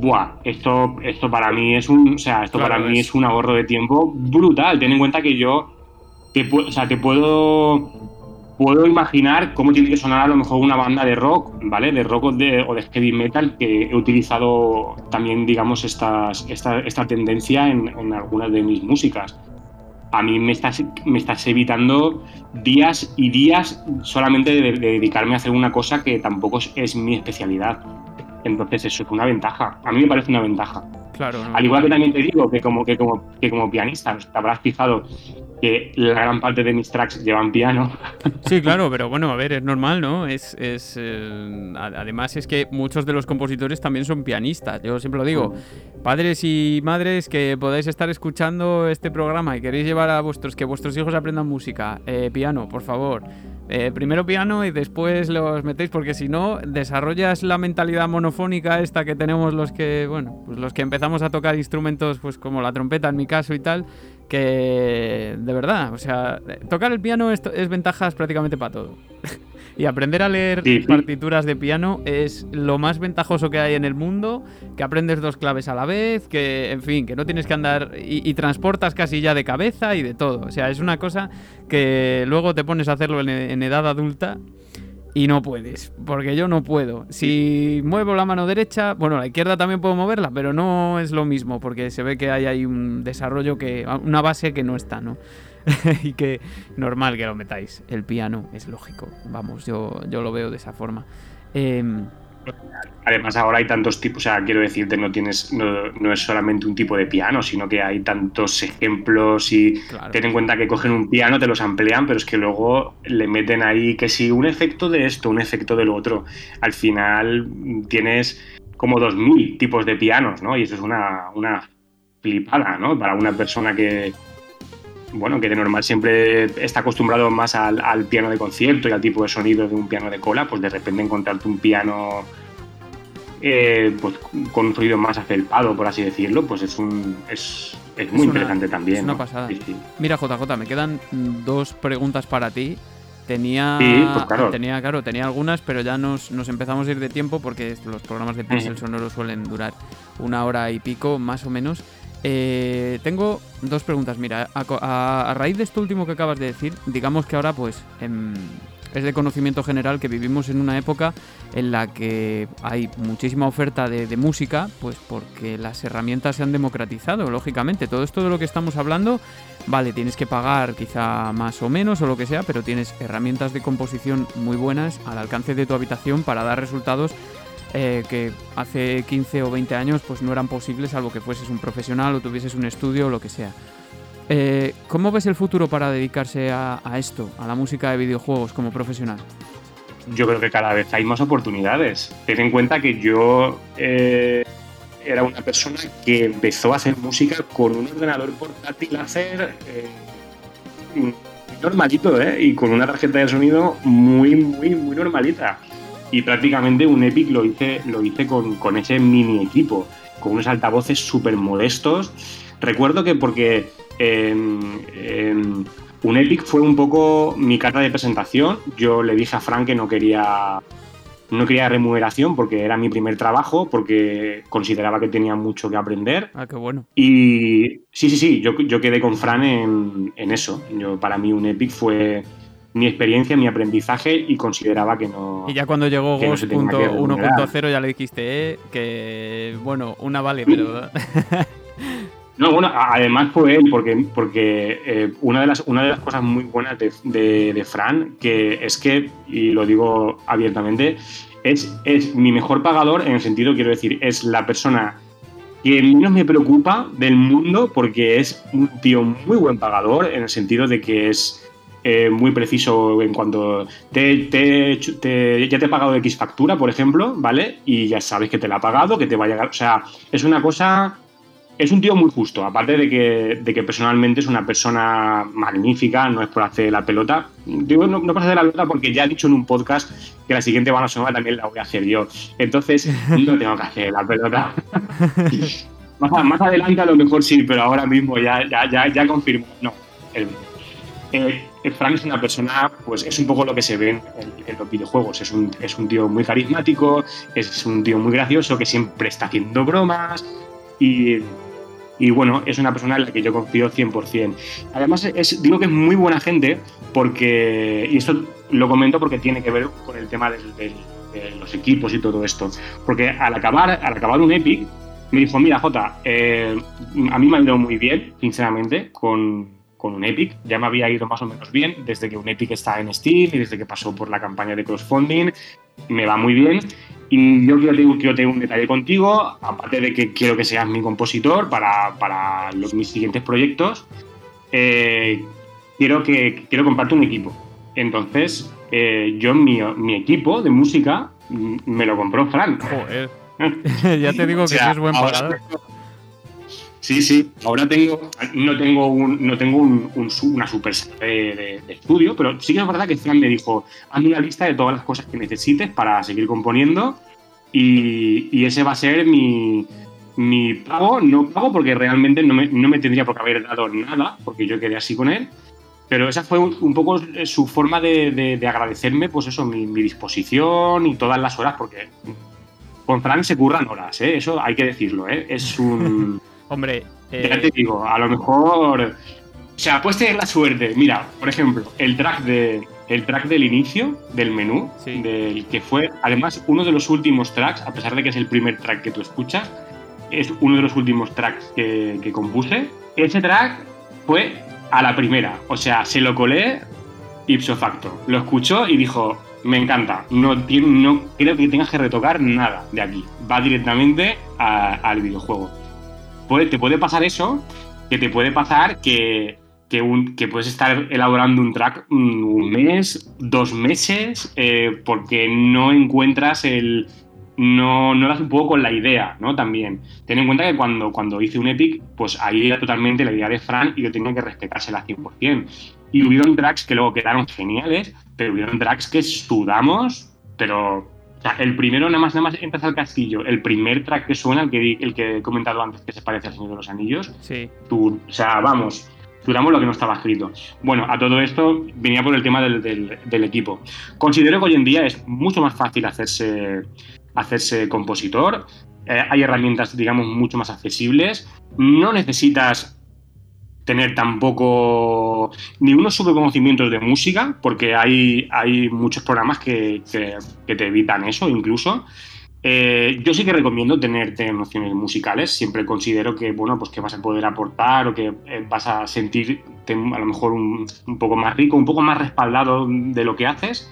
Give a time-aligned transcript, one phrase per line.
[0.01, 3.25] Buah, esto, esto para mí es un, o sea, esto claro, para mí es un
[3.25, 4.79] ahorro de tiempo brutal.
[4.79, 5.73] Ten en cuenta que yo,
[6.33, 7.91] te, o sea, te puedo
[8.59, 11.93] puedo imaginar cómo tiene que sonar a lo mejor una banda de rock, ¿vale?
[11.93, 16.79] De rock o de, o de heavy metal, que he utilizado también, digamos, estas, esta,
[16.79, 19.39] esta tendencia en, en, algunas de mis músicas.
[20.11, 22.21] A mí me estás, me estás evitando
[22.53, 26.95] días y días solamente de, de dedicarme a hacer una cosa que tampoco es, es,
[26.97, 27.79] mi especialidad.
[28.43, 29.79] Entonces eso es una ventaja.
[29.83, 30.83] A mí me parece una ventaja.
[31.13, 34.17] Claro, no, Al igual que también te digo que como, que como, que como pianista,
[34.17, 35.03] te habrás fijado
[35.61, 37.91] que la gran parte de mis tracks llevan piano.
[38.45, 40.25] Sí, claro, pero bueno, a ver, es normal, ¿no?
[40.25, 44.81] Es, es eh, además es que muchos de los compositores también son pianistas.
[44.81, 45.53] Yo siempre lo digo,
[46.03, 50.65] padres y madres que podáis estar escuchando este programa y queréis llevar a vuestros que
[50.65, 53.23] vuestros hijos aprendan música, eh, piano, por favor.
[53.71, 59.05] Eh, primero piano y después los metéis porque si no desarrollas la mentalidad monofónica esta
[59.05, 62.73] que tenemos los que bueno pues los que empezamos a tocar instrumentos pues como la
[62.73, 63.85] trompeta en mi caso y tal
[64.29, 66.39] que de verdad, o sea,
[66.69, 68.95] tocar el piano es, es ventajas prácticamente para todo.
[69.79, 70.87] y aprender a leer sí, sí.
[70.87, 74.43] partituras de piano es lo más ventajoso que hay en el mundo,
[74.75, 77.93] que aprendes dos claves a la vez, que, en fin, que no tienes que andar
[77.97, 80.41] y, y transportas casi ya de cabeza y de todo.
[80.41, 81.29] O sea, es una cosa
[81.69, 84.37] que luego te pones a hacerlo en, en edad adulta
[85.13, 87.05] y no puedes, porque yo no puedo.
[87.07, 91.23] Si muevo la mano derecha, bueno, la izquierda también puedo moverla, pero no es lo
[91.23, 94.99] mismo, porque se ve que hay ahí un desarrollo que, una base que no está,
[94.99, 95.15] ¿no?
[96.03, 96.39] y que
[96.77, 97.83] normal que lo metáis.
[97.87, 101.05] El piano es lógico, vamos, yo, yo lo veo de esa forma.
[101.53, 101.83] Eh,
[103.05, 106.65] Además, ahora hay tantos tipos, o sea, quiero decirte, no tienes, no, no es solamente
[106.67, 110.11] un tipo de piano, sino que hay tantos ejemplos y Claro.
[110.11, 113.27] ten en cuenta que cogen un piano, te los amplían, pero es que luego le
[113.27, 116.25] meten ahí que si un efecto de esto, un efecto del otro.
[116.61, 117.47] Al final
[117.87, 118.41] tienes
[118.77, 120.57] como 2000 tipos de pianos, ¿no?
[120.57, 121.69] Y eso es una, una
[122.21, 122.97] flipada, ¿no?
[122.97, 124.13] Para una persona que,
[125.13, 129.01] bueno, que de normal siempre está acostumbrado más al, al piano de concierto y al
[129.01, 132.23] tipo de sonido de un piano de cola, pues de repente encontrarte un piano
[133.41, 134.15] eh, pues,
[134.51, 138.25] con un sonido más afelpado, por así decirlo, pues es un es, es muy una-
[138.31, 138.97] interesante también.
[138.97, 139.17] es una ¿no?
[139.17, 139.47] pasada.
[139.47, 139.75] Sí, sí.
[139.99, 140.99] Mira, JJ, me quedan
[141.45, 142.77] dos preguntas para ti.
[143.27, 144.49] Tenía, Sí, pues claro.
[144.49, 148.01] tenía, claro, tenía algunas, pero ya nos, nos empezamos a ir de tiempo porque los
[148.01, 148.75] programas de Pixel.
[148.75, 149.71] Sonoro suelen durar
[150.17, 151.83] una hora y pico, más o menos.
[152.23, 154.17] Eh, tengo dos preguntas.
[154.17, 158.33] Mira, a, raíz de esto último que acabas de decir, digamos que ahora, pues, em,
[158.93, 161.13] es de conocimiento general que vivimos en una época
[161.53, 167.29] en la que hay muchísima oferta de música, pues porque las herramientas se han democratizado,
[167.29, 167.87] lógicamente.
[167.87, 169.21] Todo esto de lo que estamos hablando,
[169.67, 173.53] vale, tienes que pagar quizá más o menos o lo que sea, pero tienes herramientas
[173.53, 177.13] de composición muy buenas al alcance de tu habitación para dar resultados
[177.73, 181.59] eh, que hace 15 o 20 años pues no eran posibles salvo que fueses un
[181.59, 183.51] profesional o tuvieses un estudio o lo que sea.
[184.29, 188.53] Eh, ¿Cómo ves el futuro para dedicarse a, a esto, a la música de videojuegos
[188.53, 189.17] como profesional?
[190.15, 192.13] Yo creo que cada vez hay más oportunidades.
[192.25, 194.43] Ten en cuenta que yo eh,
[195.05, 201.13] era una persona que empezó a hacer música con un ordenador portátil láser eh,
[201.61, 202.41] normalito, ¿eh?
[202.41, 205.59] Y con una tarjeta de sonido muy, muy, muy normalita.
[206.11, 209.87] Y prácticamente un Epic lo hice, lo hice con, con ese mini equipo,
[210.19, 212.11] con unos altavoces súper modestos.
[212.59, 213.69] Recuerdo que porque
[213.99, 214.59] em,
[214.93, 215.65] em,
[216.03, 218.59] un Epic fue un poco mi carta de presentación.
[218.77, 220.59] Yo le dije a Frank que no quería,
[221.29, 226.31] no quería remuneración porque era mi primer trabajo, porque consideraba que tenía mucho que aprender.
[226.33, 226.85] Ah, qué bueno.
[226.95, 230.63] Y sí, sí, sí, yo, yo quedé con Fran en, en eso.
[230.77, 232.23] Yo, para mí un Epic fue
[232.73, 235.45] mi experiencia, mi aprendizaje y consideraba que no...
[235.47, 236.35] Y ya cuando llegó no.
[236.35, 238.21] 1.0 ya le dijiste
[238.51, 240.81] eh, que, bueno, una vale, pero...
[242.37, 246.23] No, bueno, además fue él, porque, porque eh, una, de las, una de las cosas
[246.23, 250.95] muy buenas de, de- de Fran, que es que, y lo digo abiertamente,
[251.43, 254.95] es, es mi mejor pagador en el sentido, quiero decir, es la persona
[255.65, 260.29] que menos me preocupa del mundo porque es un tío muy buen pagador en el
[260.29, 261.45] sentido de que es
[261.83, 266.69] eh, muy preciso en cuanto te, te- te- ya te he pagado X factura, por
[266.69, 267.59] ejemplo, ¿vale?
[267.65, 269.47] Y ya sabes que te la ha pagado, que te va a llegar.
[269.49, 270.97] O sea, es una cosa.
[271.57, 276.07] Es un tío muy justo, aparte de que, de que personalmente es una persona magnífica,
[276.07, 277.27] no es por hacer la pelota.
[277.45, 279.91] Digo, no, no por hacer la pelota porque ya he dicho en un podcast
[280.25, 282.07] que la siguiente banda sonora también la voy a hacer yo.
[282.37, 284.53] Entonces, no tengo que hacer la pelota.
[285.99, 289.05] más, a- más adelante a lo mejor sí, pero ahora mismo ya, ya, ya, ya
[289.05, 289.45] confirmo.
[289.61, 289.73] No,
[290.13, 290.27] el,
[291.11, 291.43] eh,
[291.77, 295.21] Frank es una persona, pues es un poco lo que se ve en, los videojuegos.
[295.21, 297.03] Es un, es un tío muy carismático,
[297.35, 300.23] es un tío muy gracioso que siempre está haciendo bromas
[300.79, 301.17] y,
[301.99, 304.33] y bueno, es una persona en la que yo confío 100%.
[304.73, 306.59] Además, es, digo que es muy buena gente
[306.93, 310.71] porque, y esto lo comento porque tiene que ver con el tema de
[311.39, 312.49] los equipos y todo esto.
[312.85, 314.65] Porque al acabar, al acabar un Epic,
[315.11, 316.55] me dijo, mira, Jota, eh,
[317.11, 320.35] a mí me ha ido muy bien, sinceramente, con, con un Epic.
[320.43, 323.29] Ya me había ido más o menos bien desde que un Epic está en Steam
[323.33, 325.31] y desde que pasó por la campaña de crowdfunding.
[325.87, 326.59] Me va muy bien.
[327.09, 330.67] Y yo quiero, tener- quiero tener un detalle contigo, aparte de que quiero que seas
[330.67, 333.87] mi compositor para, para los, mis siguientes proyectos.
[334.51, 335.23] eh,
[335.77, 337.31] quiero, que, quiero comprarte un equipo.
[337.75, 342.61] Entonces, eh, yo mi, mi equipo de música mm, me lo compró Frank.
[342.61, 343.09] Joder.
[344.01, 345.39] ya te digo O que sea, sí es buen pagador.
[346.81, 347.31] Sí, sí.
[347.43, 349.91] Ahora tengo, no tengo, un, no tengo un-
[350.23, 354.09] una super de, de- estudio, pero sí que es verdad que Fran me dijo, hazme
[354.09, 356.97] una lista de todas las cosas que necesites para seguir componiendo
[357.51, 359.65] y, y ese va a ser mi,
[360.67, 361.01] pago.
[361.01, 364.47] No pago porque realmente no me, no me tendría por qué haber dado nada, porque
[364.47, 365.27] yo quedé así con él.
[365.89, 370.95] Pero esa fue un, poco su forma de agradecerme, pues eso, mi, mi disposición y
[370.95, 371.89] todas las horas, porque
[372.85, 374.17] con Fran se curran horas, ¿eh?
[374.17, 375.27] eso hay que decirlo, ¿eh?
[375.29, 376.19] es un...
[376.49, 378.81] Hombre, Ya eh, te digo, a lo mejor.
[378.81, 380.73] O sea, puedes tener la suerte.
[380.75, 382.67] Mira, por ejemplo, el track de.
[382.89, 384.99] El track del inicio del menú, Sí.
[385.03, 388.25] del que fue además uno de los últimos tracks, a pesar de que es el
[388.25, 389.47] primer track que tú escuchas,
[390.09, 392.67] es uno de los últimos tracks que, que compuse.
[392.95, 393.59] Ese track
[394.07, 396.61] fue a la primera, o sea, se lo colé
[397.27, 398.01] ipso facto.
[398.07, 400.05] Lo escuchó y dijo, me encanta.
[400.09, 403.05] No, no creo que tengas que retocar nada de aquí.
[403.29, 405.51] Va directamente al videojuego.
[406.49, 407.43] Te puede pasar eso,
[407.89, 414.31] que te puede pasar que, que, puedes estar elaborando un track un mes, dos meses,
[414.35, 416.87] eh, porque no encuentras el,
[417.39, 419.33] no, no das un poco con la idea, ¿no?
[419.33, 419.81] También.
[420.05, 423.29] Ten en cuenta que cuando, cuando hice un Epic, pues ahí era totalmente la idea
[423.29, 425.45] de Fran y yo tenía que respetársela 100%.
[425.93, 430.98] Y hubieron tracks que luego quedaron geniales, pero hubieron tracks que sudamos, pero...
[431.19, 434.15] O sea, el primero nada más, nada más empieza el castillo, el primer track que
[434.15, 436.69] suena, el que, el que he comentado antes que se parece al Señor de los
[436.69, 437.49] Anillos, sí.
[437.67, 438.89] tú, o sea, vamos,
[439.25, 440.31] sudamos lo que no estaba escrito.
[440.63, 443.59] Bueno, a todo esto venía por el tema del, del, equipo.
[443.97, 446.61] Considero que hoy en día es mucho más fácil hacerse
[447.15, 448.47] hacerse compositor.
[448.85, 451.29] Eh, hay herramientas, digamos, mucho más accesibles.
[451.57, 452.78] No necesitas
[453.69, 455.29] tener tampoco
[455.59, 461.85] ni unos superconocimientos de música, porque hay, hay muchos programas que, te evitan eso incluso.
[462.41, 466.95] Eh, yo sí que recomiendo tener, nociones musicales, siempre considero que, bueno, pues que vas
[466.95, 471.15] a poder aportar o que eh, vas a sentir a lo mejor un, un, poco
[471.15, 473.69] más rico, un poco más respaldado de lo que haces.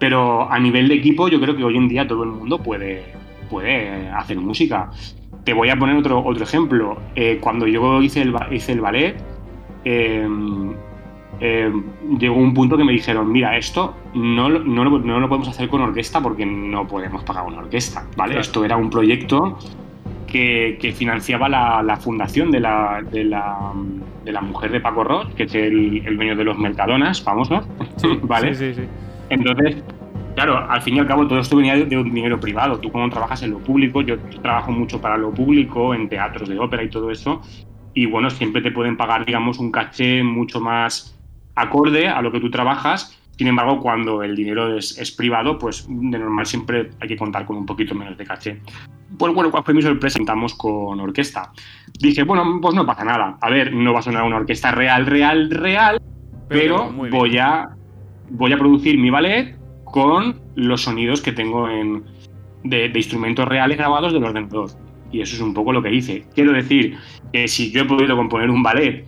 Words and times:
Pero 0.00 0.50
a 0.50 0.58
nivel 0.58 0.88
de 0.88 0.94
equipo, 0.94 1.28
yo 1.28 1.40
creo 1.40 1.54
que 1.54 1.62
hoy 1.62 1.76
en 1.76 1.86
día 1.86 2.08
todo 2.08 2.24
el 2.24 2.30
mundo 2.30 2.60
puede, 2.60 3.04
puede 3.48 4.08
hacer 4.08 4.38
música. 4.38 4.90
Te 5.44 5.52
voy 5.52 5.68
a 5.68 5.76
poner 5.76 5.96
otro, 5.96 6.24
otro 6.24 6.44
ejemplo. 6.44 6.98
Eh, 7.14 7.38
cuando 7.40 7.66
yo 7.66 8.02
hice 8.02 8.22
el, 8.22 8.34
hice 8.50 8.72
el 8.72 8.80
ballet, 8.80 9.16
em, 9.84 10.72
em, 11.40 11.84
llegó 12.18 12.36
un 12.36 12.54
punto 12.54 12.76
que 12.76 12.84
me 12.84 12.92
dijeron, 12.92 13.30
mira, 13.30 13.56
esto 13.56 13.94
no, 14.14 14.48
no, 14.48 14.84
no, 14.84 15.20
lo 15.20 15.28
podemos 15.28 15.48
hacer 15.48 15.68
con 15.68 15.82
orquesta 15.82 16.22
porque 16.22 16.46
no 16.46 16.86
podemos 16.88 17.22
pagar 17.24 17.44
una 17.46 17.58
orquesta, 17.58 18.06
¿vale? 18.16 18.40
Esto 18.40 18.64
era 18.64 18.76
un 18.76 18.88
proyecto 18.88 19.58
que, 20.26 20.78
que 20.80 20.92
financiaba 20.92 21.48
la, 21.48 21.82
la, 21.82 21.96
fundación 21.96 22.50
de 22.50 22.60
la, 22.60 23.02
de, 23.12 23.24
la, 23.24 23.72
de 24.24 24.32
la 24.32 24.40
mujer 24.40 24.72
de 24.72 24.80
Paco 24.80 25.04
Ross, 25.04 25.28
que 25.36 25.44
es 25.44 25.54
el, 25.54 26.06
el 26.06 26.16
dueño 26.16 26.36
de 26.36 26.44
los 26.44 26.58
Mercadonas 26.58 27.22
famosos, 27.22 27.64
¿vale? 28.22 28.54
Sí, 28.54 28.74
sí, 28.74 28.82
sí. 28.82 28.88
Entonces, 29.30 29.76
claro, 30.44 30.70
al 30.70 30.82
fin 30.82 30.96
y 30.96 30.98
al 30.98 31.06
cabo 31.06 31.26
todo 31.26 31.38
esto 31.38 31.56
venía 31.56 31.74
de, 31.76 31.96
un 31.96 32.12
dinero 32.12 32.38
privado. 32.38 32.78
Tú 32.78 32.90
cuando 32.90 33.12
trabajas 33.12 33.42
en 33.42 33.50
lo 33.50 33.58
público, 33.58 34.02
yo 34.02 34.18
trabajo 34.42 34.72
mucho 34.72 35.00
para 35.00 35.16
lo 35.16 35.32
público, 35.32 35.94
en 35.94 36.08
teatros 36.08 36.48
de 36.48 36.58
ópera 36.58 36.82
y 36.82 36.90
todo 36.90 37.10
eso, 37.10 37.40
y 37.94 38.06
bueno, 38.06 38.30
siempre 38.30 38.60
te 38.60 38.70
pueden 38.70 38.96
pagar, 38.96 39.24
digamos, 39.24 39.58
un 39.58 39.70
caché 39.70 40.22
mucho 40.22 40.60
más 40.60 41.18
acorde 41.54 42.08
a 42.08 42.20
lo 42.22 42.32
que 42.32 42.40
tú 42.40 42.50
trabajas. 42.50 43.18
Sin 43.36 43.48
embargo, 43.48 43.80
cuando 43.80 44.22
el 44.22 44.36
dinero 44.36 44.76
es, 44.76 45.10
privado, 45.16 45.58
pues 45.58 45.86
de 45.88 46.18
normal 46.18 46.46
siempre 46.46 46.90
hay 47.00 47.08
que 47.08 47.16
contar 47.16 47.46
con 47.46 47.56
un 47.56 47.66
poquito 47.66 47.94
menos 47.94 48.16
de 48.16 48.24
caché. 48.24 48.60
Pues 49.18 49.34
bueno, 49.34 49.50
¿cuál 49.50 49.64
fue 49.64 49.74
mi 49.74 49.82
sorpresa? 49.82 50.18
Presentamos 50.18 50.54
con 50.54 51.00
orquesta. 51.00 51.52
Dije, 51.98 52.22
bueno, 52.22 52.60
pues 52.60 52.74
no 52.74 52.86
pasa 52.86 53.04
nada. 53.04 53.38
A 53.40 53.50
ver, 53.50 53.72
no 53.72 53.92
va 53.92 54.00
a 54.00 54.02
sonar 54.02 54.22
una 54.22 54.36
orquesta 54.36 54.70
real, 54.70 55.06
real, 55.06 55.50
real, 55.50 56.00
pero, 56.48 56.92
voy 56.92 57.38
a 57.38 57.70
voy 58.30 58.52
a 58.52 58.58
producir 58.58 58.98
mi 58.98 59.10
ballet 59.10 59.63
con 59.94 60.40
los 60.56 60.82
sonidos 60.82 61.22
que 61.22 61.30
tengo 61.30 61.68
en, 61.68 62.02
de, 62.64 62.90
instrumentos 62.96 63.46
reales 63.46 63.78
grabados 63.78 64.12
del 64.12 64.24
ordenador. 64.24 64.70
Y 65.12 65.20
eso 65.20 65.36
es 65.36 65.40
un 65.40 65.54
poco 65.54 65.72
lo 65.72 65.80
que 65.84 65.94
hice. 65.94 66.26
Quiero 66.34 66.50
decir 66.50 66.98
que 67.32 67.46
si 67.46 67.70
yo 67.70 67.82
he 67.82 67.84
podido 67.84 68.16
componer 68.16 68.50
un 68.50 68.60
ballet 68.60 69.06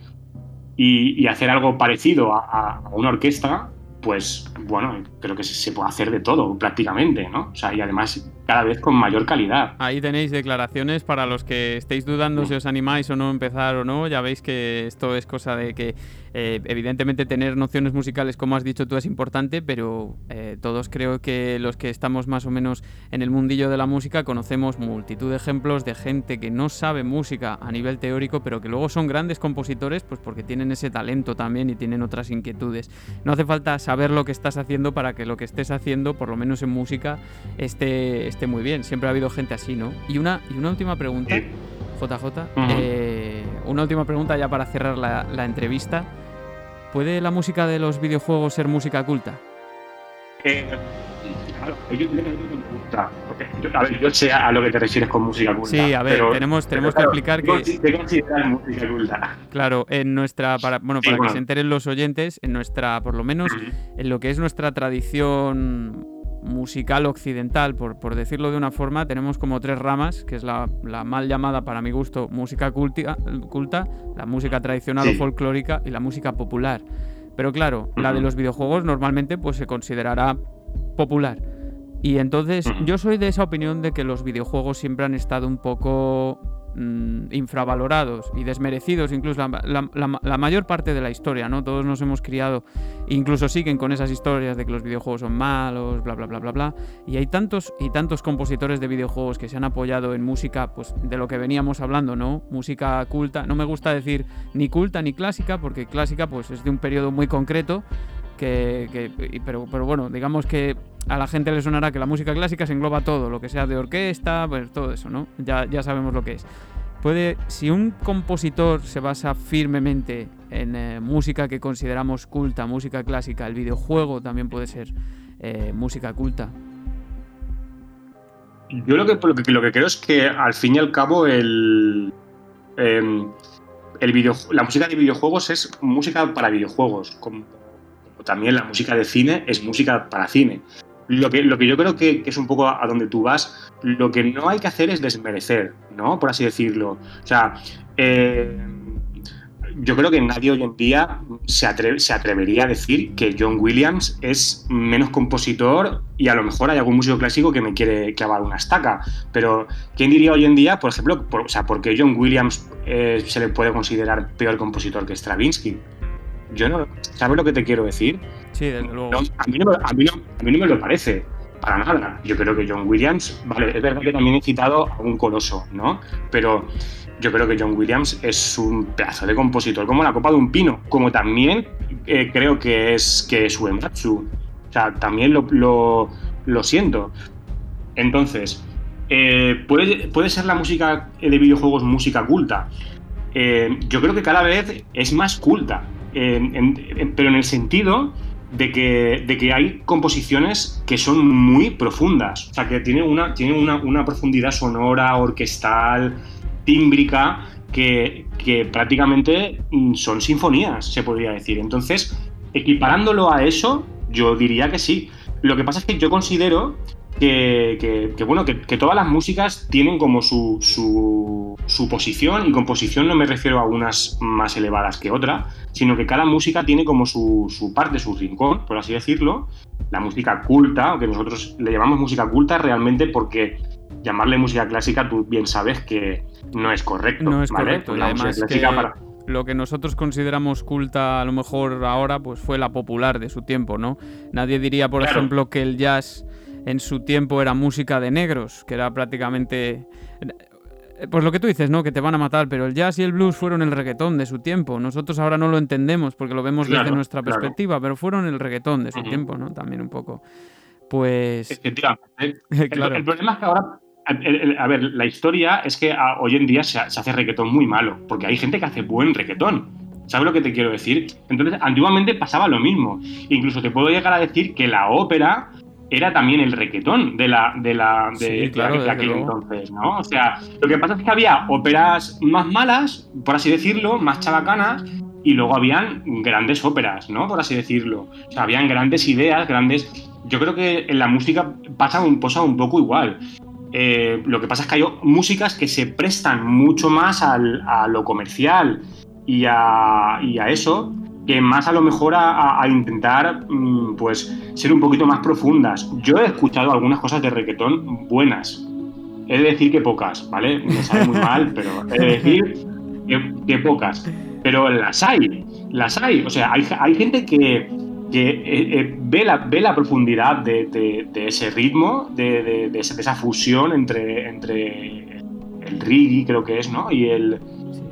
y, 0.77 1.27
hacer 1.27 1.49
algo 1.49 1.77
parecido 1.77 2.33
a, 2.33 2.81
una 2.93 3.09
orquesta, 3.09 3.69
pues 4.01 4.49
bueno, 4.61 5.03
creo 5.19 5.35
que 5.35 5.43
se 5.43 5.73
puede 5.73 5.89
hacer 5.89 6.09
de 6.09 6.21
todo 6.21 6.57
prácticamente, 6.57 7.27
¿no? 7.27 7.49
O 7.51 7.55
sea, 7.55 7.73
y 7.73 7.81
además 7.81 8.31
cada 8.47 8.63
vez 8.63 8.79
con 8.79 8.95
mayor 8.95 9.25
calidad. 9.25 9.75
Ahí 9.77 9.99
tenéis 10.01 10.31
declaraciones 10.31 11.03
para 11.03 11.25
los 11.25 11.43
que 11.43 11.77
estéis 11.77 12.05
dudando 12.05 12.45
si 12.45 12.53
os 12.53 12.65
animáis 12.65 13.09
o 13.09 13.15
no 13.15 13.29
empezar 13.29 13.75
o 13.75 13.83
no. 13.83 14.07
Ya 14.07 14.21
veis 14.21 14.41
que 14.41 14.87
esto 14.87 15.15
es 15.15 15.25
cosa 15.25 15.55
de 15.55 15.73
que 15.73 15.95
eh, 16.33 16.61
evidentemente 16.65 17.25
tener 17.25 17.57
nociones 17.57 17.93
musicales, 17.93 18.37
como 18.37 18.55
has 18.55 18.63
dicho 18.63 18.87
tú, 18.87 18.95
es 18.95 19.05
importante, 19.05 19.61
pero 19.61 20.15
eh, 20.29 20.57
todos 20.61 20.87
creo 20.87 21.19
que 21.19 21.57
los 21.59 21.77
que 21.77 21.89
estamos 21.89 22.27
más 22.27 22.45
o 22.45 22.51
menos 22.51 22.83
en 23.11 23.21
el 23.21 23.31
mundillo 23.31 23.69
de 23.69 23.77
la 23.77 23.85
música 23.85 24.23
conocemos 24.23 24.79
multitud 24.79 25.29
de 25.29 25.37
ejemplos 25.37 25.83
de 25.83 25.95
gente 25.95 26.39
que 26.39 26.51
no 26.51 26.69
sabe 26.69 27.03
música 27.03 27.57
a 27.61 27.71
nivel 27.71 27.97
teórico, 27.97 28.43
pero 28.43 28.61
que 28.61 28.69
luego 28.69 28.87
son 28.87 29.07
grandes 29.07 29.39
compositores, 29.39 30.03
pues 30.03 30.19
porque 30.23 30.43
tienen 30.43 30.71
ese 30.71 30.89
talento 30.89 31.35
también 31.35 31.69
y 31.69 31.75
tienen 31.75 32.01
otras 32.01 32.29
inquietudes. 32.29 32.89
No 33.25 33.33
hace 33.33 33.43
falta 33.43 33.79
saber 33.79 34.11
lo 34.11 34.23
que 34.23 34.31
estás 34.31 34.57
haciendo 34.57 34.93
para 34.93 35.13
que 35.13 35.25
lo 35.25 35.37
que 35.37 35.45
estés 35.45 35.71
haciendo, 35.71 36.13
por 36.13 36.29
lo 36.29 36.37
menos 36.37 36.61
en 36.61 36.69
música, 36.69 37.17
esté, 37.57 38.27
esté 38.37 38.45
muy 38.45 38.61
bien. 38.61 38.83
Siempre 38.83 39.07
ha 39.07 39.09
habido 39.09 39.31
gente 39.31 39.55
así, 39.55 39.75
¿no? 39.75 39.91
Y 40.07 40.19
una, 40.19 40.41
y 40.51 40.57
una 40.57 40.69
última 40.69 40.95
pregunta. 40.95 41.35
JJ, 41.35 42.47
eh, 42.69 43.43
una 43.65 43.81
última 43.81 44.05
pregunta 44.05 44.37
ya 44.37 44.47
para 44.47 44.67
cerrar 44.67 44.95
la, 44.95 45.23
la 45.23 45.43
entrevista. 45.43 46.05
¿Puede 46.93 47.19
la 47.19 47.31
música 47.31 47.65
de 47.65 47.79
los 47.79 47.99
videojuegos 47.99 48.53
ser 48.53 48.67
música 48.67 49.03
culta? 49.03 49.39
Eh, 50.43 50.65
claro, 51.57 51.75
yo, 51.97 52.07
a 53.73 53.81
ver, 53.81 53.99
yo 53.99 54.09
sé 54.11 54.31
a 54.31 54.51
lo 54.51 54.61
que 54.61 54.69
te 54.69 54.77
refieres 54.77 55.09
con 55.09 55.23
música 55.23 55.55
culta. 55.55 55.69
Sí, 55.69 55.93
a 55.93 56.03
ver, 56.03 56.21
tenemos, 56.31 56.67
tenemos 56.67 56.93
que 56.93 57.01
explicar 57.01 57.41
que. 57.41 57.79
¿Qué 57.81 57.93
consideras 57.97 58.45
música 58.45 58.87
culta? 58.87 59.37
Claro, 59.49 59.87
en 59.89 60.13
nuestra. 60.13 60.59
Para, 60.59 60.77
bueno, 60.77 61.01
para 61.01 61.17
que 61.17 61.29
se 61.29 61.39
enteren 61.39 61.69
los 61.69 61.87
oyentes, 61.87 62.39
en 62.43 62.53
nuestra, 62.53 63.01
por 63.01 63.15
lo 63.15 63.23
menos, 63.23 63.51
en 63.97 64.09
lo 64.09 64.19
que 64.19 64.29
es 64.29 64.37
nuestra 64.37 64.71
tradición 64.73 66.16
musical 66.41 67.05
occidental, 67.05 67.75
por, 67.75 67.99
por, 67.99 68.15
decirlo 68.15 68.51
de 68.51 68.57
una 68.57 68.71
forma, 68.71 69.05
tenemos 69.05 69.37
como 69.37 69.59
tres 69.59 69.79
ramas, 69.79 70.23
que 70.23 70.35
es 70.35 70.43
la, 70.43 70.67
mal 70.83 71.27
llamada 71.27 71.63
para 71.63 71.81
mi 71.81 71.91
gusto 71.91 72.27
música 72.29 72.71
culta, 72.71 73.87
la 74.15 74.25
música 74.25 74.61
tradicional 74.61 75.07
o 75.09 75.13
folclórica 75.13 75.81
y 75.85 75.89
la 75.89 75.99
música 75.99 76.33
popular. 76.33 76.81
Pero 77.35 77.51
claro, 77.51 77.91
la 77.95 78.13
de 78.13 78.21
los 78.21 78.35
videojuegos 78.35 78.83
normalmente 78.83 79.37
pues 79.37 79.57
se 79.57 79.67
considerará 79.67 80.37
popular. 80.95 81.39
Y 82.01 82.17
entonces 82.17 82.65
yo 82.85 82.97
soy 82.97 83.17
de 83.17 83.27
esa 83.27 83.43
opinión 83.43 83.81
de 83.81 83.91
que 83.91 84.03
los 84.03 84.23
videojuegos 84.23 84.77
siempre 84.77 85.05
han 85.05 85.13
estado 85.13 85.47
un 85.47 85.57
poco 85.57 86.39
Mm, 86.79 87.33
infravalorados 87.33 88.31
y 88.35 88.43
desmerecidos, 88.43 89.11
incluso 89.11 89.41
la, 89.47 90.37
mayor 90.37 90.67
parte 90.67 90.93
de 90.93 91.01
la 91.01 91.09
historia, 91.09 91.49
¿no? 91.49 91.63
Todos 91.63 91.83
nos 91.83 92.01
hemos 92.01 92.21
criado, 92.21 92.65
incluso 93.07 93.49
siguen 93.49 93.79
con 93.79 93.91
esas 93.91 94.11
historias 94.11 94.57
de 94.57 94.63
que 94.63 94.71
los 94.71 94.83
videojuegos 94.83 95.21
son 95.21 95.33
malos, 95.33 96.03
bla, 96.03 96.13
bla, 96.13 96.27
bla, 96.27 96.37
bla, 96.37 96.51
bla. 96.51 96.75
Y 97.07 97.17
hay 97.17 97.25
tantos 97.25 97.73
y 97.79 97.89
tantos 97.89 98.21
compositores 98.21 98.79
de 98.79 98.87
videojuegos 98.87 99.39
que 99.39 99.49
se 99.49 99.57
han 99.57 99.63
apoyado 99.63 100.13
en 100.13 100.23
música, 100.23 100.75
pues 100.75 100.93
de 101.01 101.17
lo 101.17 101.27
que 101.27 101.39
veníamos 101.39 101.79
hablando, 101.79 102.15
¿no? 102.15 102.43
Música 102.51 103.03
culta. 103.05 103.47
No 103.47 103.55
me 103.55 103.63
gusta 103.63 103.91
decir 103.91 104.27
ni 104.53 104.69
culta 104.69 105.01
ni 105.01 105.13
clásica, 105.13 105.59
porque 105.59 105.87
clásica, 105.87 106.27
pues 106.27 106.51
es 106.51 106.63
de 106.63 106.69
un 106.69 106.77
periodo 106.77 107.09
muy 107.09 107.25
concreto. 107.25 107.83
Que, 108.37 109.11
pero, 109.43 109.65
pero 109.69 109.85
bueno, 109.85 110.09
digamos 110.09 110.45
que 110.45 110.75
a 111.09 111.17
la 111.17 111.27
gente 111.27 111.51
le 111.51 111.61
sonará 111.61 111.91
que 111.91 111.99
la 111.99 112.05
música 112.05 112.33
clásica 112.33 112.67
se 112.67 112.73
engloba 112.73 113.01
todo, 113.01 113.29
lo 113.29 113.41
que 113.41 113.49
sea 113.49 113.65
de 113.65 113.77
orquesta, 113.77 114.45
pues 114.47 114.71
todo 114.71 114.93
eso, 114.93 115.09
¿no? 115.09 115.27
Ya, 115.37 115.65
ya 115.65 115.81
sabemos 115.83 116.13
lo 116.13 116.23
que 116.23 116.33
es. 116.33 116.45
Puede, 117.01 117.37
si 117.47 117.69
un 117.69 117.91
compositor 117.91 118.81
se 118.81 118.99
basa 118.99 119.33
firmemente 119.35 120.27
en 120.49 120.75
eh, 120.75 120.99
música 120.99 121.47
que 121.47 121.59
consideramos 121.59 122.27
culta, 122.27 122.65
música 122.65 123.03
clásica, 123.03 123.47
el 123.47 123.53
videojuego 123.53 124.21
también 124.21 124.49
puede 124.49 124.67
ser 124.67 124.89
eh, 125.39 125.71
música 125.73 126.13
culta. 126.13 126.49
Yo 128.69 128.97
lo 128.97 129.05
que, 129.05 129.51
lo 129.51 129.61
que, 129.61 129.71
creo 129.71 129.87
es 129.87 129.95
que 129.95 130.27
al 130.27 130.53
fin 130.53 130.75
y 130.75 130.79
al 130.79 130.91
cabo 130.91 131.25
el, 131.25 132.11
em, 132.75 133.27
el 134.01 134.11
video, 134.11 134.33
la 134.51 134.63
música 134.63 134.87
de 134.87 134.95
videojuegos 134.95 135.49
es 135.49 135.71
música 135.81 136.33
para 136.33 136.49
videojuegos, 136.49 137.15
también 138.23 138.55
la 138.55 138.63
música 138.63 138.95
de 138.95 139.05
cine 139.05 139.43
es 139.47 139.63
música 139.63 140.09
para 140.09 140.27
cine. 140.27 140.61
Lo 141.07 141.29
que, 141.29 141.41
lo 141.41 141.57
que 141.57 141.67
yo 141.67 141.77
creo 141.77 141.95
que, 141.95 142.23
es 142.25 142.37
un 142.37 142.47
poco 142.47 142.67
a 142.67 142.85
donde 142.87 143.07
tú 143.07 143.23
vas, 143.23 143.71
lo 143.81 144.11
que 144.11 144.23
no 144.23 144.49
hay 144.49 144.59
que 144.59 144.67
hacer 144.67 144.89
es 144.89 145.01
desmerecer, 145.01 145.73
¿no? 145.95 146.19
Por 146.19 146.29
así 146.29 146.43
decirlo. 146.43 146.97
O 147.23 147.27
sea, 147.27 147.53
eh, 147.95 148.57
yo 149.79 149.95
creo 149.95 150.09
que 150.09 150.19
nadie 150.21 150.51
hoy 150.51 150.63
en 150.63 150.75
día 150.75 151.21
se, 151.45 151.67
se, 151.99 152.13
atrevería 152.13 152.63
a 152.63 152.67
decir 152.67 153.13
que 153.15 153.35
John 153.37 153.57
Williams 153.59 154.17
es 154.21 154.65
menos 154.69 155.09
compositor 155.11 156.03
y 156.17 156.29
a 156.29 156.35
lo 156.35 156.43
mejor 156.43 156.71
hay 156.71 156.77
algún 156.77 156.95
músico 156.95 157.17
clásico 157.17 157.51
que 157.51 157.61
me 157.61 157.73
quiere 157.73 158.13
clavar 158.15 158.41
una 158.41 158.55
estaca. 158.55 159.01
Pero, 159.31 159.67
¿quién 159.95 160.09
diría 160.09 160.31
hoy 160.31 160.45
en 160.45 160.55
día, 160.55 160.79
por 160.79 160.89
ejemplo, 160.89 161.25
o 161.31 161.47
sea, 161.47 161.65
por 161.65 161.81
qué 161.81 161.95
John 161.97 162.15
Williams 162.17 162.67
eh, 162.85 163.23
se 163.25 163.39
le 163.39 163.49
puede 163.49 163.71
considerar 163.71 164.29
peor 164.35 164.57
compositor 164.57 165.05
que 165.05 165.15
Stravinsky? 165.15 165.77
Yo 166.53 166.69
no. 166.69 166.87
¿Sabes 167.01 167.37
lo 167.37 167.43
que 167.43 167.53
te 167.53 167.63
quiero 167.63 167.83
decir? 167.83 168.19
Sí, 168.51 168.65
desde 168.65 168.87
luego. 168.87 169.11
a, 169.15 169.43
mí 169.47 169.59
no, 169.59 169.71
a, 169.71 169.93
mí 169.93 170.05
no, 170.05 170.59
me 170.59 170.67
lo 170.67 170.79
parece 170.79 171.25
para 171.61 171.77
nada. 171.77 172.19
Yo 172.23 172.35
creo 172.35 172.55
que 172.55 172.67
John 172.67 172.87
Williams, 172.87 173.41
vale, 173.45 173.75
es 173.75 173.81
verdad 173.81 174.01
que 174.01 174.13
también 174.13 174.35
he 174.35 174.41
citado 174.41 174.91
a 174.91 175.01
un 175.01 175.17
coloso, 175.17 175.65
¿no? 175.71 175.99
Pero 176.31 176.67
yo 177.19 177.31
creo 177.31 177.47
que 177.47 177.57
John 177.59 177.73
Williams 177.75 178.19
es 178.21 178.57
un 178.57 178.85
pedazo 178.85 179.25
de 179.25 179.35
compositor, 179.35 179.85
como 179.85 180.03
la 180.03 180.13
copa 180.13 180.29
de 180.29 180.35
un 180.35 180.51
pino, 180.51 180.81
como 180.89 181.11
también 181.11 181.67
eh, 182.05 182.29
creo 182.31 182.59
que 182.59 182.93
es, 182.93 183.25
que 183.29 183.45
es 183.45 183.59
Uematsu. 183.59 184.27
O 184.69 184.71
sea, 184.71 184.93
también 184.93 185.33
lo, 185.33 186.09
siento. 186.63 187.11
Entonces, 187.95 188.63
eh, 189.09 189.65
¿puede, 189.67 190.07
¿puede, 190.09 190.29
ser 190.29 190.45
la 190.45 190.55
música 190.55 191.09
de 191.19 191.37
videojuegos 191.37 191.83
música 191.83 192.25
culta? 192.25 192.69
Eh, 193.33 193.79
yo 193.87 194.01
creo 194.01 194.13
que 194.13 194.21
cada 194.21 194.43
vez 194.43 194.83
es 194.93 195.13
más 195.13 195.37
culta, 195.37 195.83
pero 197.15 197.29
en 197.29 197.35
el 197.35 197.43
sentido 197.43 198.13
de 198.51 198.71
que, 198.71 199.23
de 199.27 199.37
que, 199.37 199.53
hay 199.53 199.81
composiciones 199.85 200.81
que 200.85 200.97
son 200.97 201.27
muy 201.27 201.71
profundas, 201.71 202.49
o 202.49 202.53
sea, 202.53 202.67
que 202.67 202.79
tienen 202.79 203.03
una, 203.03 203.33
tiene 203.33 203.59
una, 203.59 203.75
una 203.75 204.05
profundidad 204.05 204.51
sonora, 204.51 205.15
orquestal, 205.17 206.15
tímbrica 206.63 207.45
que, 207.71 208.25
prácticamente 208.71 209.61
mm, 209.71 209.93
son 209.95 210.21
sinfonías, 210.21 210.93
se 210.93 211.03
podría 211.03 211.31
decir. 211.31 211.59
Entonces, 211.59 212.17
equiparándolo 212.53 213.31
a 213.31 213.43
eso, 213.43 213.85
yo 214.09 214.35
diría 214.35 214.69
que 214.71 214.79
sí. 214.79 215.09
Lo 215.41 215.55
que 215.55 215.63
pasa 215.63 215.79
es 215.79 215.85
que 215.85 215.97
yo 215.97 216.09
considero 216.09 216.77
que, 217.19 218.15
bueno, 218.25 218.45
que, 218.45 218.77
todas 218.77 218.95
las 218.95 219.07
músicas 219.07 219.67
tienen 219.69 219.97
como 219.97 220.21
su, 220.21 220.57
su, 220.61 221.89
posición, 221.89 222.47
y 222.47 222.51
con 222.51 222.65
posición 222.65 223.07
no 223.07 223.15
me 223.15 223.25
refiero 223.25 223.59
a 223.59 223.65
unas 223.65 224.17
más 224.21 224.57
elevadas 224.57 224.97
que 224.97 225.11
otra, 225.11 225.47
sino 225.71 225.95
que 225.95 226.05
cada 226.05 226.25
música 226.25 226.65
tiene 226.65 226.85
como 226.85 227.05
su, 227.05 227.47
su 227.49 227.73
parte, 227.73 227.99
su 227.99 228.15
rincón, 228.15 228.65
por 228.65 228.77
así 228.77 228.93
decirlo. 228.93 229.47
La 229.91 229.99
música 229.99 230.41
culta, 230.41 230.97
que 230.99 231.07
nosotros 231.07 231.55
le 231.59 231.71
llamamos 231.71 231.99
música 231.99 232.29
culta 232.29 232.57
realmente 232.57 233.07
porque 233.07 233.57
llamarle 234.03 234.37
música 234.37 234.67
clásica, 234.67 235.07
tú 235.07 235.23
bien 235.23 235.47
sabes 235.47 235.81
que 235.81 236.25
no 236.53 236.71
es 236.71 236.83
correcto. 236.83 237.29
No 237.29 237.43
es 237.43 237.51
correcto. 237.51 237.95
Y 237.95 238.01
además 238.01 238.39
lo 239.27 239.43
que 239.43 239.53
nosotros 239.53 239.95
consideramos 239.95 240.63
culta 240.63 241.21
a 241.21 241.25
lo 241.25 241.33
mejor 241.33 241.83
ahora, 241.83 242.19
pues 242.19 242.39
fue 242.39 242.57
la 242.57 242.71
popular 242.71 243.19
de 243.19 243.29
su 243.29 243.41
tiempo, 243.41 243.77
¿no? 243.77 243.97
Nadie 244.31 244.57
diría, 244.57 244.89
por 244.89 245.03
ejemplo, 245.03 245.49
que 245.49 245.61
el 245.61 245.77
jazz 245.77 246.25
en 246.67 246.81
su 246.81 246.99
tiempo 246.99 247.41
era 247.41 247.53
música 247.53 247.99
de 247.99 248.11
negros, 248.11 248.63
que 248.65 248.73
era 248.73 248.91
prácticamente... 248.91 249.87
Pues 251.09 251.23
lo 251.23 251.31
que 251.31 251.39
tú 251.39 251.47
dices, 251.47 251.69
¿no? 251.69 251.83
Que 251.83 251.91
te 251.91 252.01
van 252.01 252.15
a 252.15 252.17
matar, 252.17 252.49
pero 252.49 252.65
el 252.65 252.73
jazz 252.73 252.97
y 252.99 253.03
el 253.03 253.13
blues 253.13 253.37
fueron 253.37 253.61
el 253.61 253.71
reggaetón 253.71 254.17
de 254.17 254.25
su 254.25 254.39
tiempo. 254.39 254.79
Nosotros 254.79 255.19
ahora 255.19 255.37
no 255.37 255.47
lo 255.47 255.59
entendemos 255.59 256.15
porque 256.15 256.33
lo 256.33 256.41
vemos 256.41 256.67
desde 256.67 256.91
nuestra 256.91 257.21
perspectiva, 257.21 257.79
pero 257.79 257.95
fueron 257.95 258.25
el 258.25 258.39
reggaetón 258.39 258.83
de 258.83 258.91
su 258.91 259.03
tiempo, 259.03 259.37
¿no? 259.37 259.53
También 259.53 259.81
un 259.81 259.89
poco. 259.89 260.21
Pues. 260.89 261.51
Efectivamente. 261.51 262.41
claro. 262.71 262.95
el, 262.95 263.03
problema 263.03 263.33
es 263.33 263.37
que 263.37 263.45
ahora 263.45 263.79
a 264.57 264.67
ver, 264.67 264.83
la 264.83 265.05
historia 265.05 265.57
es 265.57 265.77
que 265.77 265.93
hoy 266.19 266.35
en 266.35 266.47
día 266.47 266.63
se, 266.63 266.79
hace 266.79 267.11
reggaetón 267.11 267.53
muy 267.53 267.67
malo, 267.67 267.99
porque 268.07 268.25
hay 268.25 268.37
gente 268.37 268.59
que 268.59 268.65
hace 268.65 268.81
buen 268.81 269.13
reggaetón. 269.13 269.69
¿Sabes 270.07 270.25
lo 270.25 270.31
que 270.31 270.39
te 270.39 270.53
quiero 270.53 270.71
decir? 270.71 271.07
Entonces, 271.29 271.59
antiguamente 271.61 272.15
pasaba 272.15 272.47
lo 272.47 272.59
mismo. 272.59 272.99
Incluso 273.29 273.61
te 273.61 273.69
puedo 273.69 273.89
llegar 273.89 274.13
a 274.13 274.19
decir 274.19 274.55
que 274.55 274.67
la 274.67 274.89
ópera 274.89 275.49
era 275.89 276.11
también 276.11 276.41
el 276.41 276.51
reggaetón 276.51 277.17
de 277.17 277.27
la 277.27 277.53
de 277.57 277.73
la 277.73 278.09
de, 278.19 278.51
aquel 278.89 279.11
entonces, 279.11 279.71
¿no? 279.71 279.99
O 279.99 280.03
sea, 280.03 280.39
lo 280.61 280.67
que 280.67 280.77
pasa 280.77 280.95
es 280.95 281.03
que 281.03 281.09
había 281.09 281.45
óperas 281.49 282.19
más 282.21 282.45
malas, 282.47 283.09
por 283.23 283.35
así 283.35 283.49
decirlo, 283.49 283.97
más 283.97 284.19
chabacanas, 284.19 284.83
y 285.23 285.33
luego 285.33 285.55
habían 285.55 286.03
grandes 286.21 286.63
óperas, 286.63 287.09
¿no? 287.09 287.27
Por 287.27 287.39
así 287.39 287.55
decirlo. 287.55 288.07
O 288.27 288.31
sea, 288.31 288.43
habían 288.43 288.67
grandes 288.67 289.07
ideas, 289.07 289.47
grandes. 289.47 289.89
Yo 290.25 290.39
creo 290.39 290.55
que 290.55 290.85
en 290.87 290.99
la 290.99 291.07
música 291.07 291.53
pasa 291.77 292.01
un, 292.01 292.19
pasa 292.19 292.41
un 292.41 292.57
poco 292.57 292.79
igual. 292.79 293.19
Eh, 293.73 294.21
lo 294.25 294.39
que 294.39 294.47
pasa 294.47 294.63
es 294.63 294.69
que 294.69 294.75
hay 294.75 294.83
músicas 295.03 295.55
que 295.55 295.67
se 295.67 295.87
prestan 295.87 296.45
mucho 296.45 296.89
más 296.89 297.21
a 297.21 297.37
lo 297.87 298.03
comercial 298.03 298.81
y 299.27 299.45
a, 299.45 300.19
eso 300.47 300.95
que 301.27 301.41
más 301.41 301.67
a 301.67 301.73
lo 301.73 301.81
mejor 301.81 302.13
a, 302.15 302.65
intentar 302.67 303.45
mm, 303.47 303.97
pues 303.97 304.33
ser 304.55 304.71
un 304.71 304.79
poquito 304.79 305.05
más 305.05 305.19
profundas. 305.19 305.91
Yo 306.01 306.17
he 306.17 306.25
escuchado 306.25 306.71
algunas 306.71 306.99
cosas 306.99 307.21
de 307.21 307.29
reggaetón 307.29 308.07
buenas. 308.07 308.65
He 309.27 309.37
de 309.37 309.43
decir 309.43 309.71
que 309.71 309.81
pocas, 309.81 310.27
¿vale? 310.31 310.59
Me 310.59 310.81
sale 310.81 311.05
muy 311.05 311.19
mal, 311.19 311.51
pero 311.55 311.69
he 311.93 311.99
de 311.99 312.05
decir 312.05 312.67
que, 313.45 313.57
pocas. 313.59 314.09
Pero 314.41 314.69
las 314.69 315.03
hay, 315.03 315.43
las 315.69 316.01
hay. 316.01 316.23
O 316.25 316.29
sea, 316.29 316.53
hay, 316.53 316.65
hay 316.79 316.95
gente 316.95 317.25
que, 317.25 317.69
que 318.09 318.29
eh, 318.29 318.79
eh, 318.79 318.95
ve, 318.97 319.25
la, 319.25 319.37
ve 319.37 319.59
la 319.59 319.75
profundidad 319.75 320.37
de, 320.37 321.09
ese 321.13 321.49
ritmo, 321.49 322.09
de, 322.15 322.71
esa, 322.73 323.15
fusión 323.15 323.73
entre, 323.73 324.29
entre 324.29 325.19
el 325.65 325.79
reggae, 325.81 326.23
creo 326.25 326.43
que 326.45 326.59
es, 326.59 326.71
¿no? 326.71 326.89
Y 326.89 327.09
el. 327.09 327.37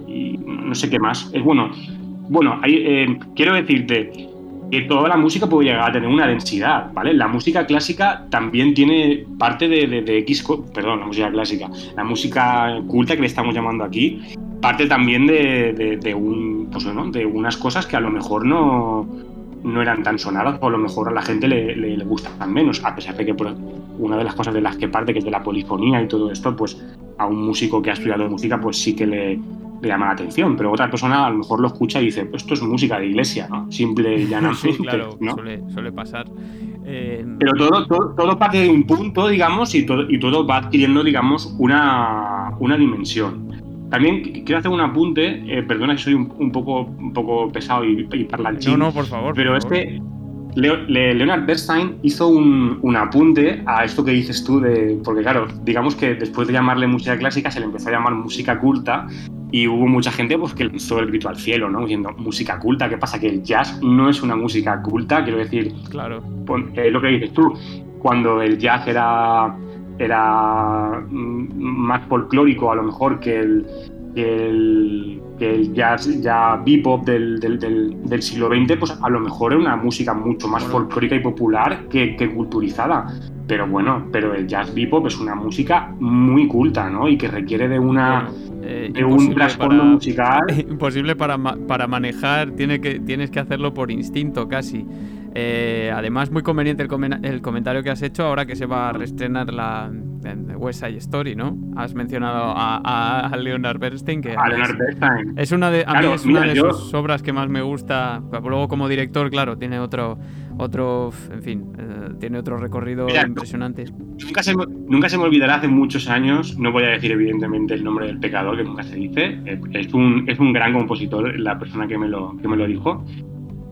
Y 0.07 0.37
no 0.37 0.73
sé 0.73 0.89
qué 0.89 0.99
más. 0.99 1.29
Es 1.33 1.43
bueno. 1.43 1.71
Bueno, 2.29 2.59
eh, 2.65 3.17
quiero 3.35 3.53
decirte 3.53 4.11
que 4.71 4.81
toda 4.81 5.07
la 5.07 5.17
música 5.17 5.47
puede 5.47 5.69
llegar 5.69 5.89
a 5.89 5.93
tener 5.93 6.09
una 6.09 6.27
densidad, 6.27 6.91
¿vale? 6.93 7.13
La 7.13 7.27
música 7.27 7.65
clásica 7.65 8.25
también 8.29 8.73
tiene 8.73 9.25
parte 9.37 9.67
de, 9.67 10.01
de 10.01 10.17
X. 10.19 10.45
Perdón, 10.73 11.01
la 11.01 11.05
música 11.05 11.31
clásica. 11.31 11.69
La 11.95 12.03
música 12.03 12.79
culta 12.87 13.15
que 13.15 13.21
le 13.21 13.27
estamos 13.27 13.53
llamando 13.53 13.83
aquí, 13.83 14.21
parte 14.65 14.87
también 14.87 15.27
de, 15.27 16.15
un, 16.15 16.69
pues, 16.71 16.85
de 17.11 17.25
unas 17.25 17.55
cosas 17.57 17.85
que 17.85 17.95
a 17.95 17.99
lo 17.99 18.09
mejor 18.09 18.45
no 18.45 19.07
no 19.65 19.81
eran 19.81 20.03
tan 20.03 20.19
sonadas, 20.19 20.57
o 20.61 20.67
a 20.67 20.69
lo 20.69 20.77
mejor 20.77 21.09
a 21.09 21.11
la 21.11 21.21
gente 21.21 21.47
le, 21.47 21.75
le, 21.75 22.03
gustan 22.05 22.53
menos, 22.53 22.83
a 22.85 22.95
pesar 22.95 23.17
de 23.17 23.25
que 23.25 23.35
una 23.97 24.17
de 24.17 24.23
las 24.23 24.35
cosas 24.35 24.53
de 24.53 24.61
las 24.61 24.77
que 24.77 24.87
parte, 24.87 25.11
que 25.11 25.19
es 25.19 25.25
de 25.25 25.31
la 25.31 25.43
polifonía 25.43 26.01
y 26.01 26.07
todo 26.07 26.31
esto, 26.31 26.55
pues 26.55 26.81
a 27.17 27.25
un 27.25 27.45
músico 27.45 27.81
que 27.81 27.89
ha 27.89 27.93
estudiado 27.93 28.29
música, 28.29 28.59
pues 28.61 28.77
sí 28.77 28.95
que 28.95 29.07
le, 29.07 29.39
llama 29.81 30.07
la 30.07 30.11
atención, 30.13 30.55
pero 30.55 30.71
otra 30.71 30.89
persona 30.89 31.25
a 31.25 31.29
lo 31.29 31.39
mejor 31.39 31.59
lo 31.59 31.67
escucha 31.67 32.01
y 32.01 32.05
dice, 32.05 32.25
pues 32.25 32.43
esto 32.43 32.53
es 32.53 32.61
música 32.61 32.99
de 32.99 33.07
iglesia, 33.07 33.47
¿no? 33.49 33.71
Simple 33.71 34.21
y 34.21 34.27
llanamente, 34.29 34.77
claro, 34.77 35.17
¿no? 35.19 35.35
suele, 35.35 35.91
pasar. 35.91 36.25
Eh, 36.85 37.25
pero 37.39 37.53
todo, 37.53 38.13
todo, 38.15 38.37
parte 38.37 38.59
de 38.59 38.69
un 38.69 38.85
punto, 38.85 39.27
digamos, 39.27 39.73
y 39.73 39.85
todo, 39.85 40.09
y 40.09 40.19
todo 40.19 40.45
va 40.45 40.57
adquiriendo, 40.57 41.03
digamos, 41.03 41.55
una, 41.57 42.55
una 42.59 42.77
dimensión. 42.77 43.64
También 43.89 44.43
quiero 44.45 44.59
hacer 44.59 44.71
un 44.71 44.81
apunte, 44.81 45.43
eh, 45.47 45.63
perdona 45.63 45.95
que 45.95 46.01
soy 46.01 46.13
un, 46.15 46.51
poco, 46.51 46.81
un 46.81 47.13
poco 47.13 47.51
pesado 47.51 47.85
y, 47.85 48.07
y 48.11 48.23
parlanchín. 48.25 48.71
No, 48.71 48.85
no, 48.85 48.91
por 48.91 49.05
favor. 49.05 49.33
Pero 49.35 49.55
es 49.55 49.65
que 49.65 50.01
Leonard 50.55 51.45
Bernstein 51.45 51.97
hizo 52.01 52.27
un, 52.27 52.95
apunte 52.95 53.61
a 53.65 53.83
esto 53.83 54.03
que 54.05 54.11
dices 54.11 54.43
tú, 54.43 54.59
de, 54.61 54.99
porque 55.03 55.21
claro, 55.21 55.47
digamos 55.63 55.95
que 55.95 56.15
después 56.15 56.47
de 56.47 56.53
llamarle 56.53 56.87
música 56.87 57.17
clásica 57.17 57.51
se 57.51 57.59
le 57.59 57.65
empezó 57.65 57.89
a 57.89 57.91
llamar 57.91 58.13
música 58.13 58.57
culta 58.59 59.05
y 59.51 59.67
hubo 59.67 59.85
mucha 59.87 60.11
gente 60.11 60.37
pues, 60.37 60.53
que 60.53 60.65
lanzó 60.65 60.99
el 60.99 61.07
grito 61.07 61.29
al 61.29 61.37
cielo, 61.37 61.69
¿no? 61.69 61.81
Diciendo, 61.81 62.13
música 62.17 62.57
culta, 62.57 62.89
¿qué 62.89 62.97
pasa? 62.97 63.19
Que 63.19 63.27
el 63.27 63.43
jazz 63.43 63.79
no 63.81 64.09
es 64.09 64.23
una 64.23 64.35
música 64.35 64.81
culta, 64.81 65.23
quiero 65.23 65.39
decir, 65.39 65.73
claro. 65.89 66.23
Eh, 66.75 66.89
lo 66.89 67.01
que 67.01 67.07
dices 67.07 67.33
tú, 67.33 67.53
cuando 67.99 68.41
el 68.41 68.57
jazz 68.57 68.87
era 68.87 69.55
era 69.97 71.03
mm, 71.09 71.47
más 71.57 72.07
folclórico 72.07 72.71
a 72.71 72.75
lo 72.75 72.83
mejor 72.83 73.19
que 73.19 73.39
el, 73.39 73.65
el, 74.15 75.73
jazz 75.73 76.21
ya 76.21 76.61
bebop 76.65 77.05
del, 77.05 77.39
del, 77.39 78.21
siglo 78.21 78.47
XX, 78.47 78.77
pues 78.77 78.97
a 79.01 79.09
lo 79.09 79.19
mejor 79.19 79.53
era 79.53 79.61
una 79.61 79.75
música 79.75 80.13
mucho 80.13 80.47
más 80.47 80.63
folclórica 80.63 81.15
y 81.15 81.19
popular 81.19 81.87
que, 81.89 82.15
culturizada. 82.33 83.07
Pero 83.47 83.67
bueno, 83.67 84.07
pero 84.11 84.33
el 84.33 84.47
jazz 84.47 84.73
bebop 84.73 85.05
es 85.07 85.19
una 85.19 85.35
música 85.35 85.93
muy 85.99 86.47
culta, 86.47 86.89
¿no? 86.89 87.07
Y 87.07 87.17
que 87.17 87.27
requiere 87.27 87.67
de 87.67 87.77
una... 87.77 88.29
Eh, 88.63 88.89
de 88.91 89.03
un 89.03 89.35
trasfondo 89.35 89.83
musical. 89.83 90.41
Imposible 90.69 91.15
para, 91.15 91.37
para 91.37 91.85
manejar, 91.85 92.51
tiene 92.51 92.81
que, 92.81 92.99
tienes 92.99 93.29
que 93.29 93.39
hacerlo 93.39 93.73
por 93.75 93.91
instinto 93.91 94.47
casi. 94.47 94.83
Eh, 95.37 95.91
además, 95.93 96.31
muy 96.31 96.43
conveniente 96.43 96.81
el, 96.81 97.41
comentario 97.41 97.83
que 97.83 97.89
has 97.89 98.01
hecho 98.01 98.23
ahora 98.23 98.45
que 98.45 98.55
se 98.55 98.65
va 98.65 98.89
a 98.89 98.93
reestrenar 98.93 99.53
la 99.53 99.91
West 100.55 100.79
Side 100.79 100.97
Story, 100.97 101.35
¿no? 101.35 101.57
Has 101.75 101.93
mencionado 101.93 102.53
a, 102.55 103.31
Leonard 103.37 103.77
Bernstein, 103.77 104.21
que 104.21 104.31
a 104.31 104.47
Leonard 104.47 104.77
Bernstein. 104.77 105.33
es 105.37 105.51
una 105.51 105.69
de, 105.69 105.83
a 105.85 106.01
mí 106.01 106.07
es 106.07 106.25
una 106.25 106.41
de 106.41 106.55
sus 106.55 106.93
obras 106.93 107.21
que 107.21 107.33
más 107.33 107.49
me 107.49 107.61
gusta. 107.61 108.23
Luego, 108.31 108.67
como 108.67 108.87
director, 108.87 109.29
claro, 109.29 109.57
tiene 109.57 109.77
otro, 109.79 110.17
otro 110.57 111.11
en 111.31 111.43
fin, 111.43 111.73
eh, 111.77 112.13
tiene 112.19 112.39
otro 112.39 112.57
recorrido 112.57 113.07
impresionante. 113.09 113.85
Nunca 114.25 114.41
se, 114.41 114.53
nunca 114.55 115.09
se 115.09 115.17
me 115.17 115.25
olvidará 115.25 115.55
hace 115.55 115.67
muchos 115.67 116.09
años, 116.09 116.57
no 116.57 116.71
voy 116.71 116.83
a 116.83 116.87
decir 116.87 117.11
evidentemente 117.11 117.73
el 117.73 117.83
nombre 117.83 118.07
del 118.07 118.19
pecador, 118.19 118.55
que 118.55 118.63
nunca 118.63 118.83
se 118.83 118.95
dice, 118.95 119.37
eh, 119.45 119.59
es 119.73 119.93
un, 119.93 120.23
es 120.29 120.39
un 120.39 120.53
gran 120.53 120.73
compositor, 120.73 121.37
la 121.37 121.59
persona 121.59 121.87
que 121.87 121.97
me 121.97 122.07
lo, 122.07 122.37
que 122.37 122.47
me 122.47 122.55
lo 122.55 122.65
dijo, 122.65 123.03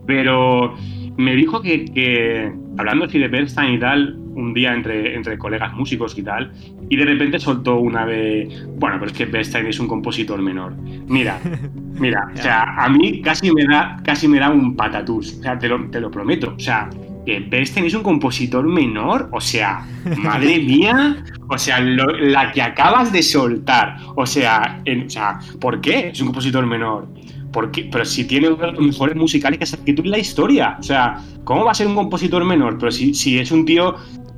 pero 0.05 0.75
me 1.17 1.35
dijo 1.35 1.61
que, 1.61 2.51
hablando 2.77 3.05
así 3.05 3.19
de 3.19 3.27
Bernstein 3.27 3.75
y 3.75 3.79
tal, 3.79 4.19
un 4.35 4.53
día 4.53 4.73
entre, 4.73 5.15
entre 5.15 5.37
colegas 5.37 5.73
músicos 5.73 6.17
y 6.17 6.23
tal, 6.23 6.51
y 6.89 6.95
de 6.95 7.05
repente 7.05 7.39
soltó 7.39 7.77
una 7.77 8.05
de, 8.05 8.47
bueno, 8.77 8.97
pero 8.99 9.11
es 9.11 9.17
que 9.17 9.25
Bernstein 9.25 9.67
es 9.67 9.79
un 9.79 9.87
compositor 9.87 10.41
menor. 10.41 10.75
Mira, 11.07 11.39
mira, 11.99 12.27
o 12.33 12.37
sea, 12.37 12.63
a 12.77 12.89
mí 12.89 13.21
casi 13.21 13.51
me 13.51 13.65
da, 13.65 13.97
casi 14.03 14.27
me 14.27 14.39
da 14.39 14.49
un 14.49 14.75
patatús, 14.75 15.37
o 15.39 15.43
sea, 15.43 15.57
te 15.57 15.67
lo, 15.67 15.89
te 15.89 15.99
lo 15.99 16.09
prometo, 16.09 16.53
o 16.55 16.59
sea, 16.59 16.89
que 17.25 17.39
Bernstein 17.39 17.85
es 17.85 17.93
un 17.93 18.03
compositor 18.03 18.67
menor, 18.67 19.29
o 19.31 19.39
sea, 19.39 19.85
madre 20.17 20.59
mía, 20.63 21.23
o 21.47 21.57
sea, 21.57 21.79
la 21.79 22.51
que 22.51 22.61
acabas 22.61 23.11
de 23.13 23.21
soltar, 23.21 23.97
o 24.15 24.25
sea, 24.25 24.81
o 24.85 25.09
sea, 25.09 25.39
¿por 25.59 25.79
qué 25.79 26.09
es 26.09 26.19
un 26.19 26.27
compositor 26.27 26.65
menor? 26.65 27.07
Pero 27.53 28.05
si 28.05 28.25
tiene 28.25 28.49
uno 28.49 28.65
de 28.65 28.71
los 28.73 28.81
mejores 28.81 29.15
musicales 29.15 29.59
que 29.59 29.65
se 29.65 29.75
ha 29.75 29.79
escrito 29.79 30.01
en 30.01 30.11
la 30.11 30.17
historia. 30.17 30.77
O 30.79 30.83
sea, 30.83 31.23
¿cómo 31.43 31.65
va 31.65 31.71
a 31.71 31.75
ser 31.75 31.87
un 31.87 31.95
compositor 31.95 32.43
menor? 32.43 32.77
Pero 32.77 32.91
si, 32.91 33.13
si 33.13 33.37
es 33.37 33.51
un 33.51 33.65
tío 33.65 33.95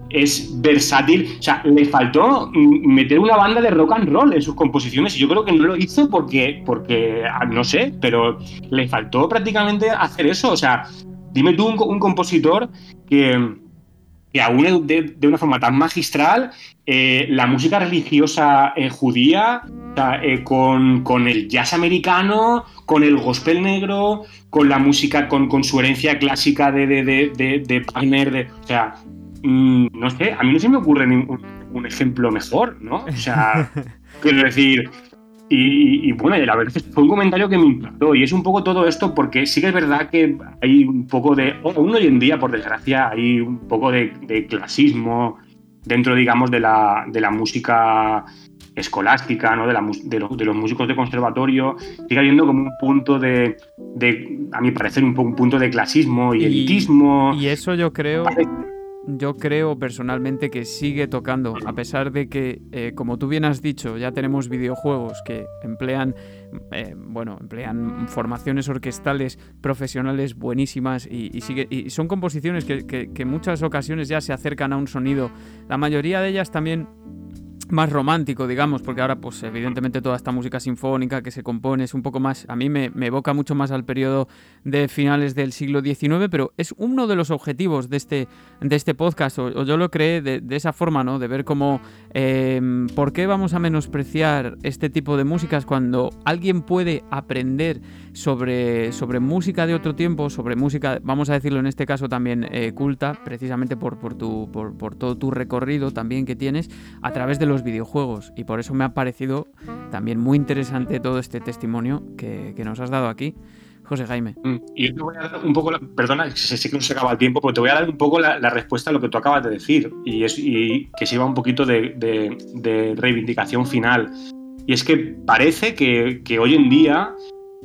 es 0.09 0.61
versátil. 0.61 1.35
O 1.39 1.41
sea, 1.41 1.61
le 1.65 1.85
faltó 1.85 2.49
meter 2.53 3.19
una 3.19 3.35
banda 3.35 3.61
de 3.61 3.69
rock 3.69 3.93
and 3.93 4.09
roll 4.09 4.33
en 4.33 4.41
sus 4.41 4.55
composiciones 4.55 5.15
y 5.15 5.19
yo 5.19 5.27
creo 5.27 5.45
que 5.45 5.51
no 5.51 5.65
lo 5.65 5.75
hizo 5.75 6.09
porque, 6.09 6.61
porque 6.65 7.23
ah, 7.25 7.45
no 7.45 7.63
sé, 7.63 7.93
pero 8.01 8.37
le 8.69 8.87
faltó 8.87 9.27
prácticamente 9.27 9.89
hacer 9.89 10.27
eso. 10.27 10.51
O 10.51 10.57
sea, 10.57 10.83
dime 11.31 11.53
tú 11.53 11.67
un, 11.67 11.99
compositor 11.99 12.69
que, 13.09 13.57
que 14.35 14.41
aún 14.41 14.85
de, 14.85 15.15
de, 15.17 15.27
una 15.29 15.37
forma 15.37 15.61
tan 15.61 15.77
magistral 15.77 16.51
eh, 16.85 17.25
la 17.29 17.47
música 17.47 17.79
religiosa 17.79 18.73
eh, 18.75 18.89
judía, 18.89 19.61
eh, 20.21 20.43
con, 20.43 21.27
el 21.29 21.47
jazz 21.47 21.71
americano, 21.73 22.65
con 22.85 23.03
el 23.03 23.15
gospel 23.15 23.61
negro, 23.61 24.23
con 24.49 24.67
la 24.67 24.77
música, 24.77 25.29
con, 25.29 25.47
con 25.47 25.63
su 25.63 25.79
herencia 25.79 26.19
clásica 26.19 26.69
de, 26.69 26.85
de, 26.85 27.05
de, 27.05 27.63
de 27.65 27.85
Wagner, 27.93 28.49
o 28.61 28.67
sea, 28.67 28.95
mm, 29.41 29.87
no 29.93 30.09
sé, 30.09 30.33
a 30.37 30.43
mí 30.43 30.51
no 30.51 30.59
se 30.59 30.67
me 30.67 30.75
ocurre 30.79 31.07
ningún 31.07 31.39
un 31.71 31.85
ejemplo 31.85 32.31
mejor, 32.31 32.77
¿no? 32.81 33.05
O 33.05 33.11
sea, 33.13 33.69
quiero 34.21 34.43
decir, 34.43 34.89
y, 35.47 36.11
bueno, 36.13 36.37
la 36.37 36.55
verdad 36.55 36.75
es 36.75 36.83
que 36.83 36.91
fue 36.91 37.03
un 37.03 37.09
comentario 37.09 37.47
que 37.47 37.57
me 37.57 37.65
impactó 37.65 38.15
y 38.15 38.23
es 38.23 38.31
un 38.31 38.41
poco 38.41 38.63
todo 38.63 38.87
esto 38.87 39.13
porque 39.13 39.45
sí 39.45 39.61
que 39.61 39.67
es 39.67 39.73
verdad 39.73 40.09
que 40.09 40.37
hay 40.61 40.85
un 40.85 41.05
poco 41.05 41.35
de, 41.35 41.53
aún 41.63 41.93
hoy 41.93 42.07
en 42.07 42.19
día, 42.19 42.39
por 42.39 42.51
desgracia, 42.51 43.09
hay 43.09 43.39
un 43.41 43.59
poco 43.67 43.91
de, 43.91 44.11
de 44.23 44.47
clasismo, 44.47 45.37
dentro, 45.83 46.15
digamos, 46.15 46.49
de 46.49 46.59
la, 46.59 47.05
de 47.07 47.21
la 47.21 47.29
música 47.29 48.25
escolástica, 48.75 49.55
¿no? 49.55 49.67
de, 49.67 49.73
la, 49.73 49.87
de, 50.03 50.45
los 50.45 50.55
músicos 50.55 50.87
de 50.87 50.95
conservatorio, 50.95 51.77
sigue 52.09 52.19
habiendo 52.19 52.45
como 52.45 52.63
un 52.63 52.71
punto 52.79 53.19
de, 53.19 53.55
de 53.95 54.39
a 54.51 54.61
mi 54.61 54.71
parecer, 54.71 55.03
un, 55.03 55.17
un 55.17 55.35
punto 55.35 55.57
de 55.57 55.69
clasismo 55.69 56.35
y, 56.35 56.43
elitismo. 56.43 57.33
Y 57.35 57.47
eso 57.47 57.75
yo 57.75 57.93
creo 57.93 58.25
yo 59.07 59.37
creo 59.37 59.77
personalmente 59.77 60.49
que 60.49 60.65
sigue 60.65 61.07
tocando, 61.07 61.55
a 61.65 61.73
pesar 61.73 62.11
de 62.11 62.27
que, 62.27 62.61
eh, 62.71 62.93
como 62.95 63.17
tú 63.17 63.27
bien 63.27 63.45
has 63.45 63.61
dicho, 63.61 63.97
ya 63.97 64.11
tenemos 64.11 64.49
videojuegos 64.49 65.21
que 65.25 65.45
emplean, 65.63 66.15
eh, 66.71 66.95
bueno, 66.97 67.37
emplean 67.39 68.07
formaciones 68.07 68.67
orquestales 68.69 69.37
profesionales 69.61 70.35
buenísimas 70.35 71.07
y, 71.09 71.39
sigue, 71.41 71.67
y 71.69 71.89
son 71.89 72.07
composiciones 72.07 72.65
que, 72.65 72.85
que 72.85 73.21
en 73.21 73.27
muchas 73.27 73.61
ocasiones 73.63 74.07
ya 74.07 74.21
se 74.21 74.33
acercan 74.33 74.73
a 74.73 74.77
un 74.77 74.87
sonido. 74.87 75.31
La 75.69 75.77
mayoría 75.77 76.21
de 76.21 76.29
ellas 76.29 76.51
también 76.51 76.87
más 77.69 77.89
romántico, 77.89 78.47
digamos, 78.47 78.81
porque 78.81 79.01
ahora, 79.01 79.15
pues 79.15 79.41
evidentemente 79.43 80.01
toda 80.01 80.15
esta 80.15 80.31
música 80.31 80.59
sinfónica 80.59 81.21
que 81.21 81.31
se 81.31 81.43
compone 81.43 81.83
es 81.83 81.93
un 81.93 82.01
poco 82.01 82.19
más, 82.19 82.45
a 82.47 82.55
mí 82.55 82.69
me, 82.69 82.91
evoca 83.01 83.33
mucho 83.33 83.55
más 83.55 83.71
al 83.71 83.85
periodo 83.85 84.27
de 84.63 84.87
finales 84.87 85.35
del 85.35 85.51
siglo 85.51 85.81
XIX, 85.81 86.27
pero 86.29 86.53
es 86.57 86.73
uno 86.77 87.07
de 87.07 87.15
los 87.15 87.31
objetivos 87.31 87.89
de 87.89 87.97
este, 87.97 88.27
de 88.61 88.75
este 88.75 88.93
podcast, 88.93 89.39
o, 89.39 89.63
yo 89.63 89.77
lo 89.77 89.89
creé 89.89 90.21
de, 90.21 90.55
esa 90.55 90.73
forma, 90.73 91.03
¿no? 91.03 91.19
De 91.19 91.27
ver 91.27 91.43
cómo, 91.43 91.81
em, 92.13 92.87
¿por 92.87 93.11
qué 93.11 93.27
vamos 93.27 93.53
a 93.53 93.59
menospreciar 93.59 94.57
este 94.63 94.89
tipo 94.89 95.17
de 95.17 95.23
músicas 95.23 95.65
cuando 95.65 96.11
alguien 96.23 96.61
puede 96.61 97.03
aprender 97.11 97.81
sobre, 98.13 98.91
sobre 98.93 99.19
música 99.19 99.67
de 99.67 99.75
otro 99.75 99.95
tiempo, 99.95 100.29
sobre 100.29 100.55
música, 100.55 100.99
vamos 101.03 101.29
a 101.29 101.33
decirlo 101.33 101.59
en 101.59 101.67
este 101.67 101.85
caso 101.85 102.07
también 102.07 102.47
eh, 102.51 102.71
culta, 102.73 103.19
precisamente 103.25 103.75
por, 103.75 103.99
por, 103.99 104.13
tu, 104.13 104.49
por, 104.51 104.77
por 104.77 104.95
todo 104.95 105.17
tu 105.17 105.31
recorrido 105.31 105.91
también 105.91 106.25
que 106.25 106.35
tienes, 106.35 106.69
a 107.01 107.11
través 107.11 107.39
de 107.39 107.45
los 107.45 107.54
videojuegos 107.63 108.33
y 108.35 108.43
por 108.43 108.59
eso 108.59 108.73
me 108.73 108.83
ha 108.83 108.93
parecido 108.93 109.47
también 109.91 110.19
muy 110.19 110.37
interesante 110.37 110.99
todo 110.99 111.19
este 111.19 111.39
testimonio 111.39 112.03
que, 112.17 112.53
nos 112.65 112.79
has 112.79 112.89
dado 112.89 113.07
aquí. 113.07 113.35
José 113.83 114.07
Jaime. 114.07 114.33
Mm, 114.43 114.55
y 114.75 114.87
yo 114.87 114.95
te 114.95 115.01
voy 115.03 115.15
a 115.15 115.27
dar 115.27 115.45
un 115.45 115.53
poco, 115.53 115.71
perdona, 115.95 116.35
sé 116.35 116.69
que 116.69 116.75
no 116.75 116.81
se 116.81 116.93
acaba 116.93 117.11
el 117.11 117.19
tiempo, 117.19 117.39
pero 117.39 117.53
te 117.53 117.59
voy 117.59 117.69
a 117.69 117.75
dar 117.75 117.87
un 117.87 117.97
poco 117.97 118.19
la, 118.19 118.49
respuesta 118.49 118.89
a 118.89 118.93
lo 118.93 118.99
que 118.99 119.09
tú 119.09 119.19
acabas 119.19 119.43
de 119.43 119.51
decir 119.51 119.93
y, 120.03 120.23
es, 120.23 120.39
y 120.39 120.89
que 120.97 121.05
iba 121.13 121.23
un 121.23 121.35
poquito 121.35 121.67
de, 121.67 121.93
de, 121.95 122.95
reivindicación 122.97 123.67
final. 123.67 124.11
Y 124.65 124.73
es 124.73 124.83
que 124.83 124.97
parece 124.97 125.75
que, 125.75 126.23
que 126.25 126.39
hoy 126.39 126.55
en 126.55 126.67
día 126.67 127.13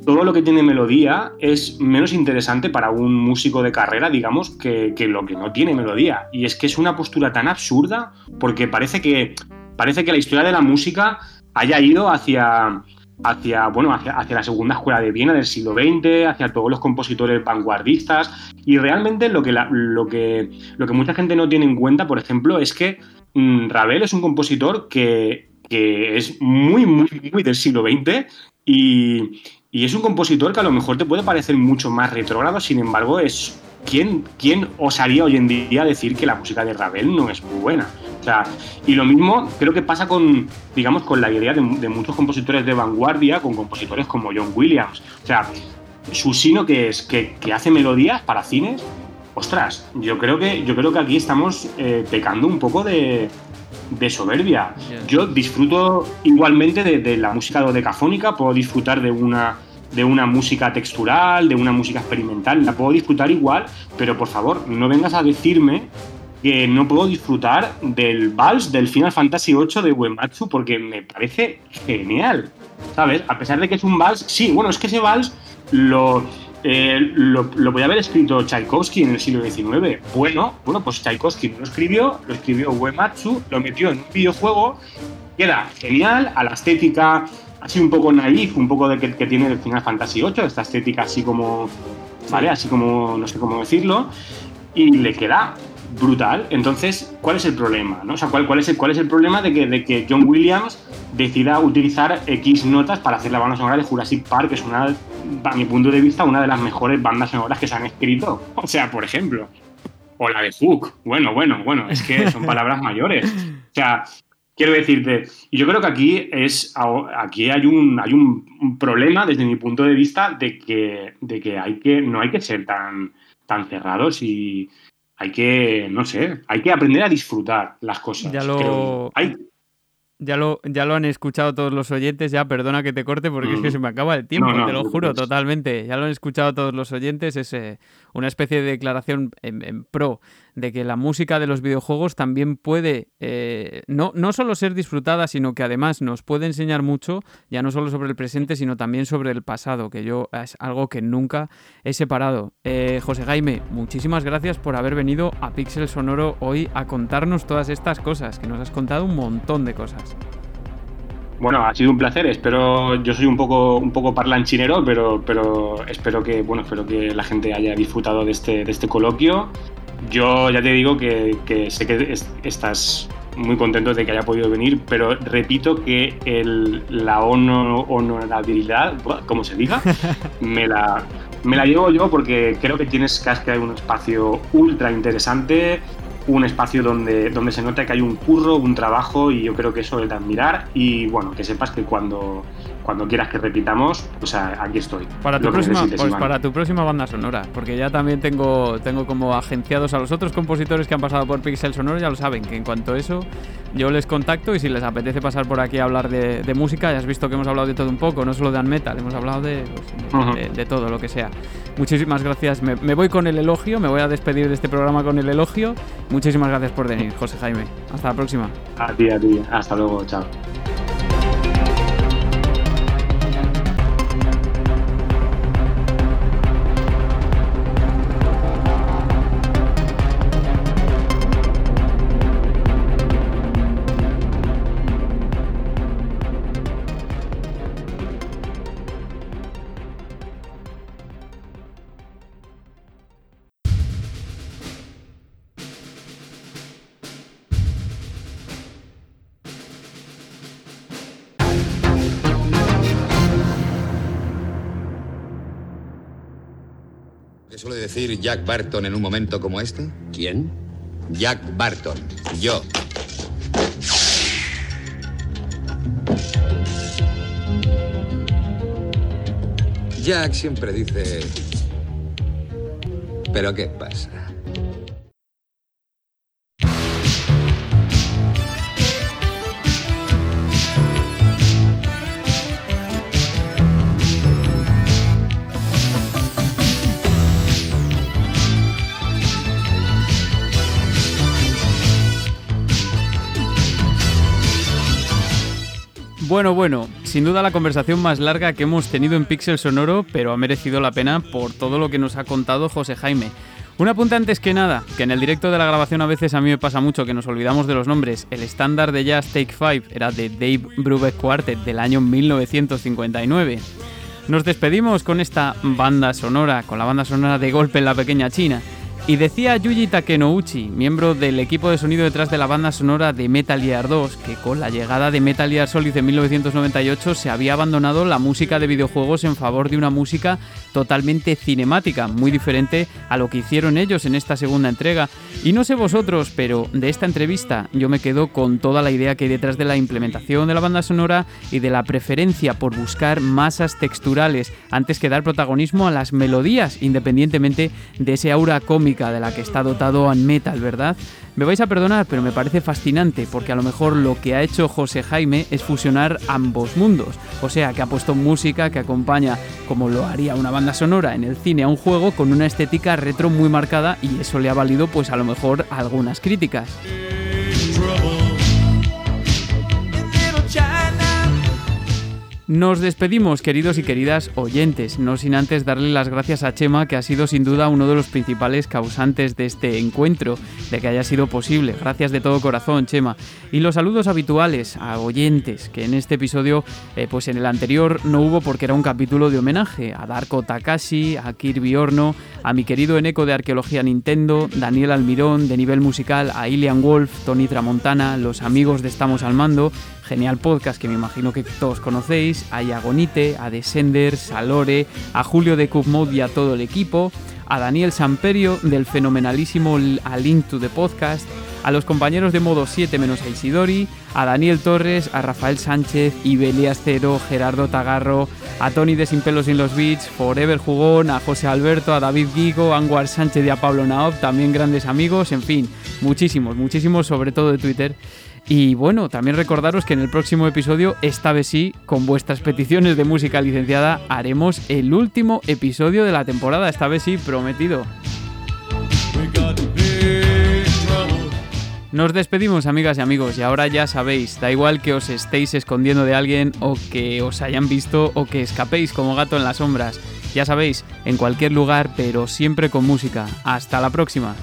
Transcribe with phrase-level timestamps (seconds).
[0.05, 4.93] todo lo que tiene melodía es menos interesante para un músico de carrera, digamos, que,
[4.95, 6.27] que, lo que no tiene melodía.
[6.31, 9.35] Y es que es una postura tan absurda porque parece que
[9.81, 11.17] parece que la historia de la música
[11.55, 12.83] haya ido hacia,
[13.23, 17.43] hacia, bueno, hacia, la segunda escuela de Viena del siglo XX, hacia todos los compositores
[17.43, 18.29] vanguardistas.
[18.63, 22.19] Y realmente lo que, lo que, lo que mucha gente no tiene en cuenta, por
[22.19, 22.99] ejemplo, es que
[23.33, 28.27] mm, Ravel es un compositor que, es muy, muy, muy del siglo XX
[28.63, 29.41] y,
[29.71, 32.77] y, es un compositor que a lo mejor te puede parecer mucho más retrógrado, sin
[32.77, 33.59] embargo, es.
[33.85, 37.59] ¿Quién, ¿Quién osaría hoy en día decir que la música de Ravel no es muy
[37.59, 37.87] buena?
[38.21, 38.43] O sea,
[38.85, 42.73] y lo mismo creo que pasa con, digamos, con la idea de, muchos compositores de
[42.73, 45.01] vanguardia, con compositores como John Williams.
[45.23, 45.49] O sea,
[46.11, 48.83] su sino que es que, hace melodías para cines.
[49.33, 53.29] Ostras, yo creo que, yo creo que aquí estamos eh, pecando un poco de,
[54.09, 54.75] soberbia.
[55.07, 59.57] Yo disfruto igualmente de, la música dodecafónica, puedo disfrutar de una,
[59.91, 63.65] de una música textural, de una música experimental, la puedo disfrutar igual,
[63.97, 65.83] pero por favor, no vengas a decirme
[66.41, 71.59] que no puedo disfrutar del vals del Final Fantasy VIII de Uematsu porque me parece
[71.85, 72.49] genial,
[72.95, 73.23] ¿sabes?
[73.27, 75.33] A pesar de que es un vals, sí, bueno, es que ese vals
[75.71, 76.23] lo,
[76.63, 79.99] eh, lo, podía haber escrito Tchaikovsky en el siglo XIX.
[80.15, 84.79] Bueno, bueno, pues Tchaikovsky no lo escribió, lo escribió Uematsu, lo metió en un videojuego,
[85.37, 87.25] queda genial, a la estética
[87.61, 90.63] así un poco naif, un poco de que, que tiene el Final Fantasy VIII, esta
[90.63, 91.69] estética así como,
[92.29, 92.49] ¿vale?
[92.49, 94.07] Así como, no sé cómo decirlo,
[94.73, 95.53] y le queda
[95.99, 96.47] brutal.
[96.49, 98.01] Entonces, ¿cuál es el problema?
[98.03, 98.13] ¿no?
[98.13, 100.23] O sea, ¿cuál, cuál, es el, ¿cuál es el problema de que, de que John
[100.27, 100.79] Williams
[101.13, 104.95] decida utilizar X notas para hacer la banda sonora de Jurassic Park, que es una,
[105.43, 108.41] a mi punto de vista, una de las mejores bandas sonoras que se han escrito?
[108.55, 109.47] O sea, por ejemplo.
[110.17, 110.93] O la de Hook.
[111.03, 113.25] Bueno, bueno, bueno, es que son palabras mayores.
[113.25, 114.03] O sea,
[114.61, 116.71] quiero decirte, y yo creo que aquí es
[117.17, 121.57] aquí hay un hay un, problema desde mi punto de vista de que, de que
[121.57, 123.13] hay que no hay que ser tan
[123.47, 124.69] tan cerrados y
[125.17, 128.31] hay que, no sé, hay que aprender a disfrutar las cosas.
[128.31, 129.11] Ya lo,
[130.19, 133.53] ya lo, ya lo han escuchado todos los oyentes, ya perdona que te corte porque
[133.53, 133.71] es que mm.
[133.71, 135.87] se me acaba el tiempo, te lo juro, totalmente.
[135.87, 137.79] Ya lo han escuchado todos los oyentes, es eh,
[138.13, 140.19] una especie de declaración en pro
[140.55, 145.27] de que la música de los videojuegos también puede eh, no, no solo ser disfrutada,
[145.27, 149.05] sino que además nos puede enseñar mucho, ya no solo sobre el presente, sino también
[149.05, 151.49] sobre el pasado, que yo es algo que nunca
[151.83, 152.53] he separado.
[152.63, 157.69] Eh, José Jaime, muchísimas gracias por haber venido a Pixel Sonoro hoy a contarnos todas
[157.69, 160.15] estas cosas, que nos has contado un montón de cosas.
[161.41, 162.25] Bueno, ha sido un placer.
[162.27, 167.13] Espero, yo soy un poco, un poco parlanchinero, pero, pero espero que, bueno, espero que
[167.13, 169.49] la gente haya disfrutado de este, de este coloquio
[170.09, 172.13] yo ya te digo que, sé que
[172.43, 173.07] estás
[173.37, 178.95] muy contento de que haya podido venir, pero repito que el, la honorabilidad,
[179.25, 179.81] como se diga,
[180.41, 181.03] me la,
[181.43, 185.79] me la llevo yo porque creo que tienes que un espacio ultra interesante,
[186.27, 189.73] un espacio donde, donde se nota que hay un curro, un trabajo y yo creo
[189.73, 190.67] que eso es de admirar.
[190.73, 192.43] Y bueno, que sepas que cuando
[192.83, 195.07] cuando quieras que repitamos, pues aquí estoy.
[195.21, 199.33] Para tu, próxima, pues para tu próxima banda sonora, porque ya también tengo, tengo como
[199.33, 202.55] agenciados a los otros compositores que han pasado por Pixel Sonoro, ya lo saben, que
[202.55, 203.21] en cuanto a eso
[203.73, 206.97] yo les contacto y si les apetece pasar por aquí a hablar de, música, ya
[206.97, 209.41] has visto que hemos hablado de todo un poco, no solo de Unmetal, hemos hablado
[209.41, 209.63] de,
[210.11, 211.29] pues, de, todo lo que sea.
[211.77, 215.03] Muchísimas gracias, me, me voy con el elogio, me voy a despedir de este programa
[215.03, 215.73] con el elogio.
[216.09, 217.63] Muchísimas gracias por venir, José Jaime.
[217.93, 218.49] Hasta la próxima.
[218.77, 219.41] A ti, a ti.
[219.49, 220.25] Hasta luego, chao.
[258.07, 259.89] Decir Jack Barton en un momento como este?
[260.11, 260.51] ¿Quién?
[261.11, 261.97] Jack Barton.
[262.39, 262.61] Yo.
[270.03, 271.19] Jack siempre dice...
[273.33, 274.09] ¿Pero qué pasa?
[296.41, 300.31] Bueno, bueno, sin duda la conversación más larga que hemos tenido en Pixel Sonoro, pero
[300.31, 303.29] ha merecido la pena por todo lo que nos ha contado José Jaime.
[303.77, 306.41] Un apunte antes que nada, que en el directo de la grabación a veces a
[306.41, 308.25] mí me pasa mucho que nos olvidamos de los nombres.
[308.31, 313.59] El estándar de Jazz Take 5 era de Dave Brubeck Quartet del año 1959.
[314.27, 318.31] Nos despedimos con esta banda sonora, con la banda sonora de Golpe en la Pequeña
[318.31, 318.63] China.
[319.07, 323.27] Y decía Yuji Takenouchi, miembro del equipo de sonido detrás de la banda sonora de
[323.29, 327.53] Metal Gear 2, que con la llegada de Metal Gear Solid en 1998 se había
[327.53, 330.37] abandonado la música de videojuegos en favor de una música
[330.71, 335.09] totalmente cinemática, muy diferente a lo que hicieron ellos en esta segunda entrega.
[335.43, 339.15] Y no sé vosotros, pero de esta entrevista yo me quedo con toda la idea
[339.15, 342.75] que hay detrás de la implementación de la banda sonora y de la preferencia por
[342.75, 349.11] buscar masas texturales antes que dar protagonismo a las melodías, independientemente de ese aura cómica
[349.11, 350.95] de la que está dotado en Metal, ¿verdad?
[351.35, 354.41] Me vais a perdonar, pero me parece fascinante porque a lo mejor lo que ha
[354.41, 357.15] hecho José Jaime es fusionar ambos mundos.
[357.41, 359.37] O sea, que ha puesto música que acompaña,
[359.67, 362.97] como lo haría una banda sonora en el cine, a un juego con una estética
[362.97, 366.69] retro muy marcada y eso le ha valido pues a lo mejor algunas críticas.
[372.51, 376.97] Nos despedimos, queridos y queridas oyentes, no sin antes darle las gracias a Chema, que
[376.97, 380.37] ha sido sin duda uno de los principales causantes de este encuentro,
[380.69, 381.73] de que haya sido posible.
[381.79, 383.15] Gracias de todo corazón, Chema.
[383.53, 386.65] Y los saludos habituales a oyentes, que en este episodio,
[386.97, 390.43] eh, pues en el anterior no hubo porque era un capítulo de homenaje a Darko
[390.43, 395.79] Takashi, a Kirby Horno, a mi querido Eneco de Arqueología Nintendo, Daniel Almirón de nivel
[395.79, 399.71] musical, a Ilian Wolf, Tony Tramontana, los amigos de Estamos al Mando,
[400.11, 405.23] genial podcast que me imagino que todos conocéis, a Yagonite, a Descenders, a Lore, a
[405.23, 407.13] Julio de Mode y a todo el equipo,
[407.47, 411.25] a Daniel Samperio del fenomenalísimo A Link to the Podcast,
[411.63, 416.13] a los compañeros de modo 7 menos a Isidori, a Daniel Torres, a Rafael Sánchez,
[416.25, 418.27] Ibelias Cero, Gerardo Tagarro,
[418.59, 422.27] a Tony de Sin Pelos en los Beats, Forever Jugón, a José Alberto, a David
[422.35, 425.69] Guigo, a Anguar Sánchez y a Pablo Naop, también grandes amigos, en fin,
[426.01, 427.95] muchísimos, muchísimos, sobre todo de Twitter.
[428.53, 432.97] Y bueno, también recordaros que en el próximo episodio, esta vez sí, con vuestras peticiones
[432.97, 437.85] de música licenciada, haremos el último episodio de la temporada, esta vez sí, prometido.
[441.93, 446.03] Nos despedimos amigas y amigos y ahora ya sabéis, da igual que os estéis escondiendo
[446.03, 449.97] de alguien o que os hayan visto o que escapéis como gato en las sombras.
[450.35, 453.27] Ya sabéis, en cualquier lugar pero siempre con música.
[453.45, 454.35] Hasta la próxima.